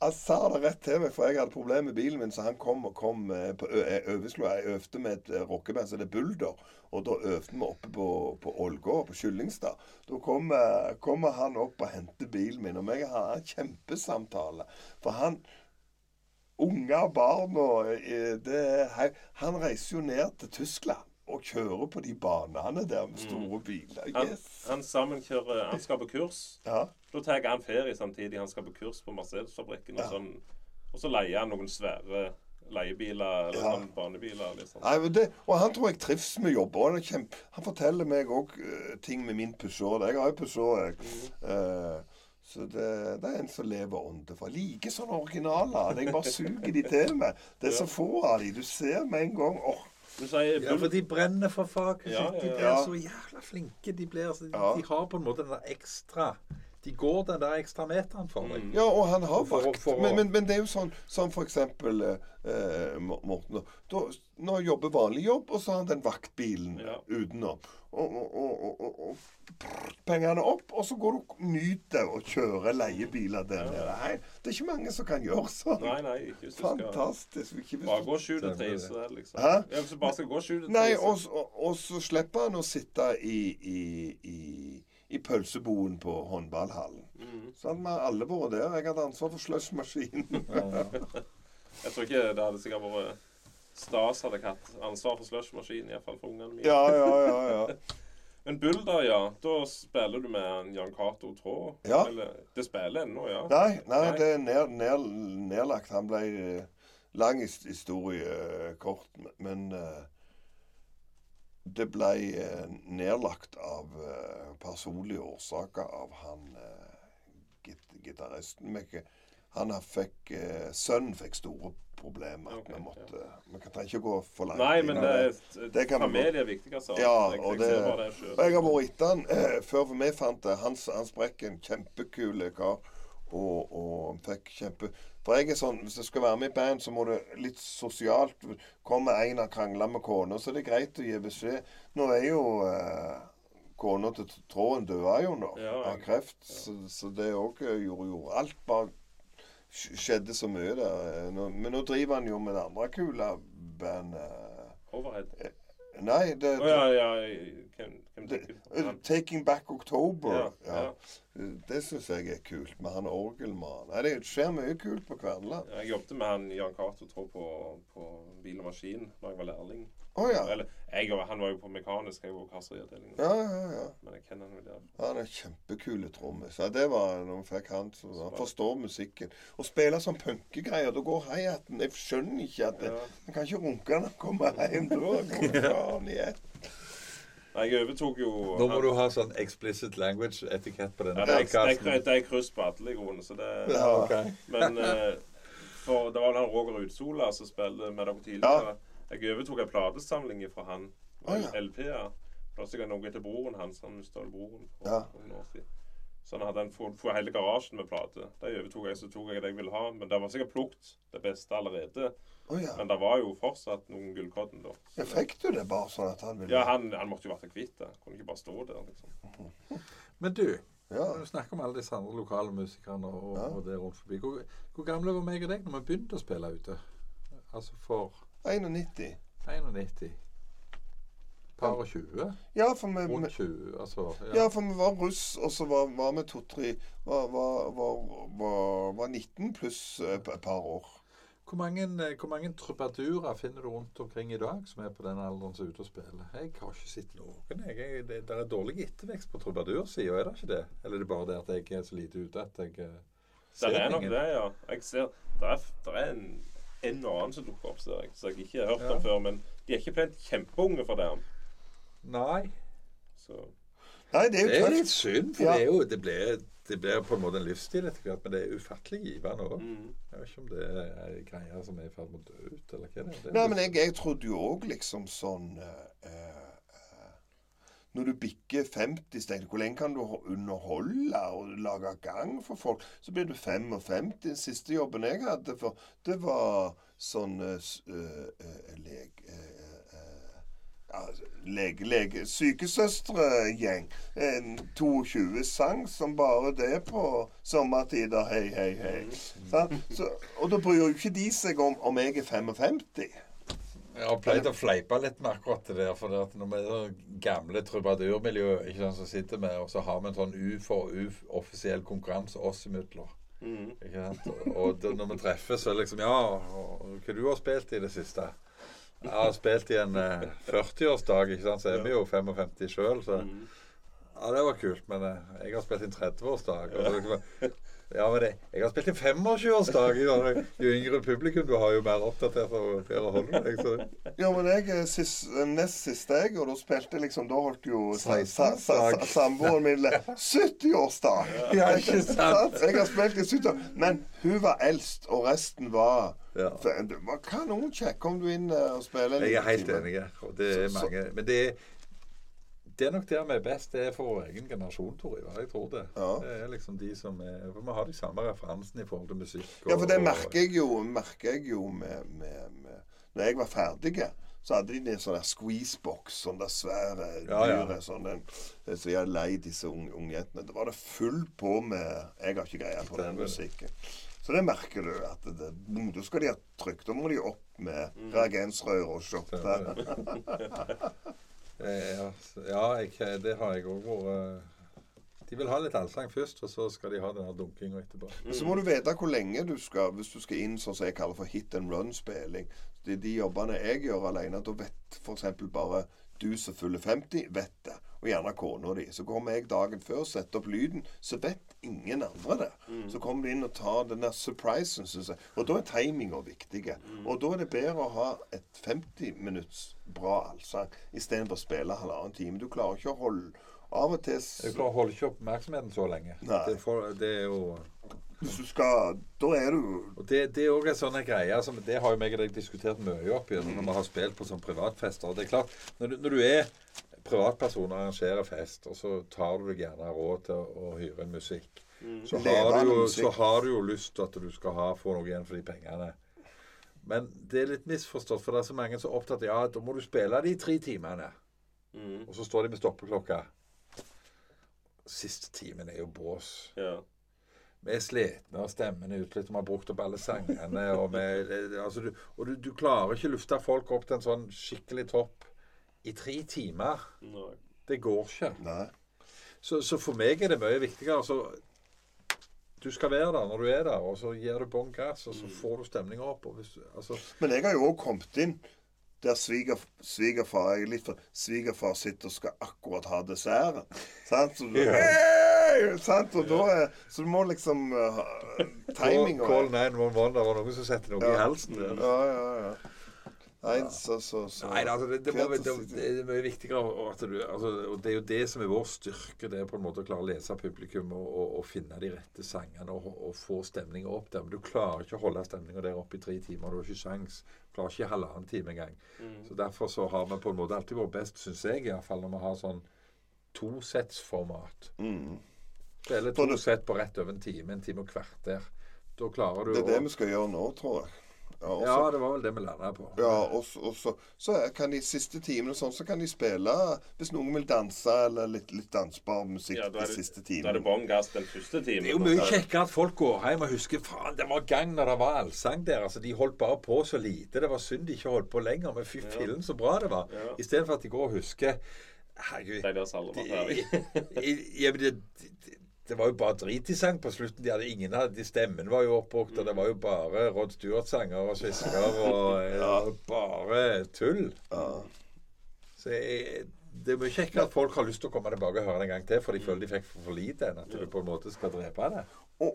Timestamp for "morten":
63.00-63.60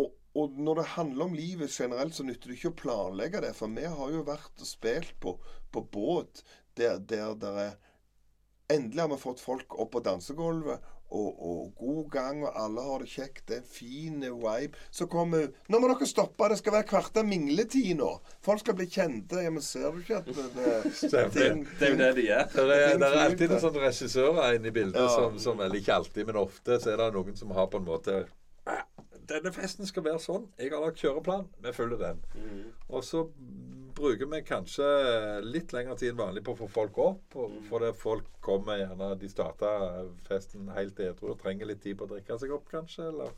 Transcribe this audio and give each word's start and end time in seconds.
og, 0.00 0.10
og 0.34 0.58
når 0.58 0.80
det 0.80 0.90
handler 0.96 1.28
om 1.28 1.38
livet 1.38 1.70
generelt, 1.70 2.18
så 2.18 2.26
nytter 2.26 2.50
det 2.50 2.58
ikke 2.58 2.74
å 2.74 2.78
planlegge 2.82 3.46
det. 3.46 3.54
For 3.54 3.78
vi 3.78 3.86
har 3.86 4.14
jo 4.16 4.26
vært 4.26 4.58
og 4.58 4.68
spilt 4.68 5.14
på, 5.22 5.36
på 5.70 5.86
båt 5.94 6.42
der, 6.74 6.98
der 6.98 7.38
der 7.38 7.66
er 7.68 7.74
Endelig 8.72 9.02
har 9.02 9.10
vi 9.10 9.16
fått 9.20 9.42
folk 9.44 9.74
opp 9.76 9.90
på 9.92 10.00
dansegulvet, 10.00 10.84
og, 11.14 11.42
og 11.46 11.68
god 11.78 12.08
gang, 12.12 12.40
og 12.44 12.56
alle 12.64 12.82
har 12.84 13.04
det 13.04 13.08
kjekt. 13.12 13.44
Det 13.48 13.56
er 13.56 13.62
en 13.62 13.68
fin 13.70 14.20
vibe. 14.24 14.80
Så 14.94 15.06
kommer 15.10 15.46
Nå 15.70 15.78
må 15.80 15.88
dere 15.92 16.08
stoppe, 16.10 16.48
det 16.50 16.58
skal 16.60 16.74
være 16.78 16.88
kvarter 16.90 17.26
mingletid 17.28 17.92
nå. 18.00 18.10
Folk 18.44 18.60
skal 18.64 18.76
bli 18.80 18.88
kjente. 18.90 19.38
Ja, 19.44 19.52
men 19.54 19.62
ser 19.64 19.90
du 19.94 20.00
ikke 20.02 20.18
at 20.20 20.28
det, 20.32 20.46
det, 20.56 21.24
ting- 21.36 21.64
Det 21.78 21.88
er 21.88 21.94
jo 21.94 22.00
det 22.02 22.10
de 22.18 22.26
gjør. 22.28 22.48
Det 22.54 22.64
er, 22.80 22.96
det 22.98 23.10
er 23.10 23.18
alltid 23.28 23.54
noen 23.54 23.62
sånne 23.68 23.84
regissører 23.86 24.58
inne 24.58 24.72
i 24.72 24.76
bildet 24.80 25.00
Ja. 25.04 25.08
som, 25.14 25.38
som 25.38 25.60
Eller 25.64 25.80
ikke 25.80 25.94
alltid, 26.00 26.26
men 26.28 26.40
ofte 26.42 26.80
så 26.82 26.92
er 26.94 27.00
det 27.04 27.10
noen 27.16 27.36
som 27.38 27.54
har 27.56 27.70
på 27.72 27.80
en 27.82 27.86
måte 27.88 28.24
«Ah, 28.66 28.82
Denne 29.28 29.50
festen 29.56 29.86
skal 29.88 30.04
være 30.04 30.20
sånn. 30.20 30.42
Jeg 30.60 30.70
har 30.74 30.82
lagt 30.84 31.00
kjøreplan. 31.00 31.46
Vi 31.64 31.70
følger 31.72 32.00
den. 32.00 32.18
Mm. 32.36 32.64
Og 32.92 33.04
så 33.06 33.22
bruker 33.96 34.28
vi 34.30 34.40
kanskje 34.46 34.86
litt 35.44 35.72
lengre 35.74 35.96
tid 36.00 36.12
enn 36.12 36.20
vanlig 36.20 36.42
på 36.46 36.54
å 36.54 36.58
få 36.62 36.68
folk 36.72 36.98
opp. 37.04 37.22
For 37.34 37.54
fordi 37.68 37.92
folk 37.98 38.32
kommer 38.44 38.80
gjerne 38.80 39.12
De 39.20 39.30
starter 39.30 40.10
festen 40.28 40.68
helt 40.76 41.00
edru 41.00 41.32
og 41.32 41.40
trenger 41.42 41.70
litt 41.70 41.82
tid 41.84 41.98
på 41.98 42.08
å 42.08 42.12
drikke 42.14 42.38
seg 42.40 42.52
opp, 42.56 42.66
kanskje. 42.72 43.08
Eller 43.12 43.30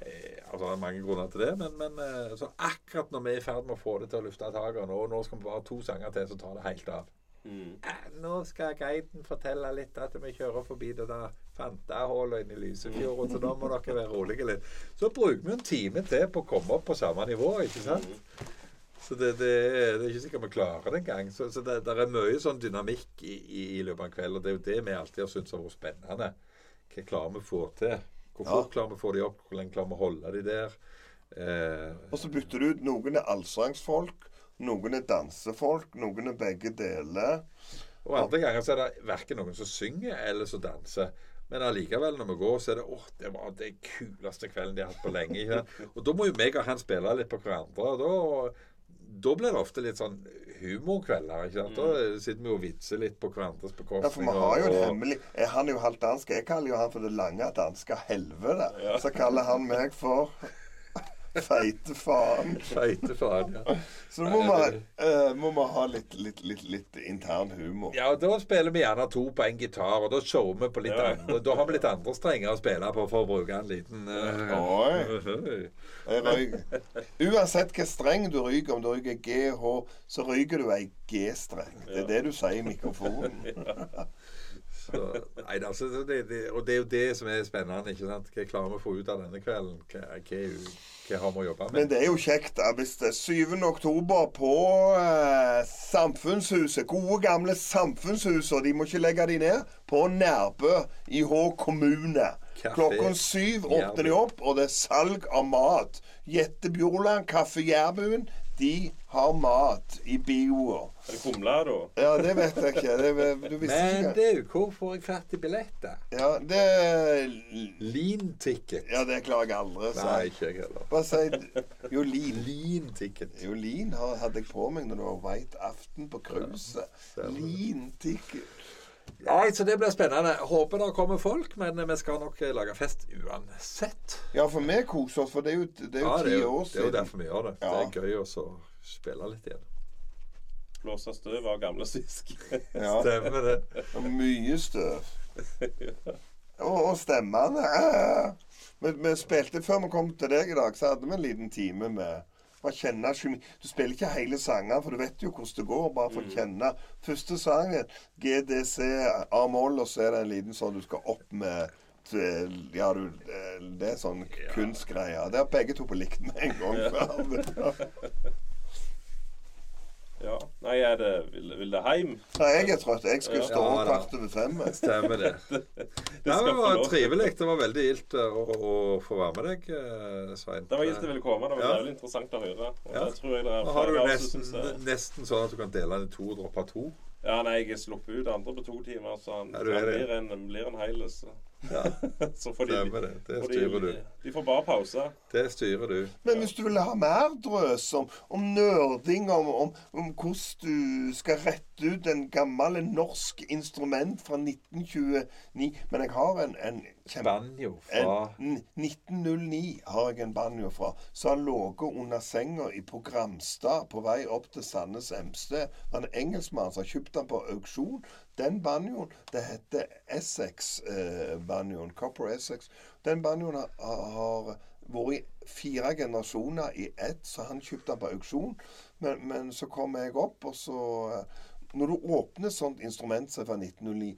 eh, 0.00 0.40
Altså, 0.46 0.64
det 0.64 0.72
er 0.72 0.82
mange 0.86 1.04
grunner 1.04 1.28
til 1.32 1.44
det, 1.44 1.52
men, 1.60 1.76
men 1.80 2.00
eh, 2.02 2.34
så 2.38 2.52
akkurat 2.56 3.12
når 3.12 3.26
vi 3.26 3.34
er 3.34 3.40
i 3.42 3.44
ferd 3.44 3.68
med 3.68 3.76
å 3.76 3.82
få 3.82 3.98
det 4.02 4.10
til 4.12 4.22
å 4.22 4.26
lufte 4.28 4.50
taket, 4.54 4.96
og 4.96 5.12
nå 5.12 5.22
skal 5.26 5.40
vi 5.40 5.48
bare 5.48 5.60
ha 5.60 5.66
to 5.66 5.80
sanger 5.84 6.12
til, 6.14 6.28
så 6.30 6.40
tar 6.40 6.58
det 6.58 6.66
helt 6.68 6.92
av. 7.00 7.14
Mm. 7.46 7.76
Eh, 7.82 8.06
Nå 8.22 8.40
skal 8.44 8.74
guiden 8.78 9.24
fortelle 9.26 9.68
litt 9.76 9.98
at 10.02 10.14
vi 10.22 10.32
kjører 10.34 10.64
forbi 10.66 10.92
det 10.98 11.06
der 11.10 11.34
Fantahullet 11.56 12.42
inne 12.44 12.56
i 12.56 12.62
Lysefjorden, 12.66 13.30
så 13.32 13.38
da 13.40 13.52
må 13.56 13.70
dere 13.70 13.94
være 14.00 14.10
rolige 14.12 14.46
litt. 14.48 14.66
Så 14.98 15.10
bruker 15.14 15.44
vi 15.46 15.54
en 15.54 15.62
time 15.64 16.02
til 16.04 16.26
på 16.32 16.42
å 16.42 16.48
komme 16.50 16.76
opp 16.76 16.88
på 16.90 16.96
samme 16.98 17.24
nivå, 17.30 17.52
ikke 17.64 17.84
sant? 17.86 18.08
Så 19.06 19.14
det, 19.18 19.32
det, 19.38 19.48
er- 19.50 19.98
det 20.00 20.06
er 20.06 20.10
ikke 20.10 20.22
sikkert 20.24 20.44
vi 20.46 20.52
klarer 20.56 20.90
det 20.90 21.00
engang. 21.04 21.28
Så, 21.34 21.46
så 21.54 21.62
det, 21.62 21.76
det 21.86 21.94
er 21.94 22.10
mye 22.10 22.40
sånn 22.42 22.58
dynamikk 22.62 23.22
i, 23.22 23.36
i, 23.36 23.64
i 23.78 23.82
løpet 23.86 24.02
av 24.02 24.08
en 24.08 24.14
kveld, 24.16 24.38
og 24.38 24.42
det 24.44 24.50
er 24.52 24.56
jo 24.56 24.64
det 24.66 24.78
vi 24.88 24.96
alltid 24.98 25.22
har 25.24 25.30
syntes 25.32 25.54
har 25.54 25.62
vært 25.62 25.76
spennende. 25.78 26.30
Hva 26.94 27.04
klarer 27.10 27.34
vi 27.36 27.42
å 27.42 27.46
få 27.52 27.60
til? 27.78 27.96
Hvor 28.36 28.48
Ja. 28.50 28.62
klarer 28.72 28.90
vi 28.92 28.98
å 28.98 29.02
få 29.04 29.12
de 29.16 29.22
opp? 29.24 29.44
Hvor 29.46 29.60
lenge 29.60 29.72
klarer 29.76 29.92
vi 29.92 29.96
å 29.98 30.02
holde 30.02 30.32
de 30.34 30.42
der? 30.48 30.74
Eh, 31.36 31.92
Og 32.12 32.18
så 32.20 32.28
bytter 32.32 32.62
du 32.62 32.66
ut 32.70 32.82
Noen 32.86 33.16
er 33.18 33.30
allsangsfolk, 33.32 34.26
noen 34.66 34.94
er 34.98 35.06
dansefolk, 35.08 35.94
noen 36.00 36.28
er 36.32 36.36
begge 36.40 36.70
deler. 36.78 37.44
Og 38.06 38.14
andre 38.20 38.38
ganger 38.42 38.62
så 38.62 38.74
er 38.76 38.82
det 38.84 39.06
verken 39.08 39.40
noen 39.40 39.56
som 39.58 39.66
synger 39.68 40.14
eller 40.30 40.46
som 40.50 40.62
danser. 40.62 41.10
Men 41.50 41.62
allikevel, 41.62 42.16
når 42.18 42.26
vi 42.32 42.36
går, 42.40 42.56
så 42.62 42.72
er 42.72 42.78
det 42.80 42.84
åh, 42.90 43.04
det 43.20 43.28
var 43.34 43.52
den 43.58 43.76
kuleste 43.86 44.48
kvelden 44.50 44.74
de 44.78 44.82
har 44.82 44.90
hatt 44.94 45.02
på 45.04 45.12
lenge. 45.14 45.60
Og 45.94 46.00
da 46.06 46.14
må 46.18 46.26
jo 46.26 46.34
meg 46.38 46.56
og 46.58 46.66
han 46.66 46.80
spille 46.82 47.12
litt 47.20 47.30
på 47.30 47.38
hverandre. 47.44 47.92
og 47.92 48.00
da... 48.02 48.64
Da 49.06 49.34
blir 49.34 49.52
det 49.52 49.60
ofte 49.60 49.82
litt 49.84 49.96
sånn 50.00 50.18
humorkvelder. 50.60 51.46
ikke 51.48 51.62
sant? 51.62 51.76
Da 51.76 52.18
sitter 52.20 52.42
vi 52.42 52.50
og 52.54 52.60
vitser 52.62 53.00
litt 53.02 53.18
på 53.20 53.30
hverandres 53.32 53.72
bekostning. 53.76 54.04
Ja, 54.04 54.10
for 54.10 54.22
vi 54.22 54.34
har 54.40 54.58
jo 54.62 54.68
det 54.72 54.84
hemmelig 54.86 55.18
Eh, 55.34 55.46
Han 55.52 55.68
er 55.68 55.72
jo 55.76 55.78
halvt 55.84 56.00
dansk. 56.00 56.30
Jeg 56.30 56.46
kaller 56.48 56.68
jo 56.72 56.76
han 56.80 56.90
for 56.90 57.00
det 57.00 57.12
lange 57.12 57.48
danske 57.56 57.96
helvete. 58.08 58.70
Så 59.02 59.12
kaller 59.14 59.42
han 59.44 59.66
meg 59.68 59.92
for 59.92 60.30
feite 61.44 61.94
faen. 61.98 62.56
Feite 62.64 63.14
faen, 63.18 63.56
ja. 63.58 63.76
Så 64.10 64.24
da 64.24 64.30
må 64.30 64.40
vi, 64.46 64.80
uh, 65.02 65.34
må 65.36 65.66
ha 65.72 65.86
litt, 65.90 66.14
litt, 66.14 66.42
litt, 66.44 66.62
litt 66.70 66.96
intern 67.06 67.50
humor. 67.56 67.92
Ja, 67.96 68.10
og 68.12 68.20
Da 68.22 68.38
spiller 68.40 68.70
vi 68.74 68.80
gjerne 68.82 69.06
to 69.12 69.24
på 69.36 69.44
en 69.46 69.58
gitar, 69.60 69.98
og 70.06 70.10
da 70.14 70.20
shower 70.24 70.54
vi 70.62 70.68
på 70.72 70.84
litt 70.86 70.96
Ja. 70.96 71.12
andre. 71.14 71.40
Da 71.44 71.54
har 71.58 71.66
vi 71.68 71.76
litt 71.76 71.84
andre 71.88 72.14
strenger 72.16 72.52
å 72.52 72.58
spille 72.60 72.92
på 72.96 73.06
for 73.10 73.24
å 73.24 73.28
bruke 73.28 73.58
en 73.58 73.68
liten 73.68 74.08
uh, 74.08 74.56
Oi. 74.56 76.46
Uansett 77.26 77.70
hvilken 77.72 77.86
streng 77.90 78.30
du 78.30 78.40
ryker, 78.44 78.74
om 78.76 78.82
du 78.82 78.88
ryker 78.94 79.18
GH, 79.22 79.72
så 80.06 80.24
ryker 80.28 80.62
du 80.62 80.70
ei 80.74 80.90
G-streng. 81.10 81.84
Det 81.86 82.00
er 82.02 82.08
det 82.08 82.22
du 82.26 82.32
sier 82.34 82.58
i 82.58 82.64
mikrofonen. 82.66 83.44
Så, 83.46 84.06
nei, 85.42 85.56
altså, 85.60 85.88
det, 86.08 86.18
det, 86.28 86.42
og 86.50 86.66
det 86.66 86.74
er 86.74 86.78
jo 86.82 86.90
det 86.90 87.06
som 87.18 87.28
er 87.30 87.44
spennende. 87.46 87.92
ikke 87.92 88.08
sant? 88.08 88.28
Hva 88.34 88.44
klarer 88.50 88.72
vi 88.72 88.78
å 88.78 88.82
få 88.82 88.94
ut 88.98 89.08
av 89.12 89.24
denne 89.24 89.40
kvelden? 89.42 89.78
Hva, 89.92 90.04
hva, 90.16 90.42
hva 91.06 91.20
har 91.22 91.34
vi 91.34 91.42
å 91.42 91.46
jobbe 91.50 91.68
med? 91.68 91.76
Men 91.78 91.90
det 91.90 92.00
er 92.00 92.08
jo 92.08 92.16
kjekt 92.20 92.56
da, 92.58 92.72
hvis 92.78 92.96
det 93.00 93.10
er 93.12 93.18
7. 93.18 93.54
oktober 93.68 94.30
på 94.36 94.54
eh, 95.00 95.60
Samfunnshuset. 95.70 96.86
Gode, 96.90 97.20
gamle 97.26 97.54
Samfunnshuset. 97.58 98.64
De 98.64 98.74
må 98.74 98.88
ikke 98.88 99.02
legge 99.04 99.28
de 99.30 99.38
ned. 99.44 99.76
På 99.86 100.06
Nærbø 100.10 100.82
i 101.14 101.22
Hå 101.22 101.44
kommune. 101.60 102.32
Kafé 102.56 102.74
Klokken 102.74 103.14
syv 103.18 103.68
åpner 103.68 104.08
de 104.08 104.12
opp, 104.16 104.40
og 104.40 104.56
det 104.58 104.66
er 104.66 104.74
salg 104.74 105.28
av 105.30 105.44
mat. 105.46 106.00
Jette 106.26 106.72
Bjorland, 106.72 107.28
Kaffe 107.30 107.62
Jærbuen, 107.62 108.26
de 108.58 108.90
har 109.12 109.32
mat 109.36 109.98
i 110.04 110.16
bioer. 110.18 110.88
Er 111.06 111.12
det 111.12 111.20
kumle, 111.22 111.56
da? 111.68 111.74
Ja, 112.02 112.12
det 112.22 112.32
vet 112.38 112.56
jeg 112.62 112.72
ikke. 112.76 112.94
Det, 113.00 113.10
du 113.50 113.56
visste 113.60 113.76
Men 113.78 114.08
ikke 114.08 114.14
du, 114.16 114.40
hvor 114.52 114.70
får 114.78 114.94
jeg 114.96 115.02
fatt 115.06 115.36
i 115.36 115.40
billetter? 115.42 115.98
Ja, 116.12 116.30
det 116.40 116.62
Lean-ticket. 117.80 118.88
Ja, 118.90 119.04
det 119.08 119.20
klarer 119.26 119.50
jeg 119.52 119.58
aldri 119.58 119.90
å 119.90 119.92
Nei, 120.00 120.16
ikke 120.30 120.48
jeg 120.48 120.58
heller. 120.64 120.86
Bare 120.90 121.04
si 121.06 121.22
Jo, 121.92 122.02
lean. 122.06 122.40
Lean-ticket. 122.46 123.36
Jo, 123.44 123.54
lean 123.56 123.92
hadde 123.96 124.40
jeg 124.40 124.48
på 124.50 124.70
meg 124.74 124.88
når 124.90 125.00
det 125.02 125.08
var 125.10 125.20
White 125.28 125.62
aften 125.70 126.10
på 126.12 126.22
cruiset. 126.30 126.90
stemmer. 127.12 127.40
Lin 127.40 127.90
ticket. 128.02 128.65
Nei, 129.24 129.52
så 129.52 129.64
det 129.64 129.78
blir 129.80 129.90
spennende. 129.90 130.34
Håper 130.50 130.78
det 130.78 130.90
kommer 130.94 131.18
folk, 131.18 131.56
men 131.56 131.80
vi 131.88 131.96
skal 131.96 132.20
nok 132.20 132.40
eh, 132.42 132.52
lage 132.54 132.74
fest 132.76 133.06
uansett. 133.24 134.18
Ja, 134.36 134.44
for 134.48 134.60
vi 134.60 134.76
koser 134.88 135.22
oss, 135.24 135.32
for 135.32 135.42
det 135.46 135.54
er 135.54 135.62
jo, 135.62 135.68
det 135.78 136.02
er 136.02 136.04
jo 136.04 136.10
Ja, 136.10 136.18
ti 136.18 136.28
det 136.28 136.34
er 136.34 136.42
jo, 136.42 136.42
det 136.42 136.44
er 136.44 136.52
jo 136.52 136.64
siden. 136.64 136.92
derfor 136.98 137.22
vi 137.22 137.30
gjør 137.30 137.48
det. 137.48 137.54
Ja. 137.60 137.72
Det 137.72 138.02
er 138.02 138.04
gøy 138.04 138.20
å 138.20 138.26
spille 138.86 139.30
litt 139.32 139.48
igjen. 139.50 139.64
Blåse 140.84 141.14
støv 141.16 141.48
av 141.50 141.58
gamle 141.60 141.86
sisk. 141.88 142.36
Ja, 142.76 143.00
Stemmer 143.00 143.42
det. 143.48 143.56
mye 144.04 144.58
støv. 144.62 145.14
Og, 146.56 146.76
og 146.90 146.94
stemmene 146.96 147.64
eh. 147.68 148.28
vi, 148.80 148.92
vi 149.04 149.10
spilte 149.20 149.60
Før 149.60 149.82
vi 149.84 149.90
kom 149.92 150.06
til 150.16 150.30
deg 150.32 150.48
i 150.48 150.56
dag, 150.56 150.76
så 150.78 150.94
hadde 150.94 151.04
vi 151.08 151.12
en 151.16 151.20
liten 151.24 151.50
time 151.52 151.90
med 151.92 152.35
bare 152.66 152.76
kjenne 152.76 153.14
kjemi. 153.16 153.40
Du 153.62 153.70
spiller 153.70 153.96
ikke 153.96 154.12
hele 154.12 154.38
sangene, 154.42 154.82
for 154.82 154.94
du 154.94 155.00
vet 155.00 155.22
jo 155.24 155.32
hvordan 155.32 155.56
det 155.56 155.66
går. 155.72 155.88
Bare 155.96 156.12
for 156.14 156.26
å 156.26 156.36
kjenne 156.36 156.72
første 157.06 157.40
sangen, 157.40 157.96
GDC, 158.22 158.78
A-moll, 159.40 159.80
og 159.82 159.90
så 159.90 160.06
er 160.06 160.16
det 160.16 160.22
en 160.26 160.32
liten 160.34 160.56
sånn 160.56 160.78
du 160.78 160.84
skal 160.84 161.04
opp 161.04 161.26
med 161.32 161.74
ja, 162.12 162.92
du, 162.94 163.08
det 163.80 163.88
er 163.90 163.96
sånn 163.98 164.20
kunstgreier. 164.52 165.30
Det 165.32 165.40
har 165.40 165.48
begge 165.50 165.74
to 165.74 165.86
på 165.90 165.98
likt 165.98 166.20
med 166.22 166.38
en 166.38 166.52
gang 166.60 166.76
før. 166.94 168.36
Ja. 170.24 170.38
Nei, 170.64 170.76
er 170.80 170.96
det 170.96 171.10
Vil, 171.34 171.50
vil 171.58 171.70
det 171.74 171.80
hjem? 171.84 172.12
Nei, 172.40 172.48
jeg 172.56 172.70
er 172.72 172.78
trøtt. 172.80 173.04
Jeg 173.04 173.22
skal 173.22 173.42
stå 173.44 173.60
opp 173.60 173.82
kvart 173.86 174.14
over 174.16 174.28
fem. 174.32 174.54
Stemmer 174.72 175.16
det. 175.20 175.32
Det 175.76 176.32
Ja, 176.32 176.38
skal 176.38 176.46
det 176.48 176.54
var 176.58 176.80
trivelig. 176.88 177.26
Det 177.38 177.46
var 177.46 177.58
veldig 177.60 177.82
gildt 177.84 178.14
å, 178.18 178.24
å 178.56 178.72
få 179.04 179.18
være 179.20 179.34
med 179.36 179.44
deg, 179.50 179.66
eh, 179.76 180.32
Svein. 180.40 180.64
Det 180.66 180.78
var 180.80 180.88
gildt 180.88 181.04
å 181.04 181.10
ville 181.12 181.22
komme. 181.22 181.50
Det 181.52 181.58
var 181.60 181.62
Ja. 181.66 181.74
jævlig 181.76 181.92
interessant 181.94 182.32
å 182.34 182.40
høre. 182.42 182.70
Og 182.86 182.94
Ja. 182.96 183.04
det 183.04 183.14
tror 183.20 183.36
jeg 183.36 183.44
det 183.46 183.52
er 183.52 183.68
Nå 183.68 183.74
har 183.76 183.86
du 183.92 183.98
nesten, 184.08 184.42
synes 184.48 184.82
nesten 184.88 185.28
sånn 185.28 185.44
at 185.44 185.50
du 185.52 185.56
kan 185.60 185.70
dele 185.70 186.00
den 186.00 186.08
i 186.08 186.14
to 186.16 186.30
og 186.32 186.38
droppe 186.40 186.66
to. 186.72 186.86
Ja, 187.26 187.42
nei, 187.42 187.58
jeg 187.62 187.70
er 187.76 187.82
sluppet 187.84 188.20
ut 188.22 188.28
andre 188.32 188.54
på 188.56 188.64
to 188.66 188.80
timer, 188.86 189.16
så 189.22 189.38
han, 189.40 189.52
Ja, 189.52 189.60
er 189.60 189.72
han 189.74 189.86
det. 189.86 189.94
blir 190.00 190.10
en, 190.16 190.48
blir 190.48 190.66
en 190.72 190.80
heil. 190.80 191.02
Ja, 191.70 191.82
så 192.36 192.54
får 192.54 192.66
de, 192.66 192.72
stemmer 192.72 193.00
det. 193.00 193.12
Det 193.26 193.44
styrer 193.44 193.80
de, 193.80 193.86
du. 193.86 194.04
de 194.22 194.32
får 194.32 194.42
bare 194.42 194.64
pause. 194.64 195.10
Det 195.32 195.52
styrer 195.52 195.86
du. 195.86 196.08
Men 196.22 196.38
hvis 196.38 196.52
du 196.52 196.62
vil 196.62 196.78
ha 196.78 196.94
mer 196.94 197.36
drøs 197.44 197.86
om, 197.94 198.10
om 198.28 198.40
nerding, 198.40 199.30
om, 199.32 199.48
om, 199.48 199.74
om 199.92 200.12
hvordan 200.12 200.34
du 200.62 201.14
skal 201.14 201.40
rette 201.46 201.86
ut 201.86 202.06
en 202.06 202.26
gammel 202.30 202.78
norsk 202.84 203.42
instrument 203.48 204.22
fra 204.22 204.38
1929 204.40 205.26
Men 205.90 206.00
jeg 206.00 206.10
har 206.10 206.42
en, 206.44 206.56
en 206.68 206.82
kjempe... 207.06 207.30
Banjo 207.30 207.72
fra 207.82 208.34
En, 208.38 208.62
1909 208.76 209.80
har 209.86 210.10
jeg 210.10 210.22
en 210.22 210.34
banjo 210.34 210.70
fra. 210.70 210.92
Så 211.12 211.28
har 211.28 211.36
ligget 211.36 212.00
under 212.00 212.20
senga 212.20 212.70
i 212.74 212.80
på 212.80 213.00
Gramstad 213.04 213.88
på 213.90 214.00
vei 214.00 214.24
opp 214.26 214.50
til 214.52 214.64
Sandnes 214.64 215.12
Emsted. 215.12 215.68
Det 215.68 215.92
var 215.92 216.04
en 216.04 216.14
engelskmann 216.14 216.72
som 216.72 216.82
har 216.82 216.90
kjøpt 216.94 217.14
den 217.14 217.28
på 217.30 217.42
auksjon. 217.52 218.04
Den 218.38 218.62
banjoen, 218.62 219.12
det 219.32 219.42
heter 219.46 219.86
Essex-banjoen. 220.12 221.90
Copper 221.96 222.28
Essex. 222.34 222.70
Den 223.04 223.22
banjoen 223.22 223.56
har, 223.56 223.70
har 224.12 224.56
vært 224.92 225.16
i 225.16 225.48
fire 225.48 225.94
generasjoner 225.96 226.76
i 226.76 226.90
ett, 227.00 227.22
så 227.26 227.46
han 227.48 227.62
kjøpte 227.64 227.92
den 227.94 228.02
på 228.02 228.10
auksjon. 228.12 228.56
Men, 228.98 229.22
men 229.28 229.52
så 229.52 229.68
kom 229.72 229.96
jeg 229.96 230.16
opp, 230.16 230.44
og 230.44 230.56
så 230.56 230.80
eh, 231.16 231.44
Når 231.76 231.86
du 231.90 232.04
åpner 232.16 232.52
sånt 232.54 232.80
instrument 232.80 233.32
som 233.32 233.44
fra 233.44 233.56
1909 233.58 234.14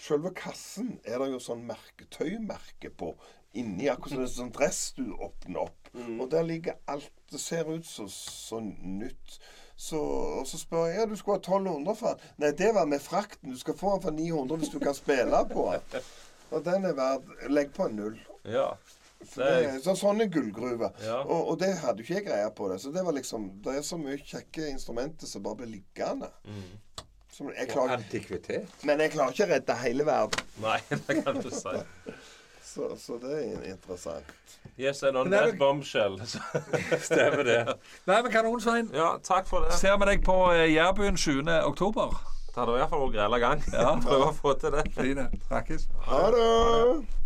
Selve 0.00 0.32
kassen 0.34 0.96
er 1.04 1.20
det 1.20 1.28
jo 1.30 1.38
sånn 1.38 1.66
merke, 1.68 2.08
tøymerke 2.10 2.90
på 2.90 3.12
inni, 3.56 3.86
akkurat 3.88 4.14
som 4.14 4.22
en 4.24 4.32
sånn 4.32 4.54
dress 4.56 4.80
du 4.96 5.04
åpner 5.12 5.66
opp. 5.66 5.90
Og 6.20 6.26
der 6.32 6.42
ligger 6.48 6.80
alt 6.86 7.12
Det 7.30 7.40
ser 7.40 7.68
ut 7.70 7.86
som 7.86 8.08
så 8.08 8.60
nytt. 8.62 9.38
Så, 9.76 10.00
så 10.48 10.58
spør 10.58 10.86
jeg 10.88 11.02
ja, 11.02 11.06
du 11.06 11.16
skulle 11.20 11.36
ha 11.36 11.42
1200 11.42 11.96
for 11.98 12.16
den. 12.16 12.30
Nei, 12.40 12.52
det 12.56 12.70
var 12.74 12.86
med 12.88 13.02
frakten. 13.04 13.52
Du 13.52 13.58
skal 13.60 13.76
få 13.76 13.96
den 13.96 14.06
for 14.06 14.16
900 14.16 14.62
hvis 14.62 14.72
du 14.72 14.78
kan 14.80 14.96
spille 14.96 15.42
på 15.52 15.66
den. 15.92 16.06
Og 16.50 16.62
den 16.64 16.86
er 16.88 16.96
verd 16.96 17.50
Legg 17.52 17.74
på 17.76 17.90
en 17.90 17.98
null. 18.00 18.16
Ja. 18.48 18.70
Det 19.34 19.46
er, 19.46 19.78
så, 19.82 19.94
sånne 19.98 20.28
gullgruver. 20.32 20.92
Ja. 21.02 21.18
Og, 21.24 21.52
og 21.52 21.60
det 21.60 21.72
hadde 21.82 22.00
jo 22.00 22.06
ikke 22.06 22.18
jeg 22.20 22.26
greie 22.28 22.50
på 22.56 22.68
det. 22.72 22.80
Så 22.80 22.92
det 22.94 23.04
var 23.04 23.16
liksom 23.16 23.48
Det 23.64 23.78
er 23.78 23.84
så 23.84 23.98
mye 24.00 24.18
kjekke 24.20 24.68
instrumenter 24.70 25.28
som 25.28 25.44
bare 25.44 25.62
blir 25.62 25.72
liggende. 25.76 26.30
Som 27.32 27.50
jeg 27.52 27.68
og 27.68 27.72
klarer, 27.74 27.98
antikvitet. 27.98 28.76
men 28.88 29.02
jeg 29.04 29.12
klarer 29.12 29.34
ikke 29.34 29.44
å 29.44 29.50
redde 29.50 29.74
hele 29.82 30.06
verden. 30.08 30.46
Nei, 30.62 30.78
det 31.08 31.18
kan 31.20 31.40
du 31.42 31.50
si. 31.52 31.74
Så, 32.76 32.90
så 33.00 33.16
det 33.22 33.36
er 33.40 33.62
interessant. 33.72 34.32
Yes, 34.78 35.02
and 35.02 35.16
on 35.16 35.30
det 35.32 35.38
that 35.38 35.58
bombshell. 35.58 36.18
Stemmer 37.08 37.42
det. 37.48 37.62
Nei, 38.08 38.18
men 38.22 38.32
kanon, 38.32 38.60
Svein. 38.60 38.90
ja, 38.92 39.14
takk 39.24 39.48
for 39.48 39.64
det. 39.64 39.72
Ser 39.80 39.96
vi 39.96 40.10
deg 40.10 40.24
på 40.26 40.36
eh, 40.52 40.66
Jærbyen 40.74 41.16
7. 41.16 41.40
oktober. 41.64 42.12
Det 42.52 42.60
hadde 42.60 42.76
i 42.76 42.80
hvert 42.82 42.92
fall 42.92 43.06
vært 43.06 43.16
grella 43.16 43.40
gang. 43.40 43.64
Ja. 43.72 43.94
Prøve 44.06 44.28
å 44.28 44.34
få 44.36 44.52
til 44.60 44.76
det. 44.76 44.84
Fine. 44.96 45.30
Snakkes. 45.48 45.88
Ha 46.10 46.26
det! 46.36 47.16